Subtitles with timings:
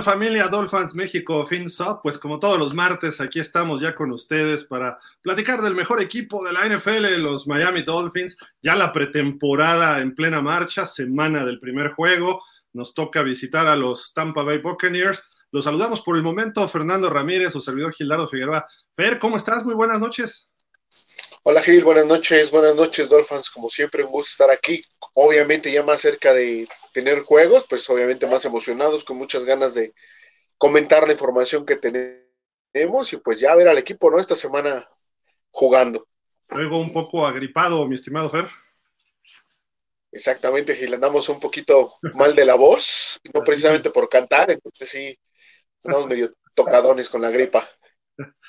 [0.00, 2.00] ¿Qué tal familia Dolphins México FinSop?
[2.02, 6.42] Pues como todos los martes, aquí estamos ya con ustedes para platicar del mejor equipo
[6.42, 8.38] de la NFL, los Miami Dolphins.
[8.62, 12.42] Ya la pretemporada en plena marcha, semana del primer juego.
[12.72, 15.22] Nos toca visitar a los Tampa Bay Buccaneers.
[15.50, 18.66] Los saludamos por el momento, Fernando Ramírez, su servidor Gildardo Figueroa.
[18.96, 19.66] Fer, ¿cómo estás?
[19.66, 20.48] Muy buenas noches.
[21.42, 24.82] Hola Gil, buenas noches, buenas noches Dolphins, como siempre un gusto estar aquí,
[25.14, 29.92] obviamente ya más cerca de tener juegos, pues obviamente más emocionados, con muchas ganas de
[30.58, 34.20] comentar la información que tenemos y pues ya ver al equipo, ¿no?
[34.20, 34.84] Esta semana
[35.50, 36.06] jugando.
[36.50, 38.48] Luego un poco agripado, mi estimado Fer.
[40.12, 45.16] Exactamente, Gil, andamos un poquito mal de la voz, no precisamente por cantar, entonces sí,
[45.84, 47.66] andamos medio tocadones con la gripa.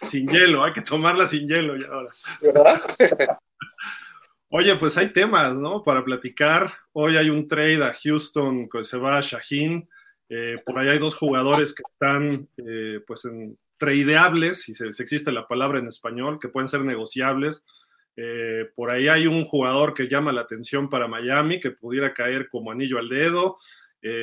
[0.01, 2.15] sin hielo, hay que tomarla sin hielo ya ahora.
[2.41, 2.81] ¿Verdad?
[4.53, 5.81] Oye, pues hay temas, ¿no?
[5.81, 6.73] Para platicar.
[6.91, 9.87] Hoy hay un trade a Houston que se va a Shaheen.
[10.27, 15.31] Eh, por ahí hay dos jugadores que están, eh, pues, en tradeables, si, se, existe
[15.31, 17.63] la palabra en español, que pueden ser negociables.
[18.17, 22.49] Eh, por ahí hay un jugador que llama la atención para Miami, que pudiera caer
[22.49, 23.57] como anillo al dedo.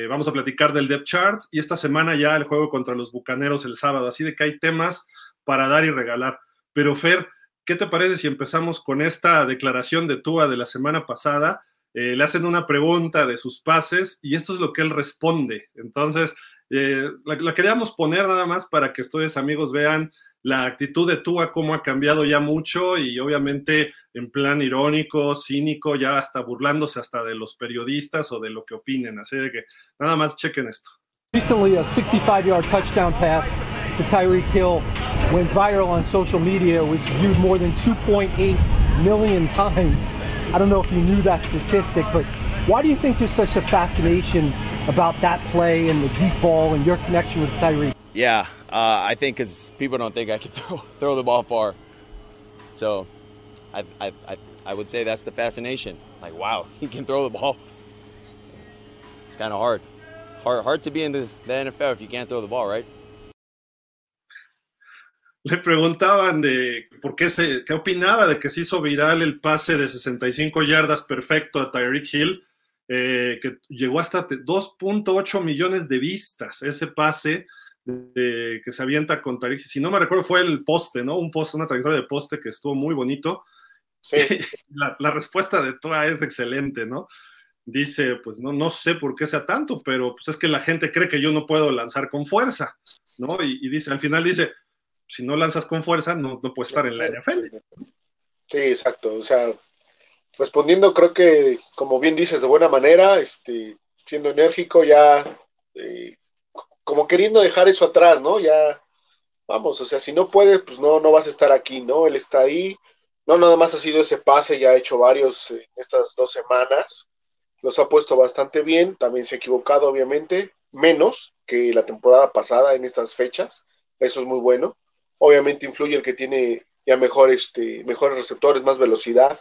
[0.09, 3.65] vamos a platicar del depth chart y esta semana ya el juego contra los Bucaneros
[3.65, 4.07] el sábado.
[4.07, 5.07] Así de que hay temas
[5.43, 6.39] para dar y regalar.
[6.71, 7.27] Pero Fer,
[7.69, 11.61] ¿qué te parece si empezamos con esta declaración de Tua de la semana pasada?
[11.93, 15.69] Eh, le hacen una pregunta de sus pases y esto es lo que él responde.
[15.75, 16.33] Entonces,
[16.71, 21.51] eh, la, queríamos poner nada más para que ustedes amigos vean la actitud de Tua,
[21.51, 27.23] cómo ha cambiado ya mucho y obviamente en plan irónico, cínico, ya hasta burlándose hasta
[27.23, 29.19] de los periodistas o de lo que opinen.
[29.19, 29.65] Así que
[29.99, 30.89] nada más chequen esto.
[31.35, 33.68] Recently a 65-yard touchdown pass
[33.99, 34.81] to Tyreek Hill
[35.33, 36.81] went viral on social media.
[36.81, 40.01] It was viewed more than 2.8 million times.
[40.53, 42.23] I don't know if you knew that statistic, but
[42.65, 44.53] why do you think there's such a fascination
[44.87, 47.93] about that play and the deep ball and your connection with Tyreek?
[48.13, 51.75] Yeah, uh, I think because people don't think I can throw, throw the ball far.
[52.75, 53.05] So
[53.73, 55.97] I, I, I, I would say that's the fascination.
[56.21, 57.57] Like, wow, he can throw the ball.
[59.27, 59.81] It's kind of hard.
[60.43, 62.85] Hard, hard to be in the, the NFL if you can't throw the ball, right?
[65.43, 69.77] Le preguntaban de por qué se, qué opinaba de que se hizo viral el pase
[69.77, 72.43] de 65 yardas perfecto a Tyreek Hill,
[72.89, 77.47] eh, que llegó hasta 2.8 millones de vistas ese pase
[77.85, 79.61] de, que se avienta con Tyreek.
[79.61, 81.17] Si no me recuerdo, fue el poste, ¿no?
[81.17, 83.45] Un poste, una trayectoria de poste que estuvo muy bonito.
[84.01, 84.17] Sí.
[84.75, 87.07] la, la, respuesta de Tua es excelente, ¿no?
[87.63, 90.91] Dice, pues no, no sé por qué sea tanto, pero pues es que la gente
[90.91, 92.77] cree que yo no puedo lanzar con fuerza,
[93.17, 93.41] ¿no?
[93.41, 94.51] Y, y dice, al final dice,
[95.09, 97.57] si no lanzas con fuerza, no, no puedes estar en la NFL.
[98.45, 99.15] Sí, exacto.
[99.15, 99.51] O sea,
[100.37, 103.75] respondiendo, creo que, como bien dices, de buena manera, este,
[104.05, 105.25] siendo enérgico, ya
[105.73, 106.15] eh,
[106.83, 108.39] como queriendo dejar eso atrás, ¿no?
[108.39, 108.81] Ya,
[109.47, 112.05] vamos, o sea, si no puedes, pues no, no vas a estar aquí, ¿no?
[112.05, 112.77] Él está ahí.
[113.25, 117.09] No, nada más ha sido ese pase, ya ha hecho varios en estas dos semanas.
[117.61, 122.75] Los ha puesto bastante bien, también se ha equivocado, obviamente, menos que la temporada pasada
[122.75, 123.65] en estas fechas.
[123.99, 124.77] Eso es muy bueno.
[125.19, 129.39] Obviamente influye el que tiene ya mejor, este, mejores receptores, más velocidad.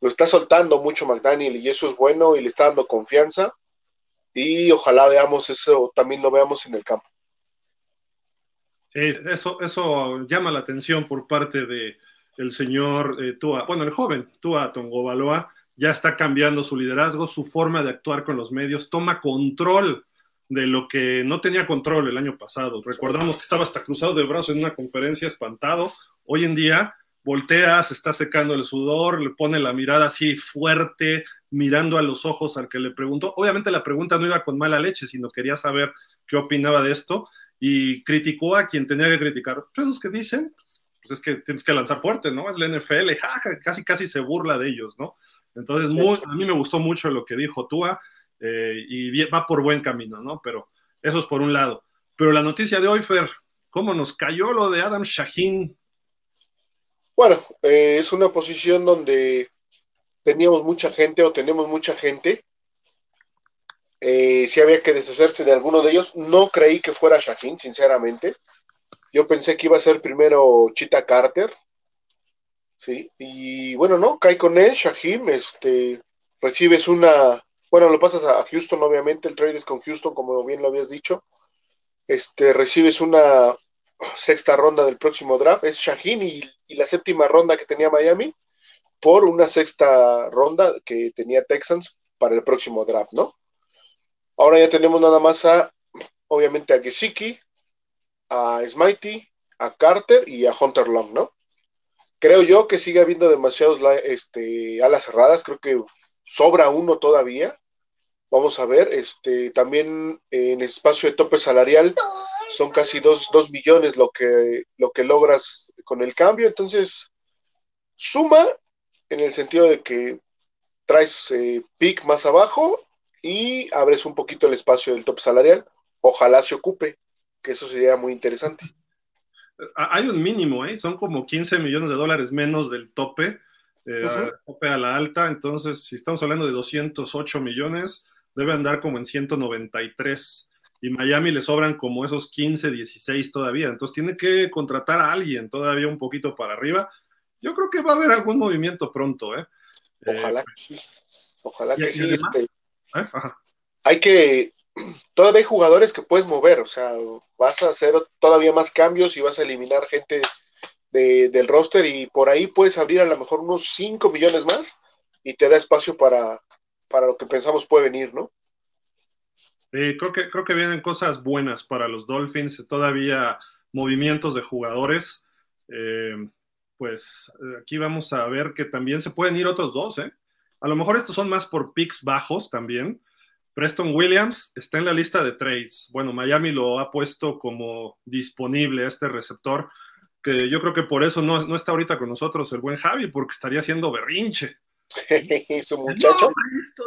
[0.00, 3.54] Lo está soltando mucho McDaniel y eso es bueno y le está dando confianza.
[4.34, 7.06] Y ojalá veamos eso, también lo veamos en el campo.
[8.88, 9.00] Sí,
[9.30, 11.96] eso, eso llama la atención por parte de
[12.36, 17.44] el señor eh, Tua, bueno, el joven Tua Tongobaloa ya está cambiando su liderazgo, su
[17.44, 20.04] forma de actuar con los medios, toma control
[20.52, 22.82] de lo que no tenía control el año pasado.
[22.84, 25.90] Recordamos que estaba hasta cruzado de brazos en una conferencia espantado.
[26.24, 26.94] Hoy en día
[27.24, 32.26] voltea, se está secando el sudor, le pone la mirada así fuerte, mirando a los
[32.26, 33.32] ojos al que le preguntó.
[33.36, 35.94] Obviamente la pregunta no iba con mala leche, sino quería saber
[36.26, 39.64] qué opinaba de esto y criticó a quien tenía que criticar.
[39.74, 40.54] Pues esos que dicen,
[41.00, 42.50] pues es que tienes que lanzar fuerte, ¿no?
[42.50, 43.10] Es la NFL,
[43.64, 45.16] casi casi se burla de ellos, ¿no?
[45.54, 47.98] Entonces, a mí me gustó mucho lo que dijo Tua.
[48.44, 50.40] Eh, y va por buen camino, ¿no?
[50.42, 51.84] Pero eso es por un lado.
[52.16, 53.30] Pero la noticia de hoy, Fer,
[53.70, 55.78] ¿cómo nos cayó lo de Adam Shaheen?
[57.14, 59.48] Bueno, eh, es una posición donde
[60.24, 62.44] teníamos mucha gente o tenemos mucha gente.
[64.00, 68.34] Eh, si había que deshacerse de alguno de ellos, no creí que fuera Shaheen, sinceramente.
[69.12, 71.52] Yo pensé que iba a ser primero Chita Carter.
[72.76, 76.02] Sí, y bueno, no, cae con él, Shaheen, este,
[76.40, 77.40] recibes una
[77.72, 80.90] bueno, lo pasas a Houston, obviamente, el trade es con Houston, como bien lo habías
[80.90, 81.24] dicho.
[82.06, 83.56] Este, recibes una
[84.14, 86.42] sexta ronda del próximo draft, es Shaheen y,
[86.76, 88.34] la séptima ronda que tenía Miami
[89.00, 93.34] por una sexta ronda que tenía Texans para el próximo draft, ¿no?
[94.36, 95.72] Ahora ya tenemos nada más a
[96.28, 97.38] obviamente a Gesicki,
[98.28, 99.26] a Smitey,
[99.58, 101.34] a Carter y a Hunter Long, ¿no?
[102.18, 105.82] Creo yo que sigue habiendo demasiados este, alas cerradas, creo que
[106.22, 107.58] sobra uno todavía.
[108.32, 111.94] Vamos a ver, este, también en espacio de tope salarial
[112.48, 117.12] son casi dos, millones lo que, lo que logras con el cambio, entonces
[117.94, 118.42] suma
[119.10, 120.18] en el sentido de que
[120.86, 122.80] traes eh, pick más abajo
[123.20, 125.66] y abres un poquito el espacio del top salarial.
[126.00, 126.98] Ojalá se ocupe,
[127.42, 128.64] que eso sería muy interesante.
[129.76, 130.78] Hay un mínimo, ¿eh?
[130.78, 133.40] son como 15 millones de dólares menos del tope,
[133.84, 135.26] eh, tope a la alta.
[135.26, 140.48] Entonces, si estamos hablando de 208 millones, debe andar como en 193.
[140.80, 143.68] Y Miami le sobran como esos 15, 16 todavía.
[143.68, 146.90] Entonces, tiene que contratar a alguien todavía un poquito para arriba.
[147.40, 149.46] Yo creo que va a haber algún movimiento pronto, ¿eh?
[150.06, 150.80] Ojalá eh, que sí.
[151.42, 152.12] Ojalá que sí.
[152.12, 153.04] este, ¿Eh?
[153.84, 154.52] Hay que.
[155.14, 156.94] Todavía hay jugadores que puedes mover, o sea,
[157.36, 160.22] vas a hacer todavía más cambios y vas a eliminar gente
[160.90, 164.80] del roster y por ahí puedes abrir a lo mejor unos 5 millones más
[165.22, 166.40] y te da espacio para,
[166.92, 168.30] para lo que pensamos puede venir, ¿no?
[169.70, 173.38] creo, que, creo que vienen cosas buenas para los Dolphins, todavía
[173.72, 175.24] movimientos de jugadores.
[175.68, 176.28] Eh,
[176.76, 180.12] pues aquí vamos a ver que también se pueden ir otros dos, ¿eh?
[180.60, 183.00] A lo mejor estos son más por picks bajos también.
[183.54, 185.90] Preston Williams está en la lista de trades.
[185.92, 189.68] Bueno, Miami lo ha puesto como disponible este receptor,
[190.22, 193.32] que yo creo que por eso no, está ahorita con nosotros el buen Javi, porque
[193.32, 194.56] estaría haciendo berrinche.
[195.64, 196.32] Su muchacho.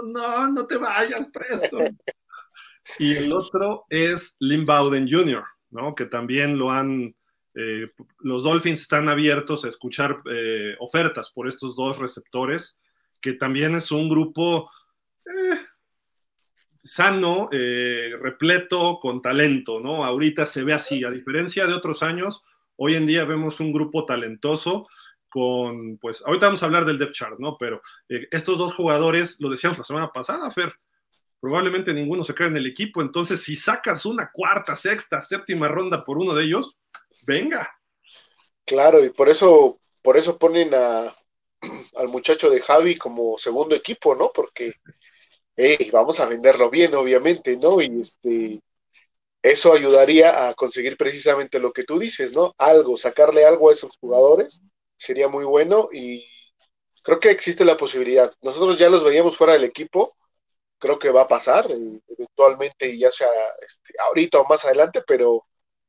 [0.04, 1.98] No, no, te vayas, Preston.
[3.00, 5.96] y el otro es Lynn Bowden Jr., ¿no?
[5.96, 7.16] Que también lo han.
[7.56, 12.82] Eh, los Dolphins están abiertos a escuchar eh, ofertas por estos dos receptores
[13.22, 14.70] que también es un grupo
[15.26, 15.62] eh,
[16.76, 20.04] sano, repleto, con talento, ¿no?
[20.04, 22.44] Ahorita se ve así, a diferencia de otros años,
[22.76, 24.88] hoy en día vemos un grupo talentoso
[25.36, 27.58] con, pues, ahorita vamos a hablar del depth chart, ¿no?
[27.58, 30.74] Pero eh, estos dos jugadores, lo decíamos la semana pasada, Fer,
[31.42, 36.06] probablemente ninguno se quede en el equipo, entonces si sacas una cuarta, sexta, séptima ronda
[36.06, 36.78] por uno de ellos,
[37.28, 37.70] venga.
[38.64, 41.14] Claro, y por eso, por eso ponen a,
[41.98, 44.32] al muchacho de Javi como segundo equipo, ¿no?
[44.34, 44.72] Porque
[45.92, 47.82] vamos a venderlo bien, obviamente, ¿no?
[47.82, 48.62] Y este,
[49.44, 52.56] eso ayudaría a conseguir precisamente lo que tú dices, ¿no?
[52.58, 54.62] Algo, sacarle algo a esos jugadores
[54.98, 56.26] sería muy bueno y
[57.04, 58.34] creo que existe la posibilidad.
[58.42, 60.16] Nosotros ya los veíamos fuera del equipo,
[60.78, 63.28] creo que va a pasar eh, eventualmente, ya sea
[63.66, 65.44] este, ahorita o más adelante, pero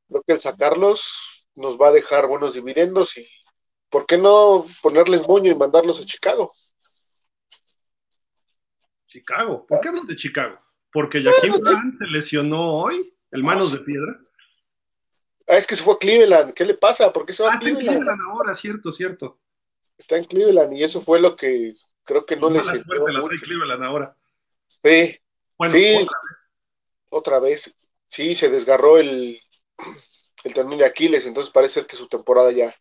[0.07, 3.27] creo que el sacarlos nos va a dejar buenos dividendos y
[3.89, 6.51] ¿por qué no ponerles moño y mandarlos a Chicago?
[9.07, 10.59] Chicago, ¿por qué hablas de Chicago?
[10.91, 14.19] Porque Jaquim Grant se lesionó hoy, el manos de piedra.
[15.47, 17.11] Ah, es que se fue a Cleveland, ¿qué le pasa?
[17.13, 17.81] ¿Por qué se va a ah, Cleveland?
[17.81, 19.39] Está en Cleveland ahora, cierto, cierto.
[19.97, 21.73] Está en Cleveland y eso fue lo que
[22.03, 23.45] creo que no le sirvió la mucho.
[23.45, 24.15] Cleveland ahora.
[24.83, 25.17] Sí,
[25.57, 26.39] bueno, sí, otra vez.
[27.09, 27.77] otra vez.
[28.09, 29.37] Sí, se desgarró el,
[30.43, 32.73] el tendón de Aquiles, entonces parece que su temporada ya,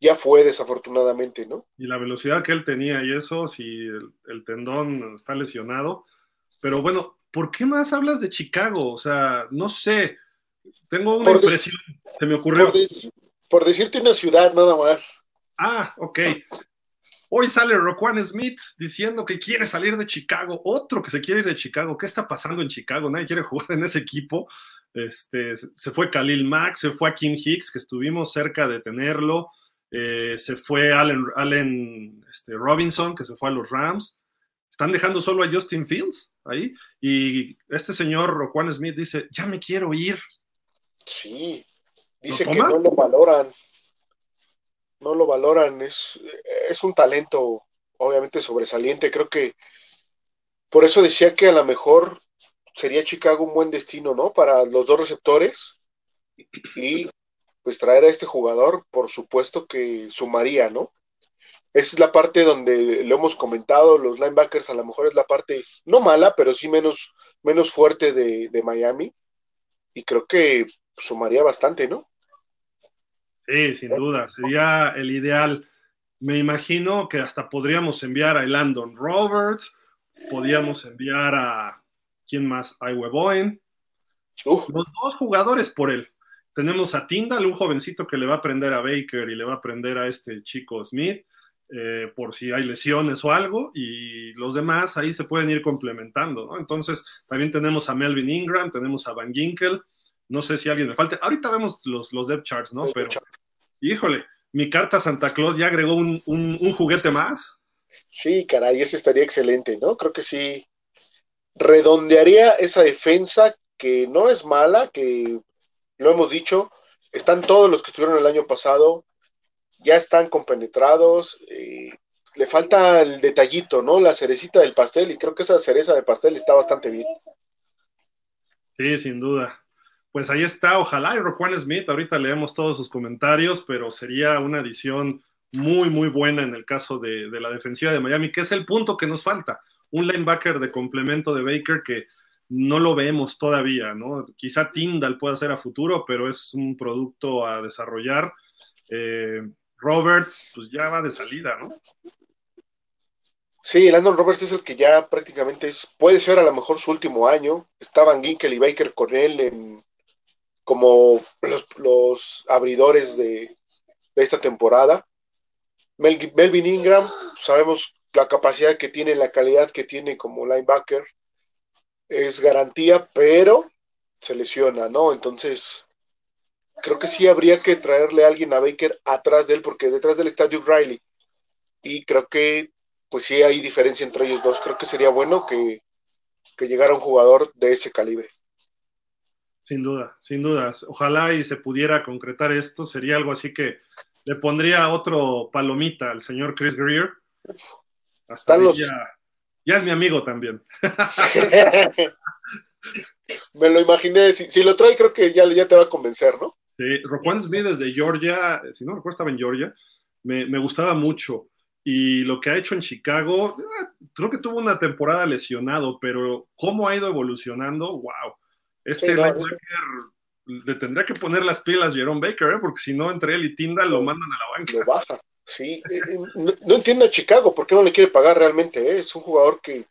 [0.00, 1.66] ya fue desafortunadamente, ¿no?
[1.76, 6.04] Y la velocidad que él tenía y eso, si el, tendón está lesionado.
[6.60, 8.92] Pero bueno, ¿por qué más hablas de Chicago?
[8.92, 10.18] O sea, no sé,
[10.88, 11.82] tengo una impresión,
[12.18, 12.72] se me ocurrió.
[13.48, 15.24] Por, decirte una ciudad nada más.
[15.58, 16.20] Ah, ok.
[17.30, 21.46] Hoy sale Roquan Smith diciendo que quiere salir de Chicago, otro que se quiere ir
[21.46, 21.96] de Chicago.
[21.98, 23.10] ¿Qué está pasando en Chicago?
[23.10, 24.48] Nadie quiere jugar en ese equipo.
[24.94, 29.50] Este, se fue Khalil Mack, se fue a Kim Hicks, que estuvimos cerca de tenerlo.
[29.90, 34.18] Eh, se fue Allen, Allen este, Robinson, que se fue a los Rams.
[34.70, 36.72] Están dejando solo a Justin Fields ahí.
[37.00, 40.18] Y este señor Roquan Smith dice, ya me quiero ir.
[41.08, 41.64] Sí,
[42.20, 43.48] dice que no lo valoran.
[45.00, 45.80] No lo valoran.
[45.80, 46.20] Es,
[46.68, 47.62] es un talento
[47.98, 49.10] obviamente sobresaliente.
[49.10, 49.54] Creo que
[50.68, 52.20] por eso decía que a lo mejor
[52.74, 54.32] sería Chicago un buen destino, ¿no?
[54.32, 55.80] Para los dos receptores.
[56.76, 57.08] Y
[57.62, 60.92] pues traer a este jugador, por supuesto que sumaría, ¿no?
[61.74, 65.24] Esa es la parte donde lo hemos comentado, los linebackers a lo mejor es la
[65.24, 69.14] parte no mala, pero sí menos, menos fuerte de, Miami.
[69.94, 70.66] Y creo que
[70.98, 72.08] sumaría bastante, ¿no?
[73.46, 75.68] Sí, sin duda, sería el ideal.
[76.20, 79.74] Me imagino que hasta podríamos enviar a Landon Roberts,
[80.30, 81.82] podríamos enviar a,
[82.28, 82.76] ¿quién más?
[82.80, 83.60] A Bowen.
[84.44, 86.08] Los dos jugadores por él.
[86.54, 89.52] Tenemos a Tyndall, un jovencito que le va a aprender a Baker y le va
[89.52, 91.24] a aprender a este chico Smith,
[91.70, 96.46] eh, por si hay lesiones o algo, y los demás ahí se pueden ir complementando,
[96.46, 96.58] ¿no?
[96.58, 99.82] Entonces, también tenemos a Melvin Ingram, tenemos a Van Ginkel,
[100.28, 101.18] No sé si alguien me falte.
[101.20, 102.90] Ahorita vemos los, los depth charts, ¿no?
[102.92, 103.08] Pero,
[103.80, 107.56] híjole, mi carta Santa Claus ya agregó un, un, juguete más.
[108.08, 109.96] Sí, caray, ese estaría excelente, ¿no?
[109.96, 110.66] Creo que sí.
[111.54, 115.40] Redondearía esa defensa que no es mala, que
[115.96, 116.68] lo hemos dicho,
[117.12, 119.04] están todos los que estuvieron el año pasado,
[119.80, 121.90] ya están compenetrados, eh,
[122.36, 124.00] le falta el detallito, ¿no?
[124.00, 127.06] La cerecita del pastel, y creo que esa cereza de pastel está bastante bien.
[128.70, 129.60] Sí, sin duda.
[130.12, 134.60] Pues ahí está, ojalá y Roquan Smith, ahorita leemos todos sus comentarios, pero sería una
[134.60, 135.22] adición
[135.52, 138.64] muy, muy buena en el caso de, de la defensiva de Miami, que es el
[138.64, 139.60] punto que nos falta.
[139.90, 142.06] Un linebacker de complemento de Baker que
[142.48, 144.26] no lo vemos todavía, ¿no?
[144.36, 148.32] Quizá Tyndall pueda ser a futuro, pero es un producto a desarrollar.
[148.88, 149.42] Eh,
[149.78, 151.68] Roberts, pues ya va de salida, ¿no?
[153.62, 156.90] Sí, Landon Roberts es el que ya prácticamente es, puede ser a lo mejor su
[156.90, 157.68] último año.
[157.78, 159.84] Estaban Ginkel y Baker con él en,
[160.68, 161.18] como
[161.78, 163.56] los, abridores de,
[164.14, 165.08] esta temporada.
[165.96, 167.08] Melvin Ingram,
[167.38, 171.06] sabemos la capacidad que tiene, la calidad que tiene como linebacker
[172.10, 173.64] es garantía, pero
[174.20, 175.14] se lesiona, ¿no?
[175.14, 175.86] Entonces,
[176.82, 180.18] creo que sí habría que traerle a alguien a Baker atrás de él, porque detrás
[180.18, 181.00] del está Duke Riley.
[181.80, 182.72] Y creo que,
[183.08, 184.60] pues sí hay diferencia entre ellos dos.
[184.60, 185.80] Creo que sería bueno que,
[186.58, 188.28] llegara un jugador de ese calibre.
[189.68, 190.74] Sin duda, sin duda.
[190.86, 192.86] Ojalá y se pudiera concretar esto.
[192.86, 193.80] Sería algo así que
[194.24, 197.10] le pondría otro palomita al señor Chris Greer.
[198.28, 200.64] Hasta los, ya es mi amigo también.
[203.60, 204.32] Me lo imaginé.
[204.32, 206.54] Si, lo trae, creo que ya, ya te va a convencer, ¿no?
[206.78, 209.74] Sí, Roquan Smith desde Georgia, si no recuerdo, estaba en Georgia,
[210.22, 211.50] me, gustaba mucho.
[211.84, 216.48] Y lo que ha hecho en Chicago, ah, creo que tuvo una temporada lesionado, pero
[216.56, 218.32] cómo ha ido evolucionando, wow.
[218.88, 219.14] Este
[220.48, 222.58] le tendría que poner las pilas Jerome Baker, ¿eh?
[222.58, 224.72] porque si no, entre él y Tinda lo mandan a la banca.
[224.72, 225.20] Lo baja.
[225.44, 226.18] Sí, eh, eh,
[226.66, 228.80] no, entiendo a Chicago, ¿por qué no le quiere pagar realmente?
[228.80, 229.00] Eh?
[229.00, 229.84] Es un jugador que,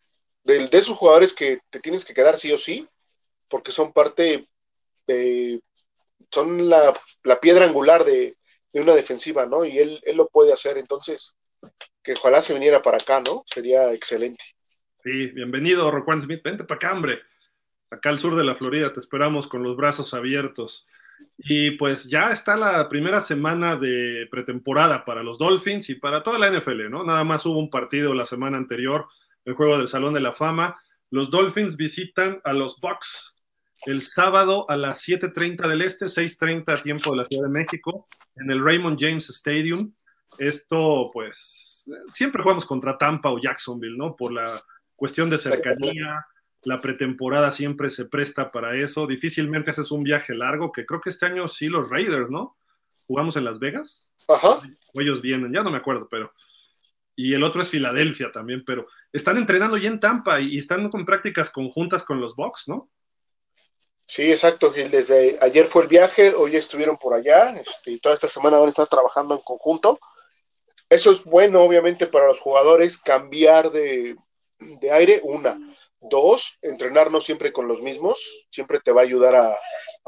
[0.44, 2.88] de, de, esos jugadores que te tienes que quedar sí o sí,
[3.48, 4.48] porque son parte,
[5.06, 5.62] de,
[6.32, 6.94] son la,
[7.39, 8.36] piedra angular de,
[8.74, 9.66] una defensiva, ¿no?
[9.66, 11.36] Y él, él lo puede hacer, entonces,
[12.04, 13.44] que ojalá se viniera para acá, ¿no?
[13.48, 14.44] Sería excelente.
[15.04, 17.22] Sí, bienvenido, Roquan Smith, vente para acá, hombre.
[17.89, 20.88] Acá al sur de la Florida, te esperamos con los brazos abiertos.
[21.38, 26.38] Y pues ya está la primera semana de pretemporada para los Dolphins y para toda
[26.38, 27.03] la NFL, ¿no?
[27.03, 29.08] Nada más hubo un partido la semana anterior,
[29.46, 30.79] el juego del Salón de la Fama.
[31.10, 33.36] Los Dolphins visitan a los Bucks
[33.86, 38.08] el sábado a las 7:30 del Este, 6:30 a tiempo de la Ciudad de México,
[38.36, 39.94] en el Raymond James Stadium.
[40.39, 44.15] Esto, pues, siempre jugamos contra Tampa o Jacksonville, ¿no?
[44.15, 44.46] Por la
[44.96, 46.25] cuestión de cercanía,
[46.64, 49.08] la pretemporada siempre se presta para eso.
[49.08, 52.58] Difícilmente haces un viaje largo, que creo que este año sí los Raiders, ¿no?
[53.06, 54.12] Jugamos en Las Vegas.
[54.28, 54.60] Ajá.
[54.94, 56.34] O ellos vienen, ya no me acuerdo, pero.
[57.16, 61.06] Y el otro es Filadelfia también, pero están entrenando ya en Tampa y están con
[61.06, 62.92] prácticas conjuntas con los Bucks, ¿no?
[64.06, 64.90] Sí, exacto, Gil.
[64.90, 68.68] Desde ayer fue el viaje, hoy estuvieron por allá este, y toda esta semana van
[68.68, 70.00] a estar trabajando en conjunto.
[70.90, 74.16] Eso es bueno, obviamente, para los jugadores, cambiar de,
[74.60, 75.60] de aire, una.
[76.10, 79.58] Dos, entrenarnos siempre con los mismos, siempre te va a ayudar a,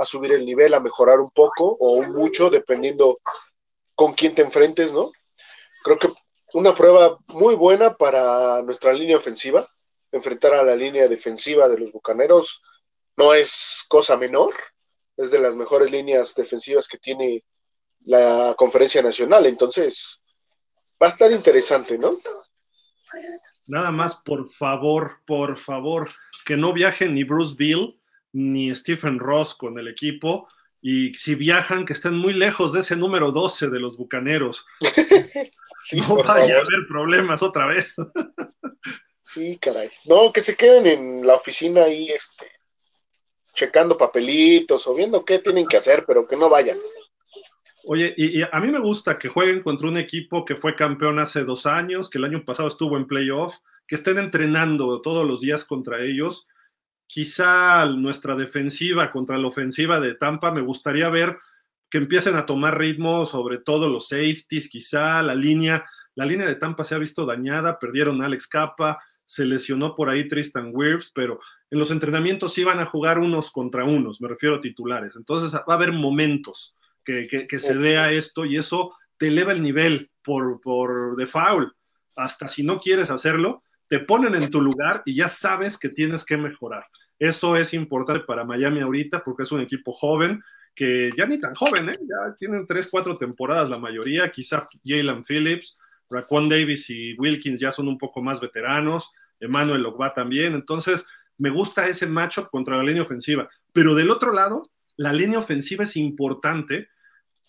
[0.05, 3.19] subir el nivel, a mejorar un poco o mucho, dependiendo
[3.95, 5.11] con quién te enfrentes, ¿no?
[5.83, 6.09] Creo que
[6.53, 9.67] una prueba muy buena para nuestra línea ofensiva,
[10.11, 12.61] enfrentar a la línea defensiva de los Bucaneros
[13.17, 14.53] no es cosa menor,
[15.17, 17.43] es de las mejores líneas defensivas que tiene
[18.05, 20.23] la conferencia nacional, entonces
[21.01, 22.17] va a estar interesante, ¿no?
[23.69, 26.09] Nada más, por favor, por favor,
[26.43, 27.99] que no viajen ni Bruce Bill
[28.33, 30.47] ni Stephen Ross con el equipo.
[30.81, 34.65] Y si viajan, que estén muy lejos de ese número 12 de los bucaneros.
[35.93, 37.95] no vaya a haber problemas otra vez.
[39.21, 39.89] sí, caray.
[40.05, 42.47] No, que se queden en la oficina ahí, este,
[43.53, 46.77] checando papelitos o viendo qué tienen que hacer, pero que no vayan.
[47.91, 51.43] Oye, y, a mí me gusta que jueguen contra un equipo que fue campeón hace
[51.43, 53.55] dos años, que el año pasado estuvo en playoff,
[53.87, 56.45] que estén entrenando todos los días contra ellos.
[57.07, 61.39] Quizá nuestra defensiva contra la ofensiva de Tampa, me gustaría ver
[61.89, 65.83] que empiecen a tomar ritmo, sobre todo los safeties, quizá la línea.
[66.13, 70.09] La línea de Tampa se ha visto dañada, perdieron a Alex Capa, se lesionó por
[70.09, 71.39] ahí Tristan Wirfs, pero
[71.71, 75.15] en los entrenamientos iban a jugar unos contra unos, me refiero a titulares.
[75.15, 80.11] Entonces va a haber momentos que, se vea esto y eso te eleva el nivel
[80.23, 81.73] por, por default.
[82.15, 86.23] Hasta si no quieres hacerlo, te ponen en tu lugar y ya sabes que tienes
[86.23, 86.85] que mejorar.
[87.17, 90.41] Eso es importante para Miami ahorita porque es un equipo joven
[90.75, 91.93] que ya ni tan joven, ¿eh?
[91.99, 95.77] ya tienen tres, cuatro temporadas la mayoría, quizá Jalen Phillips,
[96.09, 101.05] Raquan Davis y Wilkins ya son un poco más veteranos, Emmanuel Ogba también, entonces
[101.37, 105.85] me gusta ese matchup contra la línea ofensiva, pero del otro lado, la línea ofensiva
[105.85, 106.89] es importante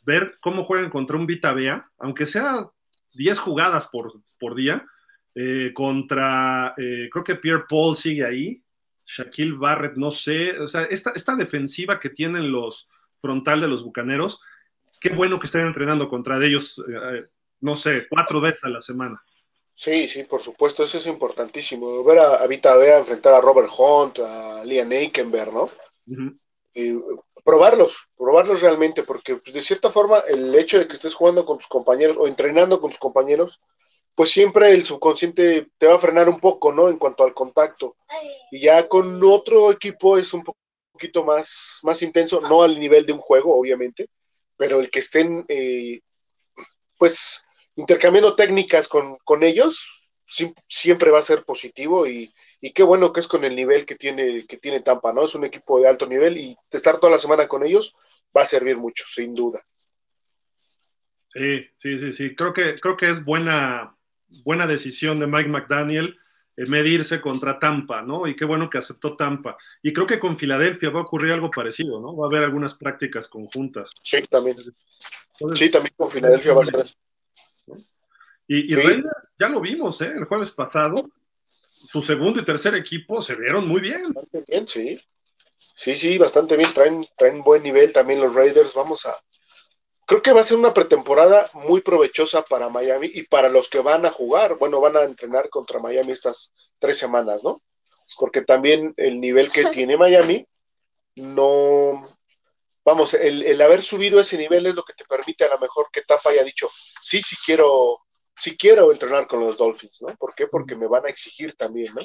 [0.04, 2.70] ver cómo juegan contra un Vita Bea, aunque sea
[3.14, 4.86] 10 jugadas por, por día,
[5.34, 8.62] eh, contra, eh, creo que Pierre Paul sigue ahí,
[9.04, 12.88] Shaquille Barrett, no sé, o sea, esta, esta defensiva que tienen los
[13.20, 14.40] frontal de los Bucaneros,
[15.00, 17.26] qué bueno que estén entrenando contra ellos, eh,
[17.62, 19.20] no sé, cuatro veces a la semana.
[19.74, 22.04] Sí, sí, por supuesto, eso es importantísimo.
[22.04, 25.68] Ver a, a Vita Bea enfrentar a Robert Hunt, a Liam Eikenberg, ¿no?
[26.74, 26.96] Y
[27.44, 31.58] probarlos, probarlos realmente, porque pues, de cierta forma el hecho de que estés jugando con
[31.58, 33.60] tus compañeros o entrenando con tus compañeros,
[34.14, 36.88] pues siempre el subconsciente te va a frenar un poco, ¿no?
[36.88, 37.96] En cuanto al contacto.
[38.50, 40.44] Y ya con otro equipo es un
[40.92, 44.08] poquito más, más intenso, no al nivel de un juego, obviamente,
[44.56, 46.00] pero el que estén, eh,
[46.98, 47.44] pues,
[47.76, 50.12] intercambiando técnicas con, con ellos,
[50.68, 53.96] siempre va a ser positivo y, y, qué bueno que es con el nivel que
[53.96, 55.24] tiene, que tiene Tampa, ¿no?
[55.24, 57.94] Es un equipo de alto nivel y estar toda la semana con ellos
[58.36, 59.64] va a servir mucho, sin duda.
[61.32, 62.34] Sí, sí, sí, sí.
[62.34, 63.96] Creo que, creo que es buena,
[64.44, 66.18] buena decisión de Mike McDaniel
[66.56, 68.26] eh, medirse contra Tampa, ¿no?
[68.26, 69.56] Y qué bueno que aceptó Tampa.
[69.82, 72.16] Y creo que con Filadelfia va a ocurrir algo parecido, ¿no?
[72.16, 73.90] Va a haber algunas prácticas conjuntas.
[74.02, 74.56] Sí, también.
[75.54, 76.94] sí, también con Filadelfia va a ser así.
[78.48, 79.02] Y, y sí.
[79.38, 80.12] ya lo vimos, ¿eh?
[80.16, 80.96] El jueves pasado,
[81.88, 84.02] su segundo y tercer equipo se vieron muy bien.
[84.02, 85.00] Bastante bien, sí.
[85.56, 86.72] Sí, sí, bastante bien.
[86.72, 88.74] Traen, traen buen nivel también los Raiders.
[88.74, 89.16] Vamos a,
[90.10, 93.78] creo que va a ser una pretemporada muy provechosa para Miami y para los que
[93.78, 97.62] van a jugar, bueno, van a entrenar contra Miami estas tres semanas, ¿no?
[98.18, 100.44] Porque también el nivel que tiene Miami,
[101.14, 102.02] no,
[102.84, 105.86] vamos, el, el, haber subido ese nivel es lo que te permite a lo mejor
[105.92, 106.68] que Tapa haya dicho,
[107.00, 108.00] sí, sí quiero,
[108.40, 110.16] sí quiero entrenar con los Dolphins, ¿no?
[110.16, 110.46] ¿Por qué?
[110.46, 112.02] Porque me van a exigir también, ¿no?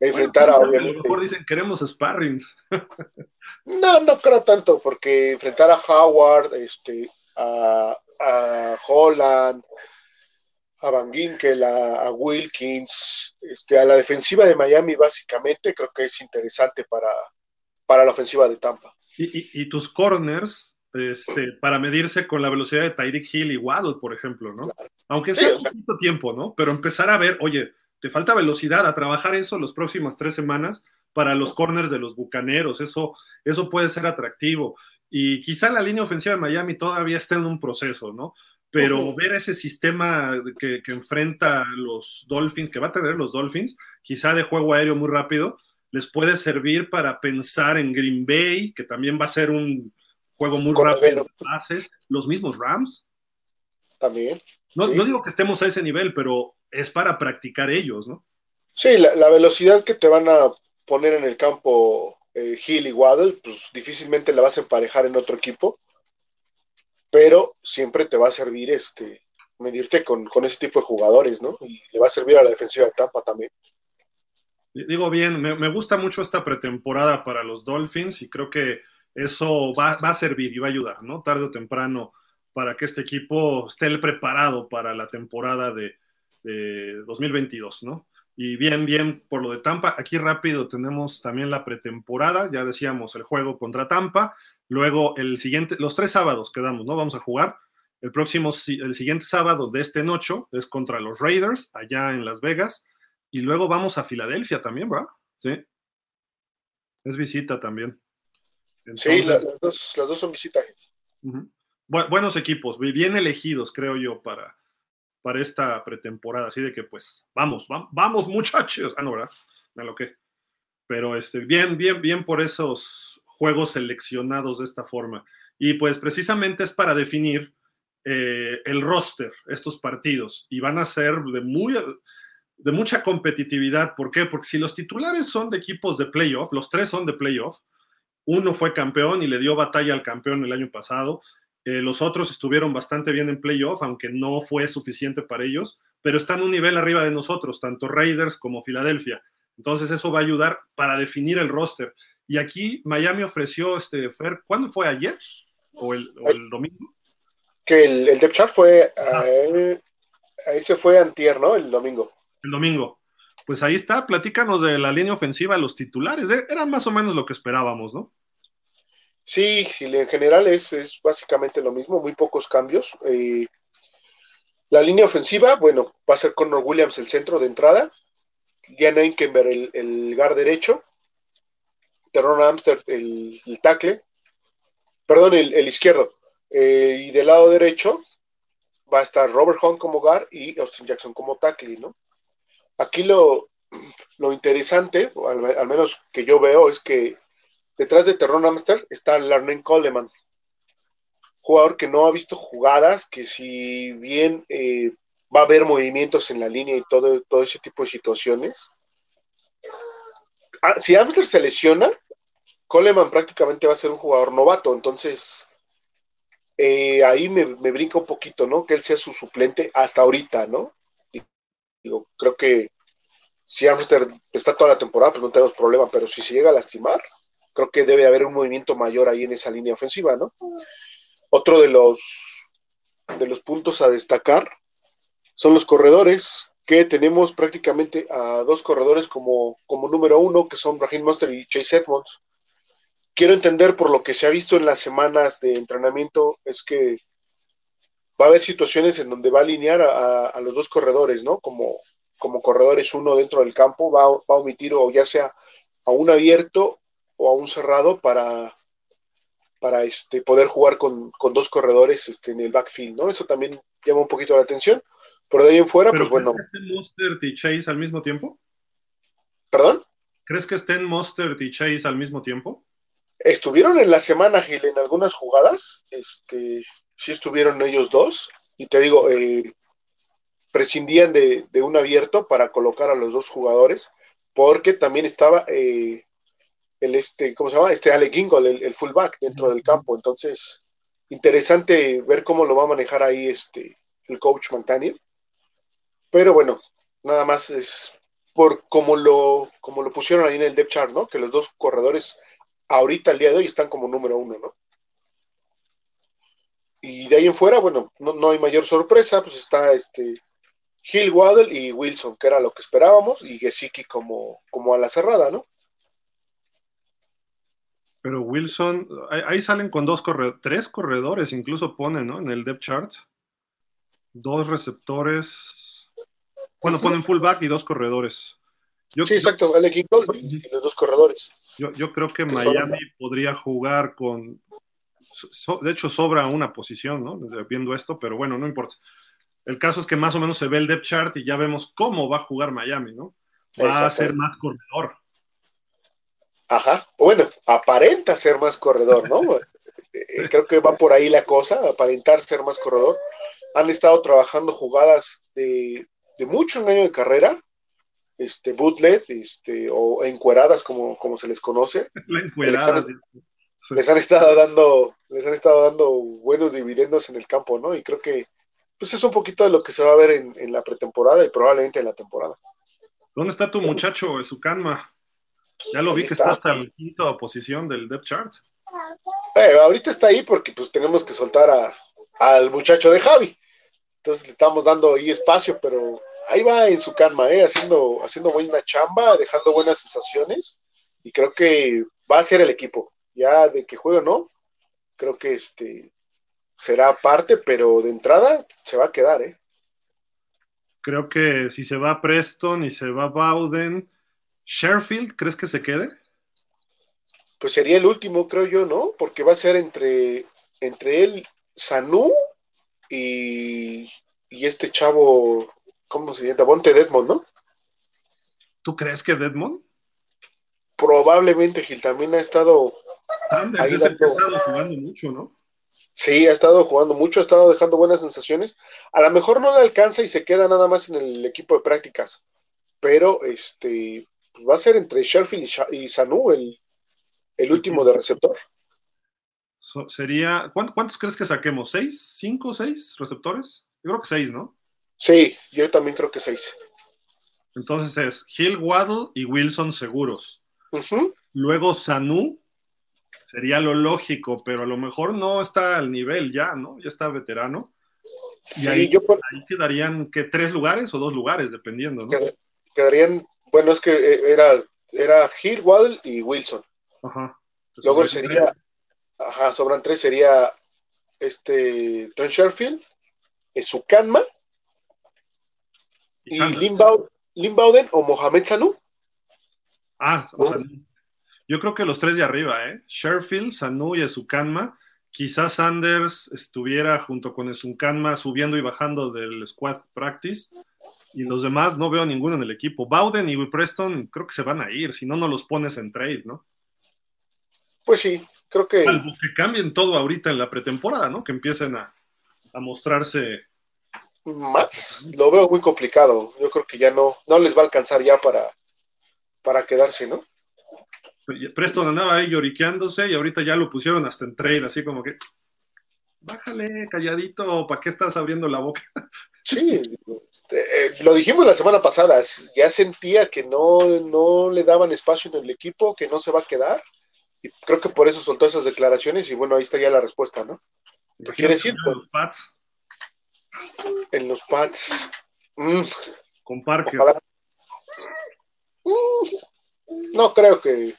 [0.00, 0.90] enfrentar bueno, a obviamente.
[0.90, 2.56] A lo mejor dicen queremos sparrings.
[3.64, 9.62] no, no creo tanto, porque enfrentar a Howard, este, a, a Holland,
[10.80, 16.04] a Van Ginkel, a, a, Wilkins, este, a la defensiva de Miami básicamente, creo que
[16.04, 17.10] es interesante para,
[17.84, 18.94] para la ofensiva de Tampa.
[19.16, 23.56] Y, y, y tus corners, este, para medirse con la velocidad de Tyreek Hill y
[23.56, 24.68] Waddle, por ejemplo, ¿no?
[24.68, 24.90] Claro.
[25.08, 26.54] Aunque sea sí, o sea, poquito tiempo, ¿no?
[26.56, 30.84] Pero empezar a ver, oye, te falta velocidad, a trabajar eso las próximas tres semanas
[31.12, 34.76] para los corners de los bucaneros, eso, eso puede ser atractivo.
[35.10, 38.34] Y quizá la línea ofensiva de Miami todavía está en un proceso, ¿no?
[38.70, 39.16] Pero uh -huh.
[39.16, 44.34] ver ese sistema que, que, enfrenta los Dolphins, que va a tener los Dolphins, quizá
[44.34, 45.58] de juego aéreo muy rápido,
[45.90, 49.92] les puede servir para pensar en Green Bay, que también va a ser un
[50.38, 53.06] juego muy Con rápido pases, los mismos Rams.
[53.98, 54.40] También.
[54.74, 54.94] No, sí.
[54.94, 58.24] no, digo que estemos a ese nivel, pero es para practicar ellos, ¿no?
[58.72, 60.52] Sí, la, la velocidad que te van a
[60.84, 65.16] poner en el campo eh, Hill y Waddle, pues difícilmente la vas a emparejar en
[65.16, 65.80] otro equipo,
[67.10, 69.22] pero siempre te va a servir este
[69.58, 71.56] medirte con, con, ese tipo de jugadores, ¿no?
[71.62, 73.50] Y le va a servir a la defensiva de Tampa también.
[74.72, 78.82] Digo bien, me, me gusta mucho esta pretemporada para los Dolphins y creo que
[79.14, 81.22] eso va, va, a servir y va a ayudar, ¿no?
[81.22, 82.12] Tarde o temprano
[82.52, 85.96] para que este equipo esté preparado para la temporada de,
[86.42, 88.06] de 2022, ¿no?
[88.40, 89.96] Y bien, bien por lo de Tampa.
[89.98, 92.48] Aquí rápido tenemos también la pretemporada.
[92.52, 94.36] Ya decíamos el juego contra Tampa.
[94.68, 96.94] Luego el siguiente, los tres sábados quedamos, ¿no?
[96.94, 97.56] Vamos a jugar.
[98.00, 102.40] El próximo, el siguiente sábado de este noche es contra los Raiders, allá en Las
[102.40, 102.84] Vegas.
[103.32, 105.08] Y luego vamos a Filadelfia también, ¿verdad?
[105.38, 105.64] Sí.
[107.02, 108.00] Es visita también.
[108.90, 110.30] Entonces, sí, la, las, dos, las, dos, son.
[110.30, 111.50] Uh -huh.
[111.86, 114.56] Bu buenos equipos, bien elegidos, creo yo, para,
[115.22, 119.30] para esta pretemporada, así de que pues vamos, vamos, vamos muchachos, ah no, ¿verdad?
[119.74, 120.16] Me lo que.
[120.86, 125.24] Pero este, bien, bien, bien por esos juegos seleccionados de esta forma.
[125.58, 127.52] Y pues precisamente es para definir
[128.04, 131.74] eh, el roster, estos partidos, y van a ser de, muy,
[132.56, 133.94] de mucha competitividad.
[133.96, 134.24] ¿Por qué?
[134.24, 137.58] Porque si los titulares son de equipos de playoff, los tres son de playoff,
[138.28, 141.22] uno fue campeón y le dio batalla al campeón el año pasado,
[141.64, 146.18] eh, los otros estuvieron bastante bien en playoff, aunque no fue suficiente para ellos, pero
[146.18, 149.22] están un nivel arriba de nosotros, tanto Raiders como Filadelfia.
[149.56, 151.94] Entonces eso va a ayudar para definir el roster.
[152.26, 155.18] Y aquí Miami ofreció, este, Fer, ¿cuándo fue ayer?
[155.72, 156.94] ¿O el, o el domingo?
[157.64, 159.22] Que el, el depth chart fue, ah.
[159.26, 159.80] eh,
[160.48, 161.56] ahí se fue antier, ¿no?
[161.56, 162.12] El domingo.
[162.42, 163.00] El domingo.
[163.46, 166.46] pues ahí está, platícanos de la línea ofensiva, los titulares, ¿eh?
[166.50, 168.12] era más o menos lo que esperábamos, ¿no?
[169.28, 172.96] Sí, en general es, es básicamente lo mismo, muy pocos cambios.
[173.04, 173.46] Eh,
[174.70, 177.92] la línea ofensiva, bueno, va a ser Connor Williams el centro de entrada,
[178.78, 180.82] Jan Eikenberg el, el guard derecho,
[182.10, 184.02] Terron Amster el, el tackle,
[185.04, 186.14] perdón, el, el izquierdo,
[186.48, 188.02] eh, y del lado derecho
[188.90, 191.94] va a estar Robert Hunt como guard y Austin Jackson como tackle, ¿no?
[192.78, 193.50] Aquí lo,
[194.16, 197.18] lo interesante, al, menos que yo veo, es que
[197.78, 200.10] detrás de Terron Amster está Larnen Coleman,
[201.40, 204.92] jugador que no ha visto jugadas, que si bien eh,
[205.34, 208.70] va a haber movimientos en la línea y todo, todo ese tipo de situaciones,
[210.60, 211.88] ah, si Amster se lesiona,
[212.66, 215.46] Coleman prácticamente va a ser un jugador novato, entonces
[216.56, 218.66] eh, ahí me, me, brinca un poquito, ¿no?
[218.66, 220.74] Que él sea su suplente hasta ahorita, ¿no?
[221.82, 222.68] Digo, creo que
[223.44, 226.52] si Amster está toda la temporada, pues no tenemos problema, pero si se llega a
[226.52, 227.00] lastimar,
[227.58, 230.32] creo que debe haber un movimiento mayor ahí en esa línea ofensiva, ¿no?
[231.28, 232.52] Otro de los,
[233.18, 234.48] de los puntos a destacar
[235.34, 240.78] son los corredores, que tenemos prácticamente a dos corredores como, como número uno, que son
[240.78, 242.20] Raheem Monster y Chase Edmonds.
[243.12, 246.98] Quiero entender por lo que se ha visto en las semanas de entrenamiento, es que
[248.20, 251.40] va a haber situaciones en donde va a alinear a, los dos corredores, ¿no?
[251.40, 251.74] Como,
[252.18, 255.34] como corredores uno dentro del campo, va, va, a omitir o ya sea
[255.86, 256.78] a un abierto
[257.18, 258.56] o a un cerrado para,
[259.60, 263.10] para este, poder jugar con, con, dos corredores este, en el backfield, ¿no?
[263.10, 264.82] Eso también llama un poquito la atención.
[265.28, 266.32] Pero de ahí en fuera, pues bueno.
[266.32, 268.38] ¿Crees que estén Mostert y Chase al mismo tiempo?
[269.50, 269.84] ¿Perdón?
[270.24, 272.64] ¿Crees que estén Mostert y Chase al mismo tiempo?
[273.18, 275.84] Estuvieron en la semana, Gil, en algunas jugadas.
[275.90, 276.64] Este,
[276.96, 278.30] sí estuvieron ellos dos.
[278.56, 279.52] Y te digo, eh,
[280.52, 283.90] prescindían de, de, un abierto para colocar a los dos jugadores,
[284.32, 286.07] porque también estaba eh,
[286.80, 287.72] el este, ¿cómo se llama?
[287.72, 289.96] Este Ale Gingle, el, el, fullback dentro del campo.
[289.96, 290.62] Entonces,
[291.08, 295.00] interesante ver cómo lo va a manejar ahí este, el coach McDaniel.
[296.10, 296.60] Pero bueno,
[297.02, 297.92] nada más es
[298.34, 301.06] por como lo, como lo pusieron ahí en el depth chart, ¿no?
[301.06, 302.18] Que los dos corredores
[302.68, 304.54] ahorita, el día de hoy, están como número uno, ¿no?
[306.80, 310.14] Y de ahí en fuera, bueno, no, no hay mayor sorpresa, pues está este
[310.82, 314.88] Hill Waddle y Wilson, que era lo que esperábamos, y Gesicki como, como a la
[314.88, 315.46] cerrada, ¿no?
[318.08, 318.88] Pero Wilson,
[319.26, 322.18] ahí salen con dos corredores, tres corredores incluso ponen, ¿no?
[322.18, 322.92] En el depth chart.
[324.14, 325.90] Dos receptores.
[326.62, 328.36] Bueno, ponen fullback y dos corredores.
[328.96, 331.54] Yo, sí, exacto, el equipo y los dos corredores.
[331.58, 334.40] Yo, yo creo que Miami podría jugar con.
[334.98, 337.20] So, de hecho, sobra una posición, ¿no?
[337.46, 338.76] Viendo esto, pero bueno, no importa.
[339.44, 341.74] El caso es que más o menos se ve el depth chart y ya vemos
[341.74, 343.14] cómo va a jugar Miami, ¿no?
[343.62, 344.96] Va a ser más corredor.
[346.48, 349.20] Ajá, bueno, aparenta ser más corredor, ¿no?
[350.30, 352.96] Creo que va por ahí la cosa, aparentar ser más corredor.
[353.54, 355.86] Han estado trabajando jugadas de,
[356.18, 357.38] de mucho año de carrera,
[358.16, 361.88] este, bootleg, este, o encueradas, como, como se les conoce.
[362.36, 362.82] Les han,
[363.70, 367.74] les han, estado dando, les han estado dando buenos dividendos en el campo, ¿no?
[367.74, 368.26] Y creo que
[368.78, 371.22] pues es un poquito de lo que se va a ver en, en la pretemporada
[371.24, 372.38] y probablemente en la temporada.
[373.14, 374.90] ¿Dónde está tu muchacho, Esukanma?
[375.72, 378.32] Ya lo vi que está hasta la quinta posición del depth chart.
[379.34, 381.74] Eh, ahorita está ahí porque pues tenemos que soltar a,
[382.18, 383.38] al muchacho de Javi.
[383.96, 388.30] Entonces le estamos dando ahí espacio, pero ahí va en su calma, eh, haciendo, haciendo
[388.30, 390.60] buena chamba, dejando buenas sensaciones.
[391.02, 392.92] Y creo que va a ser el equipo.
[393.14, 394.30] Ya de que juegue o no,
[394.96, 395.92] creo que este
[396.56, 399.38] será parte, pero de entrada se va a quedar, eh.
[400.80, 403.88] Creo que si se va Preston y se va Bowden,
[404.48, 405.88] Sherfield, ¿crees que se quede?
[407.38, 408.94] Pues sería el último, creo yo, ¿no?
[408.98, 410.24] Porque va a ser entre,
[410.60, 412.10] entre él, Sanu
[412.88, 413.82] y,
[414.30, 415.52] y este chavo,
[415.86, 416.44] ¿cómo se llama?
[416.44, 417.26] Bonte Dedmond, ¿no?
[418.62, 419.60] ¿Tú crees que Dedmond?
[420.76, 422.72] Probablemente Gil también ha estado
[423.28, 423.84] Sanders ahí dando...
[423.84, 425.36] ha estado jugando mucho, ¿no?
[425.92, 428.56] Sí, ha estado jugando mucho, ha estado dejando buenas sensaciones.
[428.92, 431.60] A lo mejor no le alcanza y se queda nada más en el equipo de
[431.60, 432.24] prácticas,
[432.80, 434.08] pero este
[434.38, 436.56] pues va a ser entre Sherfield y Sanu el,
[437.36, 438.36] el último de receptor.
[439.58, 441.72] So, sería, ¿cuántos crees que saquemos?
[441.72, 442.14] ¿Seis?
[442.16, 442.54] ¿Cinco?
[442.54, 443.64] ¿Seis receptores?
[443.82, 444.56] Yo creo que seis, ¿no?
[444.96, 446.54] Sí, yo también creo que seis.
[447.56, 450.44] Entonces es Hill, Waddle y Wilson seguros.
[450.70, 451.14] Uh -huh.
[451.32, 452.40] Luego Sanu
[453.26, 456.78] sería lo lógico, pero a lo mejor no está al nivel ya, ¿no?
[456.78, 457.74] Ya está veterano.
[458.40, 459.18] Sí, y ahí, yo por...
[459.32, 462.18] ahí quedarían que tres lugares o dos lugares, dependiendo, ¿no?
[462.72, 464.60] Quedarían bueno, es que eh, era,
[464.92, 466.62] era Hill, Waddle y Wilson.
[467.02, 467.38] Ajá.
[467.76, 468.52] Luego sería,
[469.18, 470.52] ajá, sobran tres, sería
[471.20, 472.82] este Trent Sherfield,
[473.54, 474.20] Esukanma
[476.24, 476.42] y,
[477.34, 478.76] y Bowden o Mohamed Sanu.
[479.98, 480.58] Ah, o sea,
[481.48, 482.82] yo creo que los tres de arriba, ¿eh?
[482.86, 484.78] Sherfield, Sanu y Esukanma.
[485.10, 490.50] Quizás Sanders estuviera junto con Esukanma subiendo y bajando del squad practice.
[491.14, 492.86] Y los demás no veo ninguno en el equipo.
[492.86, 495.92] Bowden y Preston creo que se van a ir, si no, no los pones en
[495.92, 496.46] trade, ¿no?
[497.84, 498.84] Pues sí, creo que.
[498.84, 501.24] que cambien todo ahorita en la pretemporada, ¿no?
[501.24, 501.94] Que empiecen a,
[502.52, 503.40] a mostrarse.
[504.26, 506.32] Más, lo veo muy complicado.
[506.40, 508.46] Yo creo que ya no, no les va a alcanzar ya para,
[509.42, 510.22] para quedarse, ¿no?
[511.54, 515.16] Preston andaba ahí lloriqueándose y ahorita ya lo pusieron hasta en trade, así como que,
[516.20, 518.82] bájale, calladito, ¿para qué estás abriendo la boca?
[519.50, 519.80] Sí,
[520.50, 522.20] eh, lo dijimos la semana pasada,
[522.54, 526.40] ya sentía que no, no le daban espacio en el equipo, que no se va
[526.40, 526.82] a quedar,
[527.40, 530.44] y creo que por eso soltó esas declaraciones, y bueno, ahí está ya la respuesta,
[530.44, 530.60] ¿no?
[531.24, 531.74] ¿Qué quiere decir?
[531.86, 532.54] En los pads.
[534.12, 535.10] En los pads.
[535.56, 535.82] Mm,
[536.44, 537.00] Con Parker.
[538.84, 540.94] Mm, no creo que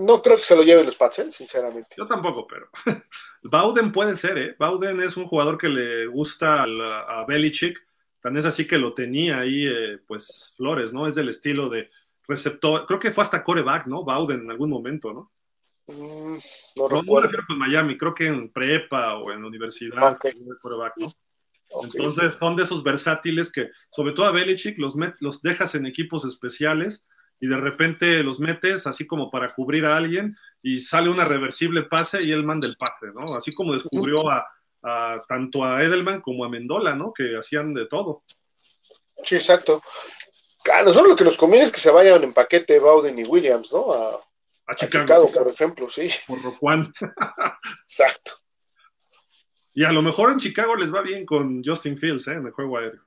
[0.00, 1.30] no creo que se lo lleven los Pats, ¿eh?
[1.30, 1.94] sinceramente.
[1.96, 2.68] Yo tampoco, pero
[3.42, 4.56] Bowden puede ser, ¿eh?
[4.58, 7.78] Bowden es un jugador que le gusta a, Belichick,
[8.20, 11.06] tan es así que lo tenía ahí, eh, pues, Flores, ¿no?
[11.06, 11.90] Es del estilo de
[12.26, 14.04] receptor, creo que fue hasta coreback, ¿no?
[14.04, 15.32] Bowden en algún momento, ¿no?
[15.86, 16.38] Mm,
[16.76, 17.30] no, recuerdo.
[17.48, 20.18] en Miami, creo que en prepa o en universidad,
[20.60, 21.08] coreback, ¿no?
[21.82, 26.24] Entonces son de esos versátiles que, sobre todo a Belichick, los, los dejas en equipos
[26.24, 27.06] especiales
[27.40, 31.82] y de repente los metes así como para cubrir a alguien y sale una reversible
[31.82, 33.34] pase y él manda el pase, ¿no?
[33.34, 34.46] Así como descubrió a,
[35.26, 37.12] tanto a Edelman como a Mendola, ¿no?
[37.14, 38.24] Que hacían de todo.
[39.22, 39.82] Sí, exacto.
[40.70, 43.72] A nosotros lo que nos conviene es que se vayan en paquete Bowden y Williams,
[43.72, 43.92] ¿no?
[43.92, 44.20] A,
[44.76, 46.08] Chicago, por ejemplo, sí.
[46.28, 46.80] Por Roquan.
[47.82, 48.32] exacto.
[49.74, 52.34] Y a lo mejor en Chicago les va bien con Justin Fields, ¿eh?
[52.34, 53.02] En el juego aéreo.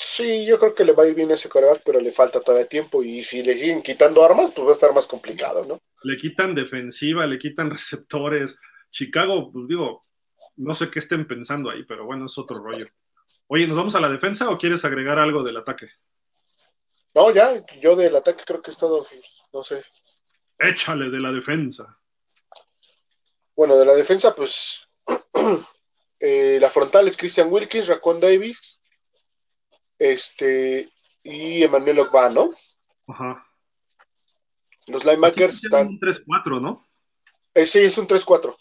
[0.00, 2.68] Sí, yo creo que le va a ir bien ese coreback, pero le falta todavía
[2.68, 5.80] tiempo y si le siguen quitando armas, pues va a estar más complicado, ¿no?
[6.04, 8.56] Le quitan defensiva, le quitan receptores.
[8.90, 10.00] Chicago, pues digo,
[10.56, 12.86] no sé qué estén pensando ahí, pero bueno, es otro rollo.
[13.48, 15.88] Oye, ¿nos vamos a la defensa o quieres agregar algo del ataque?
[17.14, 19.04] No, ya, yo del ataque creo que es todo,
[19.52, 19.82] no sé.
[20.60, 21.98] Échale de la defensa.
[23.56, 24.88] Bueno, de la defensa, pues
[26.20, 28.77] eh, la frontal es Christian Wilkins, Racon Davis,
[29.98, 30.88] este,
[31.22, 32.52] y Emmanuel Ogba, ¿no?
[33.08, 33.44] Ajá.
[34.86, 35.88] Los linebackers están.
[35.88, 36.88] Un 3-4, ¿no?
[37.54, 38.56] Eh, sí, es un 3-4.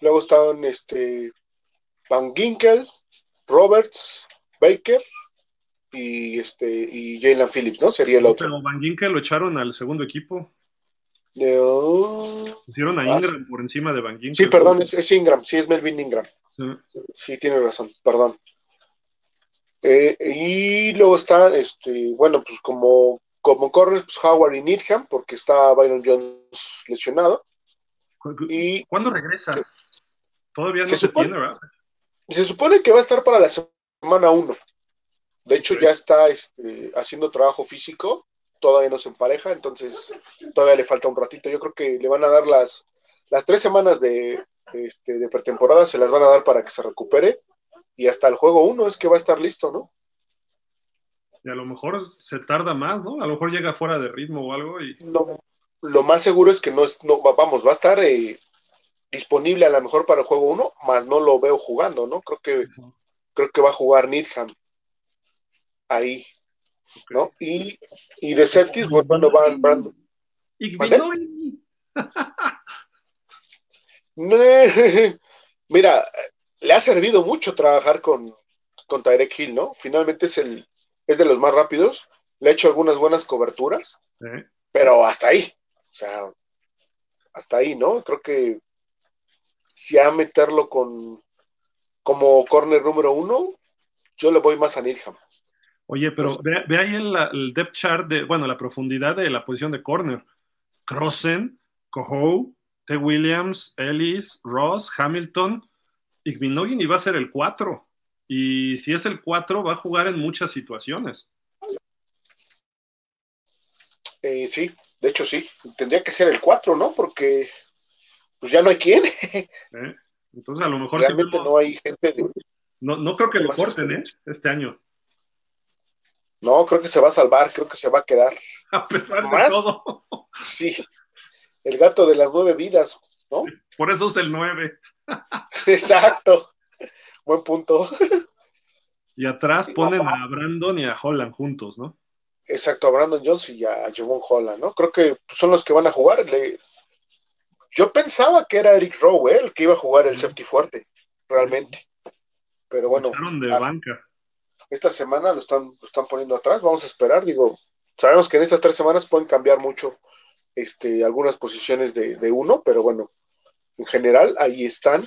[0.00, 1.32] Luego están este,
[2.08, 2.86] Van Ginkel,
[3.46, 4.26] Roberts,
[4.60, 5.00] Baker
[5.92, 7.92] y este y Jalen Phillips, ¿no?
[7.92, 8.48] Sería el otro.
[8.48, 10.52] Pero Van Ginkel lo echaron al segundo equipo.
[11.34, 11.58] De,
[12.66, 14.34] Pusieron a ah, Ingram por encima de Van Ginkel.
[14.34, 16.24] Sí, perdón, es, es, Ingram, sí, es Melvin Ingram.
[16.56, 16.64] Sí,
[17.14, 18.36] sí tiene razón, perdón.
[19.86, 25.34] Eh, y luego está, este, bueno, pues como, como corners, pues Howard y Needham, porque
[25.34, 27.44] está Byron Jones lesionado.
[28.48, 29.52] Y, ¿Cuándo regresa?
[30.54, 31.58] Todavía no se, tiene, ¿verdad?
[32.26, 34.56] Se supone que va a estar para la semana 1.
[35.44, 38.26] De hecho, ya está este, haciendo trabajo físico,
[38.60, 40.14] todavía no se empareja, entonces
[40.54, 41.50] todavía le falta un ratito.
[41.50, 42.86] Yo creo que le van a dar las,
[43.28, 44.42] las tres semanas de,
[44.72, 47.42] este, de pretemporada, se las van a dar para que se recupere
[47.96, 49.92] y hasta el juego uno es que va a estar listo, ¿no?
[51.44, 53.22] Y a lo mejor se tarda más, ¿no?
[53.22, 54.96] A lo mejor llega fuera de ritmo o algo y...
[55.04, 55.38] No,
[55.82, 58.38] lo más seguro es que no es, no, vamos, va a estar eh,
[59.12, 62.22] disponible a lo mejor para el juego uno, más no lo veo jugando, ¿no?
[62.22, 62.66] Creo que,
[63.34, 64.54] creo que va a jugar Needham
[65.88, 66.24] ahí,
[67.10, 67.30] ¿no?
[67.38, 67.78] Y,
[68.20, 69.94] y de pues, bueno, van Brandon.
[75.68, 76.04] Mira,
[76.64, 78.34] le ha servido mucho trabajar con,
[78.86, 79.72] con Tyrek Hill, ¿no?
[79.74, 80.66] Finalmente es, el,
[81.06, 82.08] es de los más rápidos,
[82.40, 84.02] le ha hecho algunas buenas coberturas,
[84.72, 86.32] pero hasta ahí, o sea,
[87.32, 88.02] hasta ahí, ¿no?
[88.02, 88.58] Creo que
[89.90, 91.22] ya meterlo con
[92.02, 93.54] como corner número uno,
[94.16, 95.16] yo le voy más a Needham.
[95.86, 99.82] Oye, pero ve, ahí el, depth chart de, bueno, la profundidad de la posición de
[99.82, 100.24] corner.
[100.84, 101.58] Crossen,
[101.90, 102.52] Coho,
[102.86, 102.96] T.
[102.96, 105.66] Williams, Ellis, Ross, Hamilton,
[106.24, 107.88] Igminogin iba a ser el 4.
[108.26, 111.30] Y si es el 4, va a jugar en muchas situaciones.
[114.22, 115.48] Eh, sí, de hecho sí.
[115.76, 116.92] Tendría que ser el 4, ¿no?
[116.92, 117.48] Porque
[118.38, 119.04] pues ya no hay quien.
[119.34, 119.94] ¿Eh?
[120.32, 121.00] Entonces a lo mejor...
[121.00, 122.14] Realmente no hay gente
[122.80, 124.02] No, no creo que lo corten, ¿eh?
[124.24, 124.80] Este año.
[126.40, 128.34] No, creo que se va a salvar, creo que se va a quedar.
[128.72, 130.04] A pesar de todo.
[130.40, 130.74] Sí,
[131.62, 133.44] el gato de las nueve vidas, ¿no?
[133.78, 134.78] por eso es el nueve.
[135.66, 136.50] Exacto,
[137.24, 137.88] buen punto.
[139.16, 141.96] Y atrás ponen a Brandon y a Holland juntos, ¿no?
[142.46, 144.72] Exacto, a Brandon Jones y a Javon Holland, ¿no?
[144.72, 146.26] Creo que son los que van a jugar.
[147.70, 149.40] Yo pensaba que era Eric Rowe, ¿eh?
[149.42, 150.88] el que iba a jugar el safety fuerte,
[151.28, 151.86] realmente.
[152.68, 153.10] Pero bueno.
[153.10, 154.00] De banca.
[154.68, 157.56] Esta semana lo están, lo están poniendo atrás, vamos a esperar, digo,
[157.96, 159.98] sabemos que en estas tres semanas pueden cambiar mucho
[160.54, 163.10] este, algunas posiciones de, de uno, pero bueno,
[163.76, 165.06] en general ahí están.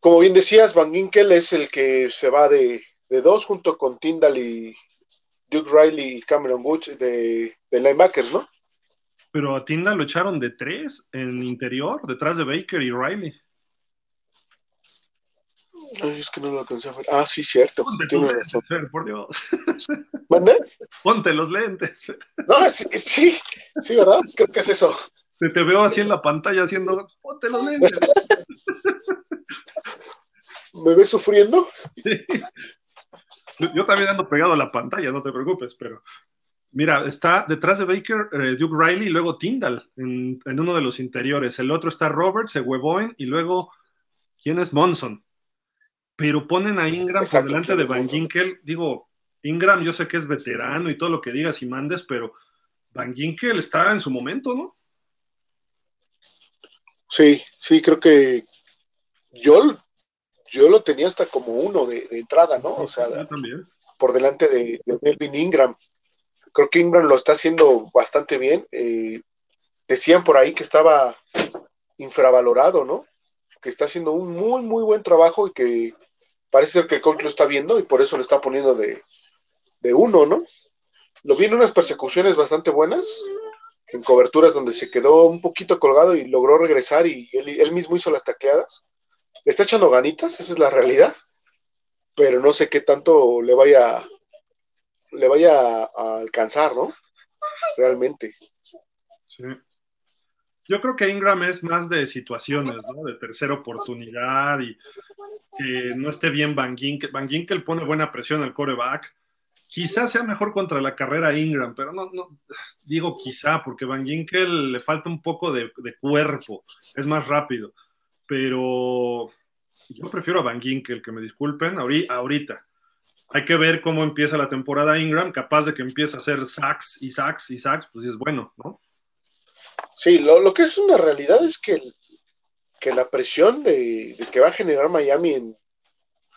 [0.00, 3.98] Como bien decías, Van Ginkel es el que se va de, de dos junto con
[3.98, 4.74] Tyndall y
[5.48, 8.48] Duke Riley y Cameron Woods de, de linebackers, ¿no?
[9.32, 13.32] Pero a Tyndall lo echaron de tres en interior, detrás de Baker y Riley.
[16.02, 17.06] Ay, es que no lo alcancé a ver.
[17.10, 17.84] Ah, sí, cierto.
[17.84, 19.26] Ponte tus lentes, Fer, por Dios.
[20.28, 20.56] ¿Mande?
[21.02, 22.06] Ponte los lentes.
[22.46, 23.38] No, sí, sí,
[23.82, 24.20] sí, ¿verdad?
[24.36, 24.94] Creo que es eso.
[25.40, 27.98] Te, te veo así en la pantalla haciendo, ponte los lentes.
[30.84, 31.66] ¿Me ves sufriendo?
[31.96, 32.24] Sí.
[33.74, 36.02] Yo también ando pegado a la pantalla, no te preocupes, pero
[36.72, 40.82] mira, está detrás de Baker eh, Duke Riley y luego Tyndall en, en, uno de
[40.82, 41.58] los interiores.
[41.58, 43.72] El otro está Roberts, Weboen y luego,
[44.42, 45.24] ¿quién es Monson?
[46.16, 48.60] Pero ponen a Ingram por delante de Van Ginkel.
[48.62, 49.08] Digo,
[49.42, 52.34] Ingram yo sé que es veterano y todo lo que digas y mandes, pero
[52.92, 54.76] Van Ginkel está en su momento, ¿no?
[57.10, 58.44] Sí, sí, creo que
[59.32, 59.60] yo,
[60.50, 62.74] yo lo tenía hasta como uno de, de entrada, ¿no?
[62.74, 63.08] O sea,
[63.98, 65.76] por delante de, de, Melvin Ingram.
[66.52, 68.66] Creo que Ingram lo está haciendo bastante bien.
[68.70, 69.20] Eh,
[69.88, 71.16] decían por ahí que estaba
[71.98, 73.06] infravalorado, ¿no?
[73.60, 75.92] Que está haciendo un muy, muy buen trabajo y que
[76.48, 79.02] parece ser que el coach lo está viendo y por eso lo está poniendo de,
[79.80, 80.44] de uno, ¿no?
[81.24, 83.06] Lo vi en unas persecuciones bastante buenas,
[83.92, 88.10] en coberturas donde se quedó un poquito colgado y logró regresar y él, mismo hizo
[88.10, 88.84] las tacleadas.
[89.44, 91.14] Le está echando ganitas, esa es la realidad,
[92.14, 94.04] pero no sé qué tanto le vaya,
[95.12, 96.92] le vaya a, alcanzar, ¿no?
[97.76, 98.34] Realmente.
[99.26, 99.44] Sí.
[100.68, 103.02] Yo creo que Ingram es más de situaciones, ¿no?
[103.02, 104.78] De tercera oportunidad y
[105.58, 107.10] que no esté bien Van Ginkel.
[107.10, 109.12] Van Ginkel pone buena presión al coreback.
[109.70, 112.40] Quizás sea mejor contra la carrera Ingram, pero no, no
[112.82, 116.64] digo quizá, porque Van Ginkel le falta un poco de, cuerpo,
[116.96, 117.72] es más rápido.
[118.26, 119.30] Pero
[119.88, 122.66] yo prefiero a Van Ginkel, que me disculpen, ahorita.
[123.32, 127.00] Hay que ver cómo empieza la temporada Ingram, capaz de que empiece a hacer sacks
[127.00, 128.80] y sacks y sacks, pues es bueno, ¿no?
[129.92, 131.80] Sí, lo, que es una realidad es que,
[132.80, 135.54] que la presión de, que va a generar Miami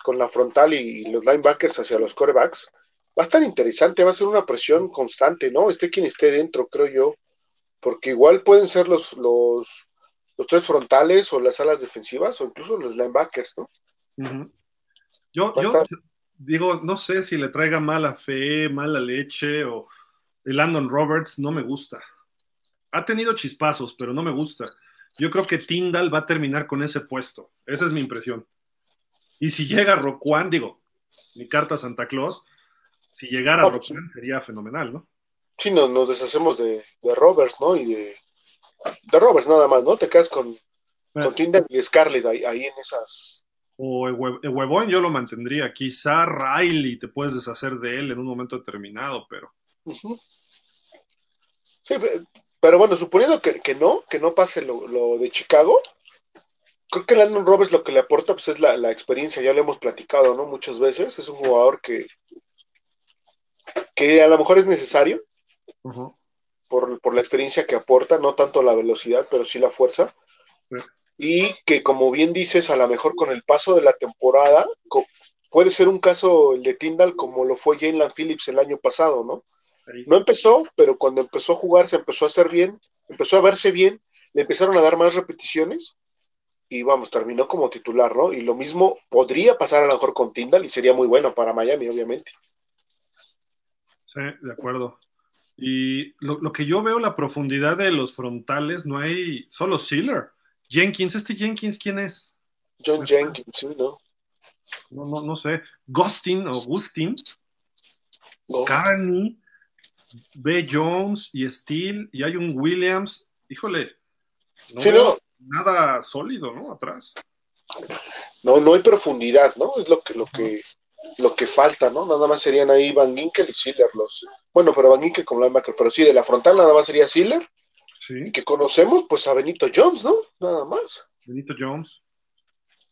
[0.04, 2.70] con la frontal y los linebackers hacia los corebacks
[3.18, 5.70] va a estar interesante, va a ser una presión constante, ¿no?
[5.70, 7.16] Esté quien esté dentro, creo yo,
[7.80, 9.88] porque igual pueden ser los, los,
[10.38, 13.70] los tres frontales o las alas defensivas o incluso los linebackers, ¿no?
[14.18, 14.52] Uh -huh.
[15.34, 15.84] Yo, yo
[16.38, 19.88] digo, no sé si le traiga mala fe, mala leche o
[20.46, 22.02] el Landon Roberts, no me gusta.
[22.92, 24.66] Ha tenido chispazos, pero no me gusta.
[25.18, 27.52] Yo creo que Tyndall va a terminar con ese puesto.
[27.66, 28.46] Esa es mi impresión.
[29.40, 30.82] Y si llega Roquan, digo,
[31.36, 32.44] mi carta Santa Claus,
[33.16, 35.08] si llegara no, Roquan sería fenomenal, ¿no?
[35.58, 37.76] Sí, nos, nos deshacemos de, de, Roberts, ¿no?
[37.76, 38.16] Y de,
[39.04, 39.98] de Roberts nada más, ¿no?
[39.98, 40.56] Te quedas con,
[41.14, 41.30] bueno.
[41.30, 43.44] con Tyndall y Scarlett ahí, ahí en esas.
[43.78, 45.74] O el, hue, el huevón yo lo mantendría.
[45.74, 49.52] Quizá Riley te puedes deshacer de él en un momento determinado, pero.
[49.86, 50.20] Uh -huh.
[51.84, 51.96] Sí,
[52.60, 55.80] pero bueno, suponiendo que, que no, que no pase lo, lo, de Chicago,
[56.90, 59.60] creo que Landon Roberts lo que le aporta pues, es la, la, experiencia, ya lo
[59.60, 60.48] hemos platicado, ¿no?
[60.48, 62.08] Muchas veces, es un jugador que,
[63.96, 65.22] que a lo mejor es necesario
[65.84, 66.16] uh -huh.
[66.68, 70.14] por, por, la experiencia que aporta, no tanto la velocidad, pero sí la fuerza.
[70.70, 70.86] Uh -huh.
[71.18, 74.66] Y que como bien dices, a lo mejor con el paso de la temporada,
[75.50, 79.24] puede ser un caso el de Tyndall como lo fue Jalen Phillips el año pasado,
[79.24, 79.44] ¿no?
[80.08, 83.72] No empezó, pero cuando empezó a jugar se empezó a hacer bien, empezó a verse
[83.72, 84.02] bien,
[84.34, 85.98] le empezaron a dar más repeticiones
[86.70, 88.34] y vamos, terminó como titular, ¿no?
[88.34, 91.54] Y lo mismo podría pasar a lo mejor con Tyndall y sería muy bueno para
[91.54, 92.32] Miami, obviamente.
[94.14, 95.00] Sí, de acuerdo.
[95.58, 100.30] Y lo, lo que yo veo, la profundidad de los frontales, no hay solo Sealer.
[100.70, 102.32] Jenkins, ¿este Jenkins quién es?
[102.84, 103.98] John Jenkins, sí, ¿no?
[104.90, 105.62] No, no, no sé.
[105.86, 107.16] Gustin o Gustin.
[108.66, 109.40] Carney.
[110.36, 110.68] B.
[110.70, 113.90] Jones y Steele, y hay un Williams, híjole,
[114.74, 115.18] no, sí, no.
[115.40, 116.72] nada sólido, ¿no?
[116.72, 117.14] Atrás.
[118.44, 119.74] No, no hay profundidad, ¿no?
[119.78, 120.62] Es lo que, lo que,
[121.18, 122.06] lo que falta, ¿no?
[122.06, 124.26] Nada más serían ahí Van Ginkel y Siller los.
[124.54, 127.42] Bueno, pero Van Ginkel como linebacker, pero sí, de la frontal nada más sería Siller.
[128.00, 128.16] Sí.
[128.26, 130.16] Y que conocemos, pues a Benito Jones, ¿no?
[130.40, 131.10] Nada más.
[131.26, 132.02] Benito Jones.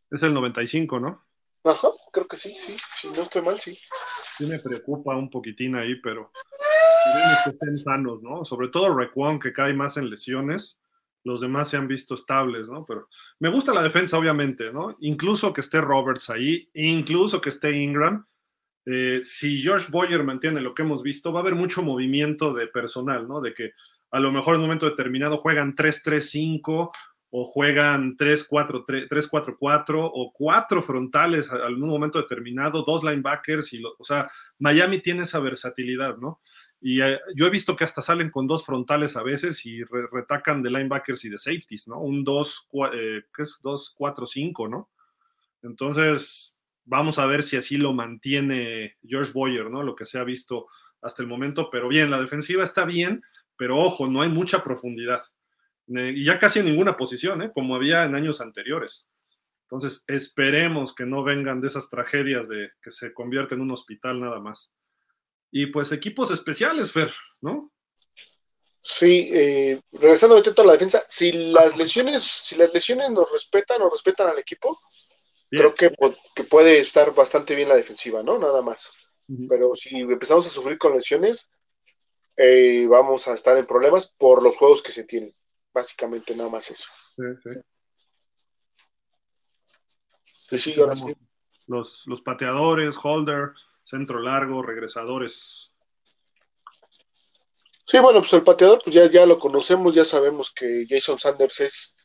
[0.10, 1.26] Es el 95, ¿no?
[1.64, 3.78] Ajá, creo que sí, sí, si no estoy mal, sí.
[4.38, 6.32] Sí me preocupa un poquitín ahí, pero
[7.44, 8.44] que estén sanos, ¿no?
[8.46, 10.81] Sobre todo Requan, que cae más en lesiones
[11.24, 12.86] los demás se han visto estables, ¿no?
[12.86, 13.08] Pero
[13.40, 14.98] me gusta la defensa, obviamente, ¿no?
[15.00, 18.26] Incluso que esté Roberts ahí, incluso que esté Ingram.
[18.86, 22.68] Eh, si George Boyer mantiene lo que hemos visto, va a haber mucho movimiento de
[22.68, 23.42] personal, ¿no?
[23.42, 23.72] De que
[24.12, 26.92] a lo mejor en un momento determinado juegan 3-3-5
[27.34, 34.30] o juegan 3-4-4 o cuatro frontales en un momento determinado, dos linebackers, y o sea,
[34.60, 36.42] Miami tiene esa versatilidad, ¿no?
[36.84, 40.64] Y eh, yo he visto que hasta salen con dos frontales a veces y retacan
[40.64, 42.00] de linebackers y de safeties, ¿no?
[42.00, 43.60] Un 2, eh, ¿qué es?
[43.62, 44.90] 2, 4, 5, ¿no?
[45.62, 49.84] Entonces, vamos a ver si así lo mantiene George Boyer, ¿no?
[49.84, 50.68] Lo que se ha visto
[51.02, 51.70] hasta el momento.
[51.70, 53.22] Pero bien, la defensiva está bien,
[53.56, 55.22] pero ojo, no hay mucha profundidad.
[55.86, 57.52] Y ya casi en ninguna posición, ¿eh?
[57.54, 59.08] Como había en años anteriores.
[59.64, 64.20] Entonces, esperemos que no vengan de esas tragedias de que se convierte en un hospital
[64.20, 64.74] nada más
[65.52, 67.72] y pues equipos especiales, Fer, ¿no?
[68.82, 73.90] Sí, eh, regresando a la defensa, si las lesiones, si las lesiones nos respetan o
[73.90, 74.76] respetan al equipo,
[75.52, 75.94] creo que,
[76.36, 78.40] que, puede estar bastante bien la defensiva, ¿no?
[78.40, 79.20] Nada más.
[79.48, 81.52] Pero si empezamos a sufrir con lesiones,
[82.36, 85.34] eh, vamos a estar en problemas por los juegos que se tienen.
[85.74, 86.90] Básicamente nada más eso.
[87.16, 87.24] Sí,
[90.50, 90.58] sí.
[90.58, 91.14] sí, ahora sí.
[91.68, 93.52] Los, los pateadores, holder,
[93.84, 95.72] centro largo, regresadores.
[97.86, 101.60] Sí, bueno, pues el pateador, pues ya, ya lo conocemos, ya sabemos que Jason Sanders
[101.60, 101.96] es,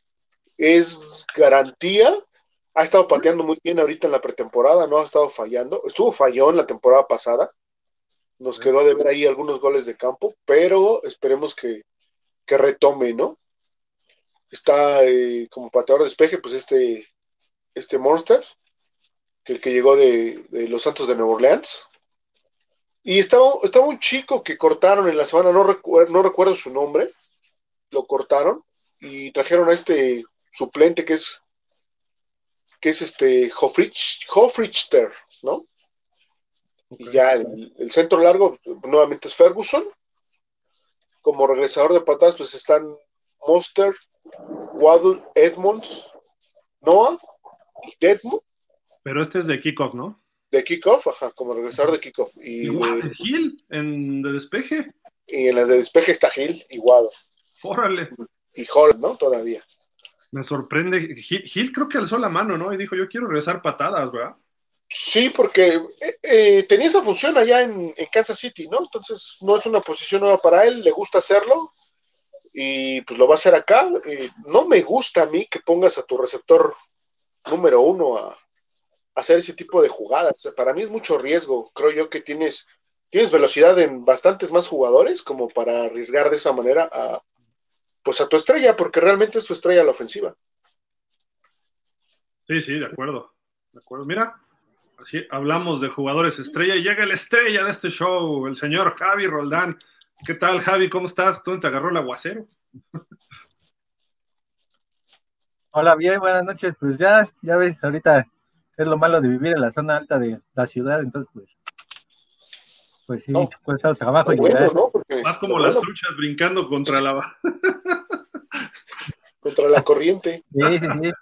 [0.58, 2.12] es garantía.
[2.74, 5.80] Ha estado pateando muy bien ahorita en la pretemporada, no ha estado fallando.
[5.86, 7.50] Estuvo fallón la temporada pasada.
[8.38, 11.82] Nos quedó de ver ahí algunos goles de campo, pero esperemos que,
[12.48, 13.38] retome, ¿no?
[14.50, 17.06] Está eh, como pateador de despeje, pues este,
[17.74, 18.42] este Monster
[19.46, 21.86] que el que llegó de, los Santos de Nueva Orleans.
[23.04, 27.08] Y estaba, estaba un chico que cortaron en la semana, no, no recuerdo su nombre,
[27.90, 28.64] lo cortaron
[29.00, 31.40] y trajeron a este suplente que es
[32.80, 33.50] que es este
[34.34, 35.62] Hofrichter, ¿no?
[36.90, 39.88] Y ya el, centro largo nuevamente es Ferguson.
[41.20, 42.96] Como regresador de patadas, pues están
[43.46, 43.94] Monster,
[44.74, 46.12] Waddle, Edmonds,
[46.80, 47.18] Noah
[47.84, 48.45] y Deadmond.
[49.06, 50.20] Pero este es de kickoff, ¿no?
[50.50, 52.38] De kickoff, ajá, como regresador de kickoff.
[52.42, 54.84] Y, de Gil en de despeje.
[55.28, 57.06] Y en las de despeje está Gil, igual.
[57.62, 58.08] Órale.
[58.56, 59.16] Y Hall, ¿no?
[59.16, 59.64] Todavía.
[60.32, 61.14] Me sorprende.
[61.22, 62.72] Gil, creo que alzó la mano, ¿no?
[62.72, 64.34] Y dijo, yo quiero regresar patadas, ¿verdad?
[64.88, 68.80] Sí, porque eh, eh, tenía esa función allá en, en, Kansas City, ¿no?
[68.80, 71.72] Entonces no es una posición nueva para él, le gusta hacerlo
[72.52, 73.88] y pues lo va a hacer acá.
[74.04, 76.74] Eh, no me gusta a mí que pongas a tu receptor
[77.48, 78.36] número uno a,
[79.16, 80.52] hacer ese tipo de jugadas.
[80.56, 81.70] Para mí es mucho riesgo.
[81.74, 82.68] Creo yo que tienes,
[83.08, 87.18] tienes velocidad en bastantes más jugadores como para arriesgar de esa manera a,
[88.02, 90.36] pues a tu estrella, porque realmente es tu estrella la ofensiva.
[92.46, 93.34] Sí, sí, de acuerdo.
[93.72, 94.04] De acuerdo.
[94.04, 94.40] Mira,
[94.98, 99.26] así hablamos de jugadores estrella y llega la estrella de este show, el señor Javi
[99.26, 99.78] Roldán.
[100.26, 100.90] ¿Qué tal, Javi?
[100.90, 101.42] ¿Cómo estás?
[101.42, 102.46] ¿Dónde te agarró el aguacero?
[105.70, 106.74] Hola, bien, buenas noches.
[106.78, 108.26] Pues ya, ya ves, ahorita
[108.76, 111.56] es lo malo de vivir en la zona alta de la ciudad, entonces pues
[113.06, 114.90] pues sí, no, cuesta trabajo bueno,
[115.22, 117.24] Más como las truchas brincando contra la
[119.38, 120.44] contra la corriente.
[120.52, 121.12] Sí, sí, sí.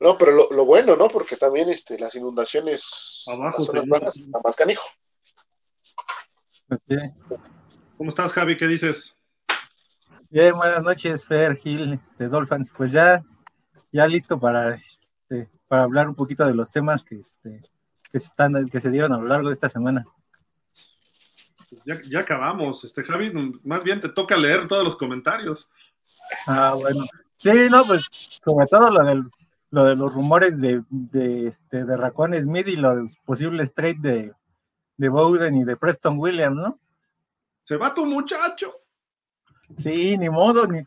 [0.00, 1.08] No, pero lo, bueno, ¿no?
[1.08, 4.84] Porque también este, las inundaciones Abajo, las zonas bajas más canijo.
[6.66, 6.80] Pues
[7.96, 8.58] ¿Cómo estás, Javi?
[8.58, 9.14] ¿Qué dices?
[10.28, 12.70] Bien, buenas noches, Fer, Gil, este, Dolphins.
[12.76, 13.22] Pues ya,
[13.92, 17.60] ya listo para este, para hablar un poquito de los temas que, este,
[18.08, 20.06] que, se, están, que se dieron a lo largo de esta semana.
[21.84, 23.32] Ya, acabamos, este Javi,
[23.64, 25.68] más bien te toca leer todos los comentarios.
[26.46, 27.04] Ah, bueno.
[27.34, 28.08] Sí, no, pues
[28.44, 29.24] sobre todo lo, del,
[29.70, 34.32] lo de los rumores de, de, este, de Raccoon Smith y los posibles trades de,
[34.96, 36.78] de Bowden y de Preston Williams, ¿no?
[37.64, 38.76] Se va tu muchacho.
[39.76, 40.84] Sí, ni modo, ni,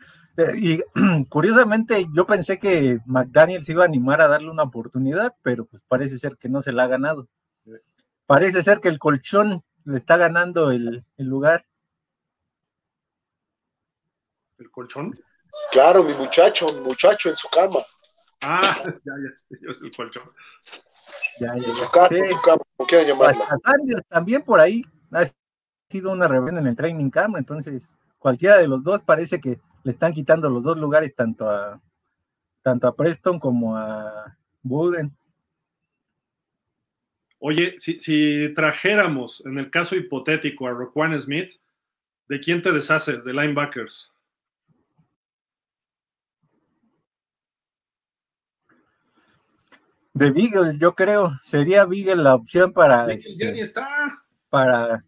[0.55, 0.83] y
[1.29, 5.81] curiosamente yo pensé que McDaniel se iba a animar a darle una oportunidad, pero pues
[5.87, 7.27] parece ser que no se la ha ganado.
[8.25, 11.65] Parece ser que el colchón le está ganando el, lugar.
[14.59, 15.13] ¿El colchón?
[15.71, 17.79] Claro, mi muchacho, mi muchacho en su cama.
[18.41, 19.13] Ah, ya,
[19.49, 20.23] ya, el colchón.
[21.39, 23.57] Ya, ya, Su casa, su campo, como quieran llamarla.
[24.09, 25.25] También por ahí ha
[25.89, 29.91] sido una rebelión en el training camp, entonces cualquiera de los dos parece que le
[29.91, 31.81] están quitando los dos lugares tanto a
[32.61, 35.15] tanto a Preston como a Buden.
[37.39, 41.53] Oye, si, si trajéramos en el caso hipotético a Roquan Smith,
[42.27, 43.23] ¿de quién te deshaces?
[43.23, 44.11] ¿De linebackers?
[50.13, 54.21] De Beagle, yo creo, sería Beagle la opción para Ya este, ni está.
[54.49, 55.05] para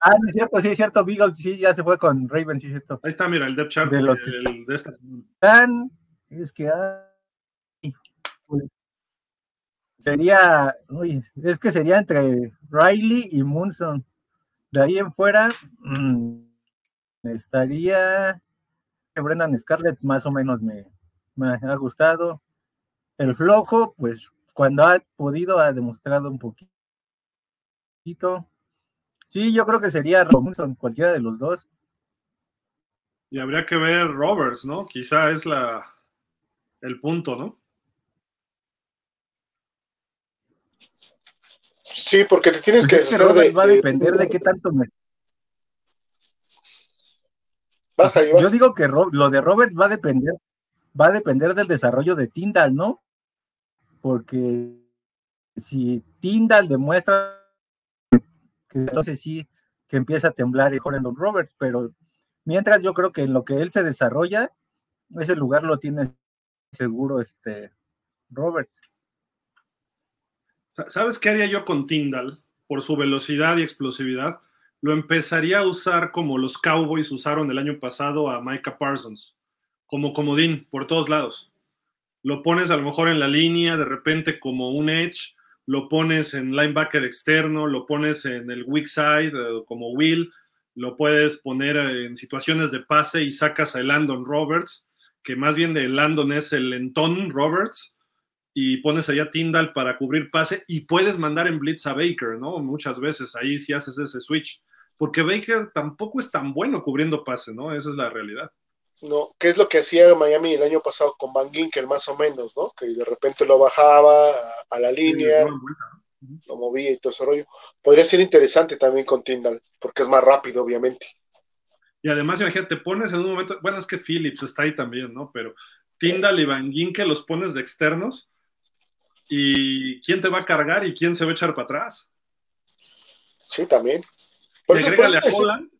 [0.00, 2.66] Ah, no es cierto, sí es cierto, Beagle sí ya se fue con Raven, sí
[2.66, 3.00] es cierto.
[3.02, 5.22] Ahí está, mira, el depth chart De los que el- de esta semana.
[6.30, 7.92] Es que ay,
[9.98, 14.04] sería, uy, es que sería entre Riley y Munson.
[14.70, 16.36] De ahí en fuera mm,
[17.24, 18.40] estaría
[19.14, 20.86] Brendan Scarlett, más o menos me,
[21.34, 22.40] me ha gustado.
[23.18, 26.70] El flojo, pues cuando ha podido ha demostrado un poquito.
[29.30, 31.68] Sí, yo creo que sería Robinson, cualquiera de los dos.
[33.30, 34.86] Y habría que ver Roberts, ¿no?
[34.86, 35.86] Quizá es la
[36.80, 37.60] el punto, ¿no?
[41.84, 44.14] Sí, porque te tienes Pues que es que deshacer de, Roberts va a de- depender
[44.14, 44.86] de qué tanto me.
[47.96, 48.14] Vas.
[48.40, 50.34] Yo digo que Ro- lo de Roberts va a depender,
[51.00, 53.00] va a depender del desarrollo de Tyndall, ¿no?
[54.00, 54.74] Porque
[55.56, 57.39] si Tyndall demuestra
[58.70, 59.46] que entonces sí
[59.86, 61.92] que empieza a temblar los Roberts, pero
[62.44, 64.52] mientras yo creo que en lo que él se desarrolla,
[65.18, 66.14] ese lugar lo tiene
[66.72, 67.72] seguro este
[68.30, 68.80] Roberts.
[70.68, 72.40] Sa- ¿Sabes qué haría yo con Tyndall?
[72.68, 74.40] Por su velocidad y explosividad,
[74.80, 79.36] lo empezaría a usar como los Cowboys usaron el año pasado a Micah Parsons,
[79.86, 81.52] como comodín por todos lados.
[82.22, 85.34] Lo pones a lo mejor en la línea, de repente como un edge,
[85.66, 90.32] lo pones en linebacker externo, lo pones en el weak side eh, como Will,
[90.74, 94.88] lo puedes poner eh, en situaciones de pase y sacas a Landon Roberts,
[95.22, 97.96] que más bien de Landon es el Lenton Roberts,
[98.52, 102.38] y pones allá a Tyndall para cubrir pase y puedes mandar en blitz a Baker,
[102.38, 102.58] ¿no?
[102.58, 104.62] Muchas veces ahí sí haces ese switch,
[104.96, 107.72] porque Baker tampoco es tan bueno cubriendo pase, ¿no?
[107.72, 108.50] Esa es la realidad.
[109.02, 112.16] No, ¿qué es lo que hacía Miami el año pasado con Van Ginkel, más o
[112.16, 112.72] menos, ¿no?
[112.78, 115.46] Que de repente lo bajaba a, a la línea,
[116.46, 117.46] lo movía y todo ese rollo.
[117.82, 121.06] Podría ser interesante también con Tyndall, porque es más rápido, obviamente.
[122.02, 125.12] Y además, imagínate, te pones en un momento, bueno, es que Phillips está ahí también,
[125.12, 125.30] ¿no?
[125.32, 125.54] Pero
[125.98, 128.30] Tyndall y Van Ginkel los pones de externos
[129.28, 132.10] y quién te va a cargar y quién se va a echar para atrás.
[133.48, 134.00] Sí, también.
[134.00, 135.70] Y Por agrégale a Holland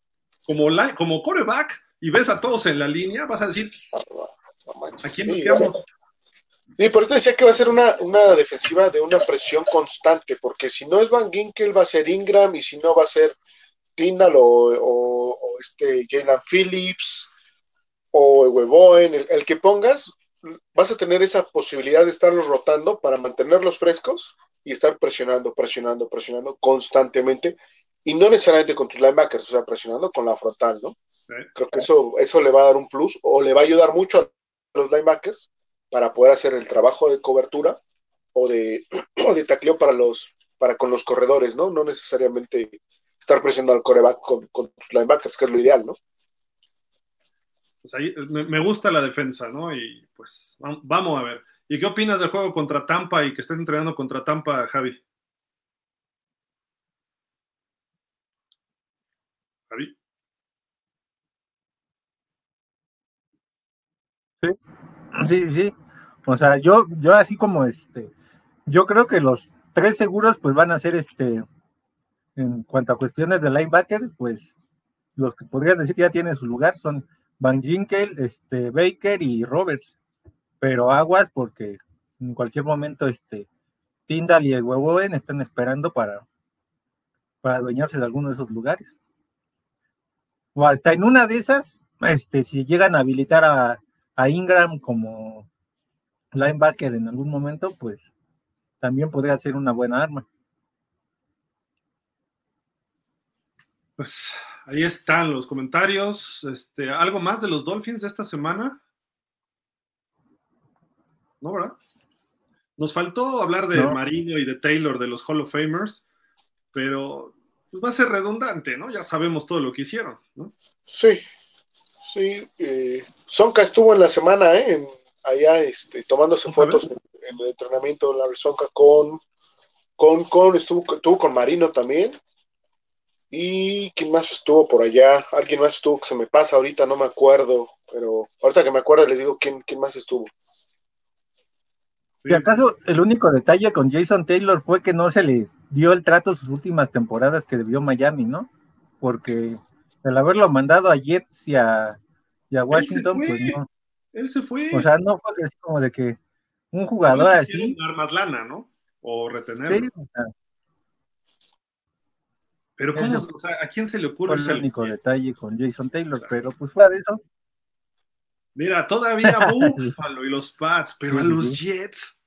[0.45, 3.71] como, como coreback y ves a todos en la línea, vas a decir,
[4.65, 5.83] no manches, ¿a quién sí, bloqueamos?
[6.77, 10.37] Sí, por eso decía que va a ser una, una defensiva de una presión constante,
[10.41, 13.07] porque si no es Van Ginkel va a ser Ingram y si no va a
[13.07, 13.35] ser
[13.95, 17.29] Tyndall o, o- o este Jalen Phillips
[18.11, 20.11] o Weboen, el, el que pongas,
[20.73, 26.09] vas a tener esa posibilidad de estarlos rotando para mantenerlos frescos y estar presionando, presionando,
[26.09, 27.57] presionando constantemente
[28.03, 30.97] y no necesariamente con tus linebackers, o sea, presionando con la frontal, ¿no?
[31.09, 31.33] Sí.
[31.53, 33.93] Creo que eso, eso le va a dar un plus o le va a ayudar
[33.93, 34.31] mucho a
[34.79, 35.51] los linebackers
[35.89, 37.77] para poder hacer el trabajo de cobertura
[38.33, 38.85] o de,
[39.25, 41.71] o de tacleo para los para con los corredores, ¿no?
[41.71, 42.69] No necesariamente
[43.19, 45.95] estar presionando al coreback con, con tus linebackers, que es lo ideal, ¿no?
[47.81, 49.75] Pues ahí me, gusta la defensa, ¿no?
[49.75, 51.41] Y pues vam- vamos a ver.
[51.67, 54.95] ¿Y qué opinas del juego contra Tampa y que estén entrenando contra Tampa, Javi?
[59.71, 59.97] Javi.
[65.25, 65.73] Sí, sí.
[66.25, 68.11] O sea, yo, yo así como este,
[68.65, 71.43] yo creo que los tres seguros pues van a ser este,
[72.35, 74.59] en cuanto a cuestiones de linebackers, pues
[75.15, 77.07] los que podrías decir que ya tienen su lugar son
[77.39, 79.97] Van Ginkel, este, Baker y Roberts.
[80.59, 81.77] Pero aguas porque
[82.19, 83.47] en cualquier momento este
[84.05, 86.27] Tyndall y Weboen están esperando para,
[87.41, 89.00] para adueñarse de alguno de esos lugares.
[90.53, 93.79] O hasta en una de esas, este, si llegan a habilitar a,
[94.15, 95.49] a Ingram como
[96.33, 98.01] linebacker en algún momento, pues
[98.79, 100.27] también podría ser una buena arma.
[103.95, 104.33] Pues
[104.65, 106.43] ahí están los comentarios.
[106.51, 108.81] Este, ¿Algo más de los Dolphins de esta semana?
[111.39, 111.73] ¿No, verdad?
[112.77, 113.93] Nos faltó hablar de No.
[113.93, 116.07] Marino y de Taylor, de los Hall of Famers,
[116.71, 117.33] pero
[117.71, 118.91] pues, va a ser redundante, ¿no?
[118.91, 120.53] Ya sabemos todo lo que hicieron, ¿no?
[120.83, 121.19] Sí,
[122.13, 122.47] sí.
[122.59, 124.73] Eh, Sonka estuvo en la semana, ¿eh?
[124.73, 124.87] En-
[125.23, 126.97] allá este, tomándose ¿Otra fotos en,
[127.29, 129.19] en el entrenamiento la Sonka con,
[129.95, 132.11] con, con, estuvo, estuvo con Marino también.
[133.29, 135.25] ¿Y quién más estuvo por allá?
[135.31, 138.79] Alguien más estuvo que se me pasa ahorita, no me acuerdo, pero ahorita que me
[138.79, 140.25] acuerdo les digo quién, quién más estuvo.
[142.23, 146.03] Si acaso el único detalle con Jason Taylor fue que no se le dio el
[146.03, 148.49] trato sus últimas temporadas que debió Miami, ¿no?
[148.99, 149.57] Porque
[150.03, 151.97] el haberlo mandado a Jets y a,
[152.51, 153.69] Washington, pues no.
[154.13, 154.69] Él se fue.
[154.75, 156.19] O sea, no fue así como de que
[156.69, 157.75] un jugador así.
[157.79, 158.69] Dar más lana, ¿no?
[159.01, 159.87] O retenerlo.
[159.87, 160.03] Sí,
[162.75, 163.15] pero ¿cómo?
[163.15, 164.39] o sea, ¿a quién se le ocurre?
[164.39, 167.21] Fue el único detalle con Jason Taylor, pero pues fuera de eso.
[168.55, 169.37] Mira, todavía
[169.77, 172.19] Buffalo y los Pats, pero a los Jets,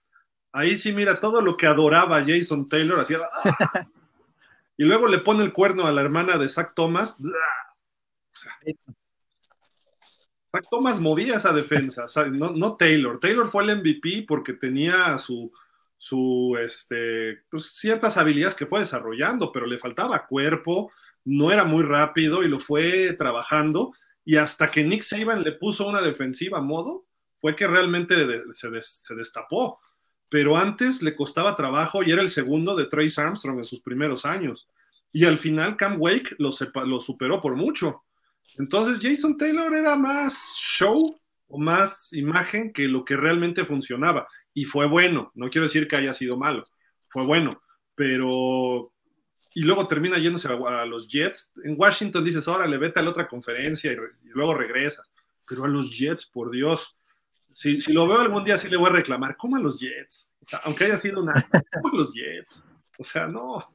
[0.55, 3.19] ahí sí, mira, todo lo que adoraba Jason Taylor hacía.
[3.45, 3.87] ¡ah!
[4.77, 7.17] y luego le pone el cuerno a la hermana de Zach Thomas.
[10.51, 13.19] Zach Thomas movía esa defensa, no, no, Taylor.
[13.19, 15.53] Taylor fue el MVP porque tenía su,
[15.99, 20.91] su este, pues, ciertas habilidades que fue desarrollando, pero le faltaba cuerpo,
[21.25, 23.93] no era muy rápido y lo fue trabajando
[24.25, 27.07] y hasta que Nick Saban le puso una defensiva a modo,
[27.39, 28.15] fue que realmente
[28.55, 29.81] se, destapó.
[30.35, 34.25] Pero antes le costaba trabajo y era el segundo de Trace Armstrong en sus primeros
[34.27, 34.69] años.
[35.13, 38.03] Y al final Cam Wake lo, superó por mucho.
[38.59, 41.01] Entonces Jason Taylor era más show
[41.47, 44.27] o más imagen que lo que realmente funcionaba.
[44.53, 46.67] Y fue bueno, no quiero decir que haya sido malo,
[47.11, 47.63] fue bueno,
[47.95, 48.81] pero
[49.55, 51.53] y luego termina yéndose a, los Jets.
[51.63, 53.97] En Washington dices, órale, vete a la otra conferencia y,
[54.35, 55.09] luego regresas.
[55.47, 56.97] Pero a los Jets, por Dios.
[57.55, 59.37] Si, lo veo algún día, sí le voy a reclamar.
[59.37, 60.35] ¿Cómo a los Jets?
[60.41, 61.47] O sea, aunque haya sido una.
[61.83, 62.65] ¿Cómo a los Jets?
[62.99, 63.67] O sea, no.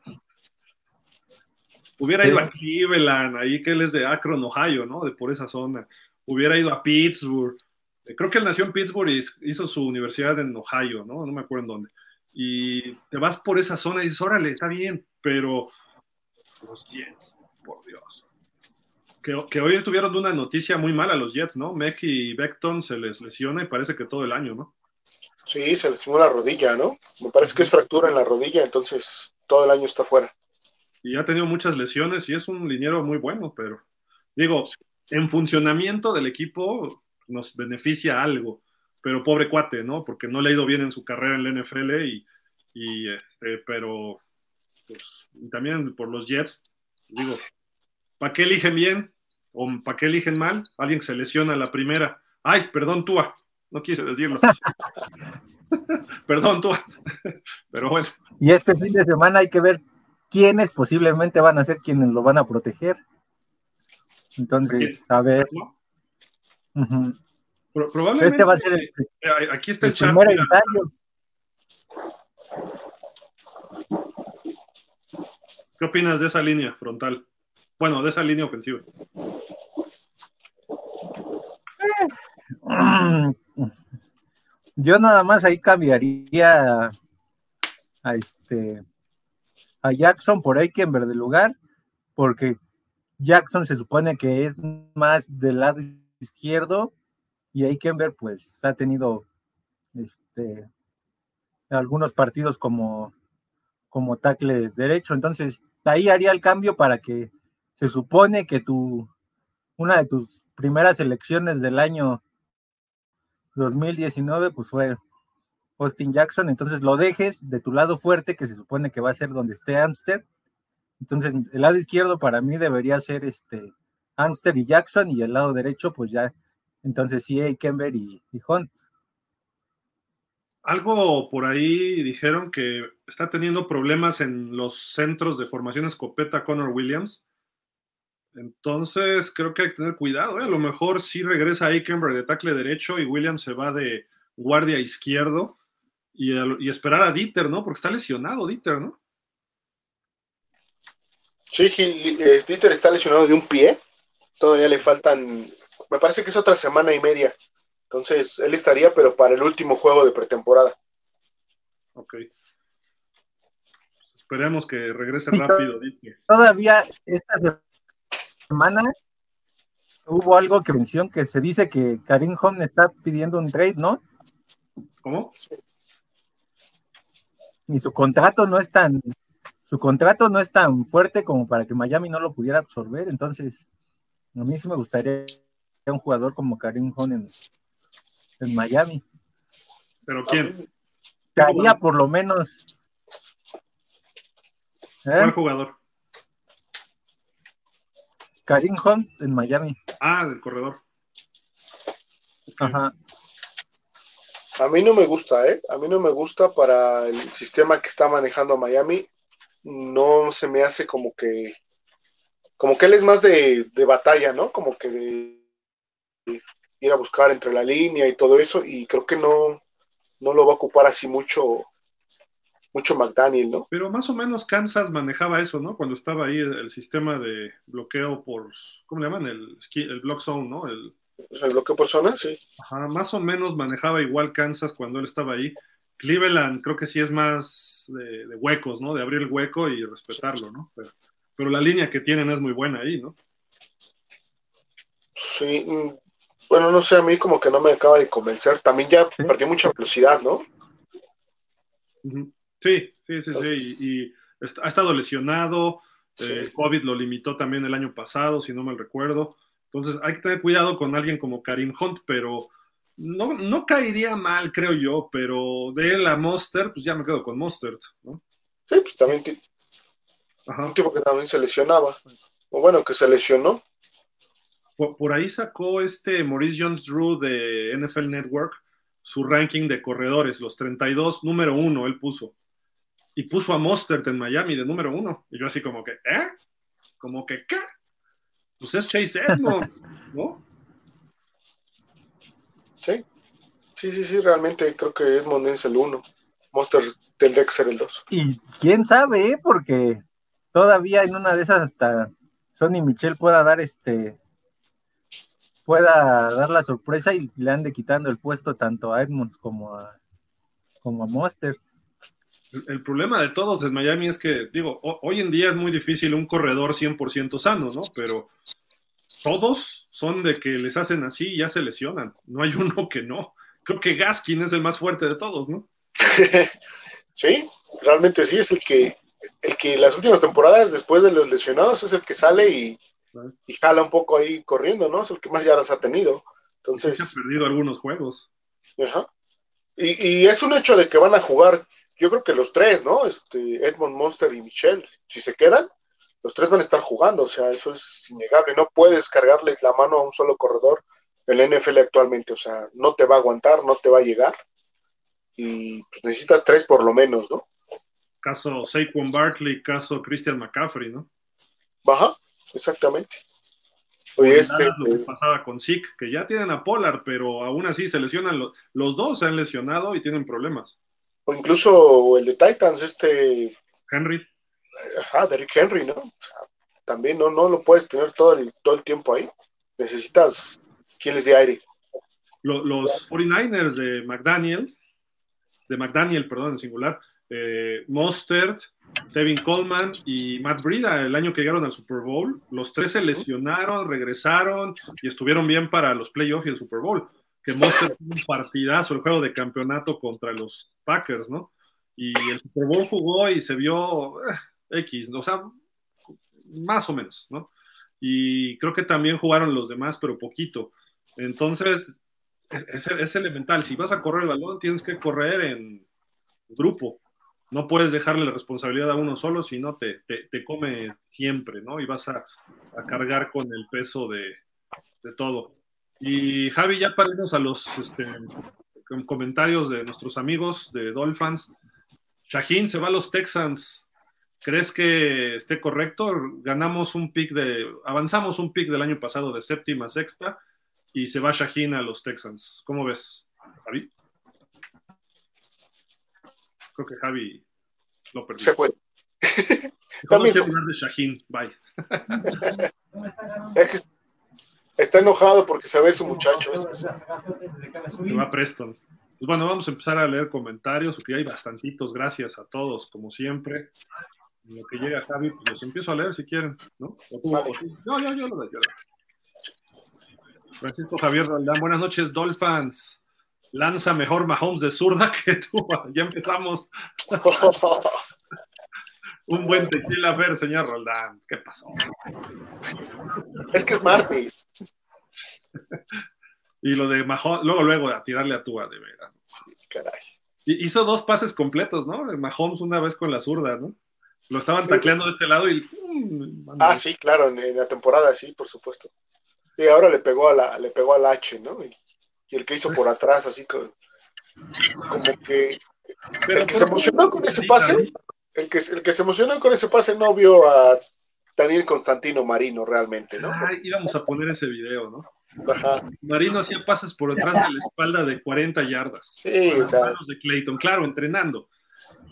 [1.98, 5.02] Hubiera ido a Cleveland, ahí que él es de Akron, Ohio, ¿no?
[5.02, 5.88] De por esa zona.
[6.26, 7.58] Hubiera ido a Pittsburgh.
[8.16, 11.26] Creo que él nació en Pittsburgh y hizo su universidad en Ohio, ¿no?
[11.26, 11.90] No me acuerdo en dónde
[12.34, 15.70] y te vas por esa zona y dices, órale, está bien, pero
[16.68, 18.26] los Jets, por Dios.
[19.30, 21.74] Que, que hoy tuvieron una noticia muy mala los Jets, ¿no?
[21.74, 24.76] Mech y Beckton se les lesiona y parece que todo el año, ¿no?
[25.46, 26.98] Sí, se lesionó la rodilla, ¿no?
[27.22, 30.34] Me parece que es fractura en la rodilla, entonces todo el año está fuera.
[31.04, 33.82] Y ha tenido muchas lesiones y es un liniero muy bueno, pero
[34.36, 34.64] digo,
[35.12, 38.64] en funcionamiento del equipo nos beneficia algo
[39.02, 40.04] pero pobre cuate, ¿no?
[40.04, 42.26] Porque no le ha ido bien en su carrera en la NFL y,
[42.74, 44.20] y este, pero
[44.88, 46.62] pues, también por los Jets,
[47.08, 47.38] digo,
[48.18, 49.14] ¿para qué eligen bien
[49.54, 50.64] o para qué eligen mal?
[50.78, 52.22] Alguien se lesiona la primera.
[52.44, 53.30] Ay, perdón, Tua,
[53.72, 54.40] no quise decirlo.
[56.28, 56.84] perdón, Tua,
[57.72, 58.08] pero bueno.
[58.40, 59.82] Y este fin de semana hay que ver
[60.30, 62.98] quiénes posiblemente van a ser quienes lo van a proteger.
[64.38, 65.48] Entonces, a ver
[67.74, 68.28] probablemente.
[68.28, 68.82] Este va a ser el,
[69.22, 70.16] eh, aquí está el, chat.
[75.78, 77.26] ¿Qué opinas de esa línea frontal?
[77.80, 78.82] Bueno, de esa línea ofensiva.
[84.76, 86.92] Yo nada más ahí cambiaría
[88.04, 88.84] a este
[89.82, 91.56] a Jackson por ahí que en verde lugar,
[92.16, 92.58] porque
[93.18, 94.58] Jackson se supone que es
[94.94, 95.80] más del lado
[96.20, 96.94] izquierdo
[97.54, 97.64] y
[97.94, 99.26] ver pues ha tenido
[99.94, 100.70] este
[101.70, 103.14] algunos partidos como
[103.88, 107.32] como tackle derecho, entonces ahí haría el cambio para que
[107.80, 109.08] se supone que tu
[109.78, 112.22] una de tus primeras elecciones del año
[113.56, 114.98] 2019 pues fue
[115.78, 119.16] Austin Jackson, entonces lo dejes de tu lado fuerte que se supone que va a
[119.16, 120.26] ser donde esté Amster.
[121.00, 123.72] Entonces, el lado izquierdo para mí debería ser este
[124.18, 126.34] Amster y Jackson y el lado derecho pues ya
[126.84, 128.70] entonces sí, Kember y, y Hunt.
[130.64, 136.70] Algo por ahí dijeron que está teniendo problemas en los centros de formación escopeta Connor
[136.70, 137.26] Williams.
[138.36, 140.40] Entonces creo que hay que tener cuidado.
[140.40, 140.44] ¿eh?
[140.44, 144.80] A lo mejor sí regresa Aikenberg de tackle derecho y Williams se va de guardia
[144.80, 145.58] izquierdo
[146.14, 147.64] y, y, esperar a Dieter, ¿no?
[147.64, 149.00] Porque está lesionado Dieter, ¿no?
[151.44, 153.78] Sí, eh, Dieter está lesionado de un pie.
[154.38, 155.48] Todavía le faltan
[155.90, 157.34] me parece que es otra semana y media.
[157.84, 160.74] Entonces, él estaría, pero para el último juego de pretemporada.
[161.94, 162.16] Ok.
[164.16, 165.80] Esperemos que regrese rápido.
[166.28, 167.62] Todavía esta
[168.50, 168.82] semana
[170.08, 174.02] hubo algo que mencionó que se dice que Karim Home está pidiendo un trade, ¿no?
[175.02, 175.32] ¿Cómo?
[177.68, 179.00] Y su contrato no es tan,
[179.66, 183.08] su contrato no es tan fuerte como para que Miami no lo pudiera absorber.
[183.08, 183.68] Entonces,
[184.36, 185.26] a mí sí me gustaría
[185.86, 187.30] un jugador como Karim Hunt
[188.40, 189.04] en, Miami.
[190.06, 190.70] ¿Pero quién?
[191.34, 192.66] Caería por lo menos.
[195.06, 195.12] ¿Eh?
[195.12, 195.79] ¿Cuál jugador?
[198.50, 199.78] Karim Hunt en Miami.
[200.00, 200.82] Ah, del corredor.
[202.60, 202.92] Ajá.
[204.58, 205.62] A mí no me gusta, ¿eh?
[205.70, 209.06] A mí no me gusta para el sistema que está manejando Miami.
[209.62, 211.54] No se me hace como que.
[212.58, 214.52] Como que él es más de, batalla, ¿no?
[214.52, 216.42] Como que de,
[216.80, 218.66] ir a buscar entre la línea y todo eso.
[218.66, 219.62] Y creo que no,
[220.22, 221.68] no lo va a ocupar así mucho
[222.74, 223.68] mucho McDaniel, ¿no?
[223.70, 225.76] Pero más o menos Kansas manejaba eso, ¿no?
[225.76, 228.52] Cuando estaba ahí el, sistema de bloqueo por,
[228.86, 229.28] ¿cómo le llaman?
[229.28, 230.68] El, el block zone, ¿no?
[230.68, 230.94] El,
[231.42, 232.38] el bloqueo por zona, sí.
[232.60, 235.54] Ajá, más o menos manejaba igual Kansas cuando él estaba ahí.
[235.98, 238.94] Cleveland creo que sí es más de, huecos, ¿no?
[238.94, 240.72] De abrir el hueco y respetarlo, ¿no?
[241.36, 243.16] Pero, la línea que tienen es muy buena ahí, ¿no?
[245.14, 245.94] Sí, mm,
[246.50, 248.60] bueno, no sé, a mí como que no me acaba de convencer.
[248.60, 250.42] También ya perdió mucha velocidad, ¿no?
[252.60, 253.90] Sí, sí, sí, sí.
[253.90, 254.14] Y,
[254.62, 255.82] ha estado lesionado.
[256.20, 259.38] Eh, COVID lo limitó también el año pasado, si no mal recuerdo.
[259.72, 262.50] Entonces hay que tener cuidado con alguien como Karim Hunt, pero
[262.98, 267.24] no, no caería mal, creo yo, pero de él a Monster, pues ya me quedo
[267.24, 268.22] con Monster, ¿no?
[268.68, 269.24] Sí, pues también
[270.58, 271.96] un tipo que también se lesionaba.
[272.50, 273.62] O bueno, que se lesionó.
[274.76, 278.54] Por, ahí sacó este Maurice Jones Drew de NFL Network
[279.02, 282.36] su ranking de corredores, los 32, número uno, él puso.
[283.20, 285.26] Y puso a Mostert en Miami de número uno.
[285.30, 286.30] Y yo así como que, ¿eh?
[286.98, 287.58] Como que, ¿qué?
[288.58, 289.70] pues es Chase Edmonds,
[290.14, 290.42] ¿no?
[292.76, 293.04] Sí,
[293.74, 296.02] sí, sí, sí, realmente creo que Edmond es el uno.
[296.54, 296.82] Monster
[297.18, 298.06] tendría que ser el dos.
[298.10, 299.38] Y quién sabe, ¿eh?
[299.44, 300.02] porque
[300.54, 302.10] todavía en una de esas hasta
[302.54, 304.18] Sonny Michel pueda dar este
[305.66, 310.00] pueda dar la sorpresa y le ande quitando el puesto tanto a Edmonds como a
[310.82, 311.60] como a Monster.
[312.52, 316.14] El, problema de todos en Miami es que, digo, hoy en día es muy difícil
[316.14, 317.82] un corredor 100% sano, ¿no?
[317.94, 318.28] Pero
[319.24, 322.16] todos son de que les hacen así y ya se lesionan.
[322.26, 323.36] No hay uno que no.
[323.64, 325.70] Creo que Gaskin es el más fuerte de todos, ¿no?
[327.14, 327.48] sí,
[327.84, 328.98] realmente sí, es el que,
[329.42, 332.80] el que las últimas temporadas, después de los lesionados, es el que sale y,
[333.46, 335.04] y jala un poco ahí corriendo, ¿no?
[335.04, 336.24] Es el que más yardas ha tenido.
[336.58, 336.98] Entonces.
[336.98, 338.32] Se ha perdido algunos juegos.
[338.84, 339.08] Ajá.
[339.76, 341.66] Y, y, es un hecho de que van a jugar
[342.00, 343.06] yo creo que los tres, ¿no?
[343.06, 345.68] Este, Edmond Monster y Michelle, si se quedan,
[346.24, 348.56] los tres van a estar jugando, o sea, eso es innegable.
[348.56, 350.84] No puedes cargarle la mano a un solo corredor
[351.28, 354.04] en la NFL actualmente, o sea, no te va a aguantar, no te va a
[354.04, 354.34] llegar,
[355.36, 357.48] y pues, necesitas tres por lo menos, ¿no?
[358.20, 361.10] Caso Saquon Barkley, caso Christian McCaffrey, ¿no?
[361.84, 362.14] Baja,
[362.54, 363.18] exactamente.
[364.18, 367.88] Oye, este, lo que pasaba con Zeke, que ya tienen a Pollard, pero aún así
[367.88, 370.80] se lesionan, los, los dos se han lesionado y tienen problemas
[371.30, 373.56] o incluso el de Titans, este
[373.92, 374.26] Henry.
[374.98, 376.12] Ajá, Derrick Henry, ¿no?
[376.86, 379.30] también no, no lo puedes tener todo el, todo el tiempo ahí.
[379.78, 380.60] Necesitas
[381.00, 381.60] quienes de aire.
[382.42, 384.68] Los, 49ers de McDaniel,
[385.68, 387.00] de McDaniel, perdón, en singular,
[387.30, 388.60] eh, Mostert,
[389.14, 393.02] Tevin Coleman y Matt Brida, el año que llegaron al Super Bowl, los tres se
[393.02, 394.74] lesionaron, regresaron
[395.04, 397.08] y estuvieron bien para los playoffs y el Super Bowl
[397.44, 401.48] que Monster un partidazo el juego de campeonato contra los Packers, ¿no?
[401.96, 405.42] Y el Super Bowl jugó y se vio eh, X, o sea,
[406.46, 407.50] más o menos, ¿no?
[408.00, 410.72] Y creo que también jugaron los demás, pero poquito.
[411.18, 412.00] Entonces,
[412.50, 413.64] es, elemental.
[413.64, 415.86] Si vas a correr el balón, tienes que correr en
[416.48, 417.02] grupo.
[417.52, 421.80] No puedes dejarle la responsabilidad a uno solo, sino te, te, come siempre, ¿no?
[421.80, 422.26] Y vas a,
[422.88, 424.24] cargar con el peso de,
[425.04, 425.59] de todo.
[426.00, 428.06] Y Javi, ya paremos a los este,
[429.06, 431.54] comentarios de nuestros amigos de Dolphins.
[432.24, 433.88] Shaheen se va a los Texans.
[434.40, 436.14] ¿Crees que esté correcto?
[436.42, 440.40] Ganamos un pick de, avanzamos un pick del año pasado de séptima a sexta
[440.94, 442.62] y se va Shaheen a los Texans.
[442.66, 443.26] ¿Cómo ves,
[443.66, 443.92] Javi?
[446.74, 447.44] Creo que Javi
[448.14, 448.46] lo perdió.
[448.46, 448.70] Se fue.
[450.10, 450.42] También se...
[450.42, 451.22] de Shaheen.
[451.28, 451.52] Bye.
[454.80, 456.52] Está enojado porque se ve su muchacho.
[456.56, 456.88] Se
[458.14, 458.78] va Preston.
[459.20, 461.92] Pues bueno, vamos a empezar a leer comentarios, porque hay bastantitos.
[461.92, 463.72] Gracias a todos, como siempre.
[464.48, 466.96] En lo que llega Javi, pues los empiezo a leer si quieren, ¿no?
[467.26, 468.62] No, yo, yo lo leo.
[470.54, 473.02] Francisco Javier Roldán, buenas noches, Dolphins.
[473.52, 475.68] Lanza mejor Mahomes de zurda que tú.
[475.94, 476.70] Ya empezamos.
[479.30, 481.22] Un buen tequila ver, señor Roldán.
[481.28, 481.68] ¿Qué pasó?
[483.54, 484.48] Es que es martes.
[486.62, 489.14] y lo de Mahón, luego, luego, a tirarle a Tua, de veras.
[489.70, 490.00] caray.
[490.46, 492.04] Hizo dos pases completos, ¿no?
[492.18, 493.76] Mahomes una vez con la zurda, ¿no?
[494.30, 495.70] Lo estaban tacleando de este lado y.
[496.60, 498.90] ah, sí, claro, en, la temporada, sí, por supuesto.
[499.58, 501.64] Y ahora le pegó a la, le pegó al H, ¿no?
[501.64, 501.76] Y,
[502.36, 503.74] el que hizo por atrás, así como
[505.26, 505.60] que.
[506.30, 507.92] el que se emocionó con ese pase,
[508.34, 510.80] el que, el que se emocionó con ese pase no vio a
[511.36, 513.30] Daniel Constantino Marino realmente, ¿no?
[513.30, 515.04] Ah, íbamos a poner ese video, ¿no?
[516.02, 519.12] Marino hacía pases por detrás de la espalda de 40 yardas.
[519.16, 519.94] Sí, o sea.
[520.08, 521.50] de Clayton, claro, entrenando.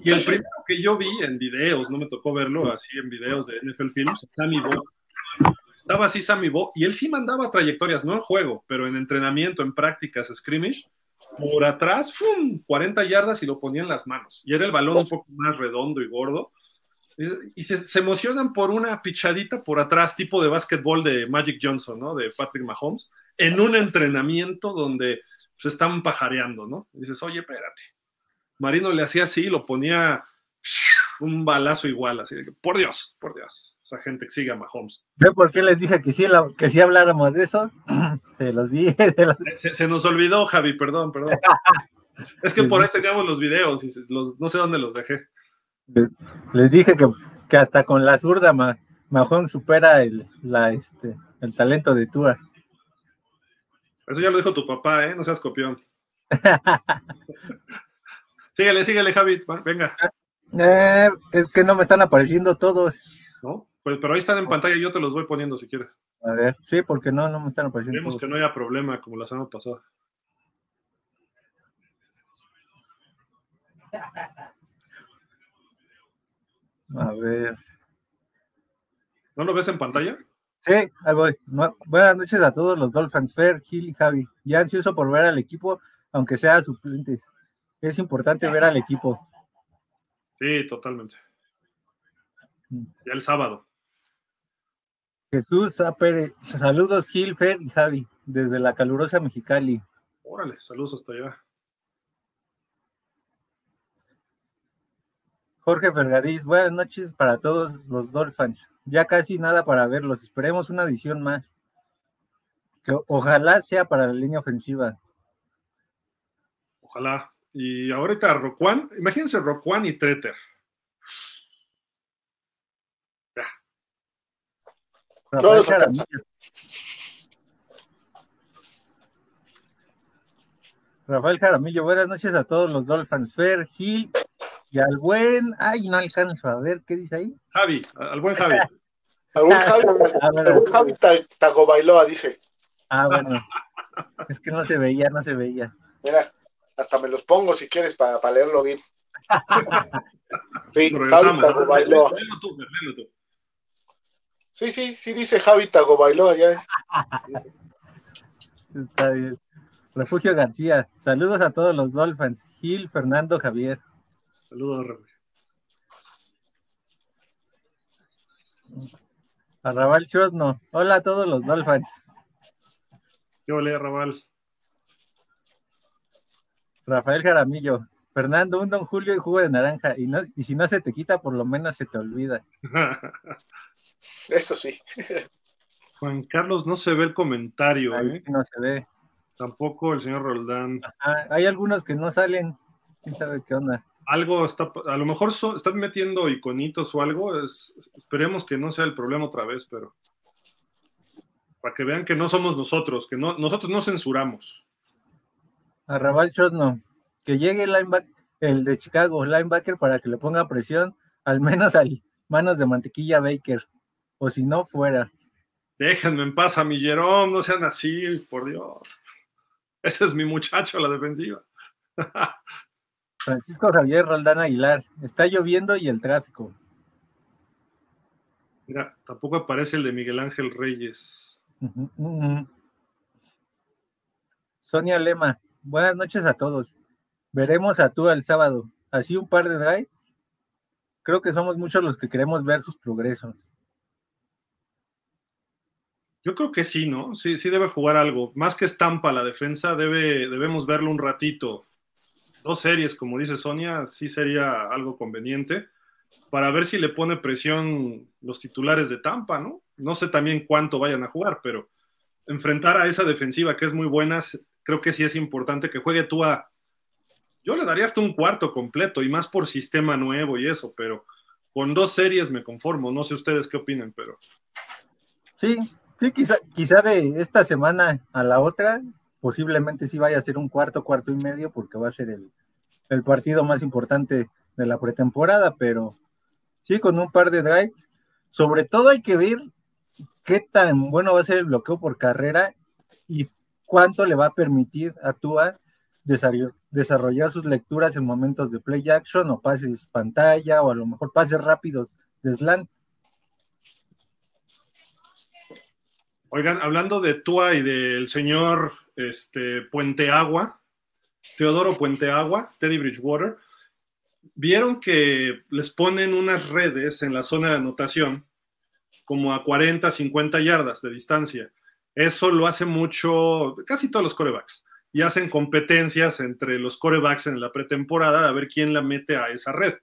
[0.03, 3.45] Y el primero que yo vi en videos, no me tocó verlo así en videos
[3.47, 4.83] de NFL Films, Sammy Bo.
[5.79, 9.61] Estaba así Sammy Bo, y él sí mandaba trayectorias, no en juego, pero en entrenamiento,
[9.61, 10.85] en prácticas, scrimmage,
[11.37, 12.61] por atrás, ¡fum!
[12.65, 14.41] 40 yardas y lo ponía en las manos.
[14.45, 16.51] Y era el balón un poco más redondo y gordo.
[17.55, 22.13] Y se, emocionan por una pichadita por atrás, tipo de básquetbol de Magic Johnson, ¿no?
[22.13, 25.21] De Patrick Mahomes, en un entrenamiento donde
[25.57, 26.87] se están pajareando, ¿no?
[26.93, 27.81] dices, oye, espérate.
[28.59, 30.23] Marino le hacía así, lo ponía
[31.19, 34.55] un balazo igual, así de que, por Dios, por Dios, esa gente que sigue a
[34.55, 35.05] Mahomes.
[35.15, 36.27] ¿Ve por qué les dije que sí,
[36.57, 37.71] que sí habláramos de eso?
[38.37, 38.95] Se los dije.
[39.57, 41.37] Se, nos olvidó, Javi, perdón, perdón.
[42.43, 45.27] es que por ahí teníamos los videos y no sé dónde los dejé.
[46.53, 48.53] Les dije que, hasta con la zurda
[49.09, 52.37] Mahomes supera el, la, este, el talento de Tua.
[54.05, 55.15] Eso ya lo dijo tu papá, ¿eh?
[55.15, 55.81] No seas copión.
[58.53, 59.39] síguele, síguele, Javi.
[59.63, 59.95] Venga.
[60.59, 62.99] Eh, es que no me están apareciendo todos.
[63.43, 63.67] ¿No?
[63.83, 65.89] Pues, pero ahí están en pantalla, yo te los voy poniendo si quieres.
[66.23, 67.99] A ver, sí, porque no, no me están apareciendo.
[67.99, 69.81] Vemos que no haya problema como la semana pasada.
[76.95, 77.57] A ver.
[79.35, 80.17] ¿No lo ves en pantalla?
[80.61, 81.37] Sí, ahí voy.
[81.85, 84.25] buenas noches a todos los Dolphins, Fer, Gil y Javi.
[84.43, 85.79] Ya ansioso por ver al equipo,
[86.11, 87.21] aunque sea suplentes.
[87.81, 89.19] Es importante ver al equipo.
[90.35, 91.15] Sí, totalmente.
[92.69, 93.65] Ya el sábado.
[95.31, 99.81] Jesús Pérez, saludos Gil, Fer y Javi, desde la calurosa Mexicali.
[100.23, 101.43] Órale, saludos hasta allá.
[105.67, 108.65] Jorge Fergadís, buenas noches para todos los Dolphins.
[108.85, 110.23] Ya casi nada para verlos.
[110.23, 111.53] Esperemos una edición más.
[112.85, 114.97] Que ojalá sea para la línea ofensiva.
[116.79, 117.33] Ojalá.
[117.51, 120.35] Y ahorita Roquan, imagínense Roquan y Treter.
[123.35, 123.43] Ya.
[125.31, 126.03] Rafael Jaramillo.
[131.07, 133.33] Rafael Jaramillo, buenas noches a todos los Dolphins.
[133.33, 134.11] Fer, Gil
[134.69, 137.35] y al buen, ay, no alcanzo a ver, ¿qué dice ahí?
[137.49, 138.57] Javi, al buen Javi.
[139.33, 139.83] al buen Javi,
[140.21, 140.93] al buen Javi
[141.37, 142.39] Tagobailoa dice.
[142.89, 143.45] Ah, bueno.
[144.29, 145.75] Es que no se veía, no se veía.
[146.03, 146.31] Mira,
[146.75, 148.79] hasta me los pongo si quieres para leerlo bien.
[150.73, 152.11] sí, Javi Tagobailoa.
[154.57, 155.65] Sí, sí, sí dice Javi.
[158.75, 159.39] Está bien.
[159.93, 162.43] Refugio García, saludos a todos los Dolphins.
[162.59, 163.79] Gil, Fernando, Javier.
[164.31, 165.07] Saludos, Raúl.
[169.61, 170.59] A Raval no.
[170.71, 171.87] Hola a todos los Dolphins.
[173.45, 174.23] ¿Qué ole, Raval?
[176.87, 177.87] Rafael Jaramillo.
[178.11, 179.93] Fernando, un don Julio y jugo de naranja.
[179.95, 182.43] Y, no, y si no se te quita, por lo menos se te olvida.
[184.29, 184.77] Eso sí.
[185.99, 187.99] Juan Carlos, no se ve el comentario.
[187.99, 188.23] ¿eh?
[188.27, 188.87] No se ve.
[189.35, 190.81] Tampoco el señor Roldán.
[191.29, 192.57] hay algunos que no salen.
[193.01, 193.85] ¿Quién sabe qué onda?
[194.07, 198.95] algo está, a lo mejor están metiendo iconitos o algo, esperemos que no sea el
[198.95, 199.95] problema otra vez, pero
[201.59, 204.65] para que vean que no somos nosotros, que no, nosotros no censuramos.
[205.87, 206.81] Arrabal no,
[207.23, 207.75] que llegue el,
[208.39, 210.95] el de Chicago, linebacker, para que le ponga presión,
[211.25, 213.67] al menos al manos de mantequilla Baker,
[214.17, 215.11] o si no, fuera.
[215.79, 218.81] Déjenme en paz a mi Jerome, no sean así, por Dios.
[219.81, 221.43] Ese es mi muchacho, la defensiva.
[223.19, 226.53] Francisco Javier Roldán Aguilar, está lloviendo y el tráfico.
[228.65, 231.39] Mira, tampoco aparece el de Miguel Ángel Reyes.
[234.59, 236.77] Sonia Lema, buenas noches a todos.
[237.31, 238.69] Veremos a tú el sábado.
[238.91, 239.89] Así un par de drive.
[241.03, 243.45] Creo que somos muchos los que queremos ver sus progresos.
[246.27, 247.15] Yo creo que sí, ¿no?
[247.15, 248.33] Sí, sí debe jugar algo.
[248.35, 251.69] Más que estampa la defensa, debe, debemos verlo un ratito
[252.43, 255.69] dos series, como dice Sonia, sí sería algo conveniente
[256.29, 259.61] para ver si le pone presión los titulares de Tampa, ¿no?
[259.77, 261.69] No sé también cuánto vayan a jugar, pero
[262.25, 264.19] enfrentar a esa defensiva que es muy buena,
[264.63, 266.51] creo que sí es importante que juegue tú a...
[267.41, 271.05] Yo le daría hasta un cuarto completo y más por sistema nuevo y eso, pero
[271.53, 272.91] con dos series me conformo.
[272.91, 274.17] No sé ustedes qué opinan, pero.
[275.37, 275.57] Sí,
[275.99, 278.81] sí, quizá, quizá de esta semana a la otra,
[279.19, 282.31] posiblemente sí vaya a ser un cuarto, cuarto y medio, porque va a ser el,
[282.89, 285.97] el partido más importante de la pretemporada, pero
[286.61, 287.87] sí, con un par de drives.
[288.29, 289.37] Sobre todo hay que ver
[290.23, 292.53] qué tan bueno va a ser el bloqueo por carrera
[293.07, 293.29] y
[293.65, 295.59] cuánto le va a permitir a Tua
[296.71, 301.11] desarrollar sus lecturas en momentos de play action o pases pantalla o a lo mejor
[301.13, 301.93] pases rápidos
[302.23, 302.69] de slant.
[306.29, 310.61] Oigan, hablando de Tua y del señor este, Puente Agua,
[311.37, 313.37] Teodoro Puente Agua, Teddy Bridgewater,
[314.35, 318.27] vieron que les ponen unas redes en la zona de anotación
[319.05, 321.51] como a 40, 50 yardas de distancia.
[321.95, 324.65] Eso lo hace mucho, casi todos los corebacks.
[324.91, 329.29] Y hacen competencias entre los corebacks en la pretemporada a ver quién la mete a
[329.29, 329.75] esa red.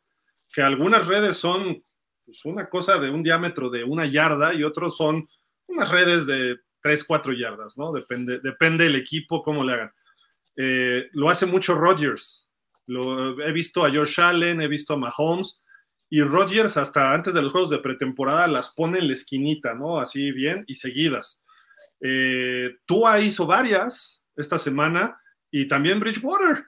[0.53, 1.83] Que algunas redes son
[2.25, 5.29] pues, una cosa de un diámetro de una yarda y otros son
[5.75, 7.93] unas redes de 3, 4 yardas, ¿no?
[7.93, 9.93] Depende, depende del equipo, cómo le hagan.
[10.57, 12.49] Eh, lo hace mucho Rodgers.
[12.87, 15.63] Lo, he visto a George Allen, he visto a Mahomes
[16.11, 19.99] y Rodgers hasta antes de los juegos de pretemporada las pone en la esquinita, ¿no?
[19.99, 21.43] Así bien y seguidas.
[22.01, 25.19] Eh, Tua hizo varias esta semana
[25.51, 26.67] y también Bridgewater.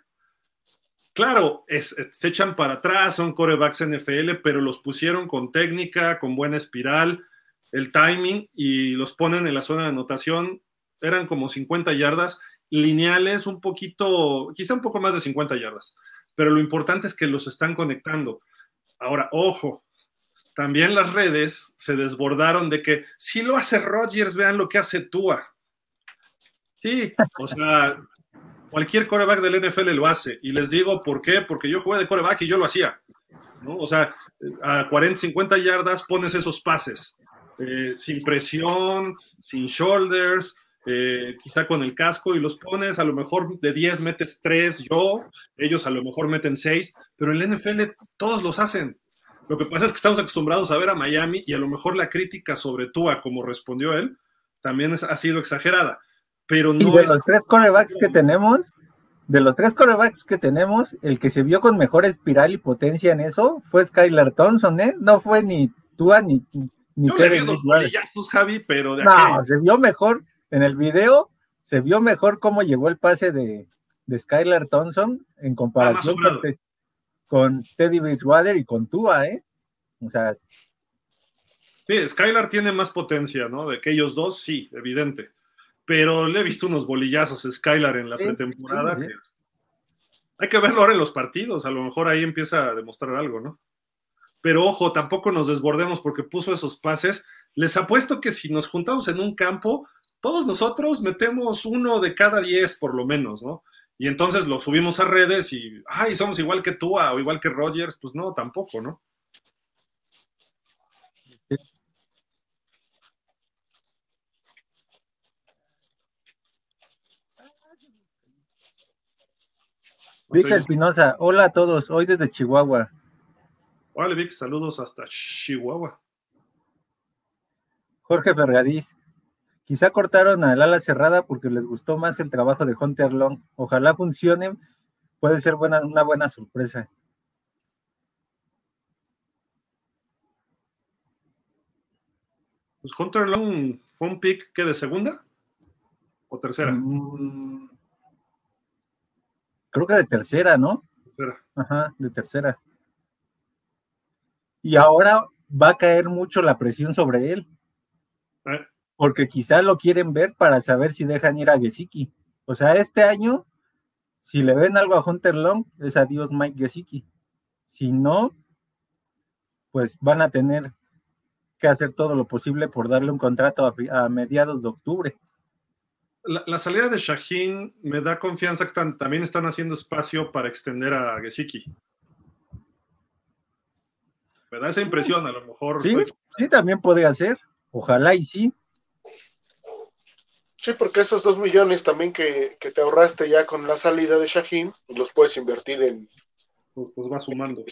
[1.12, 6.59] Claro, se echan para atrás, son corebacks NFL, pero los pusieron con técnica, con buena
[6.59, 7.24] espiral,
[7.73, 10.62] el timing y los ponen en la zona de anotación.
[11.01, 12.39] Eran como 50 yardas
[12.71, 15.95] lineales, un poquito, quizá un poco más de 50 yardas,
[16.35, 18.41] pero lo importante es que los están conectando.
[18.99, 19.85] Ahora, ojo,
[20.55, 25.01] también las redes se desbordaron de que si lo hace Rodgers, vean lo que hace
[25.01, 25.47] Tua.
[26.77, 28.01] Sí, o sea,
[28.71, 30.39] cualquier coreback del NFL lo hace.
[30.43, 33.01] Y les digo por qué, porque yo jugué de coreback y yo lo hacía.
[33.62, 33.77] ¿no?
[33.77, 34.14] O sea,
[34.62, 37.17] a 40, 50 yardas pones esos pases,
[37.59, 40.54] eh, sin presión, sin shoulders,
[40.88, 44.84] eh, quizá con el casco y los pones, a lo mejor de 10 metes 3
[44.88, 45.24] yo,
[45.57, 47.82] ellos a lo mejor meten 6, pero en la NFL
[48.16, 48.96] todos los hacen.
[49.48, 51.96] Lo que pasa es que estamos acostumbrados a ver a Miami y a lo mejor
[51.96, 54.16] la crítica sobre Tua, como respondió él,
[54.61, 55.98] también ha sido exagerada.
[56.46, 58.61] Pero no y de los tres corebacks que tenemos,
[59.26, 63.12] de los tres corebacks que tenemos, el que se vio con mejor espiral y potencia
[63.12, 64.94] en eso fue Skylar Thompson, ¿eh?
[65.00, 66.44] No fue ni Tua ni,
[66.97, 67.11] ni
[68.30, 71.30] Javi, pero de No, se vio mejor en el video,
[71.61, 73.68] se vio mejor cómo llegó el pase de,
[74.07, 76.40] de Skylar Thompson en comparación con,
[77.26, 79.44] con Teddy Bridgewater y con Tua, ¿eh?
[80.01, 80.36] O sea.
[81.86, 83.68] Sí, Skylar tiene más potencia, ¿no?
[83.68, 85.30] De que ellos dos, sí, evidente.
[85.84, 88.99] Pero le he visto unos bolillazos a Skylar en la pretemporada.
[90.38, 93.40] Hay que verlo ahora en los partidos, a lo mejor ahí empieza a demostrar algo,
[93.40, 93.59] ¿no?
[94.47, 97.24] Pero ojo, tampoco nos desbordemos porque puso esos pases.
[97.57, 99.88] Les apuesto que si nos juntamos en un campo,
[100.20, 103.64] todos nosotros metemos uno de cada diez por lo menos, ¿no?
[103.99, 107.49] y entonces lo subimos a redes y, ay, somos igual que tú o igual que
[107.49, 109.03] Rogers, pues no, tampoco, ¿no?
[120.28, 122.92] Vic Espinosa, hola a todos, hoy desde Chihuahua.
[123.99, 125.99] Hola Vic, saludos hasta Chihuahua.
[128.03, 128.94] Jorge Fergadís,
[129.64, 133.40] Quizá cortaron al ala cerrada porque les gustó más el trabajo de Hunter Long.
[133.55, 134.55] Ojalá funcione,
[135.18, 136.90] puede ser buena, una buena sorpresa.
[142.82, 145.24] Pues Hunter Long fue un pick que de segunda
[146.28, 146.70] o tercera.
[146.70, 147.70] Mm,
[149.70, 150.84] creo que de tercera, ¿no?
[151.16, 151.42] Tercera.
[151.55, 152.61] Ajá, de tercera.
[154.67, 157.49] Y ahora va a caer mucho la presión sobre él.
[158.47, 162.12] Eh porque quizá lo quieren ver para saber si dejan ir a Gesicki.
[162.47, 163.47] O sea, este año,
[164.21, 167.05] si le ven algo a Hunter Long, es adiós Mike Gesicki.
[167.67, 168.35] Si no,
[169.71, 170.73] pues van a tener
[171.59, 175.17] que hacer todo lo posible por darle un contrato a, mediados de octubre.
[176.25, 181.21] La, salida de Shaheen me da confianza que también están haciendo espacio para extender a
[181.21, 181.64] Gesicki.
[184.51, 185.80] Me da esa impresión, a lo mejor.
[185.80, 185.94] Sí,
[186.36, 187.38] sí, también puede hacer.
[187.70, 188.55] Ojalá y sí.
[190.57, 194.72] Sí, porque esos dos millones también que, te ahorraste ya con la salida de Shaheen,
[194.86, 196.09] pues los puedes invertir en.
[196.74, 197.64] Pues, pues vas sumando.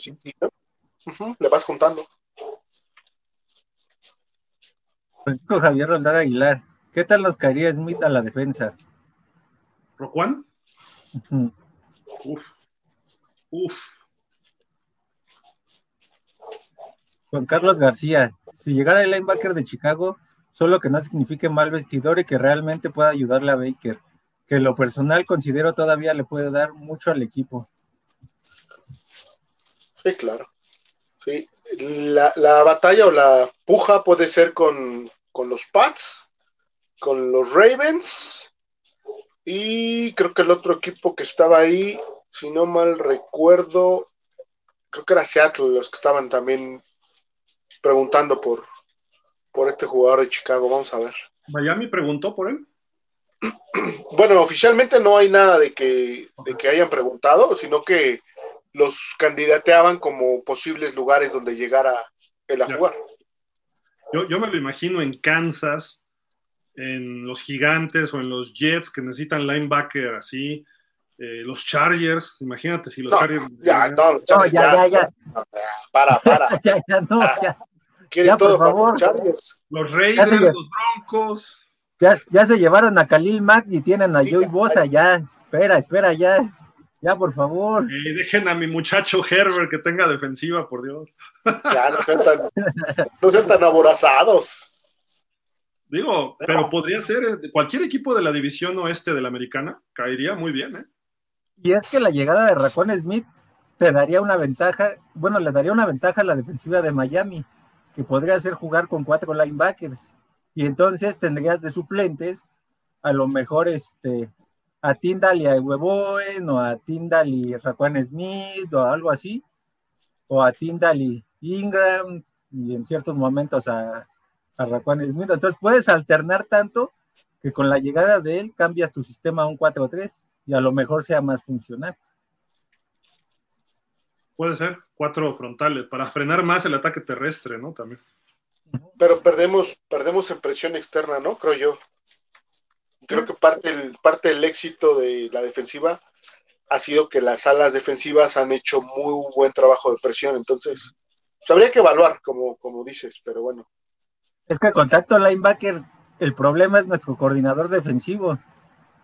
[1.39, 2.07] le vas juntando.
[5.25, 6.62] Francisco Javier Roldán Aguilar,
[6.93, 8.77] ¿qué tal nos caería Smith a la defensa?
[9.97, 10.45] ¿Roquan?
[12.25, 12.45] Uf.
[13.51, 14.04] Uf.
[17.35, 20.18] Juan Carlos García, si llegara el linebacker de Chicago,
[20.53, 23.99] solo que no signifique mal vestidor y que realmente pueda ayudarle a Baker,
[24.47, 27.68] que lo personal considero todavía le puede dar mucho al equipo.
[30.01, 30.49] Sí, claro.
[31.24, 31.49] Sí.
[31.80, 36.30] La, la batalla o la puja puede ser con, con los Pats,
[37.01, 38.55] con los Ravens
[39.45, 41.99] y creo que el otro equipo que estaba ahí,
[42.30, 44.12] si no mal recuerdo,
[44.89, 46.80] creo que era Seattle los que estaban también
[47.85, 48.64] preguntando por,
[49.53, 50.70] por este jugador de Chicago.
[50.70, 51.14] Vamos a ver.
[51.49, 52.66] ¿Miami preguntó por él?
[54.16, 58.20] Bueno, oficialmente no hay nada de que, de que hayan preguntado, sino que
[58.72, 61.93] los candidateaban como posibles lugares donde llegara
[62.47, 62.95] él a jugar.
[64.12, 66.05] Yo, yo, me lo imagino en Kansas,
[66.76, 70.64] en los Gigantes o en los Jets que necesitan linebacker así.
[71.18, 73.47] Eh, los Chargers, imagínate si los no, Chargers.
[73.61, 75.45] Ya, no, los Chargers, ya, ya, ya, ya.
[75.91, 76.49] Para, para.
[76.62, 77.59] ya, ya, no, ya.
[78.15, 78.91] Quieren Ya, por todo para favor.
[78.93, 79.62] los Chargers.
[79.71, 80.53] Los Raiders, se- los
[80.95, 81.75] Broncos.
[82.01, 84.51] Ya, ya se llevaron a Khalil Mack y tienen a Sí, Joey ya.
[84.51, 85.15] Bosa, ya.
[85.45, 86.53] Espera, espera, ya.
[87.01, 87.85] Ya, por favor.
[87.91, 91.15] Eh, dejen a mi muchacho Herbert que tenga defensiva, por Dios.
[91.45, 92.41] Ya no sean tan,
[93.21, 94.71] no sean tan aborazados.
[95.89, 100.35] Digo, pero podría ser eh, cualquier equipo de la división oeste de la americana, caería
[100.35, 100.85] muy bien, ¿eh?
[101.62, 103.27] Y es que la llegada de Racón Smith
[103.77, 107.45] te daría una ventaja, bueno, le daría una ventaja a la defensiva de Miami,
[107.95, 110.01] que podría hacer jugar con cuatro linebackers.
[110.55, 112.45] Y entonces tendrías de suplentes
[113.03, 114.31] a lo mejor este
[114.81, 119.43] a Tyndall y a Weboen, o a Tyndall y Raquan Smith, o algo así,
[120.27, 124.07] o a Tyndall y Ingram, y en ciertos momentos a,
[124.59, 125.31] a Raquan Smith.
[125.31, 126.93] Entonces puedes alternar tanto
[127.43, 130.11] que con la llegada de él cambias tu sistema a un 4-3
[130.47, 131.97] y a lo mejor sea más funcional.
[134.37, 137.72] Puede ser cuatro frontales para frenar más el ataque terrestre, ¿no?
[137.72, 138.01] También.
[138.99, 141.37] Pero perdemos, perdemos en presión externa, ¿no?
[141.37, 141.78] Creo yo.
[143.07, 146.01] Creo que parte del, parte del éxito de la defensiva
[146.70, 150.37] ha sido que las alas defensivas han hecho muy buen trabajo de presión.
[150.37, 150.95] Entonces,
[151.39, 153.68] pues, habría que evaluar, como, como dices, pero bueno.
[154.49, 155.82] Es que el contacto linebacker,
[156.18, 158.39] el problema es nuestro coordinador defensivo.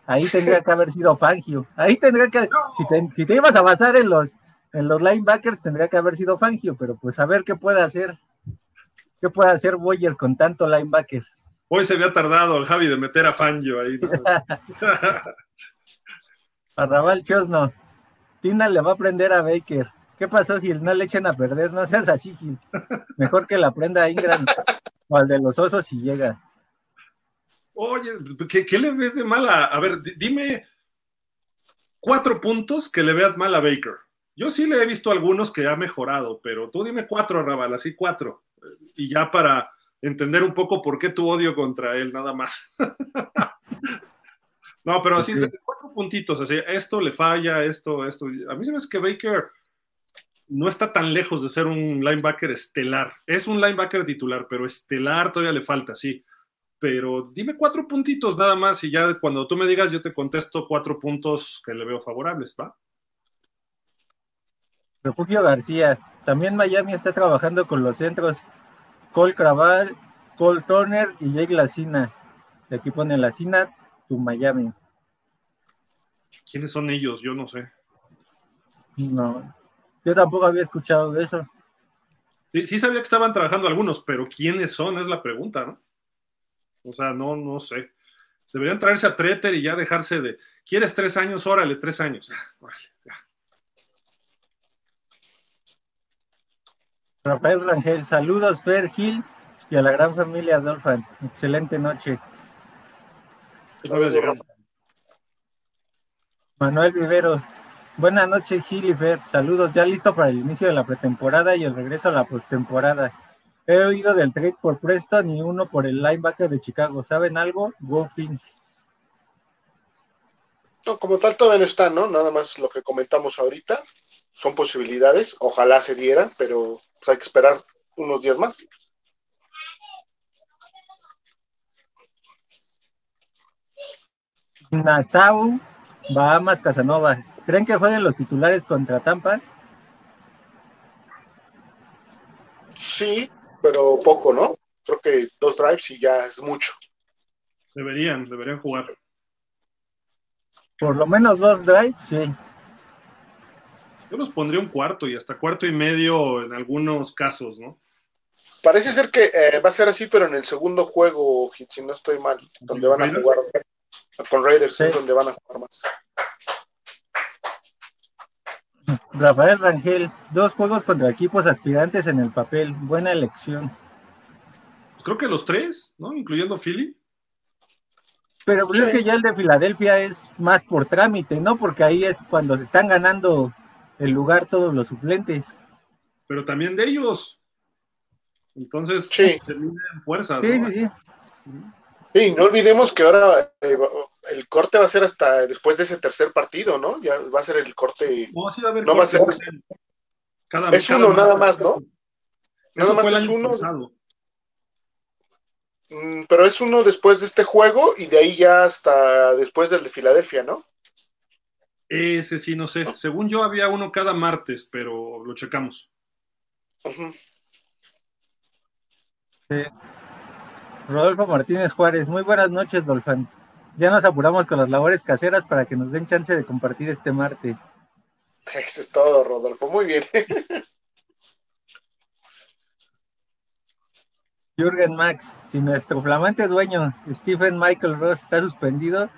[0.07, 1.67] Ahí tendría que haber sido Fangio.
[1.77, 4.35] Ahí tendría que, si te, si te ibas a basar en los,
[4.73, 8.19] en los linebackers, tendría que haber sido Fangio, pero pues a ver qué puede hacer.
[9.21, 11.23] ¿Qué puede hacer Boyer con tanto linebacker?
[11.69, 13.99] Hoy se había tardado el Javi de meter a Fangio ahí.
[13.99, 14.11] ¿no?
[16.77, 17.73] Arrabal Chosno.
[18.41, 19.89] Tina le va a aprender a Baker.
[20.19, 20.83] ¿Qué pasó, Gil?
[20.83, 22.59] No le echen a perder, no seas así, Gil.
[23.17, 24.45] Mejor que la aprenda a Ingram
[25.09, 26.41] o al de los osos si llega.
[27.75, 28.11] Oye,
[28.49, 29.65] ¿qué, qué le ves de mal a.?
[29.67, 30.67] A ver, di- dime
[31.99, 33.95] cuatro puntos que le veas mal a Baker.
[34.41, 37.95] Yo sí le he visto algunos que ha mejorado, pero tú dime cuatro, Raval, así
[37.95, 38.45] cuatro.
[38.97, 42.75] Y ya para entender un poco por qué tu odio contra él, nada más.
[44.85, 48.25] no, pero así, cuatro puntitos, así, esto le falla, esto, esto.
[48.49, 49.51] A mí se me hace que Baker
[50.49, 53.13] no está tan lejos de ser un linebacker estelar.
[53.27, 56.25] Es un linebacker titular, pero estelar todavía le falta, sí.
[56.79, 60.67] Pero dime cuatro puntitos nada más y ya cuando tú me digas yo te contesto
[60.67, 62.75] cuatro puntos que le veo favorables, ¿va?
[65.03, 65.99] Refugio García.
[66.25, 68.39] También Miami está trabajando con los centros
[69.13, 69.97] Cole Craval,
[70.37, 72.13] Cole Turner y Jake Lacina.
[72.71, 73.75] Y aquí pone Lacina,
[74.09, 74.73] tu Miami.
[76.51, 77.21] ¿Quiénes son ellos?
[77.23, 77.71] Yo no sé.
[78.97, 79.55] No,
[80.05, 81.47] yo tampoco había escuchado de eso.
[82.53, 84.99] Sí, sí sabía que estaban trabajando algunos, pero ¿quiénes son?
[84.99, 85.81] Es la pregunta, ¿no?
[86.83, 87.93] O sea, no, no sé.
[88.53, 90.39] Deberían traerse a Treter y ya dejarse de.
[90.67, 91.47] ¿Quieres tres años?
[91.47, 92.31] Órale, tres años.
[92.35, 93.15] Ah, órale, ya.
[97.23, 99.23] Rafael Rangel, saludos Fer Gil
[99.69, 101.07] y a la gran familia Dolphin.
[101.23, 102.19] Excelente noche.
[103.83, 104.43] Llegando.
[106.59, 107.43] Manuel Vivero,
[107.99, 109.21] buenas noches Gil y Fer.
[109.31, 113.13] Saludos, ya listo para el inicio de la pretemporada y el regreso a la postemporada.
[113.67, 117.05] He oído del trade por Preston y uno por el linebacker de Chicago.
[117.05, 117.75] ¿Saben algo?
[117.81, 118.55] Go Fins.
[120.87, 122.07] No, como tal todavía no está, ¿no?
[122.07, 123.79] Nada más lo que comentamos ahorita.
[124.31, 127.63] Son posibilidades, ojalá se dieran, pero pues, hay que esperar
[127.97, 128.65] unos días más.
[134.71, 135.59] Nassau,
[136.15, 137.25] Bahamas, Casanova.
[137.45, 139.41] ¿Creen que jueguen los titulares contra Tampa?
[142.75, 143.31] Sí,
[143.61, 144.57] pero poco, ¿no?
[144.85, 146.73] Creo que dos drives y ya es mucho.
[147.75, 148.87] Deberían, deberían jugar.
[150.79, 152.35] Por lo menos dos drives, sí.
[154.11, 157.79] Yo los pondría un cuarto y hasta cuarto y medio en algunos casos, ¿no?
[158.63, 161.93] Parece ser que eh, va a ser así, pero en el segundo juego, si no
[161.93, 163.39] estoy mal, donde van a jugar
[164.29, 165.83] con Raiders, es donde van a jugar más.
[169.13, 172.73] Rafael Rangel, dos juegos contra equipos aspirantes en el papel.
[172.73, 173.75] Buena elección.
[175.05, 176.13] Creo que los tres, ¿no?
[176.13, 176.97] Incluyendo Philly.
[178.45, 181.57] Pero creo que ya el de Filadelfia es más por trámite, ¿no?
[181.57, 183.53] Porque ahí es cuando se están ganando
[184.01, 185.45] el lugar todos los suplentes.
[186.27, 187.39] Pero también de ellos.
[188.57, 190.41] Entonces se miden fuerzas.
[190.43, 190.87] Sí, sí, sí.
[192.13, 193.79] Y no olvidemos que ahora eh,
[194.33, 197.01] el corte va a ser hasta después de ese tercer partido, ¿no?
[197.01, 198.29] Ya va a ser el corte.
[198.35, 199.23] No, sí va a haber no va a ser.
[200.73, 201.83] es uno nada más, ¿no?
[202.75, 203.53] Nada más es uno.
[205.91, 209.85] Mm, pero es uno después de este juego y de ahí ya hasta después del
[209.85, 210.65] de Filadelfia, ¿no?
[211.91, 212.87] Ese sí, no sé.
[212.87, 215.91] Según yo había uno cada martes, pero lo checamos.
[220.89, 223.29] Rodolfo Martínez Juárez, muy buenas noches, Dolfán.
[223.77, 227.11] Ya nos apuramos con las labores caseras para que nos den chance de compartir este
[227.11, 227.57] martes.
[228.55, 229.69] Eso es todo, Rodolfo.
[229.69, 230.05] Muy bien.
[234.57, 239.11] Jürgen Max, si nuestro flamante dueño Stephen Michael Ross está suspendido,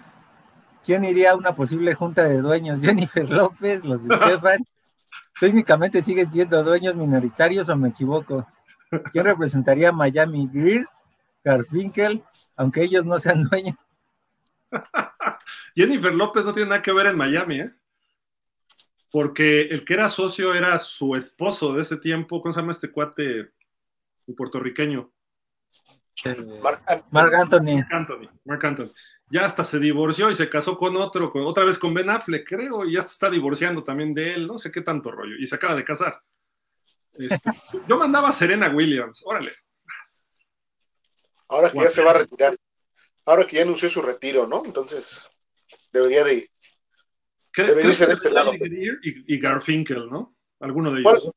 [0.85, 2.81] ¿quién iría a una posible junta de dueños?
[2.83, 4.67] Jennifer López, los Stefan.
[5.41, 8.47] Técnicamente siguen siendo dueños minoritarios o me equivoco.
[9.11, 10.49] ¿Quién representaría a Miami?
[10.53, 10.87] Greer,
[11.43, 12.23] Garfinkel,
[12.57, 13.77] aunque ellos no sean dueños.
[15.75, 17.73] Jennifer López no tiene nada que ver en Miami, ¿eh?
[19.11, 22.91] Porque el que era socio era su esposo de ese tiempo, ¿cómo se llama este
[22.91, 23.53] cuate
[24.37, 25.11] puertorriqueño?
[27.11, 27.85] Mark, Anthony.
[28.45, 28.91] Mark Anthony.
[29.33, 32.47] Ya hasta se divorció y se casó con otro, con, otra vez con Ben Affleck,
[32.47, 35.47] creo, y ya se está divorciando también de él, no sé qué tanto rollo, y
[35.47, 36.21] se acaba de casar.
[37.15, 37.51] Este,
[37.89, 39.53] yo mandaba a Serena Williams, órale.
[41.49, 42.57] Ahora que ya se va a retirar,
[43.25, 44.63] ahora que ya anunció su retiro, ¿no?
[44.67, 45.27] Entonces,
[45.93, 46.51] debería de,
[47.57, 48.53] debería ser este lado.
[48.55, 50.35] Y, Garfinkel, ¿no?
[50.61, 51.31] Alguno de ellos.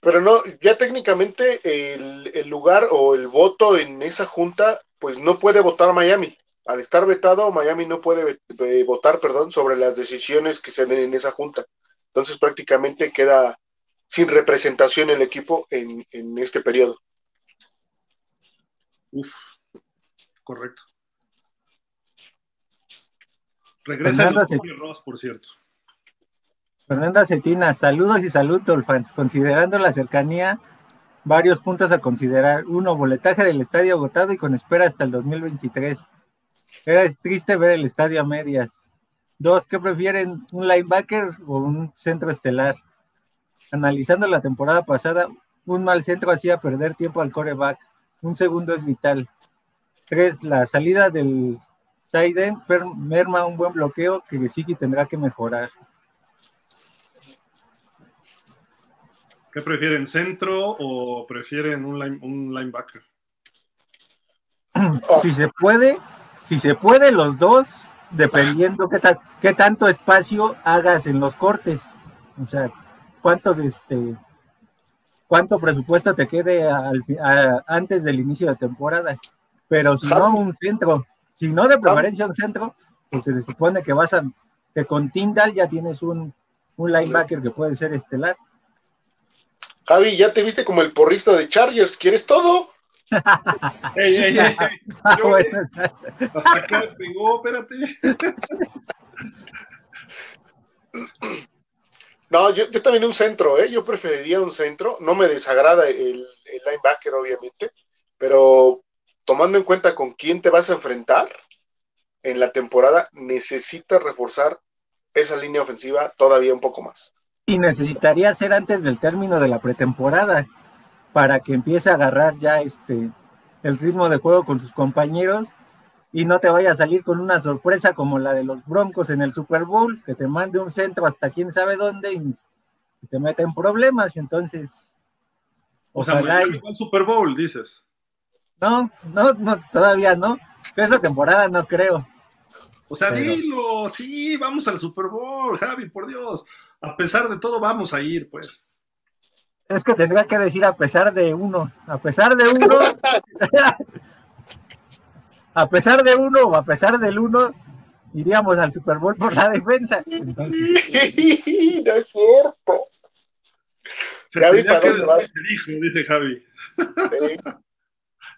[0.00, 5.60] Pero no, ya técnicamente el, lugar o el voto en esa junta, pues no puede
[5.60, 6.36] votar Miami.
[6.66, 8.40] Al estar vetado, Miami no puede
[8.84, 11.64] votar, perdón, sobre las decisiones que se den en esa junta.
[12.08, 13.56] Entonces prácticamente queda
[14.08, 16.04] sin representación el equipo en,
[16.38, 16.98] este periodo.
[19.12, 19.32] Uf,
[20.42, 20.82] correcto.
[23.84, 25.48] Regresa el Ross, por cierto.
[26.88, 29.12] Fernanda Cetina, saludos y salud, Dolphins.
[29.12, 30.60] Considerando la cercanía,
[31.24, 32.64] varios puntos a considerar.
[32.66, 35.98] Uno, boletaje del estadio agotado y con espera hasta el 2023.
[36.84, 38.70] Era triste ver el estadio a medias.
[39.38, 42.76] Dos, ¿qué prefieren, un linebacker o un centro estelar?
[43.72, 45.28] Analizando la temporada pasada,
[45.66, 47.78] un mal centro hacía perder tiempo al coreback.
[48.22, 49.28] Un segundo es vital.
[50.08, 51.58] Tres, la salida del
[52.12, 52.62] Tiden
[52.96, 55.70] merma un buen bloqueo que Gesicki tendrá que mejorar.
[59.52, 61.98] ¿Qué prefieren, centro o prefieren un,
[62.54, 63.02] linebacker?
[65.22, 65.96] Si se puede,
[66.46, 67.66] si se puede los dos,
[68.10, 69.00] dependiendo qué,
[69.40, 71.80] qué tanto espacio hagas en los cortes.
[72.42, 72.70] O sea,
[73.20, 74.16] cuántos, este,
[75.26, 76.68] cuánto presupuesto te quede
[77.66, 79.16] antes del inicio de temporada.
[79.68, 82.74] Pero si no, un centro, si no de preferencia un centro,
[83.10, 84.22] porque se supone que vas a,
[84.74, 86.32] que con Tyndall ya tienes un,
[86.76, 88.36] un linebacker que puede ser estelar.
[89.86, 92.68] Javi, ya te viste como el porrista de Chargers, ¿quieres todo?
[93.96, 94.56] Ey, ey, ey,
[96.34, 97.76] hasta acá pegó, espérate.
[102.30, 103.70] No, yo, yo, también un centro, ¿eh?
[103.70, 104.98] Yo preferiría un centro.
[105.00, 107.70] No me desagrada el, el, linebacker, obviamente,
[108.18, 108.82] pero
[109.24, 111.28] tomando en cuenta con quién te vas a enfrentar
[112.22, 114.58] en la temporada, necesitas reforzar
[115.14, 117.14] esa línea ofensiva todavía un poco más.
[117.46, 120.46] Y necesitaría ser antes del término de la pretemporada
[121.16, 123.10] para que empiece a agarrar ya este
[123.62, 125.48] el ritmo de juego con sus compañeros
[126.12, 129.22] y no te vaya a salir con una sorpresa como la de los Broncos en
[129.22, 132.36] el Super Bowl, que te mande un centro hasta quién sabe dónde y,
[133.08, 134.94] te mete en problemas, y entonces
[135.94, 137.82] o sea, el Super Bowl, dices.
[138.60, 140.36] No, no, no, todavía no.
[140.76, 142.06] Esa temporada no creo.
[142.88, 146.44] O sea, dilo, sí, vamos al Super Bowl, Javi, por Dios
[146.80, 148.64] a pesar de todo vamos a ir, pues.
[149.68, 152.78] Es que tendría que decir a pesar de uno, a pesar de uno,
[155.54, 157.52] a pesar de uno o a pesar del uno,
[158.14, 160.02] iríamos al Super Bowl por la defensa.
[160.06, 162.86] no es cierto.
[164.34, 165.32] Gaby, ¿para dónde vas?
[165.32, 166.44] Dijo, dice Javi.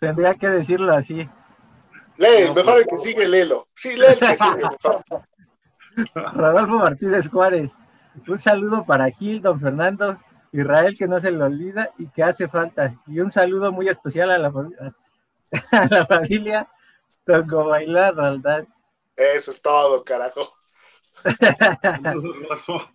[0.01, 1.29] Tendría que decirlo así.
[2.17, 3.69] Lee, mejor el que sigue, léelo.
[3.75, 4.61] Sí, lee el que sigue,
[6.15, 7.73] Rodolfo Martínez Juárez.
[8.27, 10.19] Un saludo para Gil, don Fernando,
[10.53, 12.95] Israel, que no se le olvida y que hace falta.
[13.07, 14.49] Y un saludo muy especial a la,
[15.73, 16.69] a la familia
[17.25, 18.66] Tongo Bailar, Roldán.
[19.15, 20.51] Eso es todo, carajo.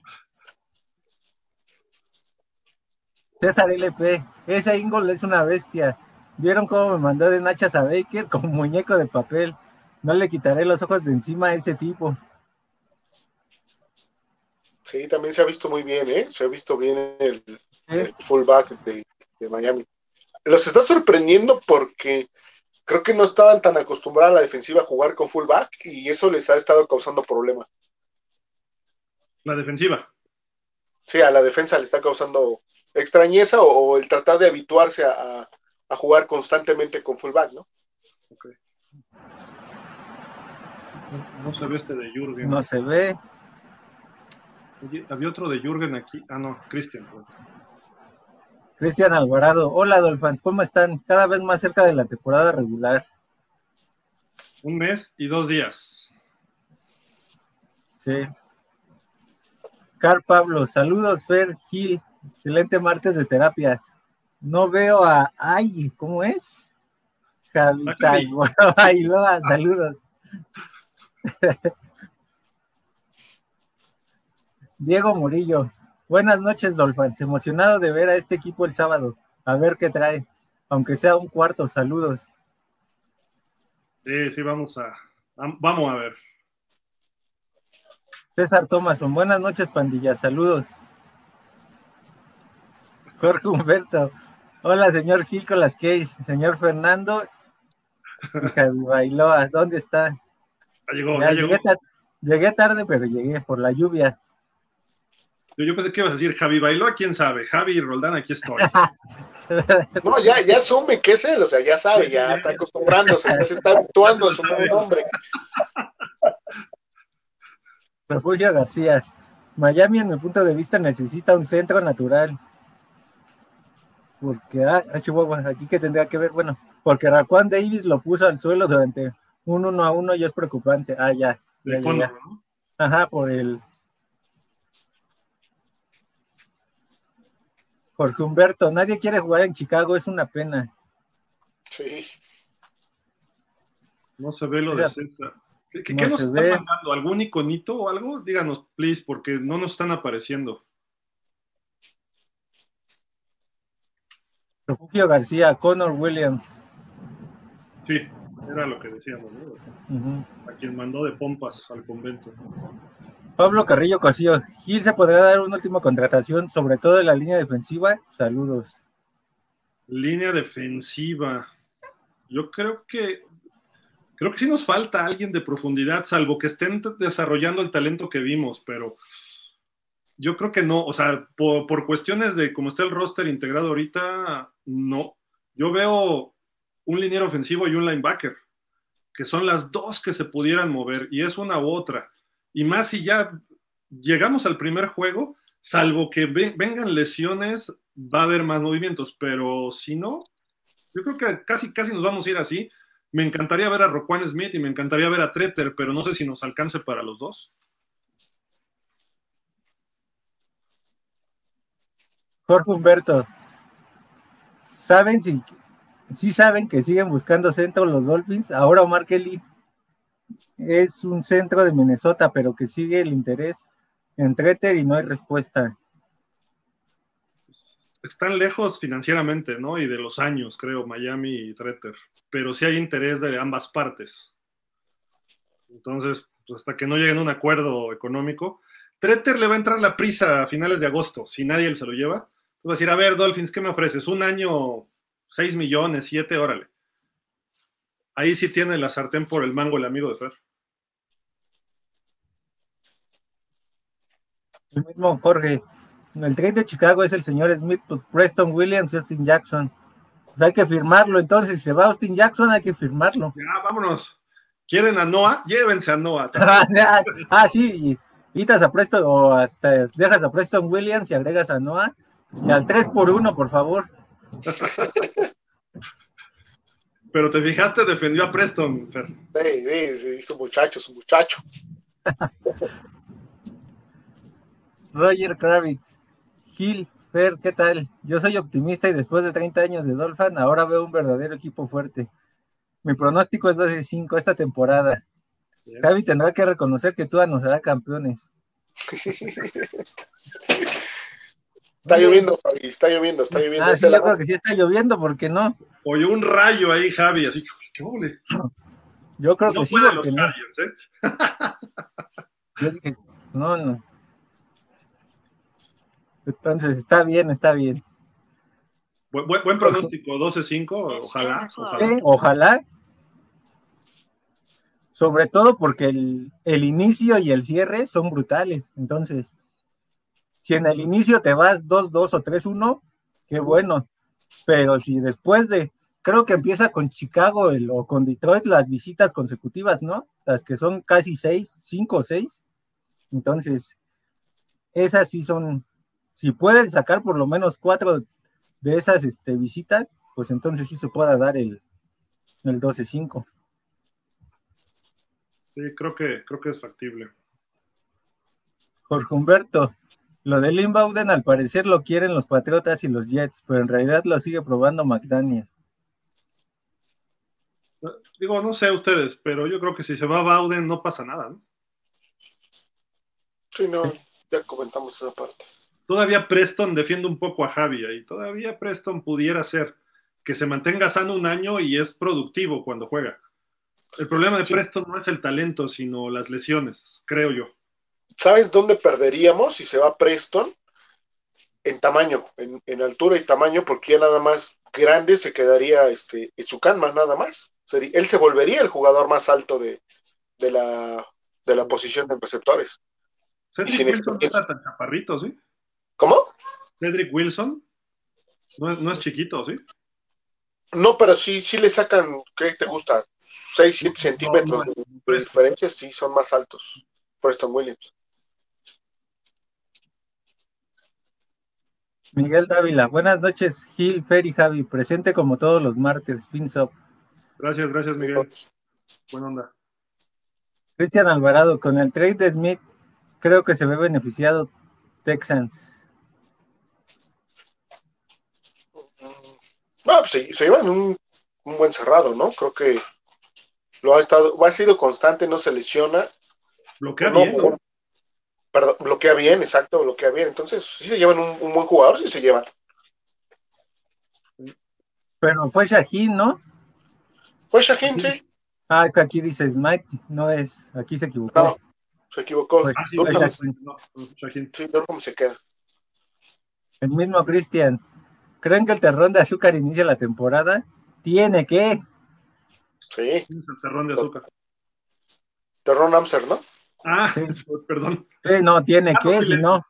[3.42, 5.98] César LP, ese Ingol es una bestia.
[6.38, 9.56] ¿Vieron cómo me mandó de nachas a Baker como muñeco de papel?
[10.02, 12.18] No le quitaré los ojos de encima a ese tipo.
[14.84, 16.28] Sí, también se ha visto muy bien, ¿eh?
[16.30, 17.44] Se ha visto bien el,
[18.20, 19.04] fullback de,
[19.50, 19.86] Miami.
[20.46, 22.28] Los está sorprendiendo porque
[22.86, 26.30] creo que no estaban tan acostumbrados a la defensiva a jugar con fullback y eso
[26.30, 27.68] les ha estado causando problemas.
[29.44, 30.10] La defensiva.
[31.02, 32.60] Sí, a la defensa le está causando
[32.94, 35.48] extrañeza o, el tratar de habituarse a,
[35.92, 37.68] jugar constantemente con fullback, ¿no?
[38.32, 38.54] Okay.
[41.44, 42.50] No se ve este de Jürgen.
[42.50, 43.16] No se ve.
[45.10, 46.24] Había otro de Jürgen aquí.
[46.30, 47.08] Ah, no, Cristian.
[48.78, 49.72] Cristian Alvarado.
[49.72, 50.98] Hola, Dolphins, ¿cómo están?
[51.00, 53.06] Cada vez más cerca de la temporada regular.
[54.64, 56.12] Un mes y dos días.
[57.98, 58.28] Sí.
[59.98, 63.82] Car Pablo, saludos, Fer, Gil, Excelente martes de terapia.
[64.40, 65.32] No veo a.
[65.38, 66.72] Ay, ¿cómo es?
[67.54, 67.86] Javi
[68.76, 70.02] Bailoa, saludos.
[74.86, 75.72] Diego Murillo.
[76.10, 77.22] Buenas noches, Dolphins.
[77.22, 79.18] Emocionado de ver a este equipo el sábado.
[79.46, 80.26] A ver qué trae.
[80.68, 82.28] Aunque sea un cuarto, saludos.
[84.04, 84.94] Sí, sí, vamos a,
[85.36, 86.14] vamos a ver.
[88.36, 90.68] César Thomason, buenas noches, pandilla, saludos.
[93.22, 94.12] Jorge Humberto.
[94.64, 97.24] Hola, señor Gil las Cage, señor Fernando
[98.34, 100.10] y Javi Bailoa, ¿dónde está?
[100.88, 101.60] Ya llegó, ya, llegué,
[102.22, 104.20] llegué, tarde, pero llegué por la lluvia.
[105.58, 107.46] Yo, pensé que ibas a decir Javi Bailoa, quién sabe.
[107.46, 108.62] Javi Roldán, aquí estoy.
[110.04, 113.44] no, ya, ya asume que es él, o sea, ya sabe, ya está acostumbrándose, ya
[113.44, 115.06] se está actuando a su nombre.
[118.08, 119.04] Refugio García.
[119.56, 122.40] Miami, en mi punto de vista, necesita un centro natural
[124.24, 128.40] porque ah, ah aquí que tendría que ver, bueno, porque Raquan Davis lo puso al
[128.40, 129.14] suelo durante
[129.44, 130.96] un uno a uno y es preocupante.
[130.98, 131.40] Ah, ya.
[132.78, 133.62] Ajá, por el.
[137.96, 140.74] Jorge Humberto, nadie quiere jugar en Chicago, es una pena.
[141.70, 142.06] Sí.
[144.18, 145.34] No se ve lo de César.
[145.70, 146.94] ¿Qué, nos están mandando?
[146.94, 148.20] ¿Algún iconito o algo?
[148.20, 150.64] Díganos, please, porque no nos están apareciendo.
[154.68, 156.54] Refugio García, Connor Williams.
[157.88, 158.08] Sí,
[158.52, 160.26] era lo que decíamos, ¿no?
[160.52, 162.34] A quien mandó de pompas al convento.
[163.36, 167.38] Pablo Carrillo Cosillo, Gil se podrá dar una última contratación, sobre todo en la línea
[167.38, 168.00] defensiva.
[168.08, 168.84] Saludos.
[169.88, 171.48] Línea defensiva.
[172.30, 173.24] Yo creo que
[174.16, 178.20] creo que sí nos falta alguien de profundidad, salvo que estén desarrollando el talento que
[178.20, 178.96] vimos, pero
[180.18, 184.54] yo creo que no, o sea, por, cuestiones de cómo está el roster integrado ahorita,
[184.66, 185.18] no.
[185.56, 186.33] Yo veo
[186.86, 188.36] un liniero ofensivo y un linebacker,
[189.14, 192.12] que son las dos que se pudieran mover, y es una u otra.
[192.52, 193.32] Y más si ya
[193.90, 199.96] llegamos al primer juego, salvo que vengan lesiones, va a haber más movimientos, pero si
[199.96, 200.24] no,
[200.94, 202.70] yo creo que casi, casi nos vamos a ir así.
[203.12, 206.14] Me encantaría ver a Roquan Smith y me encantaría ver a Treter, pero no sé
[206.14, 207.54] si nos alcance para los dos.
[212.46, 213.26] Jorge Humberto,
[214.70, 215.42] ¿saben si,
[216.16, 218.52] si saben que siguen buscando centro los Dolphins?
[218.52, 219.42] Ahora Omar Kelly
[220.58, 223.66] es un centro de Minnesota, pero que sigue el interés
[224.18, 225.78] en Treter y no hay respuesta.
[228.02, 229.78] Están lejos financieramente, ¿no?
[229.78, 231.96] Y de los años, creo, Miami y Treter.
[232.30, 234.34] Pero sí hay interés de ambas partes.
[235.70, 238.62] Entonces, pues, hasta que no lleguen a un acuerdo económico,
[239.00, 241.94] Treter le va a entrar la prisa a finales de agosto, si nadie se lo
[241.94, 242.30] lleva.
[242.64, 244.08] Vas a decir, a ver, Dolphins, ¿qué me ofreces?
[244.08, 244.88] Un año,
[245.34, 246.68] 6 millones, 7, órale.
[248.14, 250.34] Ahí sí tiene la sartén por el mango el amigo de Fer.
[254.76, 255.64] El mismo Jorge.
[256.14, 259.72] El trade de Chicago es el señor Smith, pues, Preston Williams y Austin Jackson.
[260.26, 263.34] Pues hay que firmarlo, entonces, si se va Austin Jackson, hay que firmarlo.
[263.36, 264.16] Ya, vámonos.
[264.68, 265.44] ¿Quieren a Noah?
[265.48, 266.30] Llévense a Noah.
[267.32, 267.98] ah, sí,
[268.36, 271.96] quitas a Preston, o hasta dejas a Preston Williams y agregas a Noah
[272.46, 273.90] Y al 3 por 1, por favor.
[277.14, 279.06] Pero te fijaste, defendió a Preston, Fer.
[279.08, 281.44] Sí, sí, sí, su muchacho, su muchacho.
[284.94, 285.96] Roger Kravitz.
[286.48, 287.88] Gil, Fer, ¿qué tal?
[288.02, 291.68] Yo soy optimista y después de 30 años de Dolphin, ahora veo un verdadero equipo
[291.68, 292.10] fuerte.
[292.82, 295.06] Mi pronóstico es 12-5 esta temporada.
[295.82, 298.28] Javi tendrá que reconocer que Tua nos hará campeones.
[301.84, 303.66] Está lloviendo, Javi, está lloviendo, está lloviendo.
[303.66, 305.58] Ah, sí, yo creo que sí está lloviendo, ¿por qué no?
[305.84, 307.44] Oye, un rayo ahí, Javi, así,
[307.74, 308.22] qué ole.
[309.18, 309.76] Yo creo que sí.
[309.94, 310.26] Los no.
[310.26, 310.32] ¿eh?
[312.62, 312.96] Yo dije,
[313.34, 313.84] no, no.
[316.26, 317.84] Entonces, está bien, está bien.
[319.12, 321.50] Buen, buen pronóstico, 12-5, ojalá.
[321.58, 322.00] Ojalá.
[322.04, 322.66] Ojalá.
[324.94, 328.72] Sobre todo porque el, el inicio y el cierre son brutales.
[328.78, 329.36] Entonces,
[330.44, 332.82] si en el inicio te vas 2-2 o 3-1,
[333.28, 333.88] qué bueno.
[334.46, 335.72] Pero si después de,
[336.02, 340.06] creo que empieza con Chicago el, o con Detroit las visitas consecutivas, ¿no?
[340.26, 342.44] Las que son casi 6, 5 o 6.
[343.14, 343.78] Entonces,
[344.74, 345.64] esas sí son,
[346.12, 348.04] si puedes sacar por lo menos cuatro
[348.60, 351.62] de esas este, visitas, pues entonces sí se pueda dar el,
[352.44, 353.26] el 12-5.
[355.56, 357.12] Sí, creo que, creo que es factible.
[358.82, 359.74] Jorge Humberto,
[360.24, 363.68] lo de Lynn Bowden al parecer lo quieren los Patriotas y los Jets, pero en
[363.68, 365.48] realidad lo sigue probando McDaniel.
[368.18, 371.30] Digo, no sé ustedes, pero yo creo que si se va Bowden no pasa nada,
[371.30, 371.42] ¿no?
[373.50, 373.84] Sí, no,
[374.32, 375.46] ya comentamos esa parte.
[375.86, 379.76] Todavía Preston defiende un poco a Javi y todavía Preston pudiera ser
[380.24, 383.20] que se mantenga sano un año y es productivo cuando juega.
[383.98, 387.46] El problema de Preston no es el talento, sino las lesiones, creo yo.
[388.18, 390.54] ¿Sabes dónde perderíamos si se va Preston?
[391.64, 396.34] En tamaño, en, altura y tamaño, porque ya nada más grande se quedaría este,
[396.76, 397.54] más nada más.
[397.72, 399.82] él se volvería el jugador más alto de,
[400.40, 401.06] la,
[401.46, 402.82] de la posición de receptores.
[403.50, 405.38] Cedric Wilson no está tan chaparrito, ¿sí?
[405.96, 406.18] ¿Cómo?
[406.80, 407.64] Cedric Wilson
[408.58, 409.56] no es, no es chiquito, ¿sí?
[410.74, 413.04] No, pero sí, sí le sacan, ¿qué te gusta?
[413.56, 416.86] 6, 7 centímetros de, diferencia, sí son más altos.
[417.20, 417.94] Preston Williams.
[422.16, 426.72] Miguel Dávila, buenas noches, Gil, Fer y Javi, presente como todos los martes, FinSop.
[427.40, 428.30] Gracias, gracias, Miguel.
[429.12, 429.52] Buena onda.
[430.76, 432.60] Cristian Alvarado, con el trade de Smith,
[433.20, 434.52] creo que se ve beneficiado
[435.02, 435.52] Texans.
[439.86, 440.96] No, pues se, se llevan un,
[441.46, 442.32] un, buen cerrado, ¿no?
[442.32, 442.80] Creo que
[443.82, 446.06] lo ha estado, ha sido constante, no se lesiona.
[446.80, 447.38] Bloquea no, bien.
[447.38, 447.58] ¿no?
[448.54, 450.28] Perdón, bloquea bien, exacto, bloquea bien.
[450.28, 452.46] Entonces, sí se llevan un, un buen jugador, sí se llevan.
[455.20, 456.40] Pero fue Shaheen, ¿no?
[457.48, 458.30] Fue Shaheen, sí.
[458.70, 461.44] Ah, es que aquí dice Smite, no es, aquí se equivocó.
[461.44, 461.58] No,
[462.10, 462.62] se equivocó.
[462.62, 463.58] Pues, Ah, sí, no, Shaheen.
[464.18, 464.52] Shaheen.
[464.54, 464.70] sí,
[465.00, 465.36] se queda.
[466.80, 467.80] El mismo Cristian.
[468.40, 470.64] ¿Creen que el terrón de azúcar inicia la temporada?
[471.02, 471.82] Tiene que.
[472.90, 474.28] Sí, ¿Quién es el terrón de azúcar?
[475.64, 476.40] Terron Amser, ¿no?
[476.86, 477.14] Ah,
[477.68, 478.08] perdón.
[478.24, 479.66] Eh, no, tiene Ah, que, no, si no.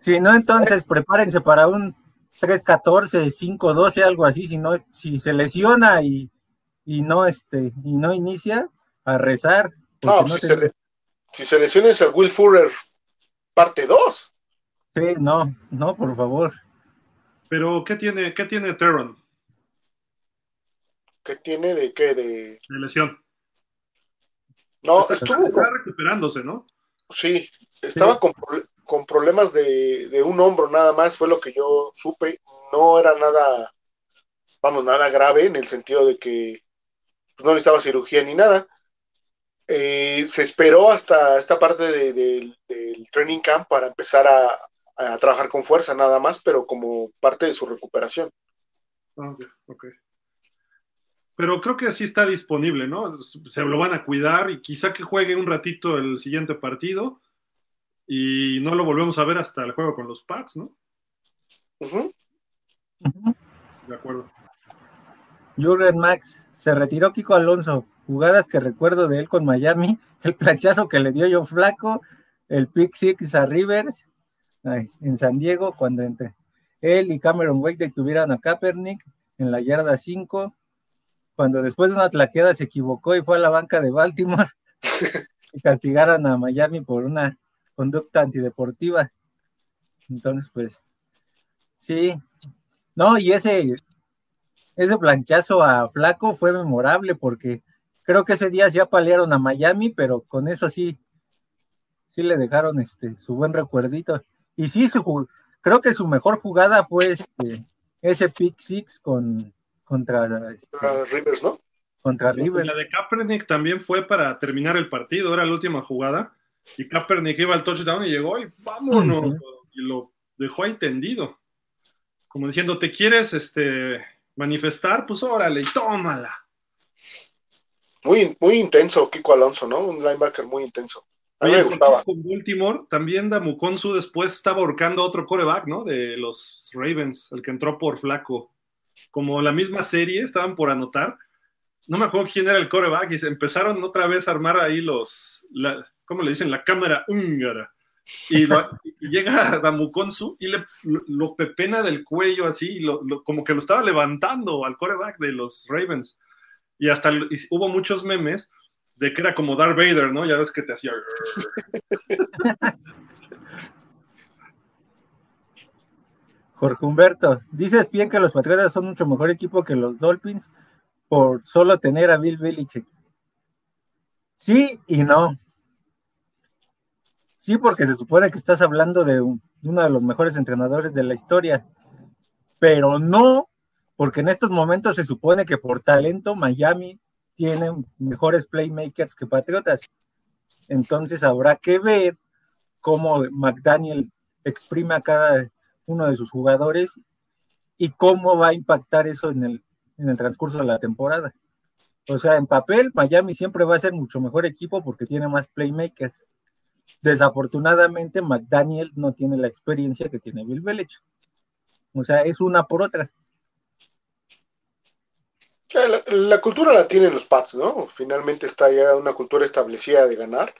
[0.00, 1.94] Si no, entonces prepárense para un
[2.40, 4.46] 3-14, 5-12, algo así.
[4.46, 6.30] Si no, si se lesiona y,
[6.84, 8.68] y no este, y no inicia,
[9.04, 9.72] a rezar.
[10.02, 10.72] No, si, te- se le,
[11.32, 12.68] si se lesiona es el Will Fuller
[13.54, 14.32] parte 2.
[14.94, 16.52] Sí, no, no, por favor.
[17.48, 19.16] Pero, ¿qué tiene, qué tiene Terron
[21.22, 22.14] ¿Qué tiene de qué?
[22.14, 22.60] De...
[22.68, 23.18] de lesión?
[24.86, 26.66] No, estuvo está recuperándose, ¿no?
[27.10, 27.48] Sí,
[27.82, 28.18] estaba Sí.
[28.20, 28.32] Con,
[28.84, 32.40] con problemas de, de un hombro nada más, fue lo que yo supe.
[32.72, 33.72] No era nada,
[34.62, 36.62] vamos, nada grave en el sentido de que
[37.36, 38.66] pues, no necesitaba cirugía ni nada.
[39.68, 44.48] Eh, se esperó hasta esta parte de- de- del training camp para empezar a,
[44.96, 48.30] a trabajar con fuerza nada más, pero como parte de su recuperación.
[49.16, 49.84] Ah, ok, ok.
[51.36, 53.18] Pero creo que sí está disponible, ¿no?
[53.18, 57.20] Se lo van a cuidar y quizá que juegue un ratito el siguiente partido
[58.06, 60.72] y no lo volvemos a ver hasta el juego con los Pats, ¿no?
[61.80, 62.12] Ujú.
[63.86, 64.30] De acuerdo.
[65.56, 67.86] Jurgen Max, se retiró Kiko Alonso.
[68.06, 72.00] Jugadas que recuerdo de él con Miami, el planchazo que le dio yo flaco,
[72.48, 74.06] el pick six a Rivers
[74.66, 76.34] ay, en San Diego cuando entre
[76.80, 79.04] él y Cameron Wake detuvieron a Kaepernick
[79.38, 80.55] en la yarda 5,
[81.36, 84.48] cuando después de una tlaqueada se equivocó y fue a la banca de Baltimore
[85.52, 87.38] y castigaron a Miami por una
[87.74, 89.12] conducta antideportiva.
[90.08, 90.82] Entonces, pues,
[91.76, 92.14] Sí.
[92.94, 93.76] No, y ese,
[94.76, 97.62] ese planchazo a Flaco fue memorable porque
[98.02, 100.98] creo que ese día ya palearon a Miami, pero con eso sí,
[102.10, 104.24] sí le dejaron este su buen recuerdito.
[104.56, 105.28] Y sí, su,
[105.60, 107.64] creo que su mejor jugada fue este,
[108.00, 109.52] ese pick six con
[109.86, 111.60] contra, este, Rivers, ¿no?
[112.02, 112.66] Contra Rivers.
[112.66, 116.36] La de Kaepernick también fue para terminar el partido, era la última jugada.
[116.76, 119.40] Y Kaepernick iba al touchdown y llegó y vámonos.
[119.72, 121.38] Y lo dejó ahí tendido.
[122.26, 124.04] Como diciendo, ¿te quieres este,
[124.34, 125.06] manifestar?
[125.06, 126.36] Pues órale, y tómala.
[128.04, 129.80] Muy, muy intenso Kiko Alonso, ¿no?
[129.80, 131.06] Un linebacker muy intenso.
[131.38, 132.02] A mí me gustaba.
[132.02, 135.84] Con Baltimore, también Damukonsu después estaba ahorcando a otro coreback, ¿no?
[135.84, 138.55] De los Ravens, el que entró por flaco.
[139.10, 141.16] Como la misma serie, estaban por anotar.
[141.88, 144.80] No me acuerdo quién era el coreback y se empezaron otra vez a armar ahí
[144.80, 146.50] los, la, ¿cómo le dicen?
[146.50, 147.72] La cámara húngara.
[148.30, 148.46] Y,
[149.00, 152.84] llega Damukonsu y le, lo, pepena del cuello así,
[153.24, 156.18] como que lo estaba levantando al coreback de los Ravens.
[156.78, 157.10] Y hasta
[157.50, 158.50] hubo muchos memes
[158.96, 160.24] de que era como Darth Vader, ¿no?
[160.26, 160.92] Ya ves que te hacía.
[166.56, 170.50] Jorge Humberto, dices bien que los Patriotas son mucho mejor equipo que los Dolphins
[171.06, 172.86] por solo tener a Bill Belichick.
[174.34, 175.38] Sí y no.
[177.36, 181.14] Sí, porque se supone que estás hablando de, uno de los mejores entrenadores de la
[181.14, 181.66] historia,
[182.58, 183.50] pero no,
[183.94, 186.98] porque en estos momentos se supone que por talento Miami
[187.34, 189.82] tiene mejores playmakers que Patriotas.
[190.68, 192.16] Entonces habrá que ver
[192.80, 194.10] cómo McDaniel
[194.42, 195.50] exprime a cada
[195.86, 196.92] uno de sus jugadores
[197.78, 199.64] y cómo va a impactar eso en el,
[199.98, 201.34] en el transcurso de la temporada.
[202.08, 205.48] O sea, en papel, Miami siempre va a ser mucho mejor equipo porque tiene más
[205.48, 206.24] playmakers.
[207.02, 211.02] Desafortunadamente, McDaniel no tiene la experiencia que tiene Bill Belichick.
[211.92, 213.10] O sea, es una por otra.
[216.10, 217.86] La, cultura la tienen los Pats, ¿no?
[217.86, 220.54] Finalmente está ya una cultura establecida de ganar.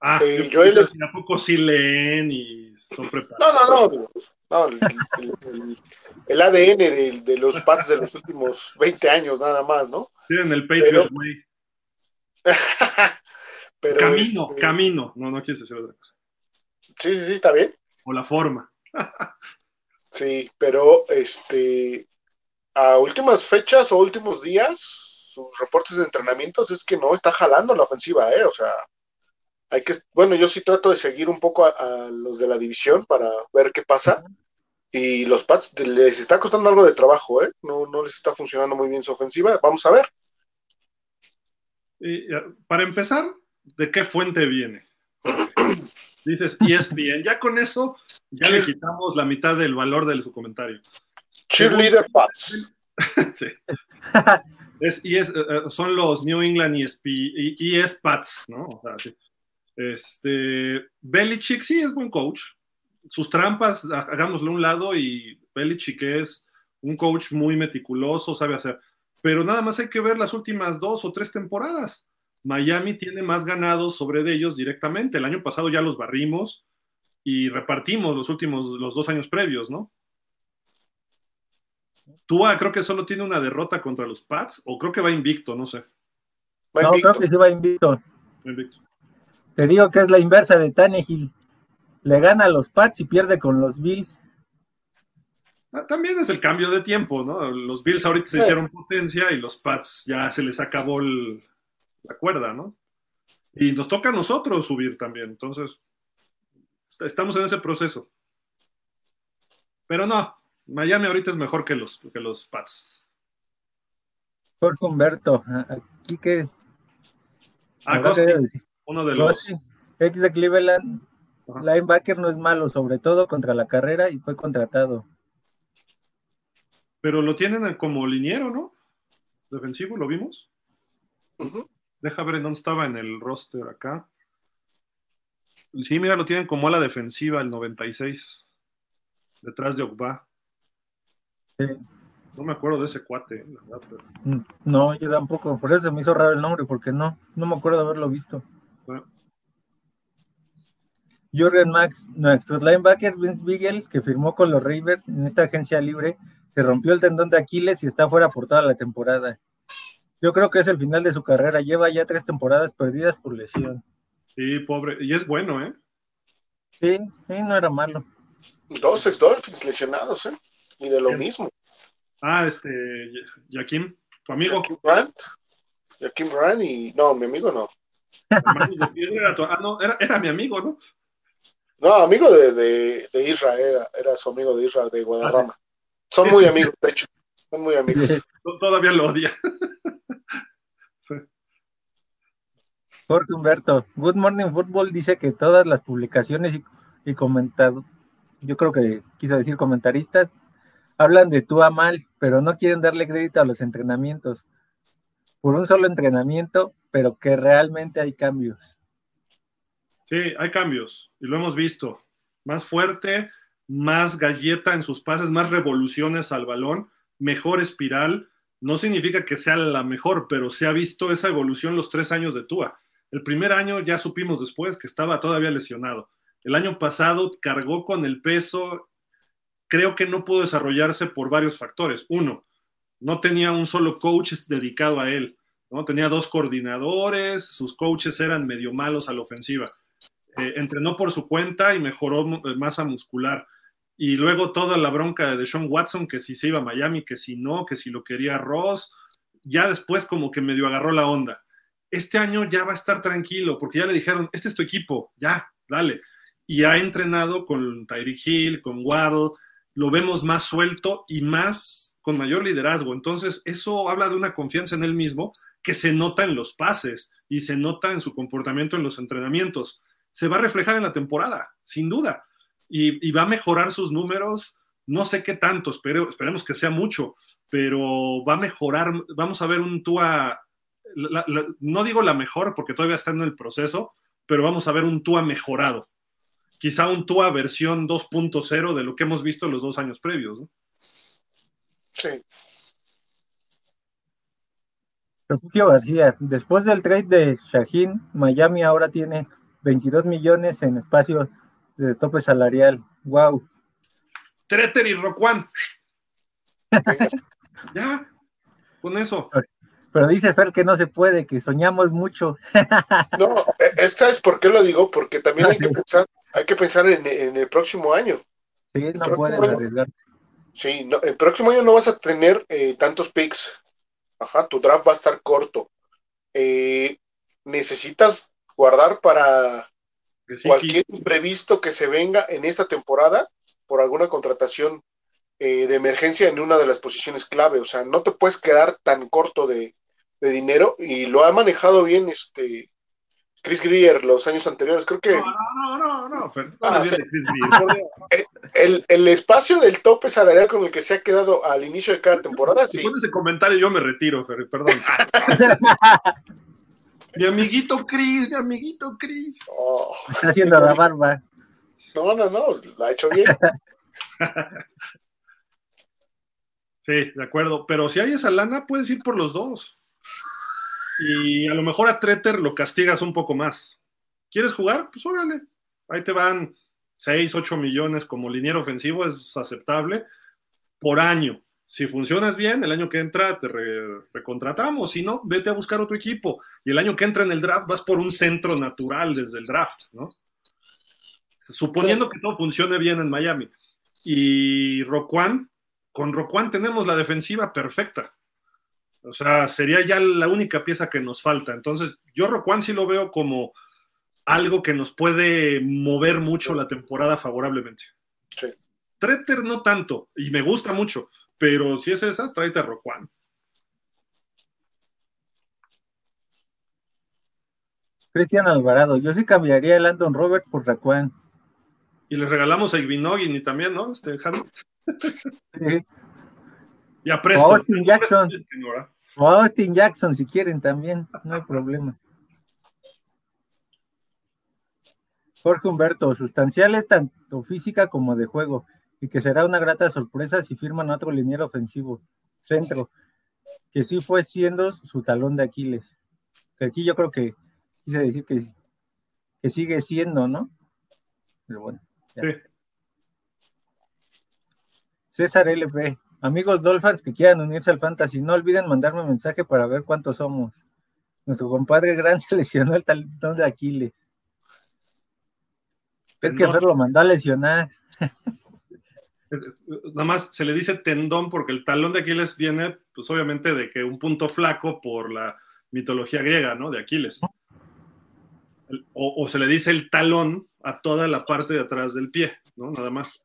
[0.00, 0.90] Ah, eh, yo les...
[0.90, 3.70] ¿a poco sí leen y son preparados?
[3.70, 4.10] No, no, no.
[4.50, 6.78] El, ADN
[7.24, 10.10] de, los Pats de los últimos 20 años, nada más, ¿no?
[10.26, 11.44] Tienen el Patriot Way.
[13.98, 15.12] camino, este, camino.
[15.14, 16.14] No, no quieres decir otra cosa.
[16.80, 17.72] Sí, sí, sí, está bien.
[18.04, 18.72] O la forma.
[20.10, 22.08] sí, pero este
[22.74, 27.74] a últimas fechas o últimos días, sus reportes de entrenamientos es que no está jalando
[27.74, 28.44] la ofensiva, ¿eh?
[28.44, 28.72] O sea,
[29.70, 33.04] hay que, bueno, yo sí trato de seguir un poco a, los de la división
[33.06, 34.22] para ver qué pasa.
[34.92, 37.52] Y los Pats les está costando algo de trabajo, ¿eh?
[37.62, 39.58] No, no les está funcionando muy bien su ofensiva.
[39.62, 40.06] Vamos a ver.
[42.00, 42.26] Y,
[42.66, 43.24] para empezar,
[43.62, 44.88] ¿de qué fuente viene?
[46.24, 47.96] Dices ESPN, ya con eso
[48.30, 50.80] ya le quitamos la mitad del valor de su comentario.
[51.48, 52.74] Cheerleader Pats.
[53.34, 53.46] sí.
[54.80, 58.64] Es, y es, eh, eh, son los New England ESP, y, es Pats, ¿no?
[58.64, 59.14] O sea, sí.
[59.76, 62.40] Este, Belichick sí es buen coach.
[63.08, 66.46] Sus trampas, hagámoslo a un lado, y Belichick es
[66.82, 68.78] un coach muy meticuloso, sabe hacer.
[69.22, 72.06] Pero nada más hay que ver las últimas dos o tres temporadas.
[72.42, 75.18] Miami tiene más ganados sobre de ellos directamente.
[75.18, 76.64] El año pasado ya los barrimos
[77.22, 79.90] y repartimos los últimos, los dos años previos, ¿no?
[82.26, 85.54] Tua creo que solo tiene una derrota contra los Pats, o creo que va invicto,
[85.54, 85.84] no sé.
[86.74, 88.00] no, creo que sí va invicto.
[89.54, 91.30] Te digo que es la inversa de Tannehill.
[92.02, 94.20] Le gana a los Pats y pierde con los Bills.
[95.72, 97.50] Ah, también es el cambio de tiempo, ¿no?
[97.50, 102.52] Los Bills ahorita se hicieron potencia y los Pats ya se les acabó la cuerda,
[102.52, 102.76] ¿no?
[103.54, 105.80] Y nos toca a nosotros subir también, entonces
[107.00, 108.10] estamos en ese proceso.
[109.86, 110.36] Pero no,
[110.66, 113.04] Miami ahorita es mejor que los, que los Pats.
[114.58, 116.48] Jorge Humberto, aquí que.
[118.84, 119.52] uno de los.
[119.98, 121.02] Ex de Cleveland,
[121.62, 125.06] linebacker no es malo, sobre todo contra la carrera y fue contratado.
[127.00, 128.74] Pero lo tienen como liniero, ¿no?
[129.50, 130.50] Defensivo, ¿lo vimos?
[132.00, 134.08] Deja ver en dónde estaba en el roster acá.
[135.84, 138.46] Sí, mira, lo tienen como a la defensiva, el 96.
[139.42, 140.26] Detrás de Ogba.
[142.36, 143.86] No me acuerdo de ese cuate, la verdad.
[143.88, 144.04] Pero...
[144.24, 145.58] Mm, no, yo tampoco.
[145.58, 148.42] Por eso me hizo raro el nombre, porque no, no me acuerdo de haberlo visto.
[151.32, 156.18] Jürgen Max, nuestro linebacker Vince Beagle, que firmó con los Ravens en esta agencia libre,
[156.54, 159.38] se rompió el tendón de Aquiles y está fuera por toda la temporada.
[160.20, 161.60] Yo creo que es el final de su carrera.
[161.60, 163.82] Lleva ya tres temporadas perdidas por lesión.
[164.26, 164.98] Sí, pobre.
[165.00, 165.72] Y es bueno, ¿eh?
[166.70, 168.04] Sí, sí, no era malo.
[168.68, 170.36] Dos ex Dolphins lesionados, ¿eh?
[170.78, 171.48] Y de lo mismo.
[172.20, 172.70] Ah, este,
[173.50, 173.94] Jaquim,
[174.24, 174.56] tu amigo.
[174.56, 175.14] Jaquim Brandt.
[176.00, 176.92] Jaquim Brandt y.
[176.94, 177.68] No, mi amigo no.
[178.28, 179.44] Era tu...
[179.44, 180.78] Ah, no, era, era, mi amigo, ¿no?
[181.80, 185.54] No, amigo de, de, de Israel, era, era, su amigo de Israel, de Guadarrama.
[185.54, 186.16] Ah, sí.
[186.16, 187.06] Son muy amigos, de hecho.
[187.48, 188.22] Son muy amigos.
[188.60, 189.30] Todavía lo odia.
[193.08, 196.62] Jorge Humberto, Good Morning Football dice que todas las publicaciones y,
[197.04, 197.84] y comentado,
[198.40, 200.30] yo creo que quiso decir comentaristas,
[200.96, 204.46] hablan de tú a mal, pero no quieren darle crédito a los entrenamientos.
[205.40, 208.79] Por un solo entrenamiento, pero que realmente hay cambios.
[210.10, 212.04] Sí, hay cambios, y lo hemos visto.
[212.44, 213.30] Más fuerte,
[213.68, 218.28] más galleta en sus pases, más revoluciones al balón, mejor espiral.
[218.60, 222.34] No significa que sea la mejor, pero se ha visto esa evolución los tres años
[222.34, 222.80] de Tua.
[223.12, 226.10] El primer año ya supimos después que estaba todavía lesionado.
[226.42, 228.88] El año pasado cargó con el peso,
[229.68, 232.04] creo que no pudo desarrollarse por varios factores.
[232.08, 232.46] Uno,
[232.98, 235.38] no tenía un solo coach dedicado a él,
[235.70, 235.84] ¿no?
[235.84, 239.70] Tenía dos coordinadores, sus coaches eran medio malos a la ofensiva.
[240.38, 242.26] Eh, entrenó por su cuenta y mejoró
[242.56, 243.46] masa muscular.
[243.96, 247.16] Y luego toda la bronca de Deshaun Watson, que si se iba a Miami, que
[247.16, 248.92] si no, que si lo quería Ross,
[249.42, 251.42] ya después como que medio agarró la onda.
[251.90, 255.12] Este año ya va a estar tranquilo, porque ya le dijeron, este es tu equipo,
[255.16, 256.00] ya, dale
[256.50, 259.38] y ha entrenado con Tyreek Hill, con Waddle,
[259.76, 262.92] lo vemos más suelto y más con mayor liderazgo.
[262.92, 265.30] Entonces, eso habla de una confianza en él mismo
[265.62, 269.80] que se nota en los pases y se nota en su comportamiento en los entrenamientos.
[270.10, 272.24] Se va a reflejar en la temporada, sin duda,
[272.68, 274.56] y, y va a mejorar sus números.
[274.86, 277.14] No sé qué tanto, espero, esperemos que sea mucho,
[277.50, 278.92] pero va a mejorar.
[279.16, 280.40] Vamos a ver un Tua,
[280.94, 283.94] la, la, no digo la mejor porque todavía está en el proceso,
[284.26, 285.90] pero vamos a ver un Tua mejorado
[286.60, 290.40] quizá un TUA versión 2.0 de lo que hemos visto los dos años previos.
[290.40, 290.48] ¿no?
[291.90, 292.22] Sí.
[295.26, 299.26] Refugio García, después del trade de Shaheen, Miami ahora tiene
[299.62, 301.28] 22 millones en espacio
[301.76, 302.84] de tope salarial.
[303.04, 303.48] ¡Wow!
[304.46, 305.50] Treter y Roquan.
[307.74, 308.10] ya,
[308.80, 309.30] con eso.
[309.92, 312.36] Pero dice Fer que no se puede, que soñamos mucho.
[313.18, 313.34] no,
[313.88, 314.90] ¿sabes por qué lo digo?
[314.90, 318.16] Porque también hay que pensar, hay que pensar en, en el próximo año.
[318.74, 319.88] Sí, no puedes arriesgar.
[320.52, 323.62] Sí, no, el próximo año no vas a tener eh, tantos picks.
[324.18, 325.70] Ajá, tu draft va a estar corto.
[326.34, 326.98] Eh,
[327.44, 328.29] necesitas
[328.60, 329.66] guardar para
[330.28, 333.26] sí, cualquier imprevisto que se venga en esta temporada
[333.66, 334.82] por alguna contratación
[335.38, 337.58] eh, de emergencia en una de las posiciones clave.
[337.58, 339.74] O sea, no te puedes quedar tan corto de,
[340.20, 342.70] de dinero y lo ha manejado bien este
[343.42, 344.84] Chris Greer los años anteriores.
[344.84, 345.16] Creo que.
[345.16, 346.96] No, no, no, no, Fer, ah, sí.
[348.52, 352.02] el, el, espacio del tope salarial con el que se ha quedado al inicio de
[352.02, 352.82] cada temporada, sí.
[352.82, 354.76] Con ese comentario yo me retiro, Fer, perdón.
[357.16, 359.40] mi amiguito Chris, mi amiguito Chris.
[359.48, 359.94] Oh.
[360.08, 361.22] Está haciendo la barba.
[361.94, 362.46] No, no, no,
[362.78, 363.26] la ha hecho bien.
[366.80, 367.66] sí, de acuerdo.
[367.66, 369.80] Pero si hay esa lana, puedes ir por los dos
[371.02, 373.80] y a lo mejor a Treter lo castigas un poco más.
[374.30, 374.90] ¿Quieres jugar?
[374.92, 375.40] Pues órale,
[375.88, 376.54] ahí te van
[376.98, 380.04] 6, 8 millones como liniero ofensivo, es aceptable
[380.78, 381.40] por año.
[381.70, 385.80] Si funcionas bien, el año que entra te re recontratamos, si no, vete a buscar
[385.80, 386.42] otro equipo.
[386.64, 389.44] Y el año que entra en el draft vas por un centro natural desde el
[389.44, 390.08] draft, ¿no?
[391.38, 393.48] Suponiendo que todo funcione bien en Miami.
[394.02, 395.48] Y Roquan,
[395.92, 398.16] con Roquan tenemos la defensiva perfecta.
[399.04, 401.54] O sea, sería ya la única pieza que nos falta.
[401.54, 403.52] Entonces, yo Roquan sí lo veo como
[404.24, 407.84] algo que nos puede mover mucho la temporada favorablemente.
[408.28, 408.48] Sí.
[408.98, 411.10] Treter no tanto, y me gusta mucho,
[411.40, 413.08] pero si es esas, tráete a Roquan.
[418.12, 421.10] Cristian Alvarado, yo sí cambiaría el Landon Robert por Roquan.
[422.10, 423.90] Y le regalamos a Igbinogin y también, ¿no?
[423.90, 424.26] Este, sí.
[427.02, 427.46] Y a Presto.
[427.46, 428.30] O Austin Jackson.
[429.16, 431.98] O Austin Jackson, si quieren también, no hay problema.
[435.42, 438.66] Jorge Humberto, sustanciales tanto física como de juego,
[439.00, 442.02] y que será una grata sorpresa si firman otro liniero ofensivo,
[442.38, 442.90] centro,
[443.72, 445.98] que sí fue siendo su talón de Aquiles.
[446.56, 447.34] Que aquí yo creo que
[447.84, 448.44] quise decir que,
[449.40, 450.50] que sigue siendo, ¿no?
[451.46, 451.80] Pero bueno.
[452.14, 452.22] Ya.
[452.22, 452.44] Sí.
[455.08, 459.66] César LP, Amigos Dolphins que quieran unirse al Fantasy, no olviden mandarme un mensaje para
[459.66, 460.64] ver cuántos somos.
[461.26, 463.92] Nuestro compadre Gran seleccionó el talón de Aquiles.
[466.20, 467.70] Es que Fer lo mandó a lesionar.
[469.30, 473.70] Nada más se le dice tendón porque el talón de Aquiles viene, pues obviamente, de
[473.70, 475.38] que un punto flaco por la
[475.70, 476.70] mitología griega, ¿no?
[476.70, 477.20] De Aquiles.
[478.92, 482.70] O, se le dice el talón a toda la parte de atrás del pie, ¿no?
[482.70, 483.24] Nada más.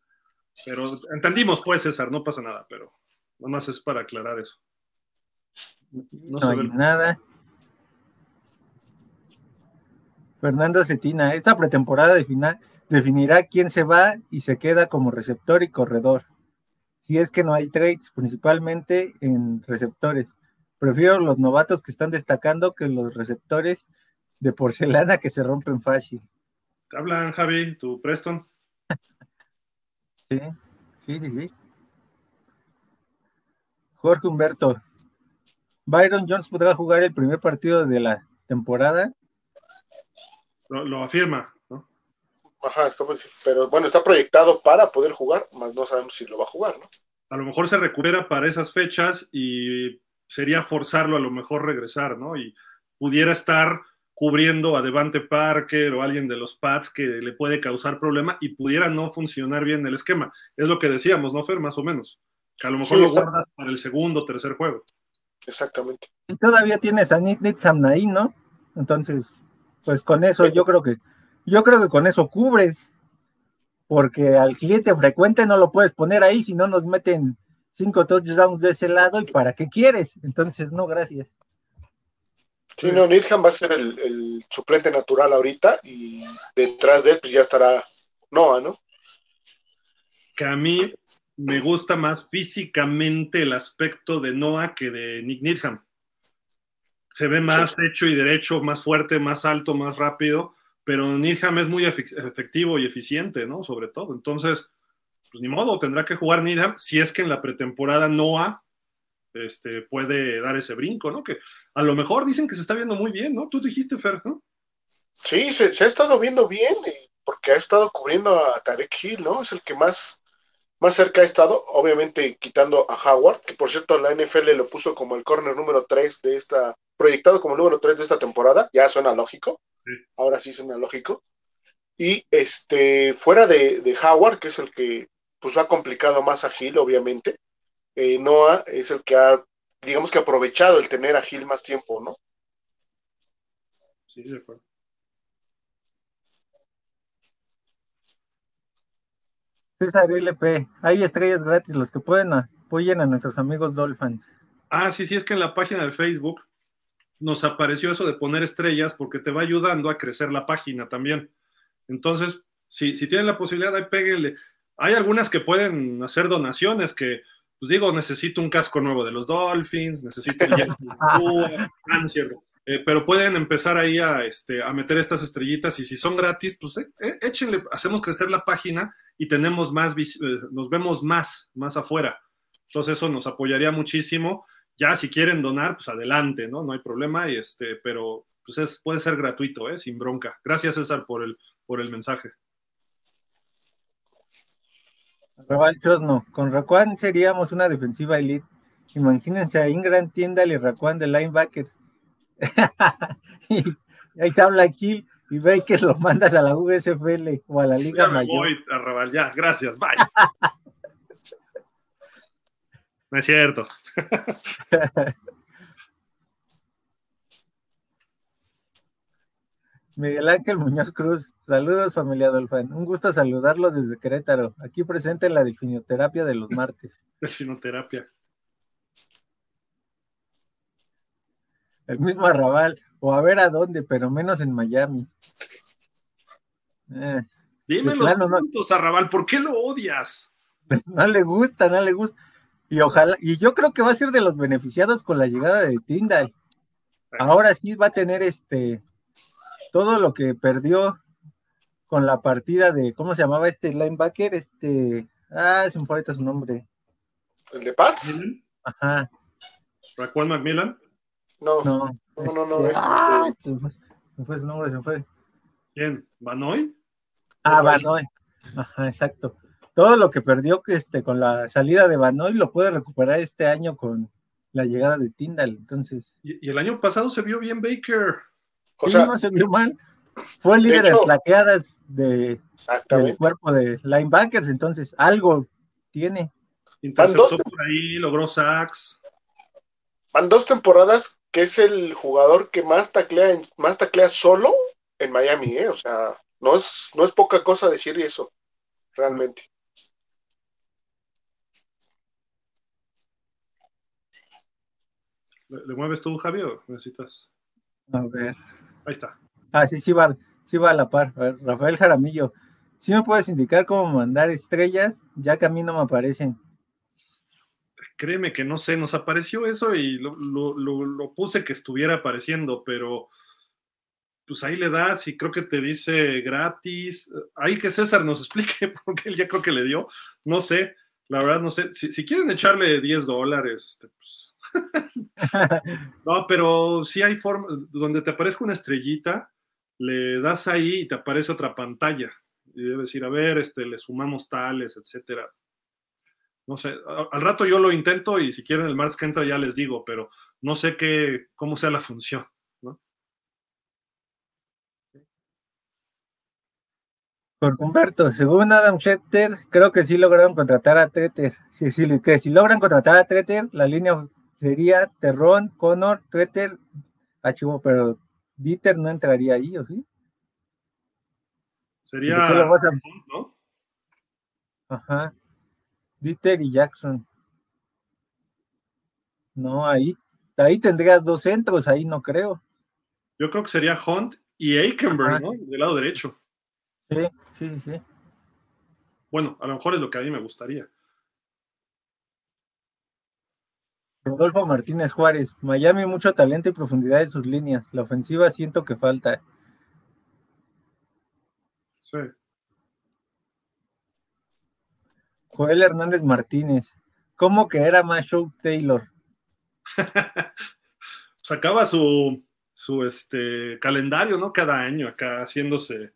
[0.66, 2.92] Pero entendimos, pues, César, no pasa nada, pero
[3.40, 4.56] nada más es para aclarar eso.
[5.92, 7.20] No, hay nada.
[10.46, 15.64] Fernando Cetina, esta pretemporada de final definirá quién se va y se queda como receptor
[15.64, 16.26] y corredor.
[17.02, 20.36] Si es que no hay trades, principalmente en receptores.
[20.78, 23.90] Prefiero los novatos que están destacando que los receptores
[24.40, 26.22] de porcelana que se rompen fácil.
[26.92, 27.76] ¿Te hablan, Javi?
[27.76, 28.48] ¿Tu Preston?
[30.30, 30.40] sí,
[31.08, 31.54] sí, sí, sí.
[33.96, 34.80] Jorge Humberto.
[35.88, 39.12] Byron Jones podrá jugar el primer partido de la temporada.
[40.70, 41.88] Lo, afirma, ¿no?
[42.62, 42.90] Ajá,
[43.44, 46.76] pero bueno, está proyectado para poder jugar, más no sabemos si lo va a jugar,
[46.80, 46.90] ¿no?
[47.30, 52.18] A lo mejor se recupera para esas fechas y sería forzarlo a lo mejor regresar,
[52.18, 52.36] ¿no?
[52.36, 52.56] Y
[52.98, 53.82] pudiera estar
[54.16, 58.50] cubriendo a Devante Parker o alguien de los Pats que le puede causar problema y
[58.50, 60.34] pudiera no funcionar bien el esquema.
[60.56, 61.60] Es lo que decíamos, ¿no, Fer?
[61.60, 62.20] Más o menos.
[62.58, 64.84] Que a lo mejor lo guardas para el segundo o tercer juego.
[65.46, 66.08] Exactamente.
[66.28, 68.34] Y todavía tienes a Nick Nitham ahí, ¿no?
[68.76, 69.38] Entonces,
[69.86, 70.98] pues con eso yo creo que
[71.46, 72.92] yo creo que con eso cubres,
[73.88, 77.38] porque al cliente frecuente no lo puedes poner ahí si no nos meten
[77.70, 80.16] cinco touchdowns de ese lado y para qué quieres.
[80.24, 81.28] Entonces, no, gracias.
[82.78, 86.24] Sí, no, Needham va a ser el, suplente natural ahorita y
[86.56, 87.84] detrás de él pues ya estará
[88.32, 88.82] Noah, ¿no?
[90.36, 90.80] Que a mí
[91.38, 95.86] me gusta más físicamente el aspecto de Noah que de Nick Needham.
[97.16, 100.56] Se ve más hecho y derecho, más fuerte, más alto, más rápido
[100.86, 103.64] pero Needham es muy efectivo y eficiente, ¿no?
[103.64, 104.14] Sobre todo.
[104.14, 104.70] Entonces,
[105.32, 108.64] pues ni modo, tendrá que jugar Needham si es que en la pretemporada Noah
[109.34, 111.24] este, puede dar ese brinco, ¿no?
[111.24, 111.40] Que
[111.74, 113.50] a lo mejor dicen que se está viendo muy bien, ¿no?
[113.50, 114.44] Tú dijiste, Fer, ¿no?
[115.16, 119.42] Sí, se, ha estado viendo bien, eh, porque ha estado cubriendo a Tarek Hill, ¿no?
[119.42, 120.22] Es el que más,
[120.80, 124.94] más cerca ha estado, obviamente quitando a Howard, que por cierto la NFL lo puso
[124.94, 128.70] como el corner número 3 de esta, proyectado como el número 3 de esta temporada,
[128.74, 129.60] ya suena lógico.
[130.18, 131.24] Ahora sí suena lógico.
[131.98, 135.08] Y este, fuera de, Howard, que es el que
[135.40, 137.38] pues ha complicado más a Gil, obviamente,
[137.96, 139.44] eh, Noah es el que ha,
[139.82, 142.18] digamos que aprovechado el tener a Gil más tiempo, ¿no?
[144.08, 144.62] Sí, de acuerdo.
[149.78, 154.22] César LP, hay estrellas gratis, los que pueden apoyen a nuestros amigos Dolphins.
[154.70, 156.42] Ah, sí, sí, es que en la página de Facebook
[157.20, 161.30] nos apareció eso de poner estrellas porque te va ayudando a crecer la página también.
[161.88, 164.36] Entonces, si, si tienen la posibilidad, ahí péguenle.
[164.78, 167.22] Hay algunas que pueden hacer donaciones que,
[167.60, 170.46] pues digo, necesito un casco nuevo de los Dolphins, necesito
[171.00, 171.70] ah.
[172.68, 176.58] Eh, pero pueden empezar ahí a, este, a meter estas estrellitas y si son gratis,
[176.60, 179.96] pues eh, eh, échenle, hacemos crecer la página y tenemos más,
[180.52, 182.20] nos vemos más, más afuera.
[182.68, 186.64] Entonces eso nos apoyaría muchísimo ya si quieren donar, pues adelante, ¿no?
[186.64, 189.78] No hay problema, y este, pero pues es, puede ser gratuito, ¿eh?
[189.78, 190.40] Sin bronca.
[190.44, 192.32] Gracias, César, por el, por el mensaje.
[195.38, 198.46] Raval Chosno, con Raquan seríamos una defensiva elite.
[198.96, 201.78] Imagínense a Ingram, Tiendal y Raquan de linebackers.
[203.50, 203.64] y
[204.22, 208.12] ahí habla Kill y que lo mandas a la USFL o a la Liga ya
[208.12, 208.38] Mayor.
[208.38, 209.90] Voy, Raval, ya, gracias, bye.
[213.16, 213.66] No es cierto.
[219.96, 225.34] Miguel Ángel Muñoz Cruz, saludos familia Dolfán, un gusto saludarlos desde Querétaro, aquí presente en
[225.34, 227.00] la delfinoterapia de los martes.
[227.22, 228.06] Delfinoterapia.
[231.88, 235.08] El mismo Arrabal, o a ver a dónde, pero menos en Miami.
[236.94, 237.22] Eh,
[237.66, 240.34] Dime los puntos, Arrabal, ¿por qué lo odias?
[240.86, 242.22] No le gusta, no le gusta.
[242.70, 245.62] Y ojalá, y yo creo que va a ser de los beneficiados con la llegada
[245.62, 246.34] de Tyndall.
[247.20, 248.82] Ahora sí va a tener este
[249.72, 251.00] todo lo que perdió
[251.86, 254.34] con la partida de, ¿cómo se llamaba este linebacker?
[254.34, 256.68] Este, ah, se me fue ahorita su nombre.
[257.54, 258.20] ¿El de Pats?
[258.64, 259.10] Ajá.
[259.98, 260.78] ¿Raquel Macmillan?
[261.40, 262.66] No, no, no, no, no.
[262.66, 265.06] Este, ah, se, fue, se fue su nombre, se fue.
[265.74, 266.08] ¿Quién?
[266.20, 266.76] ¿Banoy?
[267.44, 268.04] Ah, Banoy.
[268.58, 269.38] Ajá, exacto
[269.76, 273.76] todo lo que perdió este, con la salida de Banoy lo puede recuperar este año
[273.76, 274.10] con
[274.54, 275.50] la llegada de Tyndall.
[275.50, 276.18] Entonces.
[276.24, 278.16] Y, el año pasado se vio bien Baker.
[278.78, 279.78] O sea, no se vio mal.
[280.40, 282.40] Fue el líder en plaqueadas de,
[282.90, 285.46] del cuerpo de linebackers, entonces algo
[285.92, 286.32] tiene.
[286.82, 289.02] Interceptó por ahí, logró sacks.
[290.14, 294.54] Van dos temporadas que es el jugador que más taclea, más taclea solo
[295.00, 295.68] en Miami, ¿eh?
[295.68, 298.32] O sea, no es, no es poca cosa decir eso,
[298.94, 299.50] realmente.
[305.66, 306.60] ¿Le, mueves tú, Javier?
[306.68, 307.30] necesitas?
[307.92, 308.36] A ver.
[308.86, 309.18] Ahí está.
[309.52, 311.14] Ah, sí, sí va, sí va a la par.
[311.16, 312.34] Rafael Jaramillo,
[312.80, 316.38] si me puedes indicar cómo mandar estrellas, ya que a mí no me aparecen.
[317.98, 320.16] Créeme que no sé, nos apareció eso y lo,
[320.58, 323.10] lo puse que estuviera apareciendo, pero
[324.26, 327.12] pues ahí le das y creo que te dice gratis.
[327.36, 329.88] Ahí que César nos explique, porque él ya creo que le dio.
[330.24, 330.76] No sé,
[331.08, 331.72] la verdad no sé.
[331.76, 334.35] Si, quieren echarle 10 dólares, este, pues.
[336.06, 339.32] no, pero sí hay forma, donde te aparezca una estrellita,
[339.78, 342.12] le das ahí y te aparece otra pantalla.
[342.54, 345.30] Y debes ir a ver, este, le sumamos tales, etcétera.
[346.48, 346.76] No sé,
[347.12, 349.84] al rato yo lo intento y si quieren el martes que entra ya les digo,
[349.84, 350.10] pero
[350.42, 352.26] no sé qué, cómo sea la función.
[357.40, 361.36] Por Humberto, según Adam Schechter, creo que sí lograron contratar a Treter.
[361.60, 366.60] Que si logran contratar a Treter, la línea sería Terrón, Connor, Treter,
[367.24, 367.98] Achivo, pero
[368.38, 369.84] Dieter no entraría ahí, ¿o sí?
[371.84, 373.36] Sería ¿no?
[374.68, 375.14] Ajá.
[376.00, 377.06] Dieter y Jackson.
[379.34, 379.96] No, ahí,
[380.38, 382.42] ahí tendrías dos centros, ahí no creo.
[383.18, 385.32] Yo creo que sería Hunt y Aikenberg, ¿no?
[385.32, 386.20] Del lado derecho.
[386.90, 387.82] Sí, sí, sí,
[389.10, 390.68] Bueno, a lo mejor es lo que a mí me gustaría.
[394.06, 397.68] Rodolfo Martínez Juárez, Miami mucho talento y profundidad en sus líneas.
[397.72, 399.22] La ofensiva siento que falta.
[401.82, 401.98] Sí.
[405.28, 406.76] Joel Hernández Martínez,
[407.16, 408.90] ¿cómo que era más show Taylor?
[411.24, 412.24] Sacaba su,
[412.54, 414.32] su este, calendario, ¿no?
[414.32, 415.96] Cada año acá haciéndose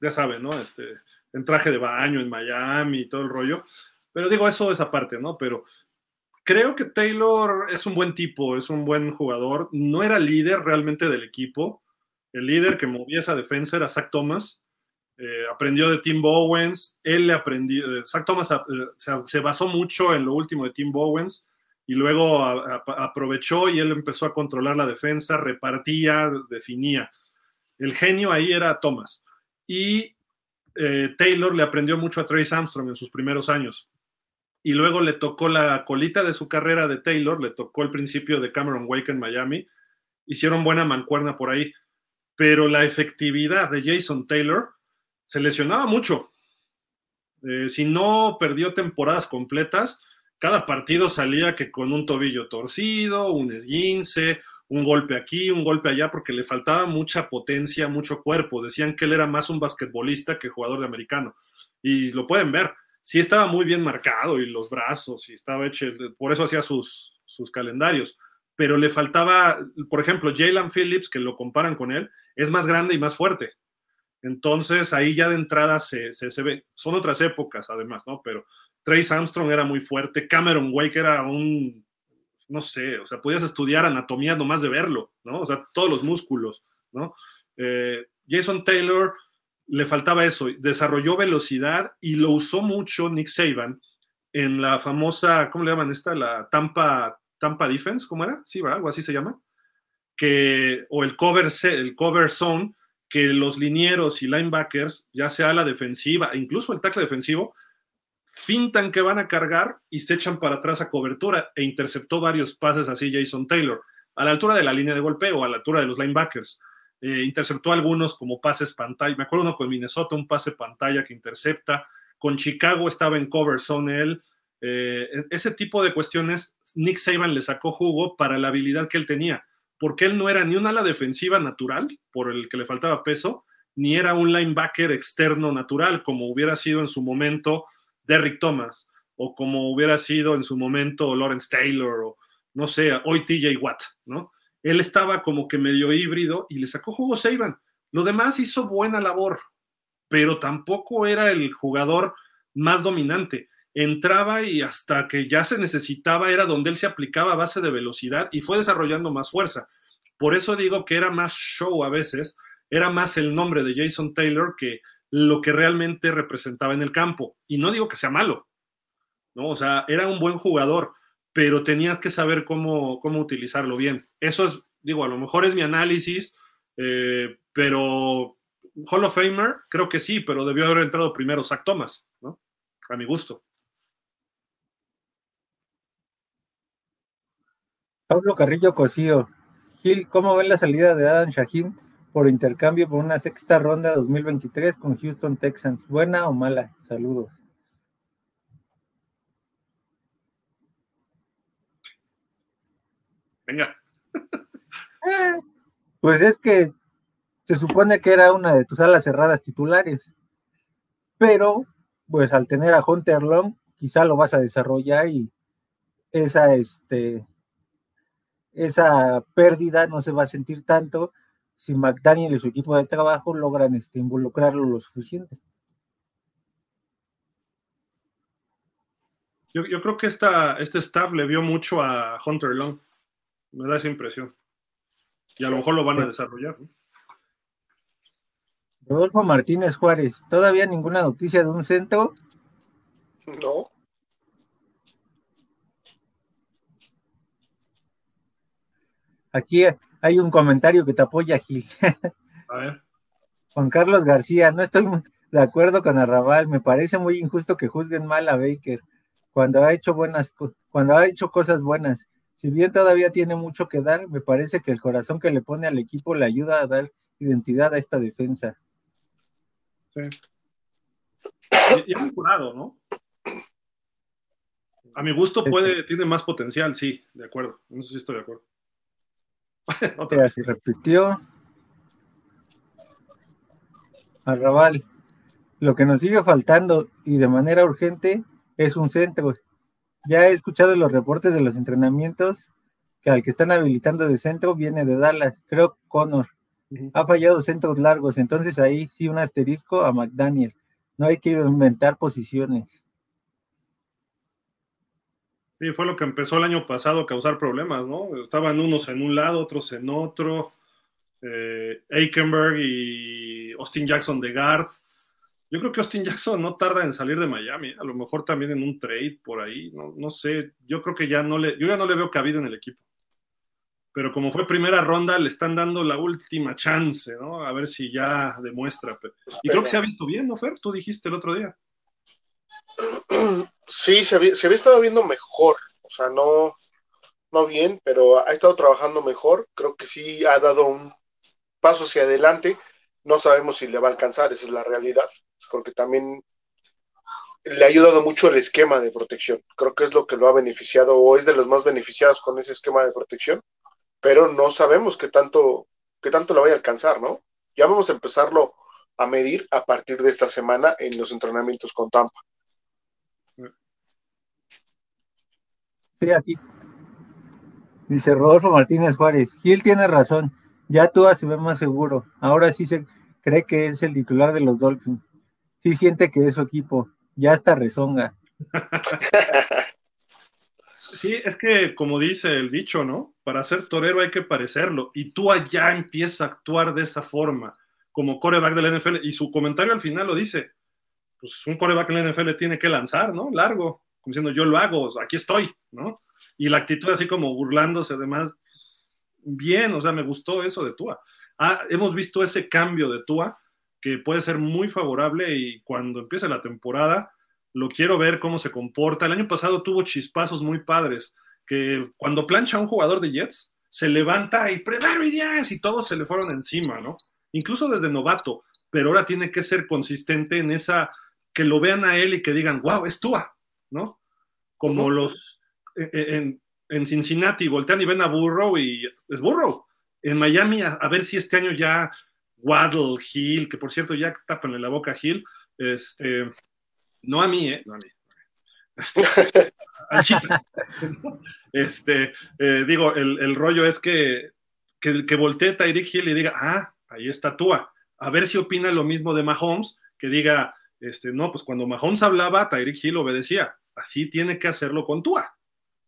[0.00, 0.50] ya saben, ¿no?
[0.52, 1.00] Este,
[1.32, 3.64] en traje de baño en Miami y todo el rollo.
[4.16, 5.36] Pero digo, eso es aparte, ¿no?
[5.36, 5.64] Pero
[6.42, 9.68] creo que Taylor es un buen tipo, es un buen jugador.
[9.72, 11.82] No era líder realmente del equipo.
[12.32, 14.64] El líder que movía esa defensa era Zach Thomas.
[15.18, 16.98] Eh, aprendió de Tim Bowens.
[17.02, 17.84] Él le aprendió.
[17.94, 21.46] Eh, Zach Thomas eh, se, basó mucho en lo último de Tim Bowens
[21.86, 27.10] y luego aprovechó y él empezó a controlar la defensa, repartía, definía.
[27.78, 29.26] El genio ahí era Thomas
[29.66, 30.16] y
[30.74, 33.90] eh, Taylor le aprendió mucho a Trace Armstrong en sus primeros años.
[34.66, 38.40] Y luego le tocó la colita de su carrera de Taylor, le tocó el principio
[38.40, 39.64] de Cameron Wake en Miami.
[40.26, 41.72] Hicieron buena mancuerna por ahí.
[42.34, 44.70] Pero la efectividad de Jason Taylor
[45.24, 46.32] se lesionaba mucho.
[47.44, 50.00] Eh, si no perdió temporadas completas,
[50.36, 55.90] cada partido salía que con un tobillo torcido, un esguince, un golpe aquí, un golpe
[55.90, 58.64] allá, porque le faltaba mucha potencia, mucho cuerpo.
[58.64, 61.36] Decían que él era más un basquetbolista que jugador de americano.
[61.80, 62.72] Y lo pueden ver.
[63.06, 65.86] Sí estaba muy bien marcado y los brazos y estaba hecho,
[66.18, 68.18] por eso hacía sus, sus calendarios.
[68.56, 72.96] Pero le faltaba, por ejemplo, Jalen Phillips, que lo comparan con él, es más grande
[72.96, 73.52] y más fuerte.
[74.22, 76.64] Entonces ahí ya de entrada se, se, ve.
[76.74, 78.22] Son otras épocas además, ¿no?
[78.24, 78.44] Pero
[78.82, 81.86] Trace Armstrong era muy fuerte, Cameron Wake era un
[82.48, 85.42] no sé, o sea, podías estudiar anatomía nomás de verlo, ¿no?
[85.42, 87.14] O sea, todos los músculos, ¿no?
[87.56, 89.14] Eh, Jason Taylor
[89.68, 93.80] le faltaba eso, desarrolló velocidad y lo usó mucho Nick Saban
[94.32, 96.14] en la famosa, ¿cómo le llaman esta?
[96.14, 98.42] La Tampa, Tampa Defense, ¿cómo era?
[98.44, 98.60] Sí.
[98.60, 99.40] Algo así se llama.
[100.16, 102.74] Que, o el cover, el cover zone,
[103.08, 107.54] que los linieros y linebackers, ya sea la defensiva, incluso el tackle defensivo,
[108.32, 112.56] fintan que van a cargar y se echan para atrás a cobertura e interceptó varios
[112.56, 113.82] pases así Jason Taylor,
[114.16, 116.60] a la altura de la línea de golpeo, a la altura de los linebackers.
[117.00, 119.16] Eh, interceptó algunos como pases pantalla.
[119.16, 121.86] Me acuerdo uno con Minnesota, un pase pantalla que intercepta.
[122.18, 124.24] Con Chicago estaba en cover zone él.
[124.60, 128.96] Eh, e-, ese tipo de cuestiones, Nick Saban le sacó jugo para la habilidad que
[128.96, 129.44] él tenía,
[129.78, 133.44] porque él no era ni un ala defensiva natural, por el que le faltaba peso,
[133.74, 137.66] ni era un linebacker externo natural, como hubiera sido en su momento
[138.04, 142.16] Derrick Thomas, o como hubiera sido en su momento Lawrence Taylor, o
[142.54, 144.32] no sé, hoy TJ Watt, ¿no?
[144.66, 147.56] Él estaba como que medio híbrido y le sacó jugo Saban.
[147.92, 149.38] Lo demás hizo buena labor,
[150.08, 152.16] pero tampoco era el jugador
[152.52, 153.48] más dominante.
[153.74, 157.70] Entraba y hasta que ya se necesitaba era donde él se aplicaba a base de
[157.70, 159.68] velocidad y fue desarrollando más fuerza.
[160.18, 162.36] Por eso digo que era más show a veces,
[162.68, 164.80] era más el nombre de Jason Taylor que
[165.12, 167.36] lo que realmente representaba en el campo.
[167.46, 168.48] Y no digo que sea malo,
[169.36, 169.50] ¿no?
[169.50, 170.95] O sea, era un buen jugador,
[171.36, 174.08] pero tenías que saber cómo, cómo utilizarlo bien.
[174.20, 176.34] Eso es, digo, a lo mejor es mi análisis,
[176.78, 178.38] eh, pero
[178.90, 182.40] Hall of Famer, creo que sí, pero debió haber entrado primero Zach Thomas, ¿no?
[182.88, 183.44] A mi gusto.
[188.06, 189.28] Pablo Carrillo Cosío.
[189.82, 191.78] Gil, ¿cómo ven la salida de Adam Shaheen
[192.14, 195.86] por intercambio por una sexta ronda 2023 con Houston Texans?
[195.86, 196.74] ¿Buena o mala?
[196.78, 197.28] Saludos.
[203.46, 203.76] Venga.
[206.00, 206.72] Pues es que
[207.44, 210.12] se supone que era una de tus alas cerradas titulares,
[211.18, 211.64] pero
[212.08, 215.32] pues al tener a Hunter Long, quizá lo vas a desarrollar y
[216.12, 217.26] esa, este,
[218.52, 221.12] esa pérdida no se va a sentir tanto
[221.54, 225.38] si McDaniel y su equipo de trabajo logran este, involucrarlo lo suficiente.
[229.54, 232.78] Yo, creo que esta, este staff le vio mucho a Hunter Long.
[233.52, 234.34] Me da esa impresión.
[235.38, 236.56] Y a lo mejor lo van a desarrollar.
[238.82, 242.14] Rodolfo Martínez Juárez, ¿todavía ninguna noticia de un centro?
[243.42, 243.70] No.
[249.32, 249.64] Aquí
[250.00, 251.68] hay un comentario que te apoya, Gil.
[252.48, 252.82] A ver.
[253.52, 254.86] Juan Carlos García, no estoy
[255.32, 258.80] de acuerdo con Arrabal, me parece muy injusto que juzguen mal a Baker
[259.32, 260.32] cuando ha hecho buenas
[260.70, 262.08] cuando ha hecho cosas buenas.
[262.36, 265.66] Si bien todavía tiene mucho que dar, me parece que el corazón que le pone
[265.66, 268.58] al equipo le ayuda a dar identidad a esta defensa.
[269.94, 270.02] Sí.
[271.86, 272.78] Y, ha mejorado, ¿no?
[274.94, 277.60] A mi gusto puede, tiene más potencial, sí, de acuerdo.
[277.70, 278.42] No sé si estoy de acuerdo.
[279.98, 280.34] Otra vez.
[280.36, 281.20] repitió.
[284.26, 284.84] Arrabal.
[285.58, 288.24] Lo que nos sigue faltando y de manera urgente
[288.58, 289.32] es un centro.
[290.08, 292.48] Ya he escuchado los reportes de los entrenamientos
[293.02, 296.28] que al que están habilitando de centro viene de Dallas, creo Connor.
[296.92, 300.54] Ha fallado centros largos, entonces ahí sí un asterisco a McDaniel.
[300.98, 302.82] No hay que inventar posiciones.
[305.58, 308.16] Sí, fue lo que empezó el año pasado a causar problemas, ¿no?
[308.22, 310.52] Estaban unos en un lado, otros en otro.
[311.22, 314.66] Eh, Aikenberg y Austin Jackson de guard.
[315.50, 318.50] Yo creo que Austin Jackson no tarda en salir de Miami, a lo mejor también
[318.50, 321.76] en un trade por ahí, no, sé, yo creo que ya no le, yo ya
[321.76, 322.80] no le veo cabida en el equipo.
[323.92, 327.42] Pero como fue primera ronda, le están dando la última chance, ¿no?
[327.44, 328.90] A ver si ya demuestra.
[329.42, 330.52] Y creo que se ha visto bien, ¿no, Fer?
[330.60, 331.56] Tú dijiste el otro día.
[333.66, 336.54] Sí, se había, se había estado viendo mejor, o sea, no,
[337.32, 339.48] no bien, pero ha estado trabajando mejor.
[339.54, 340.92] Creo que sí ha dado un
[341.60, 342.58] paso hacia adelante.
[343.04, 345.06] No sabemos si le va a alcanzar, esa es la realidad,
[345.50, 346.22] porque también
[347.44, 349.40] le ha ayudado mucho el esquema de protección.
[349.56, 352.38] Creo que es lo que lo ha beneficiado o es de los más beneficiados con
[352.38, 353.40] ese esquema de protección,
[354.00, 355.68] pero no sabemos qué tanto,
[356.02, 357.20] qué tanto lo vaya a alcanzar, ¿no?
[357.54, 358.54] Ya vamos a empezarlo
[358.96, 362.18] a medir a partir de esta semana en los entrenamientos con Tampa.
[366.00, 366.34] Sí, aquí.
[367.88, 369.30] Dice Rodolfo Martínez Juárez.
[369.42, 370.32] Gil tiene razón.
[370.68, 372.04] Ya tú se ve más seguro.
[372.20, 372.84] Ahora sí se
[373.22, 375.00] cree que es el titular de los Dolphins.
[375.66, 376.88] Sí siente que es su equipo.
[377.16, 378.14] Ya está rezonga.
[380.92, 383.14] Sí, es que como dice el dicho, ¿no?
[383.22, 384.92] Para ser torero hay que parecerlo.
[384.94, 387.52] Y tú allá empieza a actuar de esa forma,
[387.92, 388.96] como coreback de la NFL.
[389.02, 390.52] Y su comentario al final lo dice.
[391.20, 393.28] Pues un coreback de la NFL tiene que lanzar, ¿no?
[393.30, 396.02] Largo diciendo yo lo hago, aquí estoy, ¿no?
[396.38, 398.32] Y la actitud así como burlándose, además,
[399.22, 400.98] bien, o sea, me gustó eso de Tua.
[401.36, 403.38] Ah, hemos visto ese cambio de Tua
[403.86, 407.12] que puede ser muy favorable y cuando empiece la temporada
[407.52, 409.06] lo quiero ver cómo se comporta.
[409.06, 411.14] El año pasado tuvo chispazos muy padres,
[411.46, 415.60] que cuando plancha a un jugador de Jets, se levanta y primero y diez y
[415.60, 416.96] todos se le fueron encima, ¿no?
[417.30, 420.90] Incluso desde novato, pero ahora tiene que ser consistente en esa,
[421.32, 423.36] que lo vean a él y que digan, wow, es Tua,
[423.70, 424.00] ¿no?
[424.56, 425.38] Como los
[425.76, 426.40] en,
[426.86, 429.64] Cincinnati voltean y ven a Burrow y es Burrow.
[430.02, 431.92] En Miami, a, ver si este año ya
[432.38, 435.24] Waddle, Hill, que por cierto ya tapan la boca a Hill,
[435.58, 436.30] este,
[437.02, 437.62] no a mí, ¿eh?
[437.64, 437.88] No a mí.
[438.76, 439.02] Este,
[441.52, 444.30] este eh, digo, el, rollo es que,
[444.80, 447.72] que, que voltee Tyreek Hill y diga, ah, ahí está Tua.
[447.98, 452.02] A ver si opina lo mismo de Mahomes, que diga, este, no, pues cuando Mahomes
[452.02, 453.56] hablaba, Tyreek Hill obedecía.
[453.74, 455.34] Así tiene que hacerlo con Tua.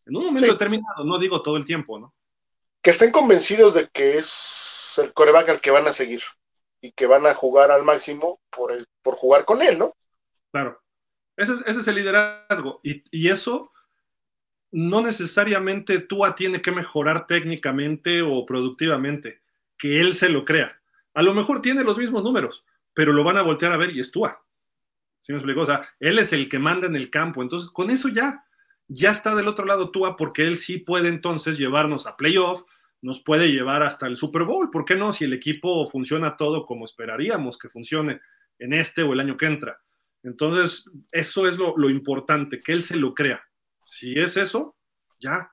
[0.07, 2.15] En un momento determinado, no digo todo el tiempo, ¿no?
[2.83, 6.23] que estén convencidos de que es el coreback al que van a seguir
[6.81, 9.93] y que van a jugar al máximo por, el, por jugar con él, ¿no?
[10.53, 10.81] Claro.
[11.37, 12.81] Ese, es el liderazgo.
[12.83, 13.73] Y, y, eso
[14.71, 19.43] no necesariamente Tua tiene que mejorar técnicamente o productivamente,
[19.77, 20.81] que él se lo crea.
[21.15, 24.01] A lo mejor tiene los mismos números, pero lo van a voltear a ver y
[24.01, 24.45] es Tua.
[25.21, 25.63] ¿Sí me explico?
[25.63, 27.43] O sea, él es el que manda en el campo.
[27.43, 28.45] Entonces, con eso ya,
[28.87, 32.63] ya está del otro lado Tua, porque él sí puede entonces llevarnos a playoff,
[33.01, 34.71] nos puede llevar hasta el Super Bowl.
[34.71, 35.13] ¿Por qué no?
[35.13, 38.21] Si el equipo funciona todo como esperaríamos que funcione
[38.59, 39.81] en este o el año que entra.
[40.23, 43.43] Entonces, eso es lo, importante, que él se lo crea.
[43.85, 44.77] Si es eso,
[45.21, 45.53] ya.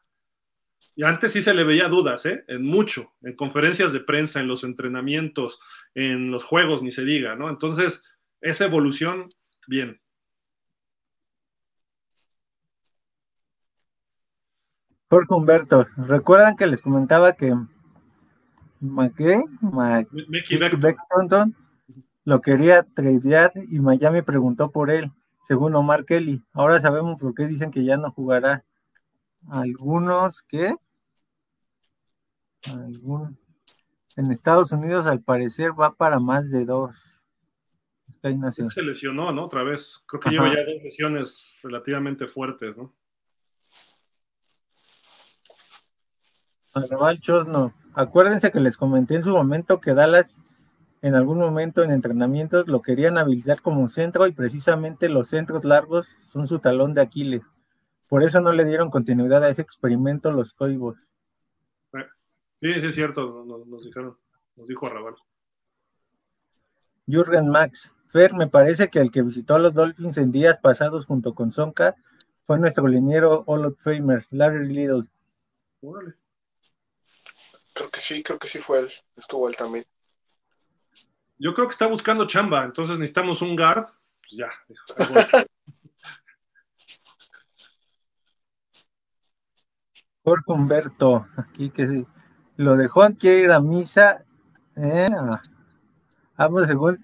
[0.96, 2.44] Y antes sí se le veía dudas, ¿eh?
[2.48, 5.60] En mucho, en conferencias de prensa, en los entrenamientos,
[5.94, 7.50] en los juegos, ni se diga, ¿no?
[7.50, 8.04] Entonces,
[8.42, 9.30] esa evolución,
[9.68, 10.02] bien.
[15.16, 17.56] Jorge Humberto, ¿recuerdan que les comentaba que.
[18.82, 19.46] Mickey
[20.58, 21.56] Beckton
[22.26, 26.44] lo quería tradear y Miami preguntó por él, según Omar Kelly.
[26.52, 28.66] Ahora sabemos por qué dicen que ya no jugará.
[29.50, 30.76] Algunos ¿qué?
[32.70, 33.40] Algún...
[34.18, 37.22] En Estados Unidos al parecer va para más de dos.
[38.22, 39.46] Se lesionó, ¿no?
[39.46, 40.04] Otra vez.
[40.08, 42.94] Creo que lleva ya dos lesiones relativamente fuertes, ¿no?
[46.76, 47.74] Arrabal Chosno.
[47.94, 50.40] Acuérdense que les comenté en su momento que Dallas
[51.02, 56.08] en algún momento en entrenamientos lo querían habilitar como centro y precisamente los centros largos
[56.24, 57.46] son su talón de Aquiles.
[58.10, 61.08] Por eso no le dieron continuidad a ese experimento los Coibos.
[62.58, 64.18] Sí, sí es cierto, nos, dijeron,
[64.56, 65.16] nos dijo Arrabal.
[67.08, 67.92] Jürgen Max.
[68.08, 71.52] Fer, me parece que el que visitó a los Dolphins en días pasados junto con
[71.52, 71.96] Sonka
[72.44, 75.04] fue nuestro liniero Hall of Famer, Larry Little.
[75.82, 76.16] Órale.
[77.76, 78.90] Creo que sí, creo que sí fue él.
[79.18, 79.84] Estuvo él también.
[81.38, 83.88] Yo creo que está buscando chamba, entonces necesitamos un guard.
[84.22, 84.52] Pues ya.
[90.24, 92.08] Jorge Humberto, aquí que sí.
[92.56, 94.24] Lo dejó quiere ir a misa.
[94.78, 95.10] Eh,
[96.38, 96.98] Ambos según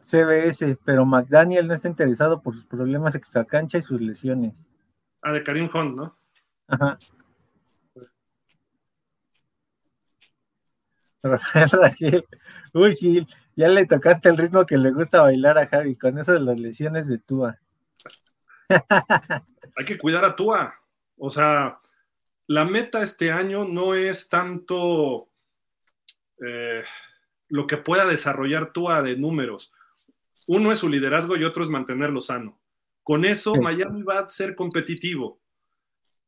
[0.00, 4.66] CBS, pero McDaniel no está interesado por sus problemas extracancha y sus lesiones.
[5.20, 6.18] Ah, de Karim Hunt, ¿no?
[6.68, 6.98] Ajá.
[11.28, 12.24] Rafael
[12.72, 13.26] Uy, Gil,
[13.56, 16.60] ya le tocaste el ritmo que le gusta bailar a Javi con eso de las
[16.60, 17.58] lesiones de Tua.
[19.76, 20.74] Hay que cuidar a Tua.
[21.16, 21.80] O sea,
[22.46, 25.28] la meta este año no es tanto
[26.44, 26.84] eh,
[27.48, 29.72] lo que pueda desarrollar Tua de números.
[30.46, 32.60] Uno es su liderazgo y otro es mantenerlo sano.
[33.02, 35.40] Con eso, Miami va a ser competitivo.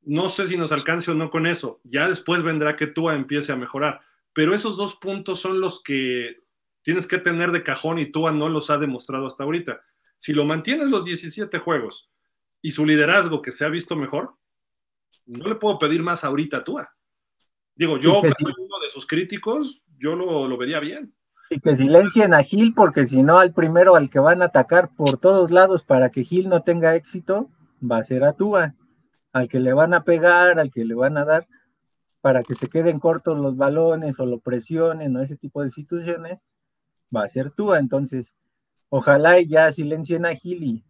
[0.02, 1.80] No sé si nos alcance o no con eso.
[1.84, 4.00] Ya después vendrá que Tua empiece a mejorar
[4.38, 6.44] pero esos dos puntos son los que
[6.82, 9.80] tienes que tener de cajón y Tua no los ha demostrado hasta ahorita.
[10.16, 12.08] Si lo mantienes los 17 juegos
[12.62, 14.36] y su liderazgo que se ha visto mejor,
[15.26, 16.94] no le puedo pedir más ahorita a Tua.
[17.74, 21.12] Digo, yo que soy uno de sus críticos, yo lo, vería bien.
[21.50, 24.94] Y que silencien a Gil, porque si no, al primero al que van a atacar
[24.94, 27.50] por todos lados para que Gil no tenga éxito,
[27.82, 28.76] va a ser a Tua.
[29.32, 31.48] Al que le van a pegar, al que le van a dar,
[32.20, 36.46] para que se queden cortos los balones o lo presionen o ese tipo de situaciones,
[37.14, 37.74] va a ser tú.
[37.74, 38.34] Entonces,
[38.88, 40.84] ojalá y ya silencien a Gili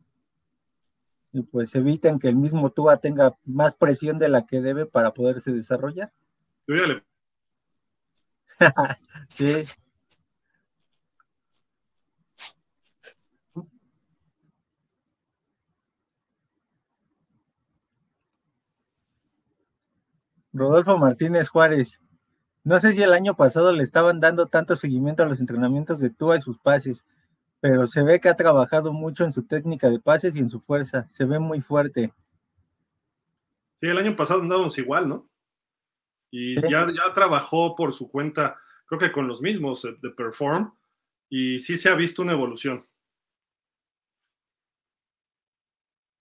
[1.32, 5.12] y pues eviten que el mismo Tua tenga más presión de la que debe para
[5.12, 6.12] poderse desarrollar.
[9.28, 9.64] sí.
[20.52, 22.00] Rodolfo Martínez Juárez.
[22.64, 26.10] No sé si el año pasado le estaban dando tanto seguimiento a los entrenamientos de
[26.10, 27.06] Tua y sus pases,
[27.60, 30.60] pero se ve que ha trabajado mucho en su técnica de pases y en su
[30.60, 31.08] fuerza.
[31.12, 32.12] Se ve muy fuerte.
[33.76, 35.28] Sí, el año pasado andábamos igual, ¿no?
[36.30, 40.74] Y ya, ya trabajó por su cuenta, creo que con los mismos eh, de Perform,
[41.30, 42.86] y sí se ha visto una evolución.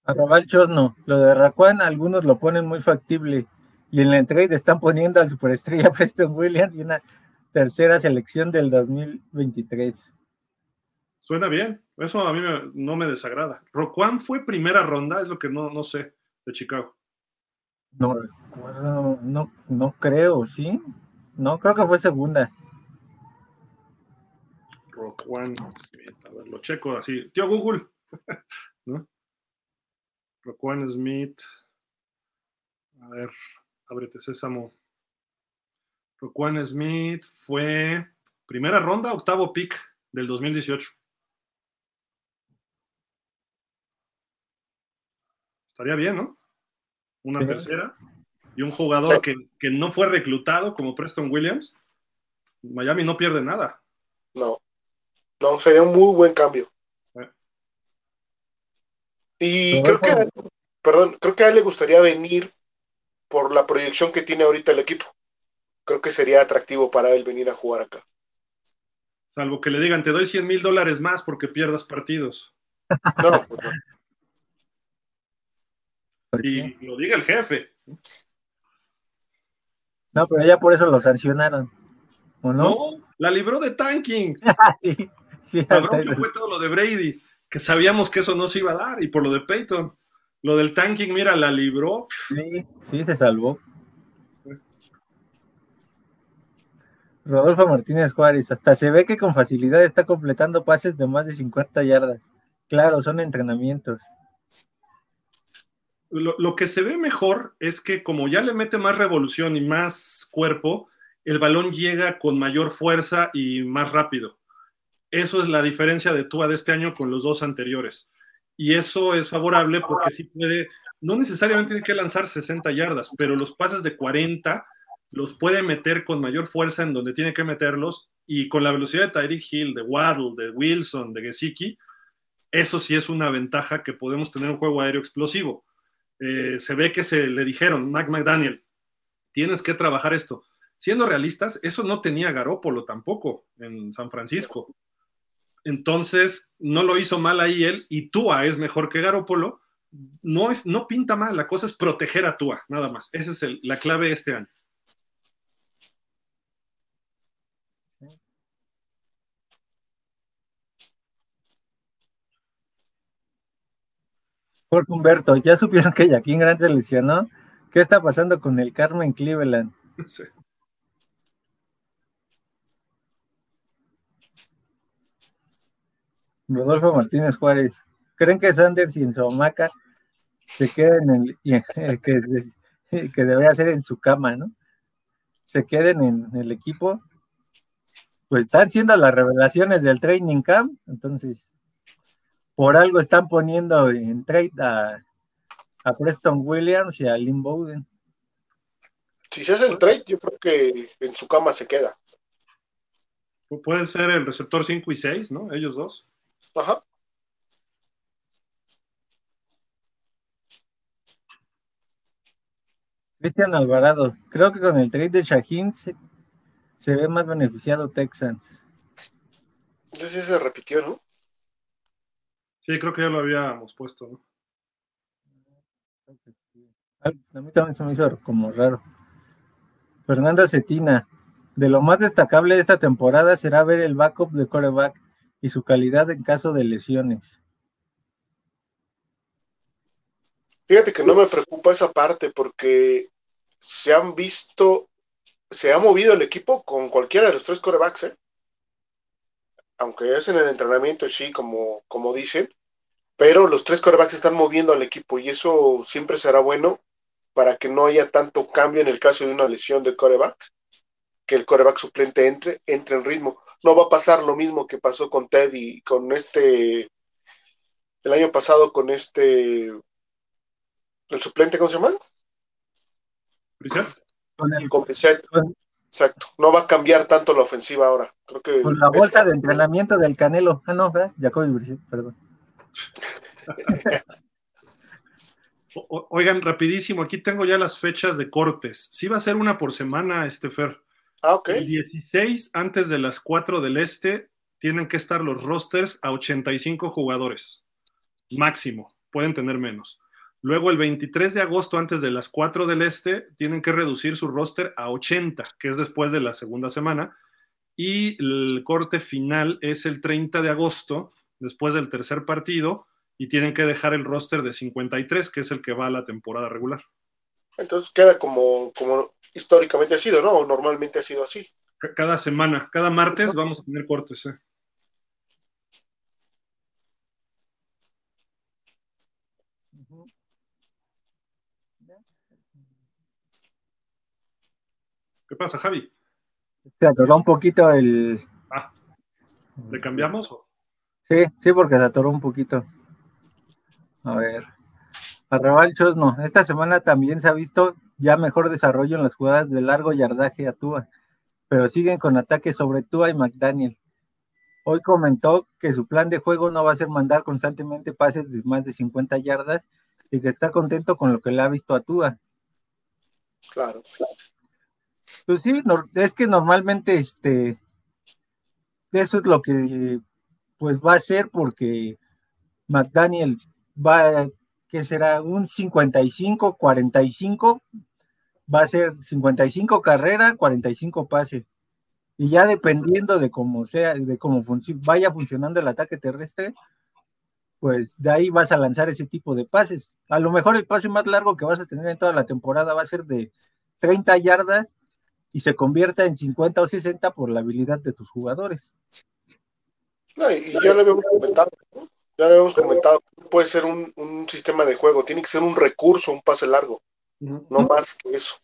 [0.06, 3.48] Arrabal Chosno, lo de Raquan algunos lo ponen muy factible,
[3.90, 7.02] y en la trade están poniendo al superestrella Preston Williams y una
[7.52, 10.14] tercera selección del 2023.
[11.20, 12.42] Suena bien, eso a mí
[12.74, 13.62] no me desagrada.
[13.74, 16.16] Roquan fue primera ronda, es lo que no, no sé,
[16.46, 16.96] de Chicago.
[17.92, 20.82] No recuerdo, no, no creo, ¿sí?
[21.36, 22.52] No, creo que fue segunda.
[24.92, 27.30] Roquan Smith, a ver, lo checo así.
[27.32, 27.88] Tío Google,
[28.86, 29.08] ¿no?
[30.44, 31.42] Roquan Smith,
[33.02, 33.30] a ver,
[33.90, 34.74] Ábrete Sésamo.
[36.20, 38.08] Roquan Smith fue
[38.46, 39.80] primera ronda, octavo pick
[40.12, 40.90] del 2018.
[45.68, 46.38] Estaría bien, ¿no?
[47.24, 47.96] Una tercera.
[48.56, 51.78] Y un jugador que, que, no fue reclutado como Preston Williams.
[52.64, 53.80] Miami no pierde nada.
[54.34, 54.58] No.
[55.40, 56.68] No, sería un muy buen cambio.
[59.40, 60.30] Y creo que,
[60.82, 62.50] perdón, creo que a él le gustaría venir
[63.28, 65.06] por la proyección que tiene ahorita el equipo.
[65.84, 68.06] Creo que sería atractivo para él venir a jugar acá.
[69.28, 72.54] Salvo que le digan, te doy 100 mil dólares más porque pierdas partidos.
[73.22, 73.60] No, pues
[76.44, 77.74] Y lo diga el jefe.
[80.14, 81.72] No, pero ya por eso lo sancionaron.
[82.42, 82.64] ¿O no?
[82.64, 84.36] No, la libró de tanking.
[84.82, 85.10] sí,
[85.46, 89.04] sí, fue todo lo de Brady que sabíamos que eso no se iba a dar,
[89.04, 89.96] y por lo de Peyton.
[90.44, 92.08] Lo del tanking, mira, la libró.
[92.30, 93.60] Sí, sí, se salvó.
[97.26, 101.34] Rodolfo Martínez Juárez, hasta se ve que con facilidad está completando pases de más de
[101.36, 102.22] 50 yardas.
[102.70, 104.02] Claro, son entrenamientos.
[106.10, 109.62] Lo, lo, que se ve mejor es que como ya le mete más revolución y
[109.62, 110.88] más cuerpo,
[111.26, 114.40] el balón llega con mayor fuerza y más rápido.
[115.12, 118.10] Eso es la diferencia de Tua de este año con los dos anteriores.
[118.58, 120.68] Y eso es favorable porque sí puede,
[121.00, 124.66] no necesariamente tiene que lanzar 60 yardas, pero los pases de 40
[125.12, 129.06] los puede meter con mayor fuerza en donde tiene que meterlos y con la velocidad
[129.06, 131.78] de Tyreek Hill, de Waddle, de Wilson, de Gesicki,
[132.52, 135.66] eso sí es una ventaja que podemos tener un juego aéreo explosivo.
[136.20, 138.64] Eh, se ve que se le dijeron, Mac McDaniel,
[139.32, 140.44] tienes que trabajar esto.
[140.76, 144.76] Siendo realistas, eso no tenía Garópolo tampoco en San Francisco.
[145.68, 149.60] Entonces, no lo hizo mal ahí él y Tua es mejor que Garópolo.
[150.22, 153.10] No, es, no pinta mal, la cosa es proteger a Tua, nada más.
[153.12, 154.48] Esa es el, la clave este año.
[164.70, 167.28] Jorge Humberto, ¿ya supieron que Jaquín Grant se lesionó?
[167.74, 169.74] ¿Qué está pasando con el Carmen Cleveland?
[170.08, 170.24] Sí.
[176.48, 177.74] Rodolfo Martínez Juárez.
[178.16, 179.70] ¿Creen que Sanders y en su hamaca
[180.46, 182.22] se queden en el, que,
[183.14, 184.52] que debería ser en su cama, ¿no?
[185.46, 187.02] Se queden en el equipo.
[188.28, 191.50] Pues están siendo las revelaciones del training camp, entonces
[192.56, 195.04] por algo están poniendo en trade a,
[195.84, 197.86] a Preston Williams y a Lynn Bowden.
[199.30, 201.96] Si se hace el trade, yo creo que en su cama se queda.
[203.64, 205.54] Puede ser el receptor 5 y 6, ¿no?
[205.54, 206.08] Ellos dos.
[206.58, 206.84] Ajá.
[213.20, 215.96] Cristian Alvarado, creo que con el trade de Shaheen se,
[216.86, 218.64] ve más beneficiado Texans.
[219.92, 221.00] Entonces se repitió, ¿no?
[222.62, 224.24] Sí, creo que ya lo habíamos puesto, ¿no?
[227.02, 228.82] A mí también se me hizo como raro.
[230.08, 231.08] Fernanda Cetina,
[231.56, 235.07] de lo más destacable de esta temporada será ver el backup de coreback
[235.42, 237.42] y su calidad en caso de lesiones.
[240.68, 243.10] Fíjate que no me preocupa esa parte porque
[243.60, 244.90] se han visto,
[245.50, 248.16] se ha movido el equipo con cualquiera de los tres corebacks, ¿eh?
[249.78, 252.50] aunque es en el entrenamiento, sí, como, como dicen,
[253.16, 256.82] pero los tres corebacks están moviendo al equipo y eso siempre será bueno
[257.34, 260.52] para que no haya tanto cambio en el caso de una lesión de coreback,
[261.26, 264.78] que el coreback suplente entre, entre en ritmo no va a pasar lo mismo que
[264.78, 266.90] pasó con Ted y con este,
[268.04, 271.94] el año pasado con este, el suplente, ¿cómo se llama?
[274.38, 274.70] Con el
[275.88, 276.28] Exacto.
[276.38, 278.14] No va a cambiar tanto la ofensiva ahora.
[278.26, 280.62] Creo que con la bolsa de entrenamiento del Canelo.
[280.66, 282.16] Ah, no, Jacoby Brissett, perdón.
[285.90, 288.90] Oigan, rapidísimo, aquí tengo ya las fechas de cortes.
[288.92, 290.82] Sí va a ser una por semana, este Fer.
[291.24, 294.30] Ah, El 16, antes de las 4 del este,
[294.60, 297.66] tienen que estar los rosters a 85 jugadores.
[298.32, 300.00] Máximo, pueden tener menos.
[300.42, 304.28] Luego el 23 de agosto, antes de las 4 del este, tienen que reducir su
[304.28, 307.18] roster a 80, que es después de la segunda semana.
[307.76, 312.88] Y el corte final es el 30 de agosto, después del tercer partido,
[313.18, 316.06] y tienen que dejar el roster de 53, que es el que va a la
[316.06, 316.84] temporada regular.
[317.58, 320.32] Entonces queda como, como históricamente ha sido, ¿no?
[320.32, 321.48] O normalmente ha sido así.
[321.96, 324.38] Cada semana, cada martes vamos a tener cortes, ¿eh?
[335.28, 335.92] ¿Qué pasa, Javi?
[336.80, 338.26] Se atoró un poquito el.
[338.50, 338.72] Ah,
[339.70, 340.30] ¿le cambiamos?
[341.04, 342.66] Sí, sí, porque se atoró un poquito.
[344.04, 344.57] A ver.
[345.30, 346.18] Arrabal no.
[346.24, 350.48] Esta semana también se ha visto ya mejor desarrollo en las jugadas de largo yardaje
[350.48, 350.88] a Tua,
[351.48, 353.78] pero siguen con ataques sobre Tua y McDaniel.
[354.64, 358.42] Hoy comentó que su plan de juego no va a ser mandar constantemente pases de
[358.44, 359.70] más de 50 yardas
[360.12, 362.18] y que está contento con lo que le ha visto a Tua.
[363.54, 363.82] Claro.
[365.26, 365.62] Pues sí,
[365.96, 367.58] es que normalmente este
[368.92, 370.00] eso es lo que
[370.58, 372.00] pues va a ser porque
[372.68, 373.38] McDaniel
[373.78, 374.28] va
[374.68, 377.62] que será un 55-45,
[378.54, 381.46] va a ser 55 carrera, 45 pase.
[382.18, 384.44] Y ya dependiendo de cómo sea, de cómo
[384.86, 386.54] vaya funcionando el ataque terrestre,
[387.60, 389.94] pues de ahí vas a lanzar ese tipo de pases.
[390.10, 392.74] A lo mejor el pase más largo que vas a tener en toda la temporada
[392.74, 393.32] va a ser de
[393.80, 394.76] 30 yardas
[395.32, 398.74] y se convierta en 50 o 60 por la habilidad de tus jugadores.
[400.16, 401.50] No, y ya lo habíamos comentado,
[402.18, 405.56] ya lo habíamos comentado, puede ser un, un, sistema de juego, tiene que ser un
[405.56, 406.82] recurso, un pase largo,
[407.20, 408.38] no más que eso.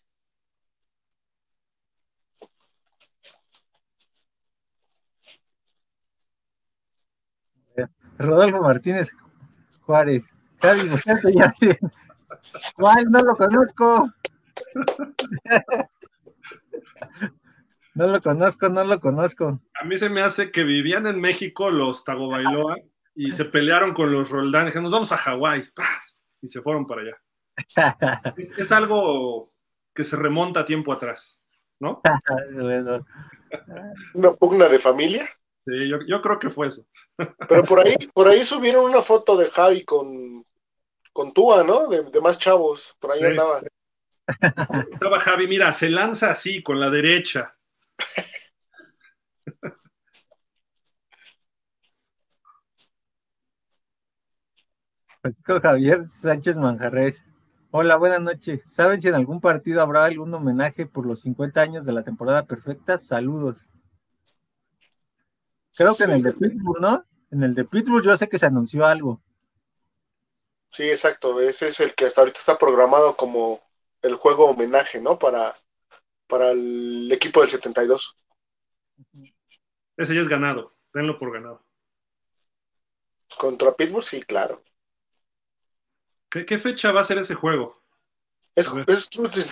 [8.18, 9.12] Rodolfo Martínez
[9.82, 10.34] Juárez.
[10.62, 10.82] Javi,
[11.36, 11.54] ya
[12.76, 13.06] ¿Cuál?
[13.10, 14.10] No lo conozco.
[17.96, 19.62] No lo conozco, no lo conozco.
[19.80, 22.78] A mí se me hace que vivían en México los Tagovailoa
[23.16, 24.66] y se pelearon con los Roldán.
[24.66, 25.70] Dijeron, nos vamos a Hawái.
[26.42, 27.18] Y se fueron para allá.
[28.58, 29.54] es, algo
[29.94, 31.40] que se remonta tiempo atrás,
[31.80, 32.02] ¿no?
[34.14, 35.30] ¿Una pugna de familia?
[35.66, 36.86] Sí, yo, creo que fue eso.
[37.48, 40.46] Pero por ahí, por ahí subieron una foto de Javi con,
[41.14, 41.88] con Tua, ¿no?
[41.88, 42.98] De, más chavos.
[43.00, 43.62] Por ahí andaba.
[44.92, 47.56] Estaba Javi, mira, se lanza así, con la derecha.
[55.62, 57.24] Javier Sánchez Manjarres.
[57.72, 58.62] Hola, buenas noches.
[58.70, 62.46] ¿Saben si en algún partido habrá algún homenaje por los 50 años de la temporada
[62.46, 63.00] perfecta?
[63.00, 63.70] Saludos.
[65.76, 67.06] Creo que en el de Pittsburgh, ¿no?
[67.32, 69.22] En el de Pittsburgh yo sé que se anunció algo.
[70.70, 71.40] Sí, exacto.
[71.40, 73.62] Ese es el que hasta ahorita está programado como
[74.02, 75.18] el juego homenaje, ¿no?
[75.18, 75.56] Para,
[76.28, 78.18] para el equipo del 72.
[79.96, 80.76] Ese ya es ganado.
[80.94, 81.66] Denlo por ganado.
[83.38, 84.62] Contra Pittsburgh, sí, claro.
[86.34, 87.74] ¿Qué, fecha va a ser ese juego?
[88.56, 89.10] Es, es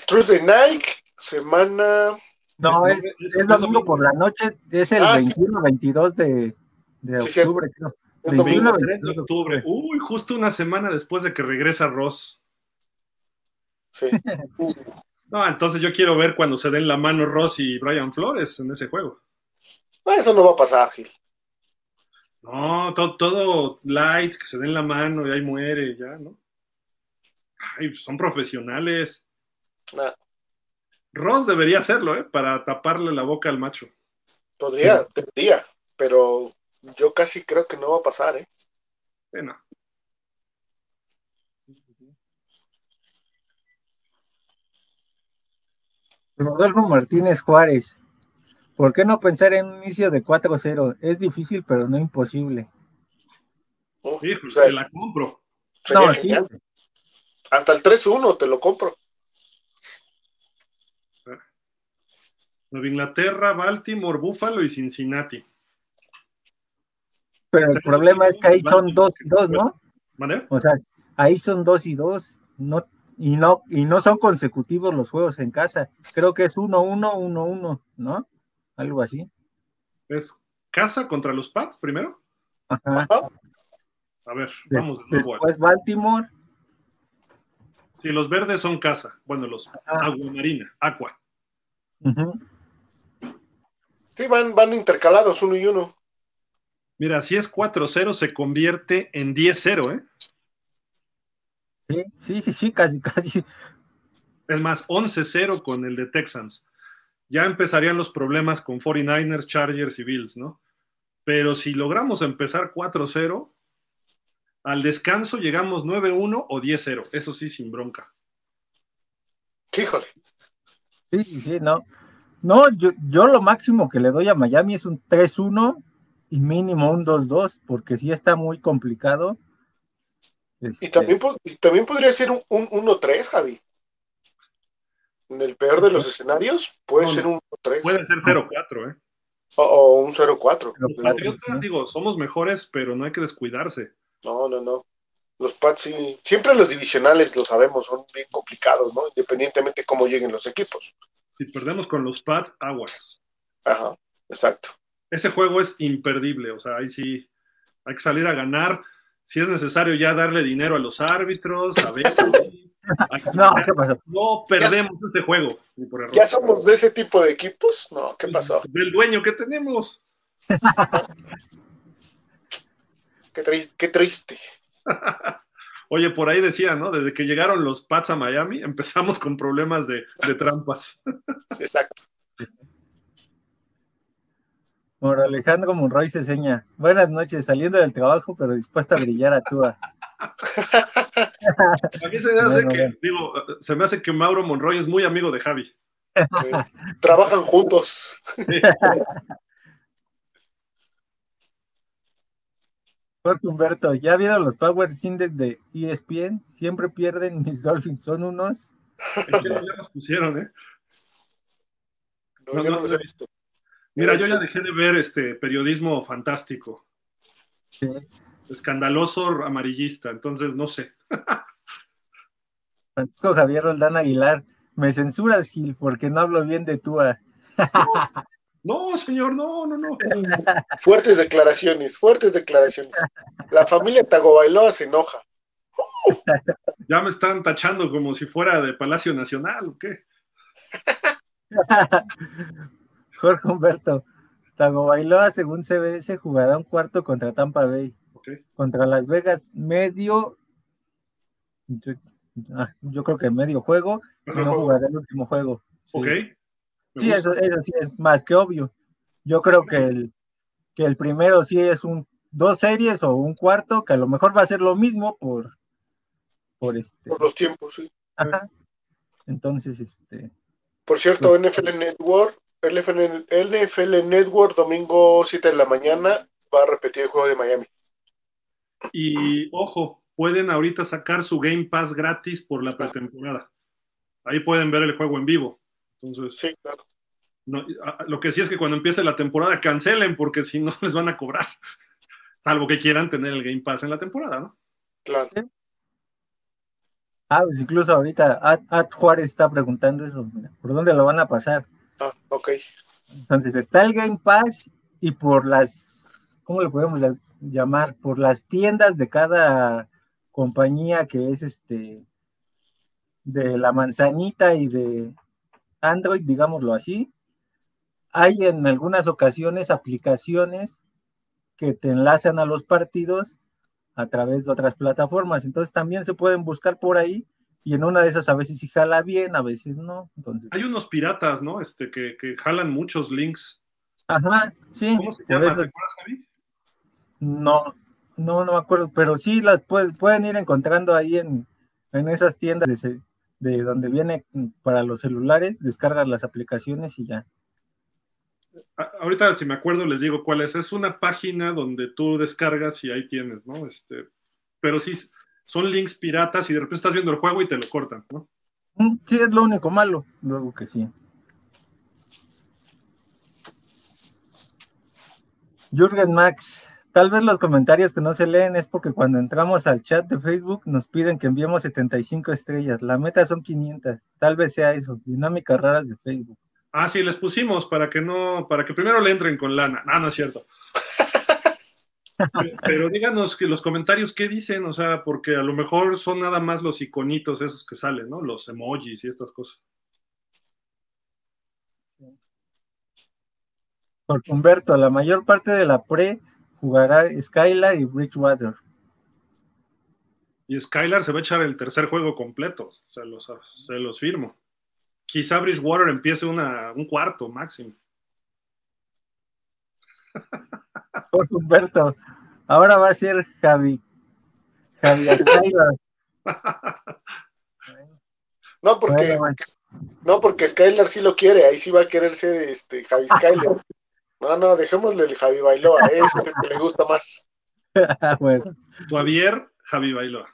[0.08, 0.84] Tuesday Night,
[1.18, 2.18] semana.
[2.58, 3.03] No, es,
[3.36, 6.56] es, domingo por la noche, es el 21 ah, 22 de,
[7.02, 7.95] de octubre, creo.
[8.24, 9.64] 21 de octubre.
[9.66, 12.41] Uy, justo una semana después de que regresa Ross.
[13.91, 14.10] Sí.
[15.30, 18.72] no, entonces yo quiero ver cuando se den la mano Ross y Brian Flores en
[18.72, 19.22] ese juego.
[20.06, 21.10] Ah, eso no va a pasar, Gil.
[22.41, 26.40] No, todo, todo light, que se den la mano y ahí muere, ya, ¿no?
[27.77, 29.25] Ay, son profesionales.
[31.13, 32.23] Ross debería hacerlo, ¿eh?
[32.23, 33.88] Para taparle la boca al macho.
[34.57, 35.65] Podría, tendría,
[35.95, 38.47] pero yo casi creo que no va a pasar, ¿eh?
[39.31, 39.57] Bueno.
[46.38, 47.97] Rodolfo Martínez Juárez.
[48.75, 50.97] ¿Por qué no pensar en un inicio de 4-0?
[51.01, 52.67] Es difícil, pero no imposible.
[54.21, 55.41] sí, pues te la compro.
[55.93, 56.31] No, sí.
[57.52, 58.95] Hasta el 3-1 te lo compro.
[62.72, 65.45] Nueva Inglaterra, Baltimore, Buffalo y Cincinnati.
[67.49, 69.82] Pero el problema es que ahí son dos y dos, ¿no?
[70.49, 70.72] O sea,
[71.18, 72.88] ahí son dos y dos, no,
[73.18, 75.90] y no, y no son consecutivos los juegos en casa.
[76.14, 78.30] Creo que es 1-1, 1-1, ¿no?
[78.78, 79.30] Algo así.
[80.07, 80.34] ¿Es
[80.69, 82.22] casa contra los Pats primero?
[82.69, 83.06] Ajá.
[84.26, 85.32] A ver, vamos de nuevo.
[85.34, 86.30] Después Baltimore.
[88.02, 89.19] Sí, los verdes son casa.
[89.26, 91.19] Bueno, los agua marina, aqua.
[94.15, 95.95] Sí, van, van intercalados uno y uno.
[96.98, 100.03] Mira, si es 4-0 se convierte en 10-0, ¿eh?
[101.90, 103.44] Sí, sí, sí, sí, casi, casi.
[104.48, 106.68] Es más, 11-0 con el de Texans.
[107.30, 110.61] Ya empezarían los problemas con 49ers, Chargers y Bills, ¿no?
[111.23, 113.52] Pero si logramos empezar 4-0,
[114.63, 117.09] al descanso llegamos 9-1 o 10-0.
[117.11, 118.13] Eso sí, sin bronca.
[119.77, 120.05] Híjole.
[121.11, 121.85] Sí, sí, no.
[122.41, 125.83] No, yo, yo lo máximo que le doy a Miami es un 3-1
[126.29, 129.38] y mínimo un 2-2, porque sí está muy complicado.
[130.59, 131.19] Y, este también,
[131.59, 133.59] también podría ser un, 1-3, Javi.
[135.29, 137.81] En el peor de los escenarios puede ser un 3.
[137.81, 138.95] Puede ser 0-4, ¿eh?
[139.57, 140.73] O, un 0-4.
[140.77, 143.93] Los Patriotas, digo, somos mejores, pero no hay que descuidarse.
[144.23, 144.85] No, no, no.
[145.39, 149.02] Los Pats sí, siempre los divisionales, lo sabemos, son bien complicados, ¿no?
[149.07, 150.95] Independientemente de cómo lleguen los equipos.
[151.38, 153.19] Si perdemos con los Pats, aguas.
[153.65, 153.95] Ajá,
[154.30, 154.69] exacto.
[155.10, 157.27] Ese juego es imperdible, o sea, ahí sí
[157.85, 158.81] hay que salir a ganar.
[159.26, 162.14] Si es necesario ya darle dinero a los árbitros, a ver.
[163.34, 163.99] no, ¿qué pasó?
[164.06, 165.60] No perdemos ese juego.
[166.14, 167.88] ¿Ya somos de ese tipo de equipos?
[167.91, 168.61] No, ¿qué pasó?
[168.69, 170.02] Del dueño que tenemos.
[173.34, 174.38] qué, triste, qué triste.
[175.94, 176.90] Oye, por ahí decía, ¿no?
[176.90, 181.02] Desde que llegaron los Pats a Miami, empezamos con problemas de, de trampas.
[181.60, 182.03] Exacto.
[184.99, 186.66] Por Alejandro Monroy se seña.
[186.78, 189.78] Buenas noches, saliendo del trabajo, pero dispuesta a brillar a Tua.
[190.20, 195.03] a mí se me hace que, digo, se me hace que Mauro Monroy es muy
[195.03, 195.76] amigo de Javi.
[196.99, 198.22] Trabajan juntos.
[203.23, 206.43] Jorge Humberto, ¿ya vieron los Power Index de ESPN?
[206.49, 208.72] Siempre pierden mis Dolphins, son unos.
[209.43, 210.49] ya los pusieron, ¿eh?
[212.48, 213.26] No, no, no los he visto.
[213.93, 216.88] Mira, yo ya dejé de ver este periodismo fantástico.
[218.49, 220.91] Escandaloso amarillista, entonces no sé.
[222.93, 224.43] Francisco Javier Roldán Aguilar,
[224.76, 227.19] me censuras, Gil, porque no hablo bien de Tua.
[227.57, 227.68] No,
[228.97, 229.97] señor, no, no, no.
[230.79, 232.93] Fuertes declaraciones, fuertes declaraciones.
[233.51, 235.17] La familia Tagovailoa se enoja.
[236.88, 240.03] Ya me están tachando como si fuera de Palacio Nacional, ¿o qué?
[243.17, 244.05] Jorge Humberto,
[244.55, 247.95] Tagovailoa, según CBS, jugará un cuarto contra Tampa Bay.
[248.55, 250.38] Contra Las Vegas, medio.
[251.67, 254.01] Yo, creo que medio juego.
[254.25, 255.63] no jugará el último juego.
[255.83, 255.97] Sí.
[255.97, 256.07] Ok.
[256.95, 258.73] Sí, eso, sí es más que obvio.
[259.23, 260.13] Yo creo que el,
[260.73, 264.35] que el primero sí es un dos series o un cuarto, que a lo mejor
[264.35, 265.57] va a ser lo mismo por,
[266.57, 267.09] por este.
[267.09, 267.91] Por los tiempos, sí.
[268.15, 268.49] Ajá.
[269.27, 270.31] Entonces, este.
[270.85, 276.69] Por cierto, pues NFL Network el NFL Network, domingo 7 de la mañana, va a
[276.69, 277.65] repetir el juego de Miami.
[278.93, 283.51] Y ojo, pueden ahorita sacar su Game Pass gratis por la pretemporada.
[284.23, 285.59] Ahí pueden ver el juego en vivo.
[286.02, 286.86] Entonces, sí, claro.
[288.07, 291.10] lo que sí es que cuando empiece la temporada cancelen porque si no les van
[291.10, 291.48] a cobrar.
[292.40, 294.57] Salvo que quieran tener el Game Pass en la temporada, ¿no?
[295.03, 295.30] Claro.
[297.30, 300.30] Ah, pues incluso ahorita Ad, Juárez está preguntando eso.
[300.60, 301.65] ¿Por dónde lo van a pasar?
[301.99, 302.49] Ah, ok.
[303.19, 304.69] Entonces está el Game Pass
[304.99, 307.02] y por las, ¿cómo le podemos
[307.40, 307.95] llamar?
[307.95, 309.88] Por las tiendas de cada
[310.32, 312.06] compañía que es este
[313.23, 315.14] de la manzanita y de
[315.82, 317.14] Android, digámoslo así.
[318.14, 320.84] Hay en algunas ocasiones aplicaciones
[321.58, 323.40] que te enlazan a los partidos
[323.95, 325.45] a través de otras plataformas.
[325.45, 327.28] Entonces también se pueden buscar por ahí
[327.64, 330.10] y en una de esas a veces sí jala bien, a veces no.
[330.18, 330.49] Entonces...
[330.52, 331.62] Hay unos piratas, ¿no?
[331.62, 333.62] Este, que, que jalan muchos links.
[334.08, 334.98] Ajá, sí.
[334.98, 335.45] ¿Cómo se llama?
[335.45, 336.28] ¿Te acuerdas, Javi?
[337.20, 337.76] No,
[338.18, 341.48] no, no me acuerdo, pero sí las pueden ir encontrando ahí en,
[341.91, 342.99] en esas tiendas de,
[343.41, 344.26] de, donde viene
[344.61, 347.26] para los celulares, descargas las aplicaciones y ya.
[348.99, 350.55] Ahorita, si me acuerdo, les digo cuál es.
[350.55, 353.65] Es una página donde tú descargas y ahí tienes, ¿no?
[353.65, 354.07] Este,
[354.59, 354.93] pero sí,
[355.43, 358.30] son links piratas y de repente estás viendo el juego y te lo cortan, ¿no?
[358.76, 360.88] Mm, sí, es lo único malo, luego que sí.
[365.72, 369.81] Jürgen Max, tal vez los comentarios que no se leen es porque cuando entramos al
[369.81, 372.81] chat de Facebook nos piden que enviemos 75 estrellas.
[372.81, 373.97] La meta son 500.
[374.19, 376.38] Tal vez sea eso, dinámicas raras de Facebook.
[376.72, 379.84] Ah, sí, les pusimos para que no, para que primero le entren con lana.
[379.85, 380.45] Ah, no es cierto.
[382.63, 386.39] Pero, díganos que los comentarios qué dicen, o sea, porque a lo mejor son nada
[386.39, 388.22] más los iconitos esos que salen, ¿no?
[388.22, 389.59] Los emojis y estas cosas.
[394.05, 396.19] Por Humberto, la mayor parte de la pre
[396.61, 398.53] jugará Skylar y Bridgewater.
[400.47, 404.38] Y Skylar se va a echar el tercer juego completo, se los, se los firmo.
[405.05, 407.73] Quizá Bridgewater empiece una, un cuarto máximo.
[411.11, 411.95] Por Humberto,
[412.47, 413.81] ahora va a ser Javi.
[414.81, 415.07] Javi
[418.63, 419.17] No, porque,
[420.03, 423.65] no, porque Skylar sí lo quiere, ahí sí va a querer ser este Javi Skylar.
[424.22, 427.27] No, no, dejémosle el Javi Bailoa, ese es el que le gusta más.
[428.19, 428.56] bueno.
[428.89, 430.27] Javier, Javi Bailoa.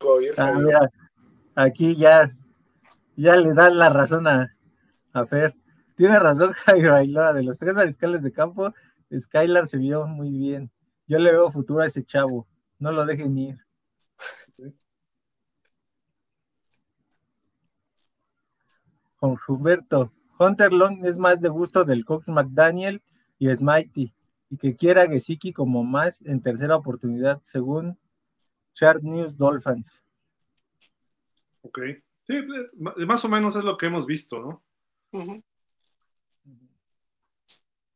[0.00, 0.88] Javier, ah,
[1.54, 2.32] aquí ya
[3.18, 4.56] ya le da la razón a,
[5.12, 5.54] a Fer.
[5.96, 8.72] Tiene razón Jaime Bailoa, de los tres mariscales de campo,
[9.16, 10.70] Skylar se vio muy bien.
[11.06, 12.46] Yo le veo futuro a ese chavo,
[12.78, 13.56] no lo dejen ir.
[19.16, 23.02] Con Humberto, Hunter Long es más de gusto del coach McDaniel
[23.38, 24.14] y Smitey,
[24.50, 27.98] y que quiera a Gesicki como más en tercera oportunidad, según
[28.74, 30.02] Chart News Dolphins.
[31.62, 31.78] Ok.
[32.24, 32.44] Sí,
[32.76, 34.62] más o menos es lo que hemos visto, ¿no?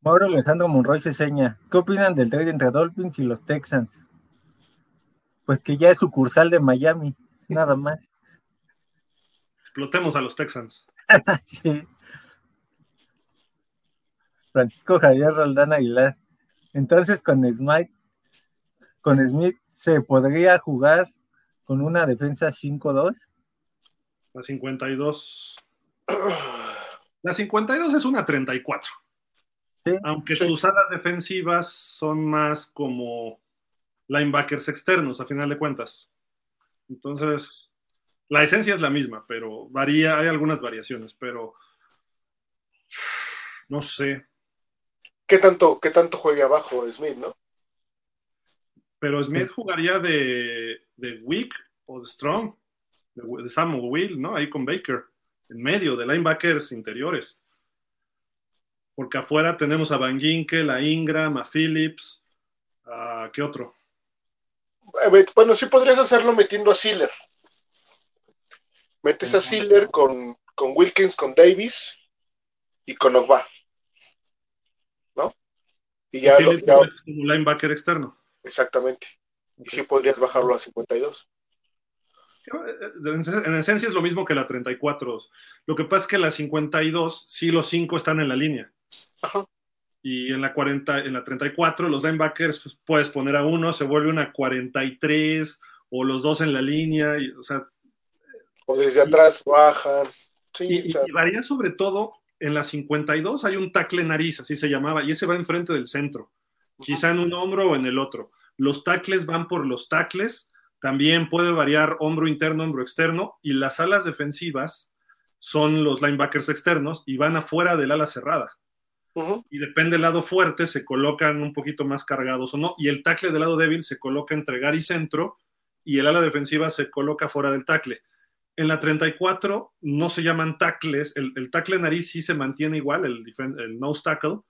[0.01, 1.59] Mauro Alejandro Monroy se seña.
[1.71, 3.91] ¿Qué opinan del trade entre Dolphins y los Texans?
[5.45, 7.15] Pues que ya es sucursal de Miami,
[7.49, 8.11] nada más.
[9.61, 10.87] Explotemos a los Texans.
[11.45, 11.87] sí.
[14.53, 16.17] Francisco Javier Roldán Aguilar.
[16.73, 17.91] Entonces con Smith,
[19.01, 21.13] con Smith se podría jugar
[21.65, 23.17] con una defensa 5-2.
[24.35, 25.57] La 52.
[27.23, 28.91] La 52 es una 34.
[30.05, 33.41] Aunque sus alas defensivas son más como
[34.09, 36.09] linebackers externos, a final de cuentas.
[36.89, 37.71] Entonces,
[38.29, 41.55] la esencia es la misma, pero varía, hay algunas variaciones, pero
[43.69, 44.27] no sé.
[45.27, 47.35] ¿Qué tanto, qué tanto juega abajo Smith, no?
[48.99, 51.53] Pero Smith jugaría de, de weak
[51.87, 52.55] o de strong,
[53.15, 54.37] de, de Samuel Will, ¿no?
[54.37, 55.05] Ahí con Baker,
[55.49, 57.43] en medio, de linebackers interiores
[58.95, 62.23] porque afuera tenemos a Van Ginkel, a Ingram, a Phillips,
[62.85, 63.75] a ¿qué otro?
[65.05, 67.11] Eh, bueno, sí podrías hacerlo metiendo a Siller.
[69.03, 70.37] Metes a Siller con,
[70.77, 71.99] Wilkins, con Davis
[72.85, 73.45] y con Ogba.
[76.13, 76.75] Y ya, lo, ya...
[76.75, 78.19] como linebacker externo.
[78.45, 79.07] Exactamente.
[79.57, 81.29] Y sí podrías bajarlo a 52.
[83.05, 85.21] En esencia es lo mismo que la 34.
[85.67, 88.73] Lo que pasa es que la 52, sí los cinco están en la línea.
[90.03, 93.85] Y en la 40, en la 34, los linebackers pues, puedes poner a uno, se
[93.85, 95.61] vuelve una 43,
[95.91, 97.69] o los dos en la línea, y, o sea.
[98.67, 100.09] O desde atrás bajan.
[100.59, 105.13] y, varía sobre todo en la 52 hay un tackle nariz, así se llamaba, y
[105.13, 106.33] ese va enfrente del centro,
[106.79, 108.33] quizá en un hombro o en el otro.
[108.57, 110.51] Los tackles van por los tackles,
[110.81, 114.93] también puede variar hombro interno, hombro externo, y las alas defensivas
[115.39, 118.51] son los linebackers externos y van afuera del ala cerrada.
[119.51, 122.75] Y depende del lado fuerte, se colocan un poquito más cargados o no.
[122.79, 125.37] Y el tackle del lado débil se coloca entre gar y centro,
[125.85, 128.01] y el ala defensiva se coloca fuera del tackle.
[128.57, 133.07] En la 34 no se llaman tackles, el, el tackle nariz sí se mantiene igual,
[133.07, 133.25] el,
[133.59, 134.41] el nose tackle,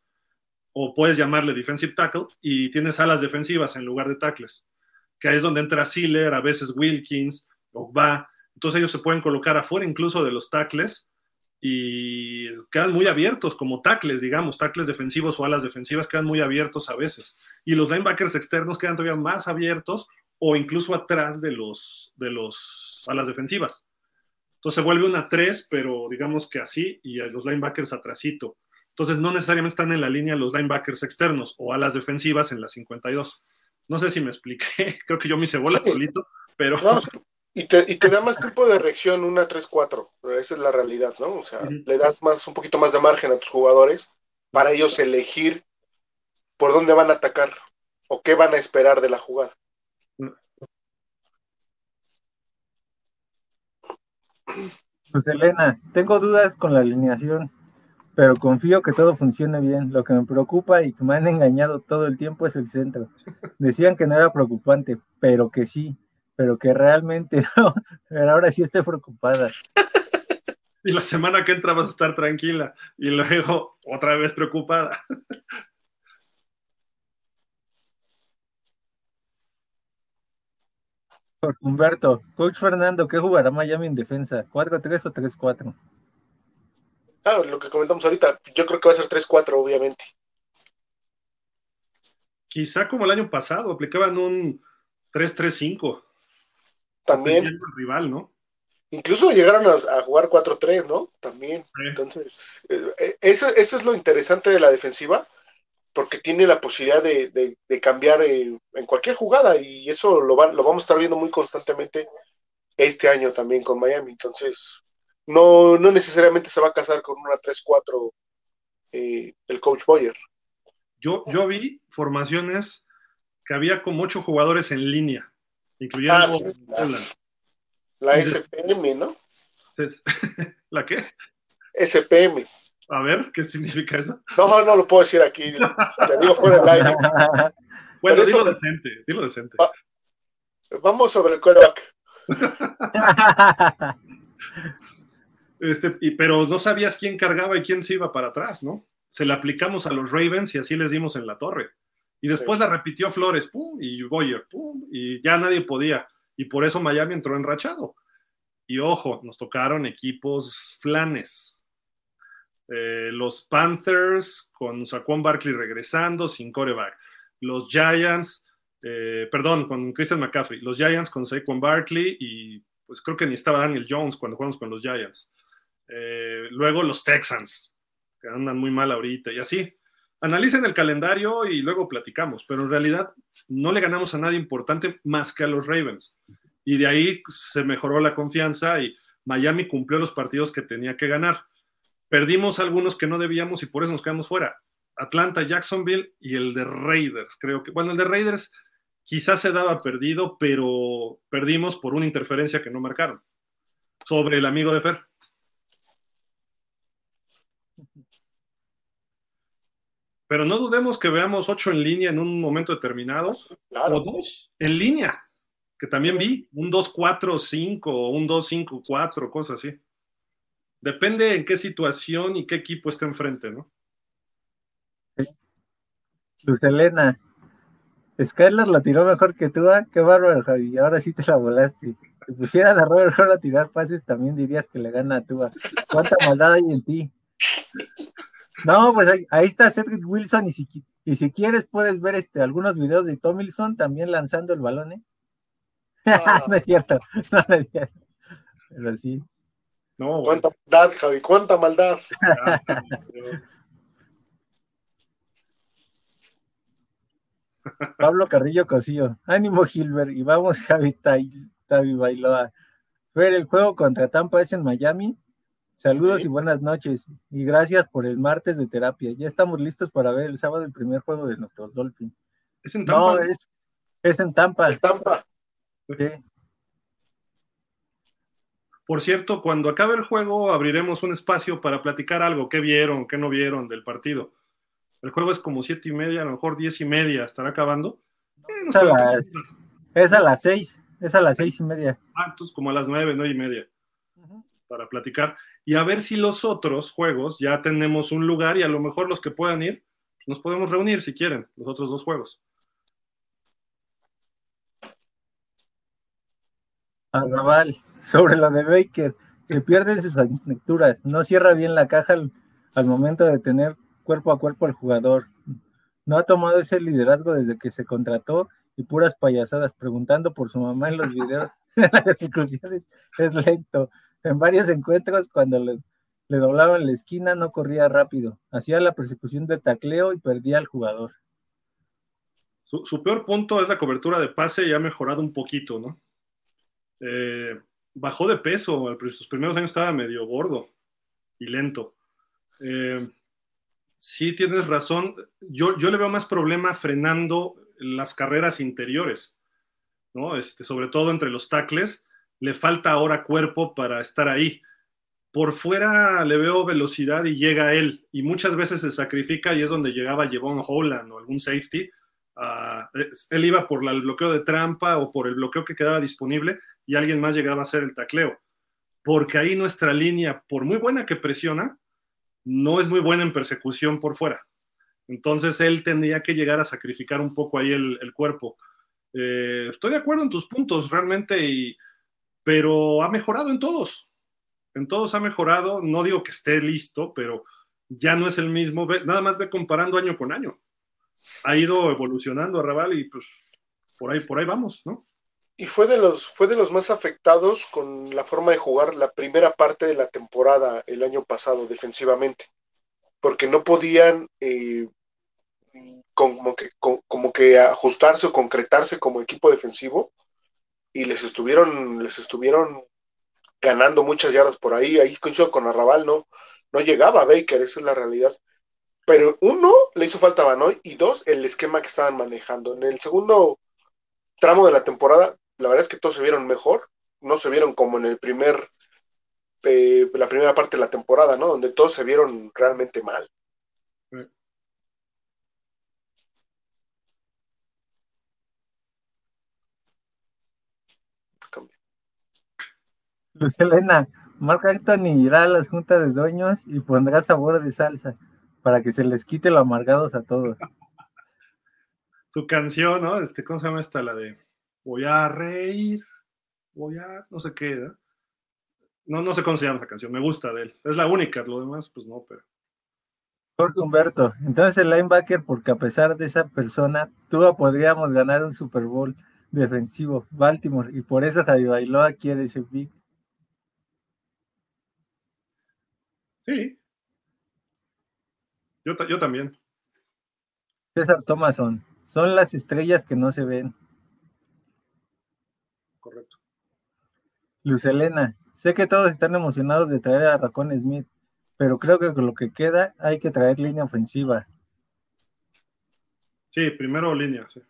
[0.73, 4.65] o puedes llamarle defensive tackle, y tienes alas defensivas en lugar de tackles,
[5.21, 9.57] que ahí es donde entra Sealer, a veces Wilkins, Ogba, entonces ellos se pueden colocar
[9.57, 11.09] afuera incluso de los tackles
[11.61, 16.91] y quedan muy abiertos como tackles, digamos, tackles defensivos o alas defensivas quedan muy abiertos
[16.91, 17.39] a veces.
[17.65, 20.09] Y los linebackers externos quedan todavía más abiertos
[20.39, 23.87] o incluso atrás de los, de los alas defensivas.
[24.63, 28.59] Entonces se vuelve una 3, pero digamos que así, y los linebackers atrasito.
[28.91, 32.69] Entonces no necesariamente están en la línea los linebackers externos o alas defensivas en la
[32.69, 33.43] 52.
[33.89, 34.65] No sé si me expliqué,
[35.07, 36.79] creo que yo me hice bola solito, pero...
[37.55, 40.09] Y te, y te da más tiempo de reacción una 3-4,
[40.39, 41.35] esa es la realidad, ¿no?
[41.35, 44.11] O sea, le das más, un poquito más de margen a tus jugadores
[44.53, 45.65] para ellos elegir
[46.57, 47.51] por dónde van a atacar
[48.09, 49.55] o qué van a esperar de la jugada.
[55.11, 57.51] Pues Elena, tengo dudas con la alineación,
[58.15, 59.93] pero confío que todo funcione bien.
[59.93, 63.09] Lo que me preocupa y que me han engañado todo el tiempo es el centro.
[63.59, 65.99] Decían que no era preocupante, pero que sí
[66.37, 67.75] pero que realmente no,
[68.09, 69.51] pero ahora sí estoy preocupada.
[70.85, 75.05] Y la semana que entra vas a estar tranquila y luego otra vez preocupada.
[81.61, 84.47] Humberto, Coach Fernando, ¿qué jugará Miami en defensa?
[84.53, 85.75] ¿4-3 o 3-4?
[87.25, 90.05] Ah, lo que comentamos ahorita, yo creo que va a ser 3-4, obviamente.
[92.49, 94.63] Quizá como el año pasado, aplicaban un
[95.13, 96.05] 3-3-5
[97.05, 97.59] también.
[97.77, 98.33] rival, ¿no?
[98.91, 101.11] Incluso llegaron a, jugar 4-3, ¿no?
[101.19, 101.65] También.
[101.89, 105.27] Entonces, eh, eh, eso, eso es lo interesante de la defensiva,
[105.93, 110.85] porque tiene la posibilidad de, cambiar en, cualquier jugada y eso lo, lo vamos a
[110.85, 112.09] estar viendo muy constantemente
[112.77, 114.13] este año también con Miami.
[114.13, 114.83] Entonces,
[115.27, 118.13] no, no necesariamente se va a casar con una 3-4
[118.93, 120.17] eh, el coach Boyer.
[121.01, 122.85] Yo, yo vi formaciones
[123.45, 125.33] que había como ocho jugadores en línea
[125.83, 126.15] incluyendo
[126.77, 126.89] ah,
[128.01, 129.17] la, SPM, ¿no?
[130.71, 131.05] ¿La qué?
[131.75, 132.45] SPM.
[132.93, 134.21] A ver, ¿qué significa eso?
[134.37, 135.45] No, no lo puedo decir aquí.
[135.45, 136.95] Te digo fuera del aire.
[138.03, 139.57] Bueno, dilo decente, dilo decente.
[140.83, 141.95] Vamos sobre el quarterback.
[145.61, 148.89] este, pero no sabías quién cargaba y quién se iba para atrás, ¿no?
[149.07, 151.71] Se le aplicamos a los Ravens y así les dimos en la torre.
[152.21, 156.09] Y después la repitió Flores, pum, y Boyer, pum, y ya nadie podía.
[156.37, 157.95] Y por eso Miami entró enrachado.
[158.67, 161.62] Y ojo, nos tocaron equipos flanes.
[162.69, 166.97] Eh, los Panthers con Saquon Barkley regresando sin coreback.
[167.41, 168.47] Los Giants,
[168.83, 170.61] eh, perdón, con Christian McCaffrey.
[170.61, 174.59] Los Giants con Saquon Barkley y pues creo que ni estaba Daniel Jones cuando jugamos
[174.59, 175.33] con los Giants.
[175.89, 177.75] Eh, luego los Texans,
[178.21, 179.75] que andan muy mal ahorita y así.
[180.21, 183.13] Analicen el calendario y luego platicamos, pero en realidad
[183.49, 186.17] no le ganamos a nadie importante más que a los Ravens.
[186.65, 188.95] Y de ahí se mejoró la confianza y
[189.25, 191.45] Miami cumplió los partidos que tenía que ganar.
[192.13, 194.55] Perdimos algunos que no debíamos y por eso nos quedamos fuera.
[194.97, 197.71] Atlanta, Jacksonville y el de Raiders, creo que.
[197.71, 198.53] Bueno, el de Raiders
[199.03, 203.23] quizás se daba perdido, pero perdimos por una interferencia que no marcaron
[204.05, 205.01] sobre el amigo de Fer.
[210.27, 213.33] Pero no dudemos que veamos ocho en línea en un momento determinado,
[213.71, 215.25] o dos en línea,
[215.79, 219.81] que también vi, un 2-4-5 o un 2-5-4, cosas así.
[220.83, 223.71] Depende en qué situación y qué equipo está enfrente, ¿no?
[226.45, 227.21] Luz Elena,
[228.21, 229.87] Skylar la tiró mejor que tú, ¿ah?
[229.93, 231.95] qué bárbaro, Javi, ahora sí te la volaste.
[232.27, 235.49] Si pusieran a Robert a tirar pases, también dirías que le gana a Tua.
[235.91, 237.13] ¿Cuánta maldad hay en ti?
[238.65, 240.69] No, pues ahí, está Cedric Wilson y si,
[241.05, 245.03] y si quieres puedes ver este, algunos videos de Tomilson también lanzando el balón, ¿eh?
[246.07, 246.43] Ah.
[246.49, 246.57] No.
[246.57, 246.99] es cierto,
[247.31, 248.01] no, es cierto.
[248.69, 249.23] Pero sí.
[249.99, 251.99] No, cuánta maldad, Javi, cuánta maldad.
[257.99, 262.53] Pablo Carrillo Cosillo, ánimo Gilbert, y vamos Javi Tavi Bailoa.
[263.15, 265.19] Ver el juego contra Tampa es en Miami.
[265.77, 267.07] Saludos y buenas noches.
[267.31, 269.13] Y gracias por el martes de terapia.
[269.13, 272.21] Ya estamos listos para ver el sábado el primer juego de nuestros Dolphins.
[272.63, 273.01] ¿Es en Tampa?
[273.01, 273.49] No, es,
[274.03, 274.71] es en Tampa.
[274.71, 275.25] Es Tampa.
[275.89, 276.09] Sí.
[278.87, 283.17] Por cierto, cuando acabe el juego abriremos un espacio para platicar algo, qué vieron, qué
[283.17, 284.33] no vieron del partido.
[285.03, 288.01] El juego es como siete y media, a lo mejor diez y media, estará acabando.
[288.39, 289.27] Eh, es, a las,
[289.95, 291.99] es, a las, seis, es a las seis y media.
[292.15, 293.69] Ah, entonces como a las nueve, nueve y media,
[294.17, 294.45] uh -huh.
[294.69, 298.69] para platicar y a ver si los otros juegos ya tenemos un lugar y a
[298.69, 299.85] lo mejor los que puedan ir,
[300.27, 302.41] nos podemos reunir si quieren, los otros dos juegos.
[307.13, 310.17] Arrabal, sobre lo de Baker, se pierden sus
[310.47, 315.29] lecturas, no cierra bien la caja al, momento de tener cuerpo a cuerpo al jugador.
[316.07, 320.59] No ha tomado ese liderazgo desde que se contrató y puras payasadas, preguntando por su
[320.59, 322.17] mamá en los videos de las
[323.19, 323.91] es lento
[324.25, 325.79] en varios encuentros cuando le,
[326.29, 330.67] le doblaban la esquina no corría rápido, hacía la persecución de tacleo y perdía al
[330.67, 331.13] jugador.
[332.65, 336.01] Su, su, peor punto es la cobertura de pase y ha mejorado un poquito, ¿no?
[337.03, 337.61] Eh,
[337.95, 340.69] bajó de peso, sus primeros años estaba medio gordo
[341.39, 341.97] y lento.
[342.61, 342.97] Eh,
[343.97, 349.37] sí, tienes razón, yo, yo le veo más problema frenando las carreras interiores,
[350.15, 350.37] ¿no?
[350.37, 352.07] Este, sobre todo entre los tacles
[352.39, 354.63] le falta ahora cuerpo para estar ahí.
[355.33, 359.71] Por fuera le veo velocidad y llega él, y muchas veces se sacrifica y es
[359.71, 361.91] donde llegaba Jevon Holland o algún safety.
[362.35, 362.99] Uh,
[363.31, 366.97] él iba por el bloqueo de trampa o por el bloqueo que quedaba disponible y
[366.97, 368.39] alguien más llegaba a hacer el tacleo.
[369.03, 371.79] Porque ahí nuestra línea, por muy buena que presiona,
[372.45, 374.41] no es muy buena en persecución por fuera.
[375.09, 378.57] Entonces él tendría que llegar a sacrificar un poco ahí el, cuerpo.
[379.13, 381.77] Eh, estoy de acuerdo en tus puntos, realmente, y,
[382.43, 384.09] pero ha mejorado en todos.
[384.75, 385.83] En todos ha mejorado.
[385.83, 387.45] No digo que esté listo, pero
[387.89, 388.87] ya no es el mismo.
[388.87, 390.59] Nada más ve comparando año con año.
[391.45, 393.27] Ha ido evolucionando a Raval y pues
[393.99, 395.07] por ahí, por ahí vamos, ¿no?
[395.57, 399.13] Y fue de los, fue de los más afectados con la forma de jugar la
[399.13, 402.47] primera parte de la temporada el año pasado defensivamente.
[403.21, 404.89] Porque no podían eh,
[406.15, 410.13] como, que, como que ajustarse o concretarse como equipo defensivo
[410.93, 412.85] y les estuvieron, les estuvieron
[413.61, 414.99] ganando muchas yardas por ahí.
[414.99, 416.29] Ahí coincido con Arrabal, no,
[416.73, 418.33] no llegaba a Baker, esa es la realidad.
[419.07, 422.75] Pero uno, le hizo falta a Banoy y dos, el esquema que estaban manejando.
[422.75, 423.59] En el segundo
[424.39, 426.89] tramo de la temporada, la verdad es que todos se vieron mejor,
[427.21, 428.57] no se vieron como en el primer
[429.65, 431.47] eh, la primera parte de la temporada, ¿no?
[431.47, 433.27] Donde todos se vieron realmente mal.
[443.35, 444.09] Luz Elena,
[444.39, 448.17] Marc Anthony irá a las juntas de dueños y pondrá sabor de salsa
[448.63, 450.59] para que se les quite lo amargados a todos.
[452.29, 453.21] Su canción, ¿no?
[453.21, 454.03] Este, ¿Cómo se llama esta?
[454.03, 454.39] La de
[454.85, 456.05] Voy a reír,
[456.75, 457.97] voy a, no sé qué, ¿no?
[459.05, 460.77] No, no sé cómo se llama esa canción, me gusta de él.
[460.85, 462.43] Es la única, lo demás, pues no, pero.
[463.59, 468.53] Jorge Humberto, entonces el linebacker, porque a pesar de esa persona, tú podríamos ganar un
[468.53, 469.15] Super Bowl
[469.51, 472.91] defensivo, Baltimore, y por eso Javi Bailoa quiere ese pick.
[476.41, 476.79] Sí.
[478.85, 479.57] Yo, yo también.
[480.95, 483.75] César Thomason, son las estrellas que no se ven.
[486.01, 486.37] Correcto.
[487.65, 491.07] Luz Elena, sé que todos están emocionados de traer a Racón Smith,
[491.57, 494.49] pero creo que con lo que queda hay que traer línea ofensiva.
[496.51, 497.63] Sí, primero línea, sí.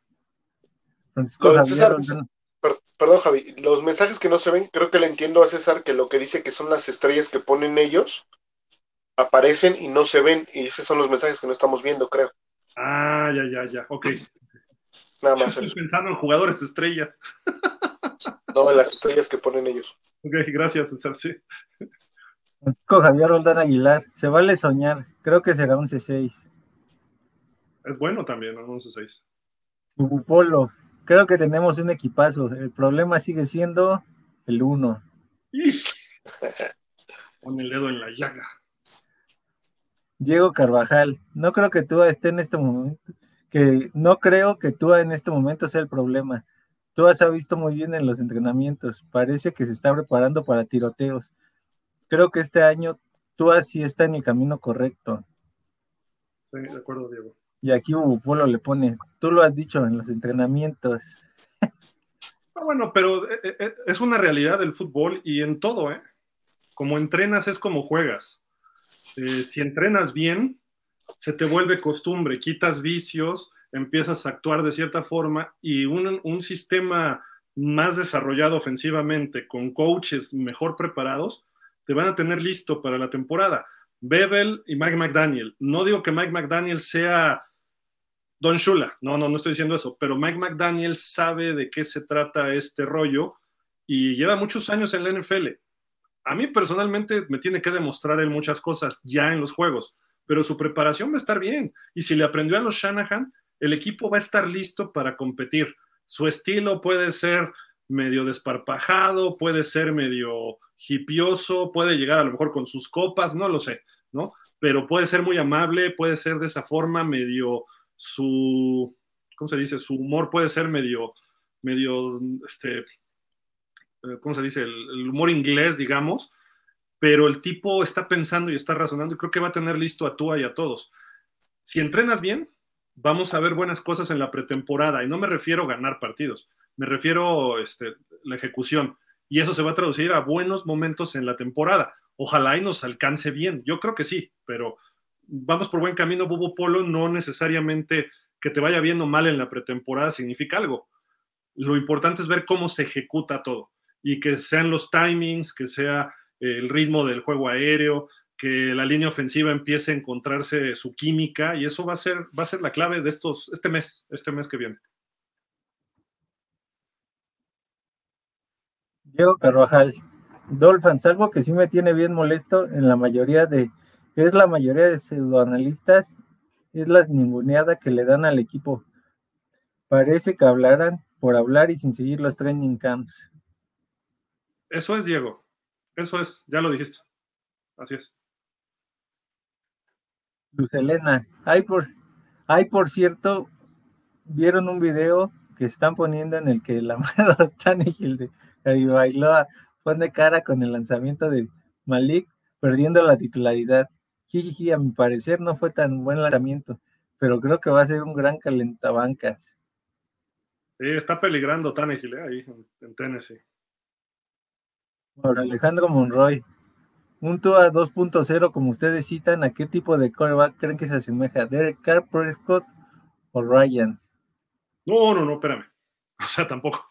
[1.14, 1.52] Francisco
[2.96, 5.92] perdón, Javi, los mensajes que no se ven, creo que le entiendo a César que
[5.92, 8.28] lo que dice que son las estrellas que ponen ellos,
[9.16, 12.30] aparecen y no se ven, y esos son los mensajes que no estamos viendo, creo.
[12.76, 14.06] Ah, ya, ya, ya, ok.
[15.22, 15.48] Nada más.
[15.48, 17.18] Estoy pensando en jugadores estrellas.
[18.54, 19.98] No, las estrellas que ponen ellos.
[20.22, 21.34] Ok, gracias, César, sí.
[22.60, 26.32] Francisco Javier Roldán Aguilar, se vale soñar, creo que será un C6.
[27.84, 29.22] Es bueno también, un C6.
[30.26, 30.70] Polo,
[31.04, 34.04] creo que tenemos un equipazo, el problema sigue siendo
[34.46, 35.02] el 1.
[37.40, 38.46] Pon el dedo en la llaga.
[40.18, 43.12] Diego Carvajal, no creo que tú esté en este momento,
[43.50, 46.44] que no creo que tú en este momento sea el problema.
[46.94, 51.32] Tú has visto muy bien en los entrenamientos, parece que se está preparando para tiroteos.
[52.08, 53.00] Creo que este año
[53.36, 55.24] tú así está en el camino correcto.
[56.42, 57.34] Sí, de acuerdo, Diego.
[57.62, 61.00] Y aquí Hugo Polo le pone, tú lo has dicho en los entrenamientos.
[62.54, 66.02] Ah, bueno, pero eh, eh, es una realidad del fútbol y en todo, ¿eh?
[66.74, 68.42] Como entrenas es como juegas.
[69.16, 70.60] Eh, si entrenas bien,
[71.18, 76.42] se te vuelve costumbre, quitas vicios, empiezas a actuar de cierta forma y un, un
[76.42, 81.44] sistema más desarrollado ofensivamente, con coaches mejor preparados,
[81.84, 83.66] te van a tener listo para la temporada.
[84.00, 85.54] Bebel y Mike McDaniel.
[85.58, 87.44] No digo que Mike McDaniel sea
[88.40, 92.00] Don Shula, no, no, no estoy diciendo eso, pero Mike McDaniel sabe de qué se
[92.00, 93.34] trata este rollo
[93.86, 95.48] y lleva muchos años en la NFL
[96.24, 99.94] a mí personalmente me tiene que demostrar él muchas cosas ya en los juegos,
[100.26, 101.72] pero su preparación va a estar bien.
[101.94, 105.76] Y si le aprendió a los Shanahan, el equipo va a estar listo para competir.
[106.04, 107.52] Su estilo puede ser
[107.86, 110.58] medio desparpajado, puede ser medio
[110.88, 114.32] hipioso, puede llegar a lo mejor con sus copas, no lo sé, ¿no?
[114.58, 118.96] Pero puede ser muy amable, puede ser de esa forma medio su,
[119.36, 119.78] ¿cómo se dice?
[119.78, 121.14] Su humor puede ser medio,
[121.62, 122.18] medio,
[122.48, 124.62] este, eh, ¿cómo se dice?
[124.62, 126.32] El, humor inglés, digamos,
[126.98, 130.04] pero el tipo está pensando y está razonando y creo que va a tener listo
[130.04, 130.90] a Tua y a todos.
[131.62, 132.50] Si entrenas bien,
[132.94, 136.48] vamos a ver buenas cosas en la pretemporada y no me refiero a ganar partidos,
[136.76, 138.96] me refiero a este, la ejecución
[139.28, 141.94] y eso se va a traducir a buenos momentos en la temporada.
[142.16, 144.76] Ojalá y nos alcance bien, yo creo que sí, pero
[145.22, 149.38] vamos por buen camino, Bubo Polo, no necesariamente que te vaya bien o mal en
[149.38, 150.88] la pretemporada significa algo.
[151.54, 153.70] Lo importante es ver cómo se ejecuta todo
[154.02, 158.08] y que sean los timings, que sea el ritmo del juego aéreo,
[158.42, 162.42] que la línea ofensiva empiece a encontrarse su química y eso va a ser, va
[162.42, 164.78] a ser la clave de estos, este mes, este mes que viene.
[169.04, 169.94] Diego Carvajal,
[170.50, 173.70] Dolphins, algo que sí me tiene bien molesto en la mayoría de,
[174.16, 176.12] es la mayoría de pseudoanalistas,
[176.72, 178.82] es la ninguneada que le dan al equipo.
[179.86, 183.14] Parece que hablaran por hablar y sin seguir los training camps.
[184.68, 185.44] Eso es, Diego.
[185.94, 186.98] Eso es, ya lo dijiste.
[187.76, 188.12] Así es.
[190.52, 191.88] Luz Elena, hay por,
[192.46, 193.48] hay por cierto,
[194.24, 199.48] vieron un video que están poniendo en el que la mano Tannehill de Bailoa
[199.82, 201.48] pone cara con el lanzamiento de
[201.84, 202.28] Malik,
[202.60, 203.88] perdiendo la titularidad.
[204.28, 206.80] Jijiji, a mi parecer no fue tan buen lanzamiento,
[207.18, 209.56] pero creo que va a ser un gran calentabancas.
[210.78, 212.44] Sí, está peligrando Tannehill eh, ahí
[212.80, 213.40] en Tennessee.
[215.22, 216.42] Ahora, Alejandro Monroy,
[217.22, 221.46] un TUA 2.0, como ustedes citan, ¿a qué tipo de coreback creen que se asemeja?
[221.46, 222.64] ¿Derek Carr, Prescott
[223.30, 224.00] o Ryan?
[224.84, 225.64] No, no, no, espérame.
[226.24, 226.88] O sea, tampoco.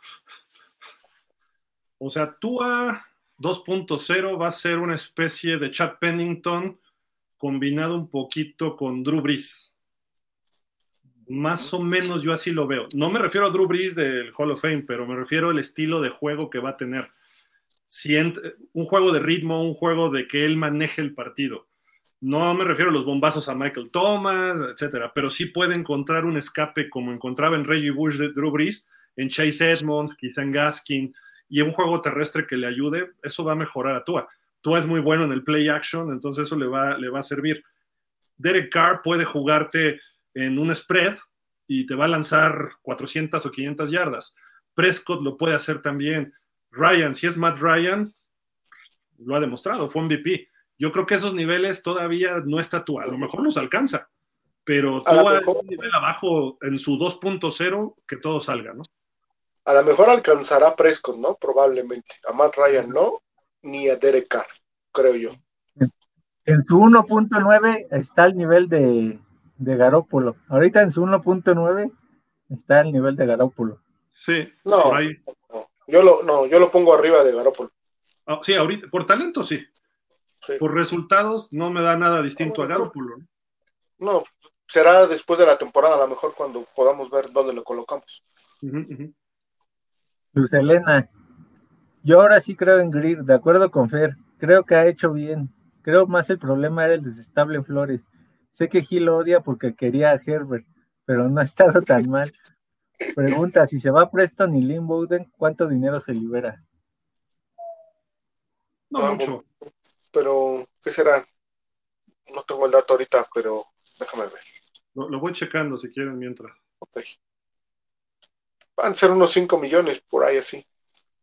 [1.98, 3.06] O sea, Tua
[3.40, 6.80] 2.0 va a ser una especie de Chad Pennington
[7.38, 9.76] combinado un poquito con Drew Brees.
[11.27, 12.88] Más o menos yo así lo veo.
[12.93, 16.01] No me refiero a Drew Brees del Hall of Fame, pero me refiero al estilo
[16.01, 17.10] de juego que va a tener.
[18.74, 21.68] Un juego de ritmo, un juego de que él maneje el partido.
[22.22, 26.38] No me refiero a los bombazos a Michael Thomas, etcétera, pero sí puede encontrar un
[26.38, 31.16] escape como encontraba en Reggie Bush de Drew Brees, en Chase Edmonds, quizá en Gaskin,
[31.50, 34.30] y un juego terrestre que le ayude, eso va a mejorar a Tua.
[34.61, 37.24] Tua es muy bueno en el play action, entonces eso le va, le va a
[37.24, 37.64] servir.
[38.38, 40.00] Derek Carr puede jugarte
[40.34, 41.18] en un spread
[41.68, 44.36] y te va a lanzar 400 o 500 yardas.
[44.74, 46.34] Prescott lo puede hacer también.
[46.72, 48.14] Ryan, si es Matt Ryan,
[49.17, 50.48] lo ha demostrado, fue MVP.
[50.77, 54.09] Yo creo que esos niveles todavía no está tú, a lo mejor los alcanza,
[54.64, 58.83] pero tú a un nivel abajo en su 2.0 que todo salga, ¿no?
[59.66, 61.35] A lo mejor alcanzará Prescott, ¿no?
[61.35, 62.16] Probablemente.
[62.27, 63.19] A Matt Ryan no,
[63.61, 64.48] ni a Derek Carr,
[64.91, 65.32] creo yo.
[66.45, 69.19] En su 1.9 está el nivel de,
[69.58, 70.38] de Garópolo.
[70.48, 71.91] Ahorita en su 1.9
[72.50, 73.80] está el nivel de Garópolo.
[74.09, 74.91] Sí, no,
[75.88, 77.72] Yo lo, no, yo lo pongo arriba de Garópolo.
[78.26, 79.66] Ah, sí, ahorita, por talento sí.
[80.60, 83.18] Por resultados no me da nada distinto a Garópolo.
[84.00, 84.24] ¿no?
[84.72, 88.24] será después de la temporada, a lo mejor cuando podamos ver dónde lo colocamos.
[90.32, 91.10] Luz Elena,
[92.03, 95.53] yo ahora sí creo en Greer, de acuerdo con Fer, creo que ha hecho bien.
[95.82, 98.01] Creo más el problema era el desestable Flores.
[98.53, 100.66] Sé que Gil odia porque quería a Herbert,
[101.06, 102.32] pero no ha estado tan mal.
[103.16, 106.64] Pregunta, si se va Preston y Lynn Bowden, ¿cuánto dinero se libera?
[108.90, 109.46] No, mucho.
[110.12, 111.26] Pero, ¿qué será?
[112.34, 113.66] No tengo el dato ahorita, pero
[114.00, 114.42] déjame ver.
[114.94, 116.52] Lo, voy checando si quieren mientras.
[116.80, 117.00] Ok.
[118.76, 120.66] Van a ser unos 5 millones por ahí así.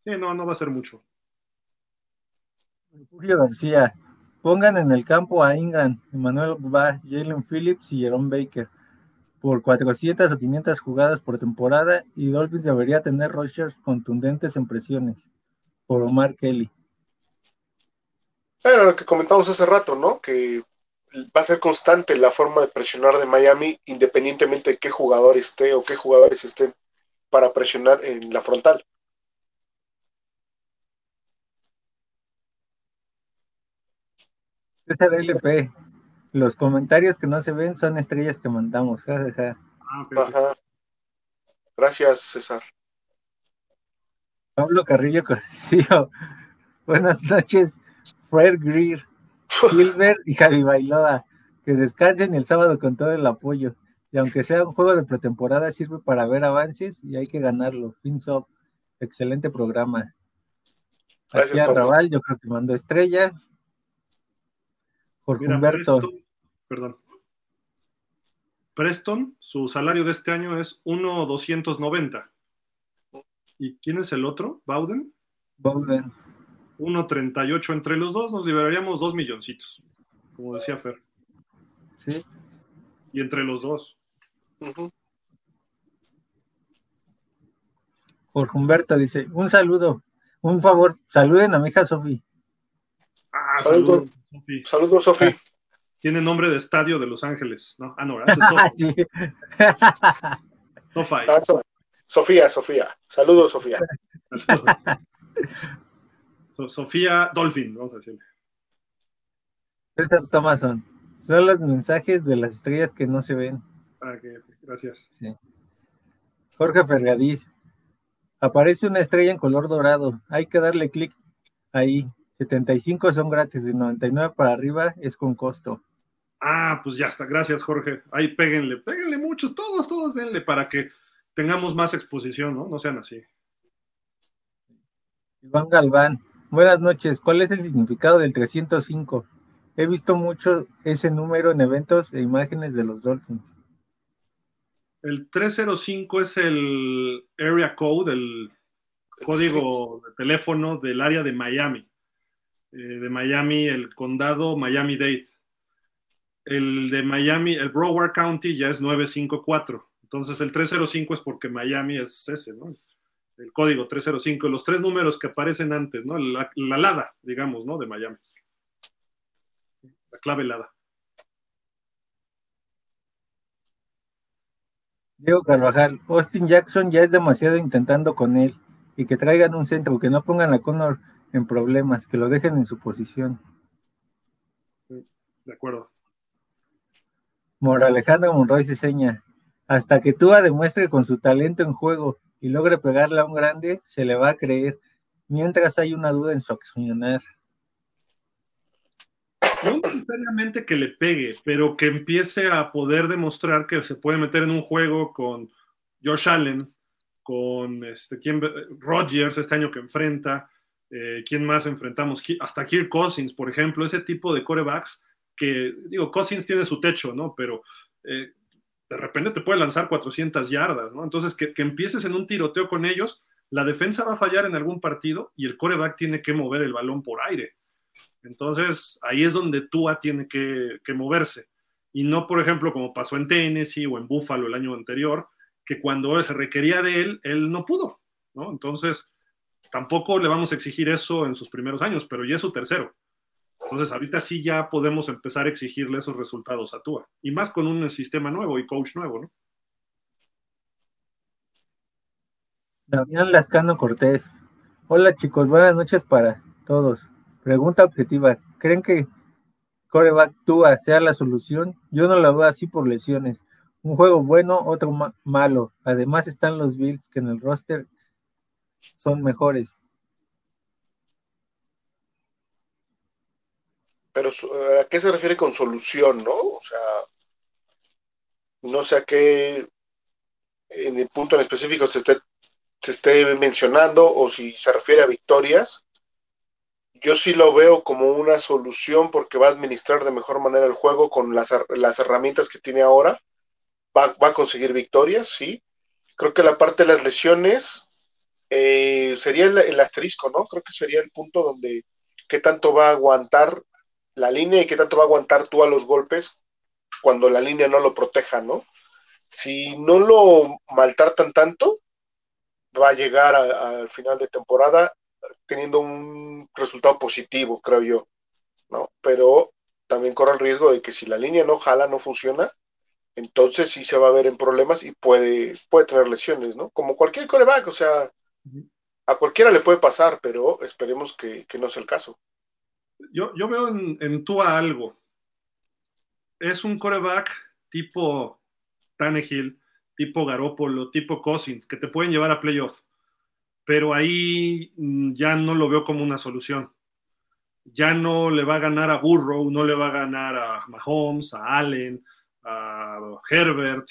[0.05, 1.05] Sí, no, no va a ser mucho.
[3.11, 3.95] Julio García,
[4.43, 8.69] Pongan en el campo a Ingram, Emmanuel Va, Jalen Phillips y Jerome Baker
[9.41, 15.29] por 400 o 500 jugadas por temporada y Dolphins debería tener rushers contundentes en presiones
[15.87, 16.71] por Omar Kelly.
[18.65, 20.21] Era lo que comentamos hace rato, ¿no?
[20.21, 20.63] Que
[21.15, 25.73] va a ser constante la forma de presionar de Miami independientemente de qué jugador esté
[25.75, 26.75] o qué jugadores estén
[27.31, 28.85] para presionar en la frontal.
[34.87, 35.71] César LP.
[36.33, 39.03] Los comentarios que no se ven son estrellas que mandamos.
[39.09, 40.07] Ah,
[41.77, 42.61] Gracias, César.
[44.55, 46.11] Pablo Carrillo Corrillo.
[46.87, 47.81] Buenas noches,
[48.29, 49.07] Fred Greer,
[49.71, 51.25] Gilbert y Javi Bailoa.
[51.65, 53.77] Que descansen el sábado con todo el apoyo.
[54.11, 57.95] Y aunque sea un juego de pretemporada, sirve para ver avances y hay que ganarlo.
[58.03, 58.49] Finso,
[59.01, 60.15] excelente programa.
[61.33, 63.48] Gracias, Aquí a Raval, yo creo que mandó estrellas.
[65.29, 66.01] Por Humberto.
[66.69, 66.97] perdón.
[68.73, 72.31] Preston, su salario de este año es 1,290.
[73.59, 74.63] ¿Y quién es el otro?
[74.65, 75.13] ¿Bowden?
[75.59, 76.11] Bowden.
[76.79, 79.83] 1,38 entre los dos, nos liberaríamos dos milloncitos,
[80.33, 81.03] como decía Fer.
[81.97, 82.25] Sí.
[83.13, 83.99] Y entre los dos.
[88.33, 90.03] Por Humberto dice, un saludo,
[90.41, 92.23] un favor, saluden a mi hija Sofía.
[93.59, 94.63] Ah, saludos, Sofi.
[94.65, 95.25] Saludos, Sofi.
[96.01, 97.95] Tiene nombre de estadio de Los Ángeles, ¿no?
[97.99, 99.07] Ah, no, Sofía.
[101.01, 101.41] Ah,
[102.07, 102.89] Sofía, Sofía.
[103.09, 103.79] Saludos, Sofía.
[106.69, 108.21] Sofía Dolphin, vamos a decirle.
[109.97, 110.85] César Thomason.
[111.21, 113.63] Son los mensajes de las estrellas que no se ven.
[114.01, 114.15] Ah,
[114.63, 115.07] gracias.
[115.11, 115.37] Sí.
[116.57, 117.53] Jorge Fergadís.
[118.41, 120.21] Aparece una estrella en color dorado.
[120.29, 121.13] Hay que darle clic
[121.73, 122.11] ahí.
[122.39, 125.83] 75 son gratis, de 99 para arriba es con costo.
[126.41, 128.03] Ah, pues ya está, gracias Jorge.
[128.13, 130.91] Ahí péguenle, péguenle muchos, todos, todos denle para que
[131.35, 132.69] tengamos más exposición, ¿no?
[132.69, 133.23] No sean así.
[135.43, 137.21] Iván Galván, buenas noches.
[137.21, 139.27] ¿Cuál es el significado del 305?
[139.77, 143.55] He visto mucho ese número en eventos e imágenes de los Dolphins.
[145.03, 148.53] El 305 es el area code, el
[149.25, 151.89] código de teléfono del área de Miami.
[152.73, 155.29] Eh, de Miami, el condado Miami-Dade.
[156.45, 159.87] El de Miami, el Broward County ya es 954.
[160.03, 162.75] Entonces el 305 es porque Miami es ese, ¿no?
[163.37, 166.19] El código 305, los tres números que aparecen antes, ¿no?
[166.19, 167.79] La, la LADA, digamos, ¿no?
[167.79, 168.17] De Miami.
[170.11, 170.73] La clave LADA.
[175.19, 178.55] Diego Carvajal, Austin Jackson ya es demasiado intentando con él
[178.97, 181.01] y que traigan un centro, que no pongan a Connor
[181.33, 183.41] en problemas, que lo dejen en su posición.
[184.89, 185.91] De acuerdo.
[187.61, 189.25] Mor Alejandro Monroy se seña,
[189.67, 193.81] hasta que Tua demuestre con su talento en juego y logre pegarle a un grande,
[193.83, 194.79] se le va a creer,
[195.27, 197.21] mientras hay una duda en su accionar.
[199.65, 204.45] No necesariamente que le pegue, pero que empiece a poder demostrar que se puede meter
[204.45, 205.51] en un juego con
[206.03, 206.73] Josh Allen,
[207.23, 208.41] con este, ¿quién,
[208.79, 210.49] Rodgers este año que enfrenta,
[210.91, 212.23] eh, ¿quién más enfrentamos?
[212.41, 215.03] Hasta Kirk Cousins, por ejemplo, ese tipo de corebacks
[215.37, 217.35] que, digo, Cousins tiene su techo, ¿no?
[217.37, 217.63] Pero
[218.05, 218.33] eh,
[218.89, 221.05] de repente te puede lanzar 400 yardas, ¿no?
[221.05, 224.81] Entonces, que, empieces en un tiroteo con ellos, la defensa va a fallar en algún
[224.81, 227.55] partido y el coreback tiene que mover el balón por aire.
[228.23, 231.49] Entonces, ahí es donde Tua tiene que, que moverse.
[231.93, 235.29] Y no, por ejemplo, como pasó en Tennessee o en Buffalo el año anterior,
[235.65, 238.01] que cuando se requería de él, él no pudo,
[238.35, 238.51] ¿no?
[238.51, 239.09] Entonces,
[239.71, 242.95] tampoco le vamos a exigir eso en sus primeros años, pero ya es su tercero.
[243.63, 247.07] Entonces, ahorita sí ya podemos empezar a exigirle esos resultados a Tua.
[247.23, 249.31] Y más con un sistema nuevo y coach nuevo, ¿no?
[252.87, 254.25] Damián Lascano Cortés.
[254.87, 257.07] Hola chicos, buenas noches para todos.
[257.45, 258.39] Pregunta objetiva.
[258.57, 259.07] ¿Creen que
[259.91, 261.79] coreback Tua sea la solución?
[261.91, 263.45] Yo no la veo así por lesiones.
[263.83, 264.91] Un juego bueno, otro
[265.25, 265.75] malo.
[265.85, 267.87] Además están los Bills que en el roster
[268.95, 269.75] son mejores.
[274.13, 274.31] Pero
[274.81, 276.35] ¿a qué se refiere con solución, no?
[276.35, 276.79] O sea,
[278.63, 279.69] no sé a qué
[280.71, 282.19] en el punto en específico se esté,
[282.81, 285.87] se esté mencionando o si se refiere a victorias.
[286.95, 290.73] Yo sí lo veo como una solución porque va a administrar de mejor manera el
[290.73, 293.21] juego con las, las herramientas que tiene ahora.
[293.97, 295.63] Va, va, a conseguir victorias, sí.
[296.17, 297.88] Creo que la parte de las lesiones
[298.51, 300.45] eh, sería el, el, asterisco, ¿no?
[300.47, 301.85] Creo que sería el punto donde
[302.29, 303.63] qué tanto va a aguantar
[304.15, 306.39] la línea y qué tanto va a aguantar tú a los golpes
[307.03, 308.65] cuando la línea no lo proteja, ¿no?
[309.31, 311.79] Si no lo maltratan tanto,
[312.81, 314.93] va a llegar al final de temporada
[315.47, 318.09] teniendo un resultado positivo, creo yo,
[318.71, 318.91] ¿no?
[319.01, 319.53] Pero
[319.87, 322.51] también corre el riesgo de que si la línea no jala, no funciona,
[323.17, 326.71] entonces sí se va a ver en problemas y puede, puede tener lesiones, ¿no?
[326.71, 328.11] Como cualquier coreback, o sea,
[329.07, 332.19] a cualquiera le puede pasar, pero esperemos que, que no sea el caso
[333.13, 334.97] yo, yo veo en, en Tua algo.
[336.39, 337.31] Es un coreback
[337.69, 338.41] tipo
[338.97, 339.59] Tannehill,
[339.97, 342.81] tipo Garópolo, tipo Cousins, que te pueden llevar a playoff.
[343.65, 346.73] Pero ahí mm, ya no lo veo como una solución.
[347.65, 351.35] Ya no le va a ganar a Burrow, no le va a ganar a Mahomes,
[351.35, 352.03] a Allen,
[352.45, 353.87] a Herbert,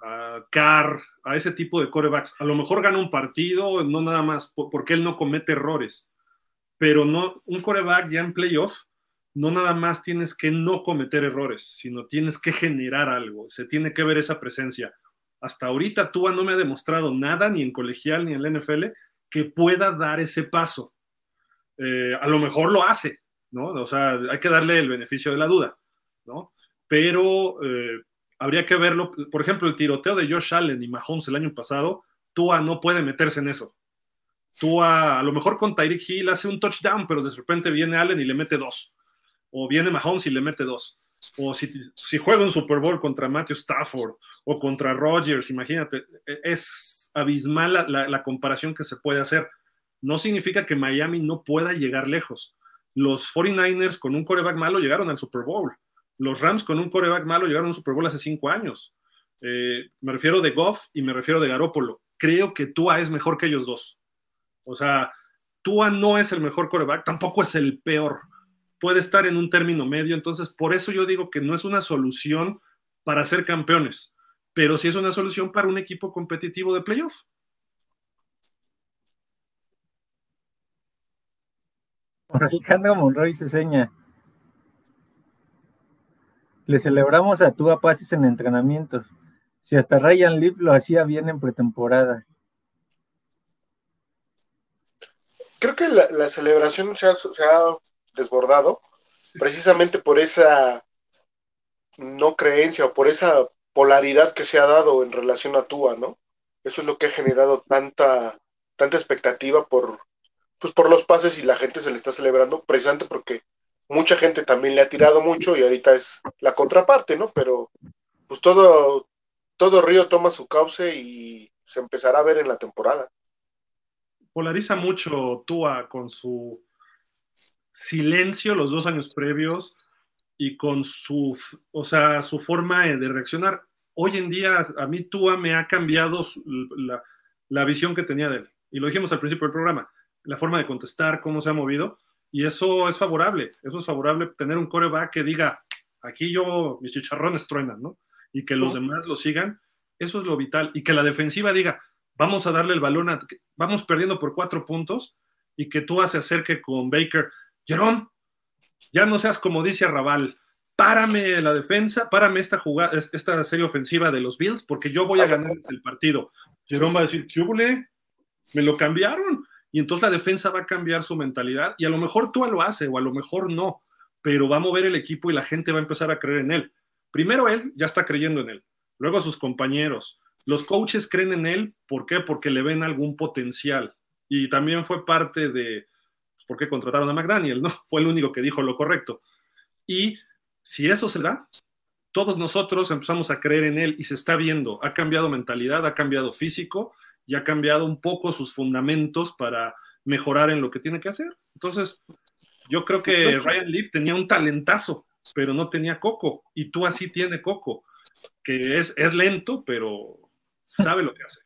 [0.00, 2.34] a Carr, a ese tipo de corebacks.
[2.38, 6.08] A lo mejor gana un partido, no nada más, porque él no comete errores
[6.78, 8.84] pero no, un coreback ya en playoff,
[9.34, 13.92] no nada más tienes que no cometer errores, sino tienes que generar algo, se tiene
[13.92, 14.94] que ver esa presencia.
[15.40, 18.86] Hasta ahorita Tua no me ha demostrado nada, ni en colegial ni en la NFL,
[19.28, 20.94] que pueda dar ese paso.
[21.76, 23.68] Eh, a lo mejor lo hace, ¿no?
[23.68, 25.76] O sea, hay que darle el beneficio de la duda,
[26.24, 26.52] ¿no?
[26.86, 28.02] Pero eh,
[28.38, 29.10] habría que verlo.
[29.30, 33.02] Por ejemplo, el tiroteo de Josh Allen y Mahomes el año pasado, Tua no puede
[33.02, 33.74] meterse en eso
[34.58, 38.20] tú a, lo mejor con Tyreek Hill hace un touchdown, pero de repente viene Allen
[38.20, 38.92] y le mete dos.
[39.50, 41.00] O viene Mahomes y le mete dos.
[41.36, 44.12] O si, si juega un Super Bowl contra Matthew Stafford
[44.44, 49.48] o contra Rodgers, imagínate, e, es abismal la, la, comparación que se puede hacer.
[50.00, 52.56] No significa que Miami no pueda llegar lejos.
[52.94, 55.72] Los 49ers con un coreback malo llegaron al Super Bowl.
[56.18, 58.94] Los Rams con un coreback malo llegaron al Super Bowl hace cinco años.
[59.40, 62.02] Eh, me refiero de Goff y me refiero de Garópolo.
[62.16, 63.98] Creo que Tua es mejor que ellos dos.
[64.64, 65.12] O sea,
[65.62, 68.20] Tua no es el mejor coreback, tampoco es el peor.
[68.80, 71.80] Puede estar en un término medio, entonces por eso yo digo que no es una
[71.80, 72.58] solución
[73.04, 74.14] para ser campeones,
[74.52, 77.14] pero sí es una solución para un equipo competitivo de playoff.
[82.28, 83.90] Alejandro Monroy se seña.
[86.68, 89.06] Le celebramos a Tua pases en entrenamientos.
[89.62, 92.26] Si hasta Ryan Leaf lo hacía bien en pretemporada.
[95.58, 97.76] creo que la, celebración se ha,
[98.14, 98.82] desbordado
[99.38, 100.84] precisamente por esa
[101.96, 106.18] no creencia o por esa polaridad que se ha dado en relación a Tua, ¿no?
[106.64, 108.38] Eso es lo que ha generado tanta,
[108.76, 110.00] tanta expectativa por,
[110.58, 113.42] pues por los pases y la gente se le está celebrando, precisamente porque
[113.88, 117.30] mucha gente también le ha tirado mucho y ahorita es la contraparte, ¿no?
[117.34, 117.70] Pero
[118.26, 119.08] pues todo,
[119.56, 123.10] todo río toma su cauce y se empezará a ver en la temporada
[124.38, 126.62] polariza mucho Tua con su
[127.70, 129.76] silencio los dos años previos
[130.36, 131.36] y con su,
[131.72, 133.64] o sea, su forma de reaccionar.
[133.94, 136.24] Hoy en día a mí Tua me ha cambiado
[136.76, 137.02] la,
[137.48, 138.50] la visión que tenía de él.
[138.70, 139.90] Y lo dijimos al principio del programa,
[140.22, 141.98] la forma de contestar, cómo se ha movido.
[142.30, 145.62] Y eso es favorable, eso es favorable tener un coreback que diga,
[146.02, 147.98] aquí yo, mis chicharrones truenan, ¿no?
[148.32, 149.60] Y que los demás lo sigan,
[149.98, 150.70] eso es lo vital.
[150.74, 151.82] Y que la defensiva diga,
[152.14, 153.20] vamos a darle el balón, a,
[153.56, 155.16] vamos perdiendo por cuatro puntos
[155.56, 157.30] y que tú se acerque con Baker,
[157.66, 158.08] Jerome,
[158.92, 160.38] ya no seas como dice Arrabal,
[160.76, 165.20] párame la defensa, párame esta jugada, esta serie ofensiva de los Bills, porque yo voy
[165.20, 166.30] a ganar el partido.
[166.66, 167.54] Jerome va a decir, ¿qué hubo?
[167.54, 169.44] Me lo cambiaron.
[169.70, 172.62] Y entonces la defensa va a cambiar su mentalidad y a lo mejor tú lo
[172.62, 173.82] hace o a lo mejor no,
[174.22, 176.52] pero va a mover el equipo y la gente va a empezar a creer en
[176.52, 176.72] él.
[177.10, 178.64] Primero él ya está creyendo en él,
[178.98, 180.18] luego sus compañeros.
[180.46, 182.20] Los coaches creen en él, ¿por qué?
[182.20, 183.94] Porque le ven algún potencial.
[184.28, 185.88] Y también fue parte de
[186.34, 187.70] pues, por qué contrataron a McDaniel, ¿no?
[187.88, 189.20] Fue el único que dijo lo correcto.
[189.86, 190.18] Y
[190.62, 191.48] si eso se da,
[192.12, 194.82] todos nosotros empezamos a creer en él y se está viendo.
[194.82, 196.94] Ha cambiado mentalidad, ha cambiado físico
[197.28, 201.28] y ha cambiado un poco sus fundamentos para mejorar en lo que tiene que hacer.
[201.54, 202.02] Entonces,
[202.70, 206.42] yo creo que Ryan Leaf tenía un talentazo, pero no tenía coco.
[206.54, 207.84] Y tú así tiene coco,
[208.42, 210.18] que es, es lento, pero
[210.66, 211.40] sabe lo que hace.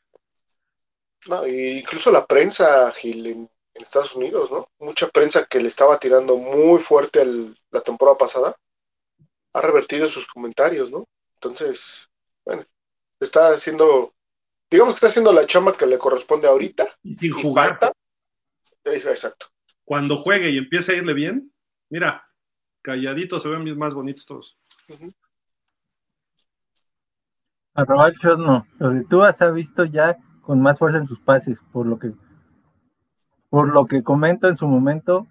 [1.27, 4.69] No, incluso la prensa, Gil, en, Estados Unidos, ¿no?
[4.78, 7.25] Mucha prensa que le estaba tirando muy fuerte
[7.70, 8.55] la temporada pasada,
[9.55, 11.07] ha revertido sus comentarios, ¿no?
[11.35, 12.09] Entonces,
[12.44, 12.65] bueno,
[13.19, 14.12] está haciendo
[14.73, 16.86] digamos que está haciendo la chamba que le corresponde ahorita.
[17.02, 17.78] Y sin jugar.
[18.84, 19.47] Exacto.
[19.84, 21.52] Cuando juegue y empiece a irle bien,
[21.91, 22.26] mira,
[22.83, 24.59] calladitos se ven más bonitos todos.
[27.75, 28.67] A no.
[28.78, 32.12] Lo de tú has visto ya con más fuerza en sus pases, por lo que
[33.49, 35.26] por lo que comento en su momento,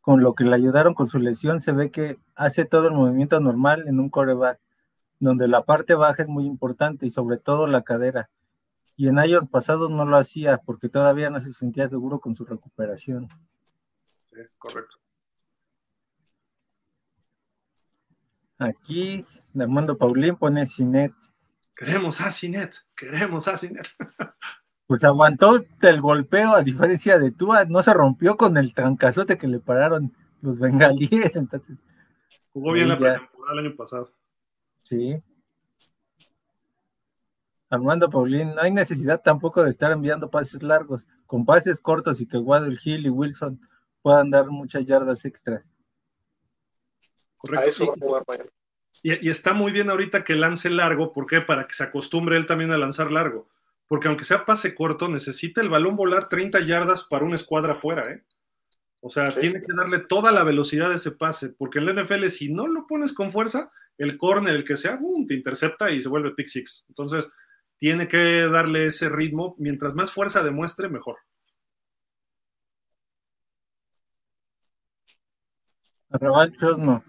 [0.00, 3.38] con lo que le ayudaron con su lesión, se ve que hace todo el movimiento
[3.38, 4.58] normal en un coreback
[5.18, 8.30] donde la parte baja es muy importante y sobre todo la cadera.
[8.96, 12.44] Y en años pasados no lo hacía porque todavía no se sentía seguro con su
[12.44, 13.28] recuperación.
[14.24, 14.96] Sí, correcto.
[18.58, 19.26] Aquí
[19.58, 21.12] Armando Paulín pone Cinet.
[21.74, 23.86] Queremos a Cinet, queremos a Cinet.
[24.86, 29.48] Pues aguantó el golpeo, a diferencia de Tua, no se rompió con el trancazote que
[29.48, 31.82] le pararon los bengalíes, entonces.
[32.52, 34.12] Jugó bien la pretemporada el año pasado.
[34.86, 35.20] Sí.
[37.68, 42.28] Armando Paulín, no hay necesidad tampoco de estar enviando pases largos, con pases cortos y
[42.28, 43.60] que Waddle Hill y Wilson
[44.00, 45.64] puedan dar muchas yardas extras.
[47.38, 47.66] Correcto.
[47.66, 48.46] A eso va a jugar
[49.02, 51.40] Y, y, está muy bien ahorita que lance largo, ¿por qué?
[51.40, 53.48] Para que se acostumbre él también a lanzar largo.
[53.88, 58.08] Porque aunque sea pase corto, necesita el balón volar 30 yardas para una escuadra afuera,
[58.08, 58.22] ¿eh?
[59.00, 62.28] O sea, tiene que darle toda la velocidad de ese pase, porque en la NFL,
[62.28, 66.08] si no lo pones con fuerza, el corner, el que sea, te intercepta y se
[66.08, 66.84] vuelve pick six.
[66.88, 67.26] Entonces,
[67.78, 69.54] tiene que darle ese ritmo.
[69.58, 71.16] Mientras más fuerza demuestre, mejor.
[76.10, 77.04] Arrabal Chosno.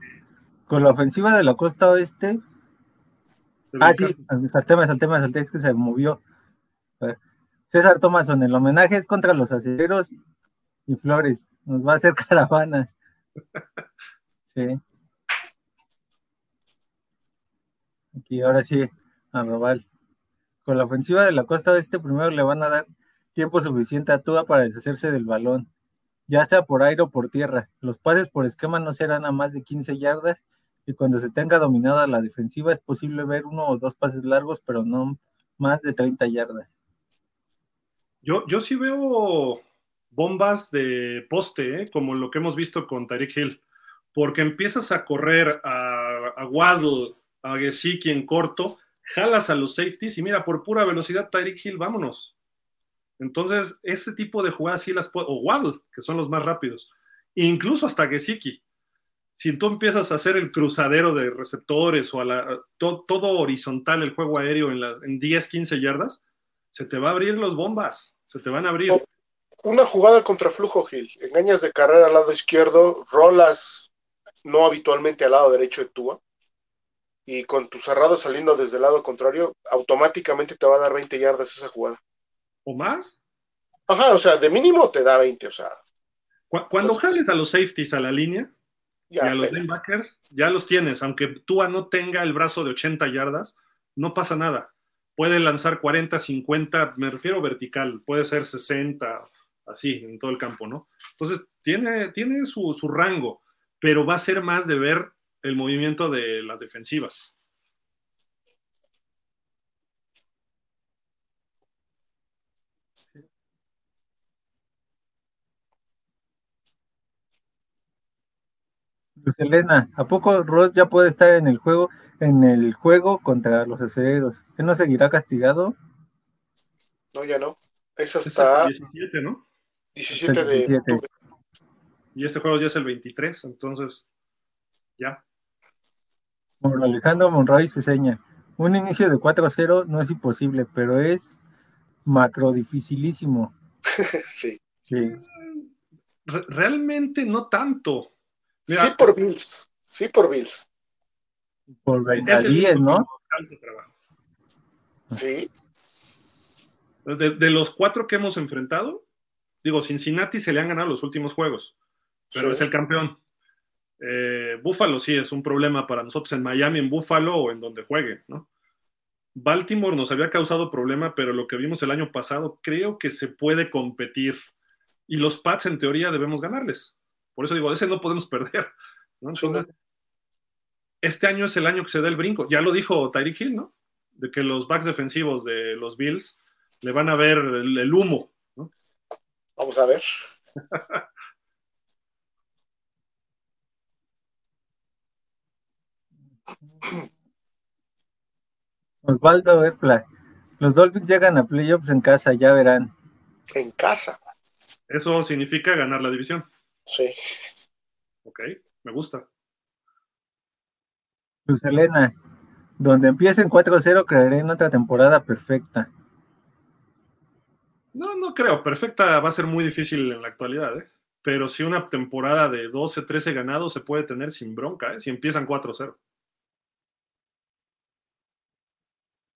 [0.66, 2.40] Con la ofensiva de la costa oeste.
[3.80, 4.06] Ah, sí,
[4.52, 6.22] salté, me salté, me salté, es que se movió.
[7.68, 10.14] César Thomason, el homenaje es contra los acereros
[10.86, 11.48] y flores.
[11.66, 12.96] Nos va a hacer caravanas.
[14.46, 14.80] Sí.
[18.20, 18.90] Aquí ahora sí,
[19.32, 19.88] a Robal.
[20.64, 22.86] Con la ofensiva de la costa oeste, primero le van a dar
[23.34, 25.70] tiempo suficiente a Tua para deshacerse del balón,
[26.28, 27.70] ya sea por aire o por tierra.
[27.80, 30.44] Los pases por esquema no serán a más de 15 yardas
[30.86, 34.62] y cuando se tenga dominada la defensiva es posible ver uno o dos pases largos,
[34.62, 35.18] pero no
[35.58, 36.70] más de 30 yardas.
[38.22, 39.62] Yo, yo sí veo
[40.10, 41.90] bombas de poste, ¿eh?
[41.92, 43.62] como lo que hemos visto con Tariq Hill,
[44.14, 47.16] porque empiezas a correr a, a Waddle,
[47.54, 48.78] a Gesicki en corto,
[49.16, 52.36] jalas a los safeties y mira, por pura velocidad, Tyreek Hill, vámonos.
[53.20, 56.92] Entonces, ese tipo de jugadas sí las puede, o Waddle, que son los más rápidos,
[57.36, 58.64] incluso hasta Gesicki.
[59.36, 64.16] Si tú empiezas a hacer el cruzadero de receptores o a la, todo horizontal, el
[64.16, 66.24] juego aéreo en, en 10, 15 yardas,
[66.72, 68.92] se te va a abrir los bombas, se te van a abrir.
[69.64, 71.10] Una jugada contra flujo, Gil.
[71.22, 73.92] Engañas de carrera al lado izquierdo, rolas
[74.44, 76.20] no habitualmente al lado derecho de Tua
[77.30, 81.20] y con tu cerrado saliendo desde el lado contrario, automáticamente te va a dar 20
[81.20, 82.02] yardas esa jugada.
[82.64, 83.22] ¿O más?
[83.86, 85.68] Ajá, o sea, de mínimo te da 20, o sea.
[86.48, 88.50] Cuando jales a los safeties a la línea
[89.10, 91.04] y a los linebackers, ya los tienes.
[91.04, 93.58] Aunque Tua no tenga el brazo de 80 yardas,
[93.94, 94.74] no pasa nada.
[95.18, 99.30] Puede lanzar 40, 50, me refiero vertical, puede ser 60,
[99.66, 100.88] así, en todo el campo, ¿no?
[101.12, 103.42] Entonces, tiene, tiene su, su rango,
[103.80, 105.12] pero va a ser más de ver
[105.44, 107.34] el movimiento de las defensivas.
[119.24, 123.66] Luz Elena, ¿a poco Ross ya puede estar en el juego, en el juego contra
[123.66, 124.46] los aceleros?
[124.58, 125.76] ¿Él no seguirá castigado?
[127.14, 127.58] No, ya no.
[127.96, 128.68] Eso está.
[128.68, 129.50] 17, ¿no?
[129.96, 130.78] 17 de 17.
[130.78, 131.10] octubre.
[132.16, 134.06] Y este juego ya es el 23, entonces
[134.98, 135.24] ya.
[136.60, 138.20] Por Alejandro Monroy se seña.
[138.58, 141.36] Un inicio de 4-0 no es imposible, pero es
[142.04, 143.54] macro dificilísimo.
[144.26, 144.60] sí.
[144.84, 145.12] Sí.
[146.26, 148.14] Re- realmente no tanto.
[148.68, 149.70] Mira, sí por Bills.
[149.86, 150.68] Sí por Bills.
[151.84, 153.08] Por Bengalíes, ¿no?
[155.12, 155.50] Sí.
[157.06, 159.06] De, de los cuatro que hemos enfrentado,
[159.64, 161.78] digo, Cincinnati se le han ganado los últimos juegos,
[162.34, 162.54] pero sí.
[162.56, 163.20] es el campeón.
[164.00, 167.84] Eh, Buffalo sí es un problema para nosotros en Miami, en Buffalo o en donde
[167.84, 168.50] juegue, ¿no?
[169.34, 173.28] Baltimore nos había causado problema, pero lo que vimos el año pasado creo que se
[173.28, 174.36] puede competir.
[175.06, 176.96] Y los Pats en teoría debemos ganarles.
[177.36, 178.68] Por eso digo, ese no podemos perder.
[179.22, 179.30] ¿no?
[179.30, 179.74] Entonces,
[181.02, 182.48] este año es el año que se da el brinco.
[182.50, 183.76] Ya lo dijo Tyreek Hill, ¿no?
[184.12, 186.42] De que los backs defensivos de los Bills
[186.82, 188.32] le van a ver el, el humo.
[188.56, 188.72] ¿no?
[189.56, 190.02] Vamos a ver.
[199.02, 200.06] Osvaldo Erpla.
[200.60, 202.94] Los Dolphins llegan a playoffs en casa, ya verán.
[203.56, 204.20] En casa.
[204.88, 206.46] Eso significa ganar la división.
[206.86, 207.10] Sí.
[208.24, 208.40] Ok,
[208.84, 209.28] me gusta.
[211.46, 212.14] Luz Elena,
[212.78, 215.90] donde empiecen 4-0 creeré en otra temporada perfecta.
[217.94, 218.64] No, no creo.
[218.64, 220.90] Perfecta va a ser muy difícil en la actualidad, ¿eh?
[221.22, 225.02] Pero si una temporada de 12, 13 ganados se puede tener sin bronca, ¿eh?
[225.02, 225.96] Si empiezan 4-0.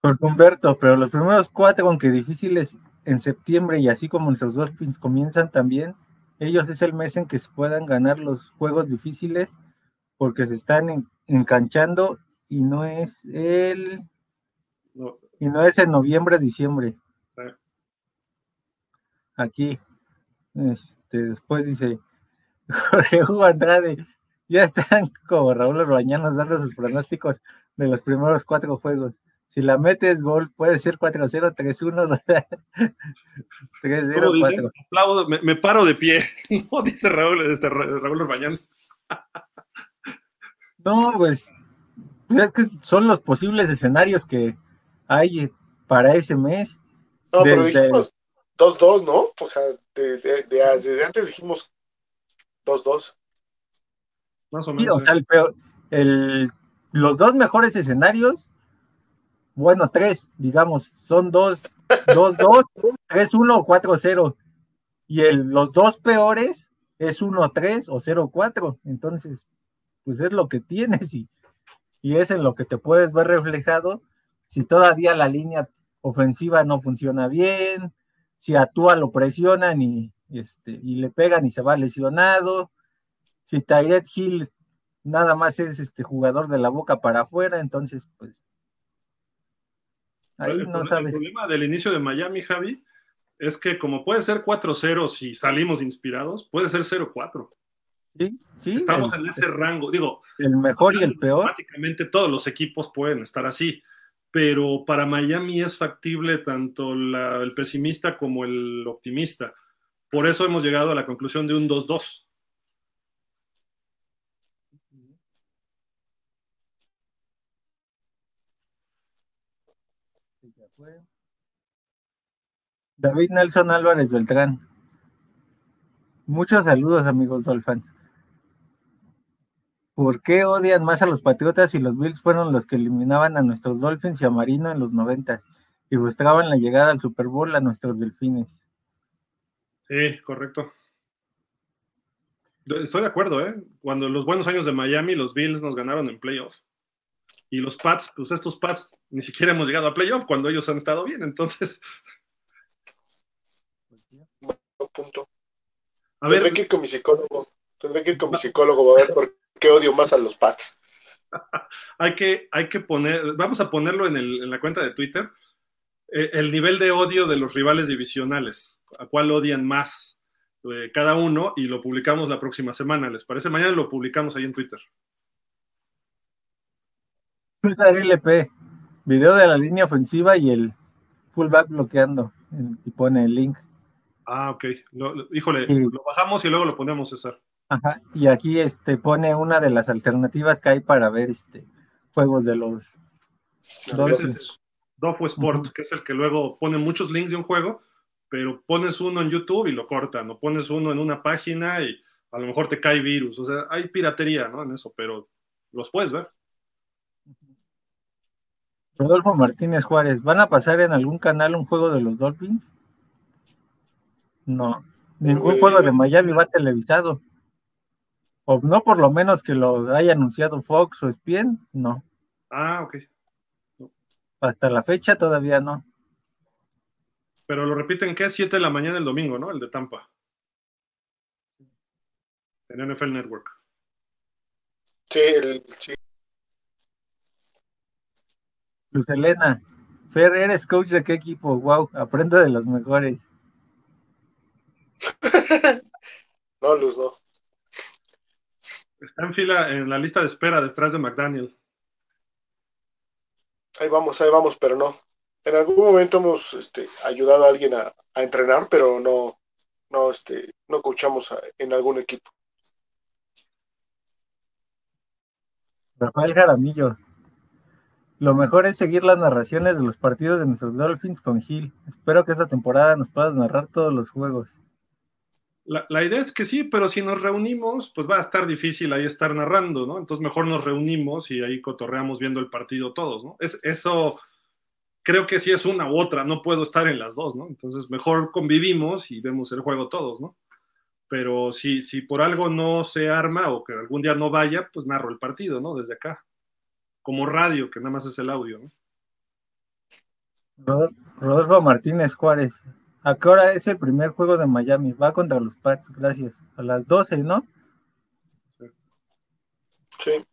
[0.04, 4.98] Jorge Humberto, pero los primeros cuatro, aunque difíciles en septiembre y así como nuestros Dolphins
[5.00, 5.96] comienzan también,
[6.40, 9.50] ellos es el mes en que se puedan ganar los juegos difíciles
[10.18, 14.02] porque se están en- enganchando y no es el
[14.96, 16.96] No, y no es en noviembre, diciembre.
[17.38, 17.54] Eh.
[19.36, 19.80] Aquí.
[20.56, 22.00] Este, después dice
[22.92, 23.98] Jorge Hugo Andrade,
[24.50, 27.42] ya están como Raúl Orbañanos dando sus pronósticos
[27.78, 29.22] de los primeros cuatro juegos.
[29.54, 32.22] Si la metes gol, puede ser 4-0, 3-1,
[33.84, 34.62] 3-0, ¿Cómo dice?
[34.62, 34.72] 4.
[34.86, 36.24] Aplaudo, me, me paro de pie.
[36.72, 38.70] No, dice Raúl, este, Ra- Raúl Orbañanos.
[40.84, 41.52] No, pues,
[42.28, 44.58] pues es que son los posibles escenarios que
[45.08, 45.52] hay
[45.86, 46.80] para ese mes.
[47.32, 48.16] No, pero Desde- dijimos
[48.58, 49.26] 2-2, ¿no?
[49.40, 49.62] O sea,
[49.94, 51.72] de- de- de- desde antes dijimos
[52.66, 53.16] 2-2.
[54.50, 54.96] Más o Sí, menos.
[54.96, 55.02] o ¿eh?
[55.06, 55.56] sea, el peor-
[55.92, 56.50] el-
[56.94, 58.50] los dos mejores escenarios,
[59.56, 61.76] bueno, tres, digamos, son dos,
[62.14, 62.64] dos, dos,
[63.08, 64.38] tres, uno cuatro, cero.
[65.08, 68.80] Y los dos peores es uno, tres o cero, cuatro.
[68.86, 69.48] Entonces,
[70.04, 71.30] pues es lo que tienes y,
[72.04, 74.02] es en lo que te puedes ver reflejado.
[74.48, 75.70] Si todavía la línea
[76.02, 77.94] ofensiva no funciona bien,
[78.38, 82.72] si a Tua lo presionan y, este, y le pegan y se va lesionado,
[83.46, 84.52] si Tyret Hill
[85.04, 88.44] nada más es este jugador de la boca para afuera, entonces pues
[90.38, 91.12] ahí el, no problema- el sabes.
[91.12, 92.84] problema del inicio de Miami, Javi,
[93.40, 97.50] es que como puede ser 4-0 si salimos inspirados, puede ser 0-4.
[98.18, 99.90] Sí, sí, Estamos el, en ese rango.
[99.90, 101.46] Digo, el mejor y el peor.
[101.46, 103.82] Prácticamente todos los equipos pueden estar así,
[104.30, 109.54] pero para Miami es factible tanto la- el pesimista como el optimista.
[110.10, 112.28] Por eso hemos llegado a la conclusión de un 2-2.
[122.98, 124.68] David Nelson Álvarez Beltrán.
[126.28, 127.92] Muchos saludos, amigos Dolphins.
[129.96, 133.42] ¿Por qué odian más a los Patriotas si los Bills fueron los que eliminaban a
[133.42, 135.42] nuestros Dolphins y a Marino en los 90
[135.90, 138.64] y frustraban la llegada al Super Bowl a nuestros Delfines?
[139.88, 140.72] Sí, correcto.
[142.66, 143.62] Estoy de acuerdo, ¿eh?
[143.82, 146.56] Cuando en los buenos años de Miami, los Bills nos ganaron en playoff.
[147.52, 150.78] Y los Pats, pues estos Pats ni siquiera hemos llegado a playoff cuando ellos han
[150.78, 151.22] estado bien.
[151.22, 151.80] Entonces,
[154.40, 154.58] Buen
[154.94, 155.30] punto.
[156.22, 157.54] a ver, Tendré que ir con mi psicólogo.
[157.80, 160.80] Tendré que ir con mi psicólogo a ver por qué odio más a los Pats.
[162.00, 165.30] hay que, hay que poner, vamos a ponerlo en, el- en la cuenta de Twitter,
[166.12, 170.20] eh, el nivel de odio de los rivales divisionales, a cuál odian más.
[170.64, 173.10] eh, cada uno y lo publicamos la próxima semana.
[173.10, 173.50] ¿Les parece?
[173.50, 174.80] Mañana lo publicamos ahí en Twitter.
[177.64, 178.50] LP,
[179.06, 180.74] video de la línea ofensiva y el
[181.32, 182.34] fullback bloqueando
[182.86, 183.58] y pone el link.
[184.26, 184.66] Ah, ok.
[185.32, 187.40] híjole, lo bajamos y luego lo ponemos, César.
[187.70, 191.66] Ajá, y aquí este pone una de las alternativas que hay para ver este
[192.14, 193.00] juegos de los
[194.98, 197.82] Dofo Sport, que es el que luego pone muchos links de un juego,
[198.28, 201.96] pero pones uno en YouTube y lo cortan, o pones uno en una página y
[202.32, 203.40] a lo mejor te cae virus.
[203.40, 204.64] O sea, hay piratería, ¿no?
[204.64, 205.30] En eso, pero
[205.72, 206.28] los puedes ver.
[208.98, 212.72] Rodolfo Martínez Juárez, ¿van a pasar en algún canal un juego de los Dolphins?
[214.46, 214.84] No,
[215.20, 217.22] ningún juego de Miami va televisado.
[218.46, 222.04] O no por lo menos que lo haya anunciado Fox o ESPN, no.
[222.50, 222.98] Ah, ok.
[224.42, 225.86] Hasta la fecha todavía no.
[227.46, 229.52] Pero lo repiten que es 7 de la mañana el domingo, ¿no?
[229.52, 230.10] El de Tampa.
[232.70, 233.50] En NFL Network.
[235.10, 235.94] Sí, el, sí.
[238.92, 239.62] Luz Elena,
[240.12, 241.58] Fer, ¿eres coach de qué equipo?
[241.58, 243.20] Wow, aprende de los mejores.
[246.62, 247.12] no, Luz, no.
[249.00, 251.58] Está en fila, en la lista de espera detrás de McDaniel.
[253.80, 254.94] Ahí vamos, ahí vamos, pero no.
[255.46, 259.40] En algún momento hemos este, ayudado a alguien a, entrenar, pero no,
[259.90, 262.30] no, este, no coachamos en algún equipo.
[265.96, 266.98] Rafael Jaramillo,
[268.22, 271.74] lo mejor es seguir las narraciones de los partidos de nuestros Dolphins con Gil.
[271.88, 274.60] Espero que esta temporada nos puedas narrar todos los juegos.
[275.66, 279.06] La, idea es que sí, pero si nos reunimos, pues va a estar difícil ahí
[279.06, 279.98] estar narrando, ¿no?
[279.98, 283.38] Entonces mejor nos reunimos y ahí cotorreamos viendo el partido todos, ¿no?
[283.40, 284.20] Es, eso
[285.02, 287.48] creo que sí es una u otra, no puedo estar en las dos, ¿no?
[287.48, 290.36] Entonces mejor convivimos y vemos el juego todos, ¿no?
[291.08, 294.86] Pero si, si por algo no se arma o que algún día no vaya, pues
[294.86, 295.74] narro el partido, ¿no?
[295.74, 296.24] Desde acá
[297.02, 298.70] como radio, que nada más es el audio, ¿no?
[301.18, 302.64] Rodolfo Martínez Juárez.
[303.04, 304.94] ¿A qué hora es el primer juego de Miami?
[304.94, 306.40] Va contra los Pats, gracias.
[306.56, 307.48] A las 12, ¿no?
[309.98, 310.24] Sí.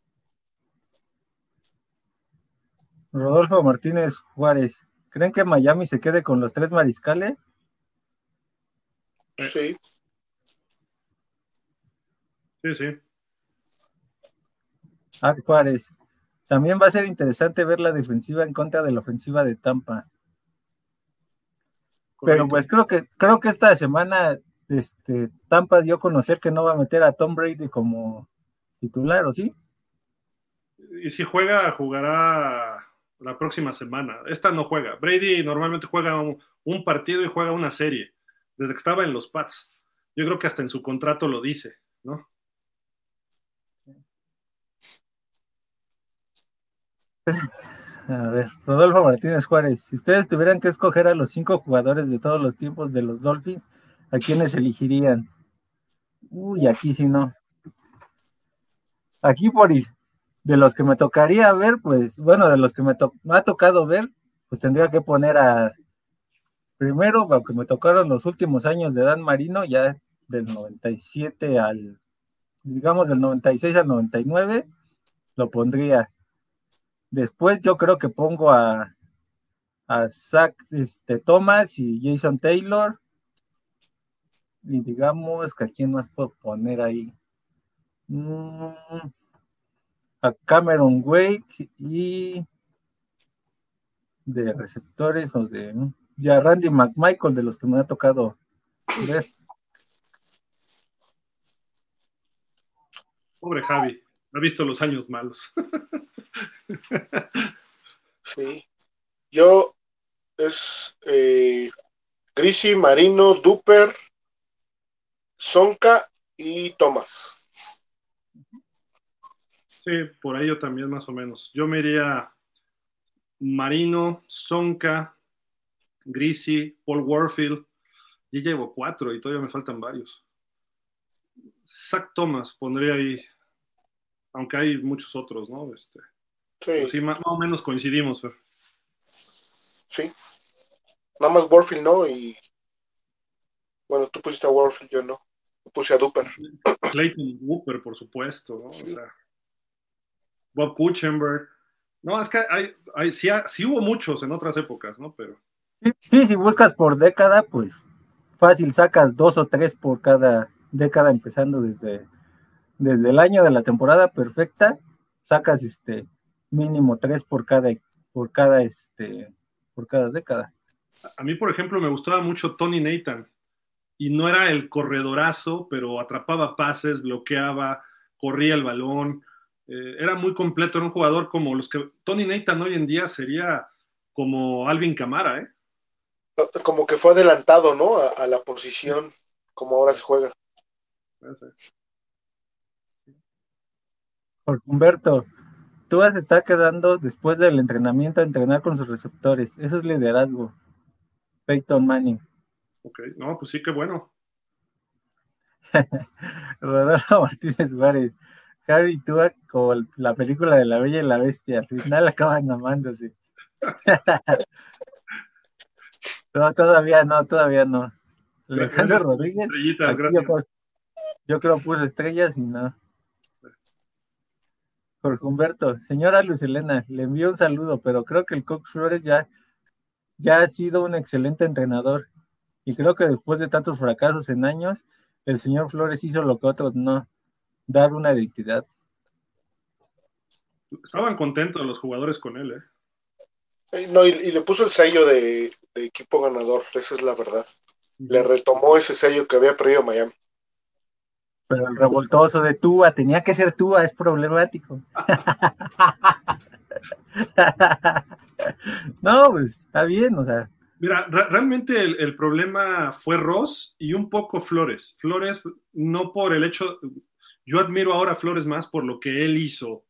[3.12, 4.86] Rodolfo Martínez Juárez.
[5.08, 7.34] ¿Creen que Miami se quede con los tres mariscales?
[9.38, 9.76] Sí.
[12.62, 13.00] Sí, sí.
[15.22, 15.90] Ah, Juárez.
[16.48, 20.08] También va a ser interesante ver la defensiva en contra de la ofensiva de Tampa.
[22.22, 26.64] Pero pues creo que creo que esta semana este, Tampa dio a conocer que no
[26.64, 28.28] va a meter a Tom Brady como
[28.80, 29.54] titular, ¿o sí?
[31.02, 32.86] Y si juega, jugará
[33.20, 34.18] la próxima semana.
[34.26, 34.96] Esta no juega.
[34.96, 38.14] Brady normalmente juega un, un partido y juega una serie,
[38.56, 39.72] desde que estaba en los Pats.
[40.16, 42.28] Yo creo que hasta en su contrato lo dice, ¿no?
[48.08, 52.18] A ver, Rodolfo Martínez Juárez, si ustedes tuvieran que escoger a los cinco jugadores de
[52.18, 53.68] todos los tiempos de los Dolphins,
[54.10, 55.28] ¿a quiénes elegirían?
[56.30, 57.34] Uy, aquí sí no.
[59.20, 63.42] Aquí por de los que me tocaría ver, pues, bueno, de los que me, ha
[63.42, 64.06] tocado ver,
[64.48, 65.74] pues tendría que poner a
[66.78, 69.98] primero, aunque me tocaron los últimos años de Dan Marino, ya
[70.28, 72.00] del 97 al,
[72.62, 74.66] digamos, del 96 al 99,
[75.36, 76.10] lo pondría
[77.10, 78.94] Después yo creo que pongo a,
[80.08, 83.00] Zach este, Thomas y Jason Taylor.
[84.62, 87.14] Y digamos que a quién más puedo poner ahí.
[88.08, 88.68] Mm,
[90.20, 92.44] a Cameron Wake y
[94.24, 95.74] de receptores o de
[96.16, 98.36] ya Randy McMichael de los que me ha tocado
[99.08, 99.24] ver.
[103.40, 104.02] Pobre Javi,
[104.34, 105.52] ha visto los años malos.
[108.22, 108.62] Sí.
[109.30, 109.74] Yo
[110.36, 111.70] es eh,
[112.34, 113.88] Grisi, Marino, Duper,
[115.36, 117.32] Sonka y Tomás.
[119.66, 121.50] Sí, por ahí yo también más o menos.
[121.54, 122.30] Yo me iría
[123.40, 125.16] Marino, Sonka,
[126.04, 127.64] Grisi, Paul Warfield.
[128.30, 130.24] Ya llevo cuatro y todavía me faltan varios.
[131.66, 133.24] Zach Thomas pondría ahí,
[134.38, 135.74] aunque hay muchos otros, ¿no?
[135.74, 135.98] Este,
[136.90, 137.00] Sí.
[137.00, 138.22] más, o menos coincidimos,
[139.88, 140.12] Sí.
[141.20, 142.36] Nada más Warfield no y.
[143.88, 145.18] Bueno, tú pusiste a Warfield, yo no.
[145.72, 146.24] puse a Duper.
[146.92, 148.68] Clayton Wooper, por supuesto, ¿no?
[148.68, 149.12] O sea,
[150.54, 151.48] Bob Kuchenberg.
[152.02, 155.14] No, es que hay, hay sí, sí, hubo muchos en otras épocas, ¿no?
[155.14, 155.36] Pero.
[155.98, 157.84] Sí, si buscas por década, pues
[158.36, 162.06] fácil sacas dos o tres por cada década empezando desde,
[162.78, 164.78] desde el año de la temporada perfecta,
[165.22, 166.06] sacas este
[166.50, 167.70] mínimo tres por cada,
[168.12, 169.32] por cada este,
[169.74, 170.52] por cada década.
[171.16, 173.28] A mí, por ejemplo, me gustaba mucho Tony Nathan
[173.98, 177.82] y no era el corredorazo, pero atrapaba pases, bloqueaba,
[178.16, 179.22] corría el balón,
[179.66, 183.06] eh, era muy completo, era un jugador como los que Tony Nathan hoy en día
[183.06, 183.68] sería
[184.12, 185.48] como Alvin Camara, ¿eh?
[186.62, 187.98] Como que fue adelantado, ¿no?
[187.98, 189.12] A, la posición
[189.54, 190.32] como ahora se juega.
[194.48, 195.26] Por Humberto,
[195.88, 199.58] tú vas a estar quedando después del entrenamiento a entrenar con sus receptores.
[199.58, 200.54] Eso es liderazgo.
[201.44, 202.18] Peyton Manning.
[202.80, 204.10] Ok, no, pues sí, qué bueno.
[206.62, 208.14] Rodolfo Martínez Juárez.
[208.66, 209.18] Javi tú
[209.50, 211.58] como la película de la Bella y la Bestia.
[211.58, 213.12] Al final acaban amándose.
[216.32, 217.92] no, todavía no, todavía no.
[218.48, 219.46] Alejandro Rodríguez.
[221.26, 222.74] Yo, creo, puse estrellas y no.
[225.00, 229.02] Jorge Humberto, señora Luz Elena, le envío un saludo, pero creo que el Cox Flores
[229.02, 229.28] ya,
[230.16, 232.08] ya ha sido un excelente entrenador.
[232.64, 234.84] Y creo que después de tantos fracasos en años,
[235.24, 237.08] el señor Flores hizo lo que otros no,
[237.66, 238.66] dar una identidad.
[240.84, 242.62] Estaban contentos los jugadores con él, ¿eh?
[243.90, 247.46] No, y, le puso el sello de, equipo ganador, esa es la verdad.
[247.98, 250.12] Le retomó ese sello que había perdido Miami.
[251.48, 254.80] Pero el revoltoso de Tua, tenía que ser Tua, es problemático.
[259.02, 260.50] no, pues está bien, o sea.
[260.78, 264.96] Mira, realmente el, problema fue Ross y un poco Flores.
[265.00, 266.78] Flores, no por el hecho,
[267.44, 269.84] yo admiro ahora a Flores más por lo que él hizo,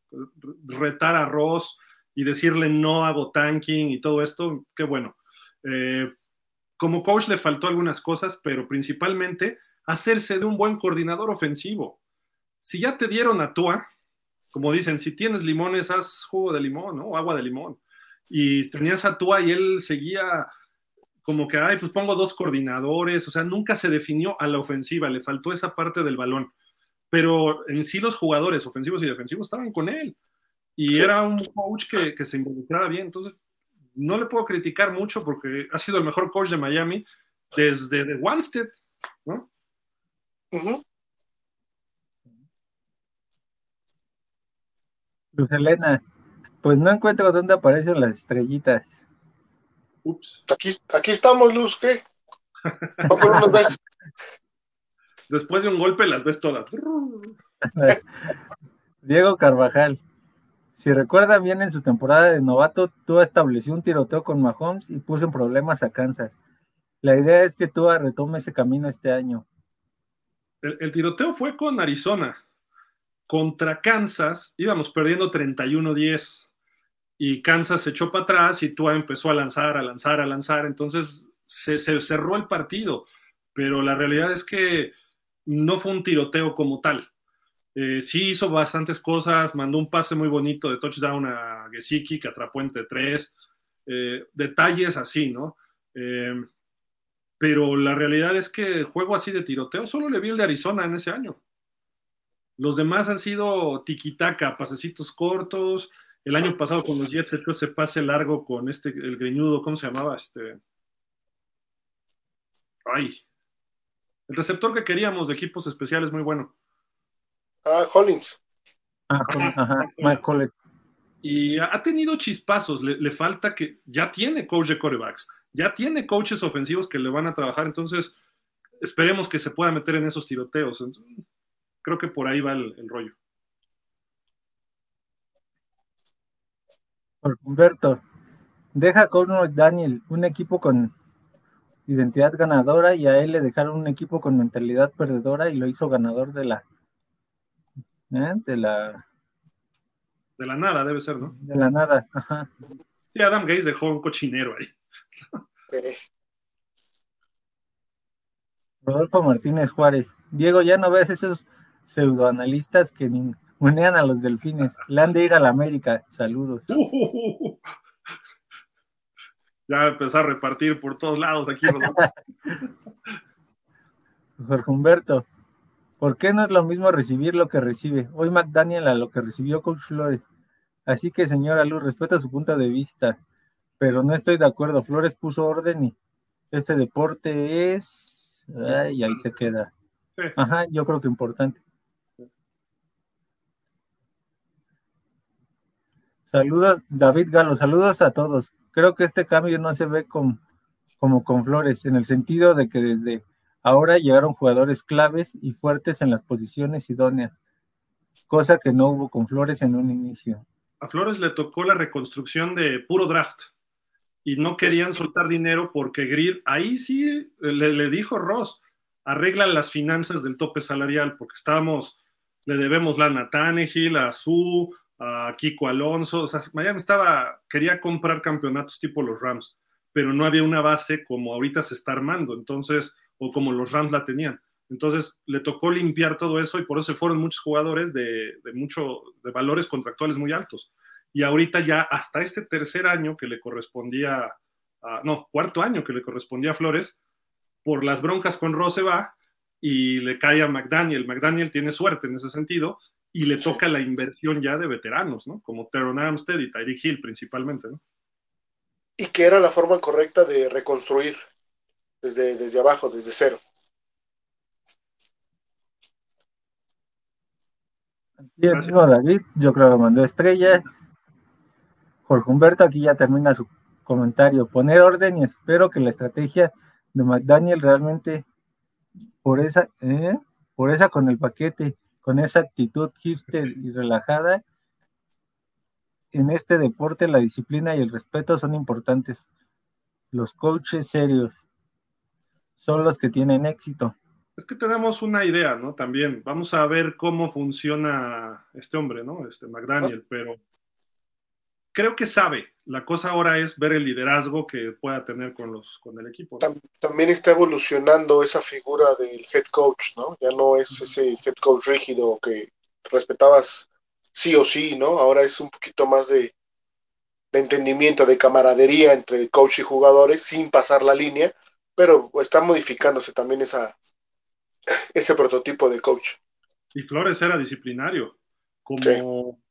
[0.65, 1.77] retar a Ross
[2.15, 5.15] y decirle no hago tanking y todo esto, qué bueno.
[5.63, 6.11] Eh,
[6.75, 9.59] como coach le faltó algunas cosas, pero principalmente
[9.91, 12.01] hacerse de un buen coordinador ofensivo.
[12.59, 13.87] Si ya te dieron a Tua,
[14.51, 17.15] como dicen, si tienes limones, haz jugo de limón, ¿no?
[17.15, 17.79] Agua de limón.
[18.29, 20.47] Y tenías a Tua y él seguía
[21.21, 25.09] como que, ay, pues pongo dos coordinadores, o sea, nunca se definió a la ofensiva,
[25.09, 26.51] le faltó esa parte del balón
[27.09, 30.15] pero en sí los jugadores ofensivos y defensivos estaban con él.
[30.75, 31.85] Y era un coach
[32.15, 33.07] que, se involucraba bien.
[33.07, 33.33] Entonces,
[33.95, 37.03] no le puedo criticar mucho porque ha sido el mejor coach de Miami
[37.55, 38.69] desde de Wanstead,
[39.25, 39.51] ¿no?
[45.33, 46.03] Luz Elena,
[46.61, 49.01] pues no encuentro dónde aparecen las estrellitas.
[50.03, 50.43] Ups.
[50.51, 52.01] Aquí, aquí estamos, Luz, ¿qué?
[53.07, 53.77] ¿Cómo nos ves?
[55.29, 56.65] después de un golpe las ves todas.
[59.01, 59.99] Diego Carvajal.
[60.73, 64.99] Si recuerdan bien, en su temporada de novato, Tua estableció un tiroteo con Mahomes y
[64.99, 66.31] puso en problemas a Kansas.
[67.01, 69.45] La idea es que Tua retome ese camino este año.
[70.61, 72.45] El, tiroteo fue con Arizona.
[73.27, 76.47] Contra Kansas íbamos perdiendo 31-10
[77.17, 80.65] y Kansas se echó para atrás y Tua empezó a lanzar, a lanzar, a lanzar.
[80.65, 83.05] Entonces se cerró el partido.
[83.53, 84.93] Pero la realidad es que
[85.45, 87.09] no fue un tiroteo como tal.
[87.75, 92.27] Eh, sí hizo bastantes cosas, mandó un pase muy bonito de touchdown a Gesicki que
[92.27, 93.35] atrapó entre tres,
[93.85, 95.55] eh, detalles así, ¿no?
[95.93, 96.33] Eh,
[97.39, 100.43] pero la realidad es que el juego así de tiroteo solo le vi el de
[100.43, 101.41] Arizona en ese año.
[102.57, 105.89] Los demás han sido tiquitaca, pasecitos cortos.
[106.23, 109.77] El año pasado con los Jets hecho ese pase largo con este, el greñudo, ¿cómo
[109.77, 110.17] se llamaba?
[110.17, 110.59] Este.
[112.85, 113.17] Ay,
[114.29, 116.55] el receptor que queríamos de equipos especiales, muy bueno.
[117.65, 118.39] Ah, Hollins.
[119.09, 119.21] Ah,
[119.55, 120.51] ajá, Mike
[121.23, 126.43] Y ha tenido chispazos, le, falta que ya tiene coach de corebacks, ya tiene coaches
[126.43, 128.15] ofensivos que le van a trabajar, entonces
[128.81, 130.83] esperemos que se pueda meter en esos tiroteos.
[131.81, 133.13] creo que por ahí va el, rollo.
[137.43, 138.01] Humberto,
[138.73, 140.93] deja con Daniel un equipo con
[141.85, 145.89] identidad ganadora y a él le dejaron un equipo con mentalidad perdedora y lo hizo
[145.89, 146.63] ganador de la
[148.13, 148.33] ¿eh?
[148.45, 149.05] de la
[150.37, 151.35] de la nada debe ser, ¿no?
[151.41, 152.49] De la nada, ajá.
[153.13, 154.67] Sí, Adam Gates dejó un cochinero ahí.
[158.81, 160.15] Rodolfo Martínez Juárez.
[160.31, 161.45] Diego, ya no ves esos
[161.85, 163.09] pseudoanalistas que
[163.59, 164.75] unean a los delfines.
[164.87, 166.05] Le han de ir a la América.
[166.07, 166.63] Saludos.
[169.67, 171.67] ya empezar a repartir por todos lados aquí.
[174.47, 175.25] Jorge Humberto,
[175.99, 178.09] ¿por qué no es lo mismo recibir lo que recibe?
[178.13, 180.21] Hoy McDaniel a lo que recibió Coach Flores.
[180.85, 183.19] Así que, señora Luz, respeta su punto de vista,
[183.79, 184.83] pero no estoy de acuerdo.
[184.83, 185.97] Flores puso orden y
[186.51, 189.73] este deporte es y ahí se queda.
[190.35, 191.61] Ajá, yo creo que importante.
[196.23, 198.53] Saludos, David Galo, saludos a todos.
[198.71, 202.81] Creo que este cambio no se ve como con Flores, en el sentido de que
[202.81, 203.23] desde
[203.63, 207.41] ahora llegaron jugadores claves y fuertes en las posiciones idóneas,
[208.27, 210.45] cosa que no hubo con Flores en un inicio.
[210.81, 213.41] A Flores le tocó la reconstrucción de puro draft
[214.23, 218.61] y no querían soltar dinero porque Greer, ahí sí le, le dijo Ross,
[219.05, 221.97] arreglan las finanzas del tope salarial porque estábamos,
[222.45, 227.79] le debemos la a Tannehill, a Su, a Kiko Alonso, o sea, Miami estaba, quería
[227.79, 229.57] comprar campeonatos tipo los Rams,
[229.93, 233.91] pero no había una base como ahorita se está armando, entonces, o como los Rams
[233.91, 234.39] la tenían.
[234.69, 238.53] Entonces le tocó limpiar todo eso y por eso se fueron muchos jugadores de, de,
[238.53, 240.71] mucho, de valores contractuales muy altos.
[241.13, 244.31] Y ahorita ya hasta este tercer año que le correspondía,
[244.81, 246.99] a, no, cuarto año que le correspondía a Flores,
[247.63, 249.15] por las broncas con Rose va
[249.61, 251.07] y le cae a McDaniel.
[251.07, 252.79] McDaniel tiene suerte en ese sentido
[253.11, 255.41] y le toca la inversión ya de veteranos, ¿no?
[255.41, 257.81] Como Teron Armstead y Tyreek Hill principalmente, ¿no?
[258.95, 261.15] Y que era la forma correcta de reconstruir
[262.01, 263.39] desde, desde abajo, desde cero.
[268.35, 270.61] Bien, David, yo creo que mandó estrella.
[272.09, 273.47] Jorge Humberto aquí ya termina su
[273.83, 274.47] comentario.
[274.47, 276.51] Poner orden y espero que la estrategia
[276.93, 278.25] de McDaniel realmente
[279.21, 280.17] por esa, ¿eh?
[280.55, 284.43] por esa con el paquete con esa actitud hipster y relajada,
[286.11, 289.29] en este deporte la disciplina y el respeto son importantes.
[290.09, 291.45] Los coaches serios
[292.55, 293.95] son los que tienen éxito.
[294.35, 295.75] Es que tenemos una idea, ¿no?
[295.75, 299.27] También vamos a ver cómo funciona este hombre, ¿no?
[299.27, 300.37] Este McDaniel, pero
[301.79, 302.55] creo que sabe.
[302.65, 306.37] La cosa ahora es ver el liderazgo que pueda tener con, los, con el equipo.
[306.37, 310.17] También está evolucionando esa figura del head coach, ¿no?
[310.19, 312.51] Ya no es ese head coach rígido que
[312.91, 313.69] respetabas
[314.11, 314.99] sí o sí, ¿no?
[314.99, 316.35] Ahora es un poquito más de,
[317.31, 321.31] de entendimiento, de camaradería entre coach y jugadores sin pasar la línea,
[321.75, 323.77] pero está modificándose también esa,
[324.93, 326.15] ese prototipo de coach.
[326.73, 328.19] Y Flores era disciplinario,
[328.63, 329.41] como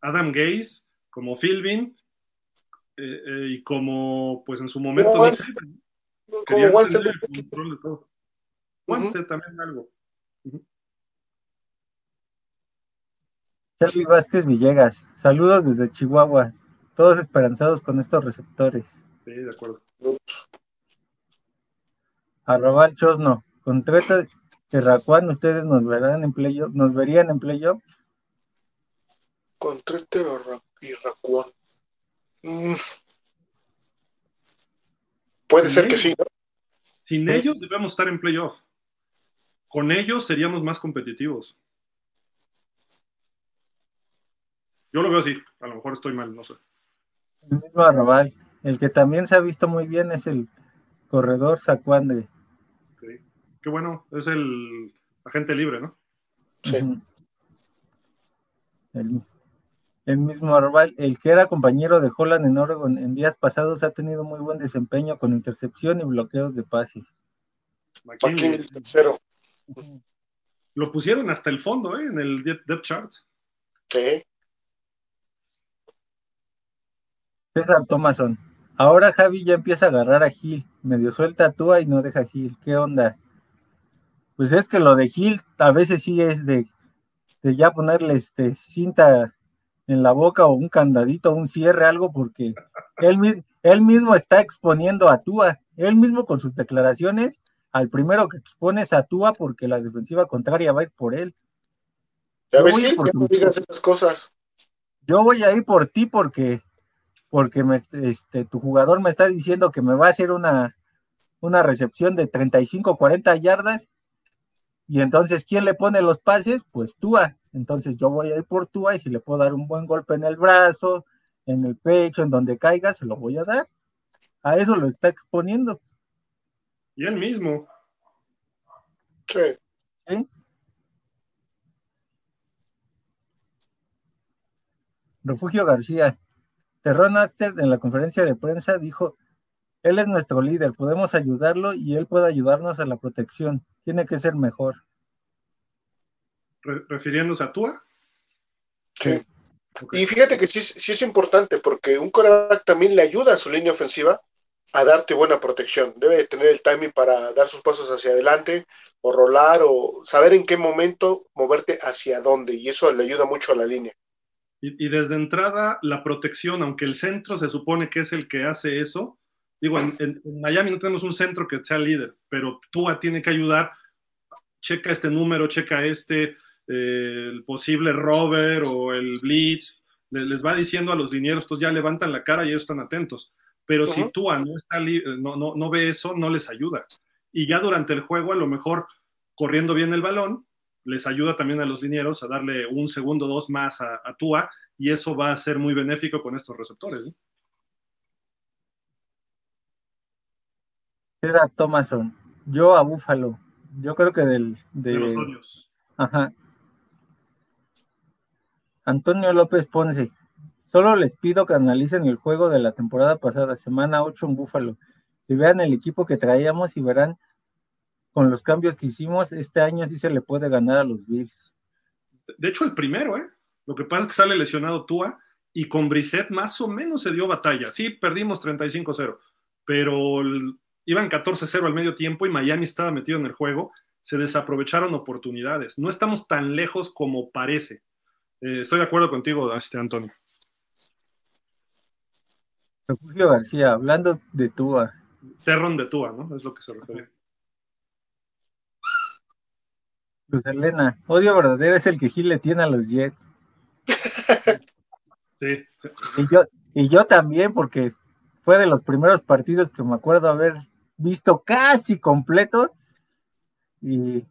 [0.00, 0.85] Adam Gaze
[1.16, 1.94] como Philbin
[2.98, 6.66] eh, eh, y como, pues en su momento, como
[8.86, 9.88] Wanstead, también algo.
[13.80, 16.52] Charlie Vázquez Villegas, saludos desde Chihuahua,
[16.94, 18.84] todos esperanzados con estos receptores.
[19.24, 19.80] Sí, de acuerdo.
[22.44, 24.26] Arrobal Chosno, con Treta
[24.70, 27.82] de Racuán, ustedes nos verán en playoff, nos verían en playoff.
[29.66, 31.46] Con de y Racuón.
[32.44, 32.74] Mm.
[35.48, 36.14] Puede ser que sí,
[37.04, 38.60] Sin ellos debemos estar en playoff.
[39.66, 41.58] Con ellos seríamos más competitivos.
[44.92, 46.54] Yo lo veo así, a lo mejor estoy mal, no sé.
[47.50, 48.32] El mismo Arrabal.
[48.62, 50.48] El que también se ha visto muy bien es el
[51.08, 52.28] corredor Sacuande.
[53.00, 55.92] Qué bueno, es el agente libre, ¿no?
[56.62, 56.76] Sí.
[58.92, 59.22] el,
[60.06, 63.90] el mismo Arbal, el que era compañero de Holland en Oregon en días pasados, ha
[63.90, 67.02] tenido muy buen desempeño con intercepción y bloqueos de pase.
[68.22, 69.18] el tercero.
[70.74, 72.04] Lo pusieron hasta el fondo, ¿eh?
[72.04, 73.12] En el depth chart.
[73.88, 74.22] Sí.
[77.52, 78.38] César Thomason.
[78.76, 80.66] Ahora Javi ya empieza a agarrar a Gil.
[80.82, 82.56] Medio suelta a Tua y no deja a Gil.
[82.62, 83.16] ¿Qué onda?
[84.36, 86.68] Pues es que lo de Gil a veces sí es de,
[87.42, 89.35] de ya ponerle este cinta
[89.86, 92.54] en la boca o un candadito, un cierre, algo, porque
[92.98, 97.42] él, él mismo está exponiendo a Tua, él mismo con sus declaraciones,
[97.72, 101.34] al primero que expones a Tua porque la defensiva contraria va a ir por él.
[102.52, 104.32] Ya ves que no digas esas cosas.
[105.06, 106.62] Yo voy a ir por ti porque,
[107.28, 110.76] porque me, este, tu jugador me está diciendo que me va a hacer una,
[111.40, 113.90] una recepción de 35, 40 yardas.
[114.88, 116.62] Y entonces, ¿quién le pone los pases?
[116.70, 117.36] Pues Tua.
[117.56, 120.14] Entonces yo voy a ir por Tua y si le puedo dar un buen golpe
[120.14, 121.06] en el brazo,
[121.46, 123.66] en el pecho, en donde caiga, se lo voy a dar.
[124.42, 125.80] A eso lo está exponiendo.
[126.96, 127.66] Y él mismo.
[129.26, 130.28] Sí.
[135.24, 136.18] Refugio García.
[136.82, 139.16] Terron Aster en la conferencia de prensa dijo,
[139.82, 143.64] él es nuestro líder, podemos ayudarlo y él puede ayudarnos a la protección.
[143.82, 144.85] Tiene que ser mejor
[146.88, 147.84] refiriéndose a Tua.
[149.00, 149.20] Sí.
[149.92, 153.50] Y fíjate que sí, sí, es importante porque un coreback también le ayuda a su
[153.50, 154.20] línea ofensiva
[154.72, 155.94] a darte buena protección.
[155.96, 158.66] Debe tener el timing para dar sus pasos hacia adelante
[159.00, 162.54] o rolar o saber en qué momento moverte hacia dónde.
[162.54, 163.92] Y eso le ayuda mucho a la línea.
[164.60, 168.80] Y, desde entrada, la protección, aunque el centro se supone que es el que hace
[168.80, 169.18] eso,
[169.60, 173.70] digo, en, Miami no tenemos un centro que sea líder, pero Tua tiene que ayudar,
[174.60, 176.36] checa este número, checa este,
[176.68, 181.72] eh, el posible rover o el blitz, les va diciendo a los linieros, entonces ya
[181.72, 183.32] levantan la cara y ellos están atentos.
[183.64, 184.80] Pero si Tua no, está
[185.18, 186.86] no, no, no ve eso, no les ayuda.
[187.32, 188.86] Y ya durante el juego, a lo mejor
[189.34, 190.46] corriendo bien el balón,
[190.84, 194.90] les ayuda también a los linieros a darle un segundo, dos más a, Tua, y
[194.90, 197.10] eso va a ser muy benéfico con estos receptores.
[201.20, 203.40] Era Thomason, yo a Búfalo,
[203.80, 204.56] yo creo que del...
[204.72, 205.70] De, de los odios.
[205.96, 206.32] Ajá.
[208.86, 210.12] Antonio López Ponce,
[210.64, 214.76] solo les pido que analicen el juego de la temporada pasada, semana 8 en Búfalo,
[215.26, 217.18] y vean el equipo que traíamos y verán
[218.12, 221.52] con los cambios que hicimos, este año sí se le puede ganar a los Bills.
[222.38, 223.28] De hecho, el primero, ¿eh?
[223.66, 225.18] Lo que pasa es que sale lesionado Tua
[225.52, 227.72] y con Brissett más o menos se dio batalla.
[227.72, 229.18] Sí, perdimos 35-0,
[229.64, 230.22] pero
[230.84, 233.72] iban 14-0 al medio tiempo y Miami estaba metido en el juego.
[234.00, 235.76] Se desaprovecharon oportunidades.
[235.76, 237.82] No estamos tan lejos como parece.
[238.40, 240.12] Eh, estoy de acuerdo contigo, este, Antonio.
[242.86, 244.94] Refugio García, hablando de Tua.
[245.44, 246.36] Terron de Tua, ¿no?
[246.36, 247.10] Es lo que se refiere.
[250.28, 253.16] Luz Elena, odio verdadero es el que Gil le tiene a los Jets.
[255.38, 255.62] Sí.
[256.16, 257.92] Y yo, y yo también, porque
[258.40, 260.54] fue de los primeros partidos que me acuerdo haber
[260.96, 262.72] visto casi completo.
[263.82, 264.26] Y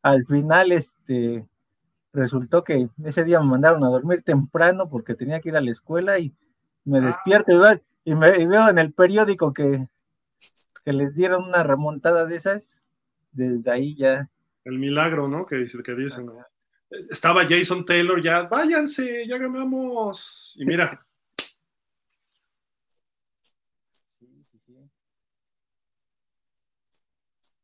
[0.00, 1.48] al final, este
[2.14, 5.70] resultó que ese día me mandaron a dormir temprano porque tenía que ir a la
[5.70, 6.32] escuela y
[6.84, 7.02] me ah.
[7.02, 7.52] despierto
[8.04, 9.88] y, me, y veo en el periódico que,
[10.84, 12.82] que les dieron una remontada de esas.
[13.32, 14.30] Desde ahí ya
[14.64, 15.44] el milagro, ¿no?
[15.46, 16.30] Que, que dicen.
[17.10, 20.54] Estaba Jason Taylor ya, váyanse, ya ganamos.
[20.58, 21.04] Y mira.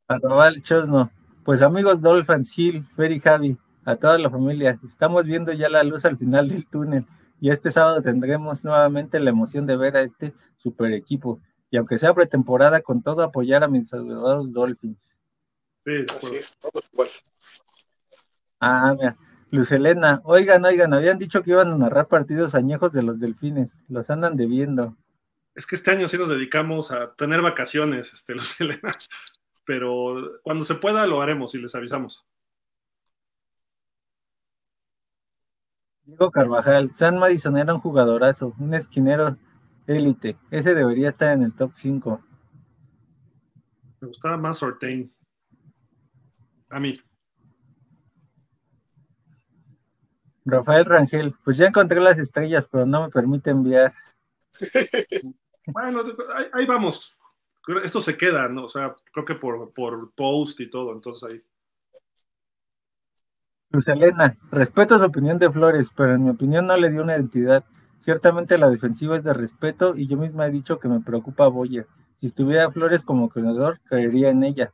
[0.08, 1.10] Arrobal Chosno.
[1.44, 6.04] Pues amigos Dolphins, Hill, Ferry Javi, a toda la familia, estamos viendo ya la luz
[6.04, 7.06] al final del túnel
[7.40, 11.98] y este sábado tendremos nuevamente la emoción de ver a este super equipo y aunque
[11.98, 15.18] sea pretemporada, con todo apoyar a mis saludados Dolphins.
[15.84, 17.08] Sí, Así es, todos igual.
[18.58, 19.16] Ah, mira.
[19.52, 23.82] Luz Elena, oigan, oigan, habían dicho que iban a narrar partidos añejos de los delfines,
[23.88, 24.96] los andan debiendo.
[25.56, 28.96] Es que este año sí nos dedicamos a tener vacaciones, este, Luz Elena,
[29.64, 32.24] pero cuando se pueda lo haremos y les avisamos.
[36.10, 39.36] Diego Carvajal, San Madison era un jugadorazo, un esquinero
[39.86, 42.20] élite, ese debería estar en el top 5.
[44.00, 45.12] Me gustaba más Ortain.
[46.68, 47.00] A mí.
[50.44, 53.92] Rafael Rangel, pues ya encontré las estrellas, pero no me permite enviar.
[55.68, 56.00] bueno,
[56.52, 57.16] ahí, vamos.
[57.84, 58.64] Esto se queda, ¿no?
[58.64, 61.42] O sea, creo que por, por post y todo, entonces ahí.
[63.70, 67.16] Luz Elena, respeto su opinión de Flores, pero en mi opinión no le dio una
[67.16, 67.64] identidad.
[68.00, 71.86] Ciertamente la defensiva es de respeto y yo misma he dicho que me preocupa Boyer.
[72.14, 74.72] Si estuviera Flores como creador, creería en ella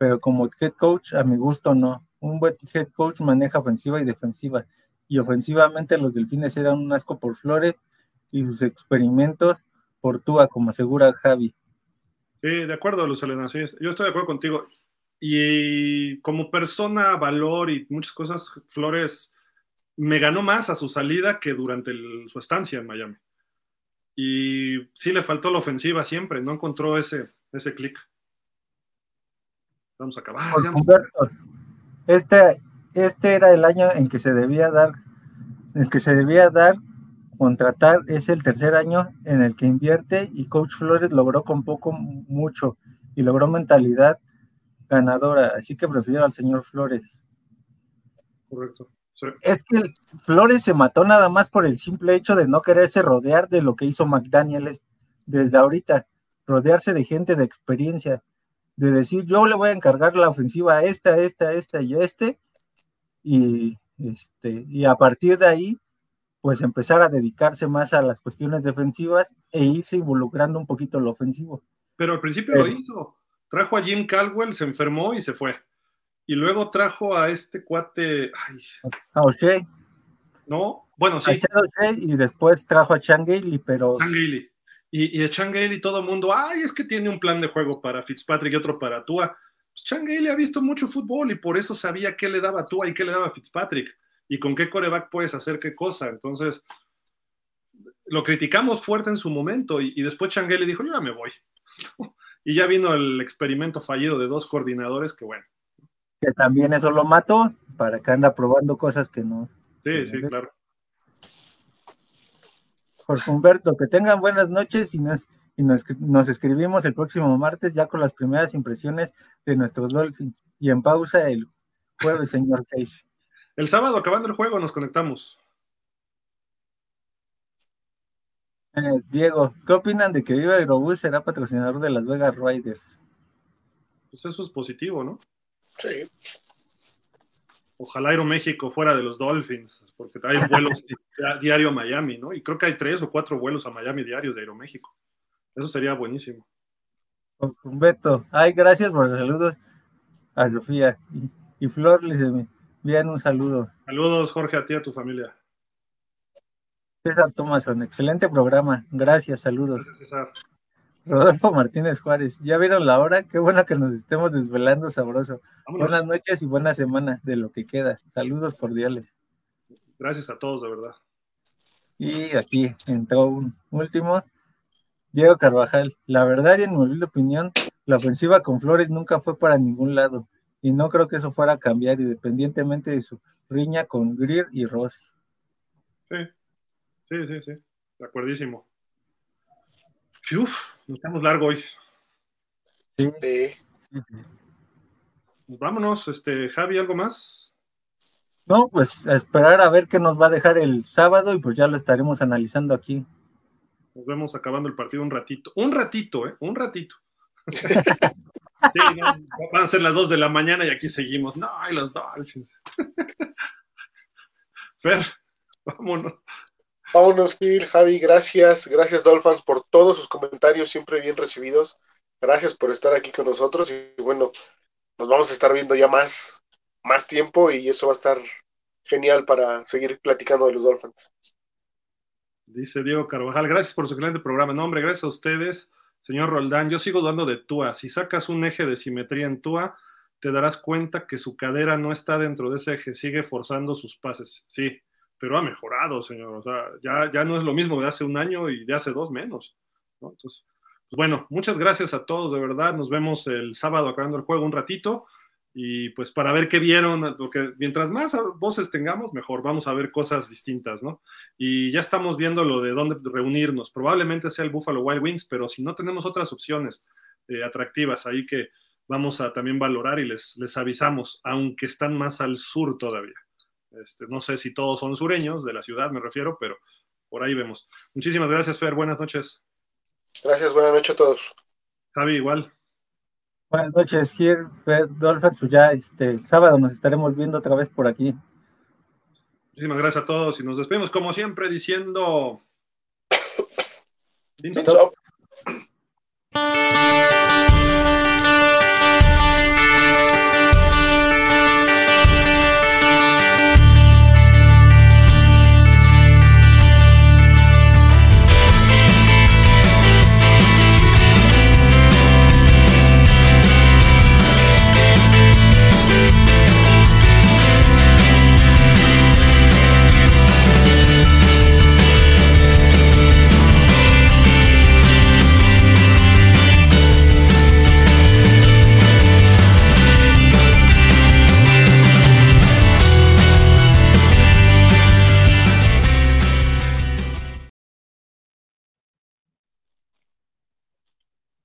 [0.00, 2.06] pero como head coach, a mi gusto no.
[2.20, 4.64] Un buen head coach maneja ofensiva y defensiva,
[5.08, 7.82] y ofensivamente los delfines eran un asco por Flores
[8.30, 9.66] y sus experimentos
[10.00, 11.54] por Tua, como asegura Javi.
[12.40, 14.68] Sí, de acuerdo, Luz Elena, sí, yo estoy de acuerdo contigo.
[15.20, 19.34] Y como persona, valor y muchas cosas, Flores
[19.96, 21.92] me ganó más a su salida que durante
[22.28, 23.16] su estancia en Miami.
[24.16, 27.98] Y sí le faltó la ofensiva siempre, no encontró ese, ese clic.
[29.98, 30.54] Vamos a acabar.
[32.06, 32.62] este,
[32.94, 34.94] este era el año en que se debía dar,
[35.74, 36.76] en que se debía dar,
[37.36, 41.92] contratar, es el tercer año en el que invierte y Coach Flores logró con poco
[41.92, 42.78] mucho
[43.14, 44.18] y logró mentalidad
[44.90, 47.20] ganadora, así que prefiero al señor Flores.
[48.48, 48.90] Correcto.
[49.42, 49.82] Es que
[50.24, 53.76] Flores se mató nada más por el simple hecho de no quererse rodear de lo
[53.76, 54.78] que hizo McDaniel
[55.26, 56.06] desde ahorita,
[56.46, 58.22] rodearse de gente de experiencia
[58.80, 61.82] de decir yo le voy a encargar la ofensiva a esta, a esta, a esta
[61.82, 62.40] y a este,
[63.22, 65.78] y, este, y a partir de ahí,
[66.40, 71.10] pues empezar a dedicarse más a las cuestiones defensivas e irse involucrando un poquito lo
[71.10, 71.62] ofensivo.
[71.96, 73.16] Pero al principio lo hizo.
[73.50, 75.56] Trajo a Jim Caldwell, se enfermó y se fue.
[76.24, 78.30] Y luego trajo a este cuate.
[79.12, 79.66] A O'Shea.
[80.46, 81.40] No, bueno, sí.
[81.96, 83.26] y después trajo a Chang
[83.66, 83.98] pero.
[83.98, 84.48] Chang Y,
[84.90, 88.52] y de todo el mundo, ay, es que tiene un plan de juego para Fitzpatrick
[88.52, 89.36] y otro para Tua.
[89.72, 92.88] Pues Changale ha visto mucho fútbol y por eso sabía qué le daba a Tua
[92.88, 93.88] y qué le daba a Fitzpatrick
[94.28, 96.08] y con qué coreback puedes hacer qué cosa.
[96.08, 96.62] Entonces,
[98.06, 101.30] lo criticamos fuerte en su momento y, y después Changale dijo, yo ya me voy.
[102.44, 105.44] y ya vino el experimento fallido de dos coordinadores que bueno.
[106.20, 109.48] Que también eso lo mató, para que anda probando cosas que no.
[109.84, 110.52] Sí, sí, claro.
[113.06, 115.20] Jorge Humberto, que tengan buenas noches y nos,
[115.56, 119.12] y nos, nos, escribimos el próximo martes ya con las primeras impresiones
[119.46, 120.44] de nuestros Dolphins.
[120.58, 121.46] Y en pausa el
[122.00, 123.04] jueves, señor Cage.
[123.56, 125.39] El sábado, acabando el juego, nos conectamos.
[128.74, 132.98] Eh, Diego, ¿qué opinan de que Viva Aerobús será patrocinador de Las Vegas Riders?
[134.10, 135.18] Pues eso es positivo, ¿no?
[135.78, 136.08] Sí.
[137.78, 140.84] Ojalá Aeroméxico fuera de los Dolphins, porque hay vuelos
[141.40, 142.32] diario a Miami, ¿no?
[142.32, 144.94] Y creo que hay tres o cuatro vuelos a Miami diarios de Aeroméxico.
[145.54, 146.46] Eso sería buenísimo.
[147.64, 149.56] Humberto, ay, gracias por los saludos
[150.34, 150.98] a Sofía.
[151.12, 153.70] Y, y Flor les envían un saludo.
[153.86, 155.34] Saludos, Jorge, a ti y a tu familia.
[157.02, 158.84] César Thomason, excelente programa.
[158.90, 159.76] Gracias, saludos.
[159.76, 160.32] Gracias, César.
[161.06, 163.22] Rodolfo Martínez Juárez, ¿ya vieron la hora?
[163.22, 165.40] Qué bueno que nos estemos desvelando sabroso.
[165.66, 165.88] Vámonos.
[165.88, 168.00] Buenas noches y buena semana de lo que queda.
[168.06, 169.14] Saludos cordiales.
[169.98, 170.94] Gracias a todos, de verdad.
[171.96, 174.22] Y aquí entró un último.
[175.12, 177.50] Diego Carvajal, la verdad y en mi humilde opinión,
[177.86, 180.28] la ofensiva con Flores nunca fue para ningún lado
[180.60, 184.66] y no creo que eso fuera a cambiar independientemente de su riña con Greer y
[184.66, 185.14] Ross.
[186.10, 186.16] Sí,
[187.10, 187.64] sí, sí, sí,
[187.98, 188.66] de acuerdísimo.
[190.36, 190.56] Uf,
[190.86, 191.64] nos estamos largo hoy.
[192.96, 193.10] Sí.
[193.20, 194.00] sí.
[195.46, 197.52] Pues vámonos, este, Javi, ¿algo más?
[198.46, 201.56] No, pues a esperar a ver qué nos va a dejar el sábado y pues
[201.56, 203.04] ya lo estaremos analizando aquí.
[203.94, 205.52] Nos vemos acabando el partido un ratito.
[205.56, 206.34] Un ratito, ¿eh?
[206.40, 206.96] Un ratito.
[207.48, 209.06] sí, no,
[209.52, 211.36] van a ser las 2 de la mañana y aquí seguimos.
[211.36, 212.52] No, hay los Dolphins.
[214.78, 215.04] Fer,
[215.64, 216.14] vámonos.
[216.92, 218.66] Vámonos, Gil, Javi, gracias.
[218.66, 221.78] Gracias, Dolphins, por todos sus comentarios, siempre bien recibidos.
[222.20, 223.70] Gracias por estar aquí con nosotros.
[223.70, 224.32] Y bueno,
[224.98, 226.42] nos vamos a estar viendo ya más,
[226.82, 228.18] más tiempo y eso va a estar
[228.84, 231.12] genial para seguir platicando de los Dolphins.
[232.46, 234.52] Dice Diego Carvajal, gracias por su excelente programa.
[234.52, 235.70] No, hombre, gracias a ustedes,
[236.02, 236.68] señor Roldán.
[236.68, 237.74] Yo sigo dando de Tua.
[237.74, 239.76] Si sacas un eje de simetría en Tua,
[240.18, 243.96] te darás cuenta que su cadera no está dentro de ese eje, sigue forzando sus
[243.96, 244.44] pases.
[244.48, 244.80] Sí,
[245.20, 246.34] pero ha mejorado, señor.
[246.34, 248.90] O sea, ya, ya no es lo mismo de hace un año y de hace
[248.92, 249.54] dos menos.
[250.00, 250.08] ¿no?
[250.08, 250.42] Entonces,
[250.88, 252.74] pues bueno, muchas gracias a todos, de verdad.
[252.74, 255.04] Nos vemos el sábado acabando el juego un ratito.
[255.52, 259.90] Y pues para ver qué vieron, porque mientras más voces tengamos, mejor, vamos a ver
[259.90, 261.02] cosas distintas, ¿no?
[261.36, 263.70] Y ya estamos viendo lo de dónde reunirnos.
[263.70, 266.86] Probablemente sea el Buffalo Wild Wings, pero si no tenemos otras opciones
[267.28, 268.48] eh, atractivas ahí que
[268.88, 273.14] vamos a también valorar y les, les avisamos, aunque están más al sur todavía.
[273.72, 276.56] Este, no sé si todos son sureños, de la ciudad me refiero, pero
[277.08, 277.68] por ahí vemos.
[277.94, 278.74] Muchísimas gracias, Fer.
[278.74, 279.42] Buenas noches.
[280.24, 281.34] Gracias, buenas noches a todos.
[281.92, 282.52] Javi, igual.
[283.48, 285.38] Buenas noches, here, Fer Dolphins.
[285.38, 288.14] Pues ya este el sábado nos estaremos viendo otra vez por aquí.
[289.52, 292.44] Muchísimas gracias a todos y nos despedimos como siempre diciendo.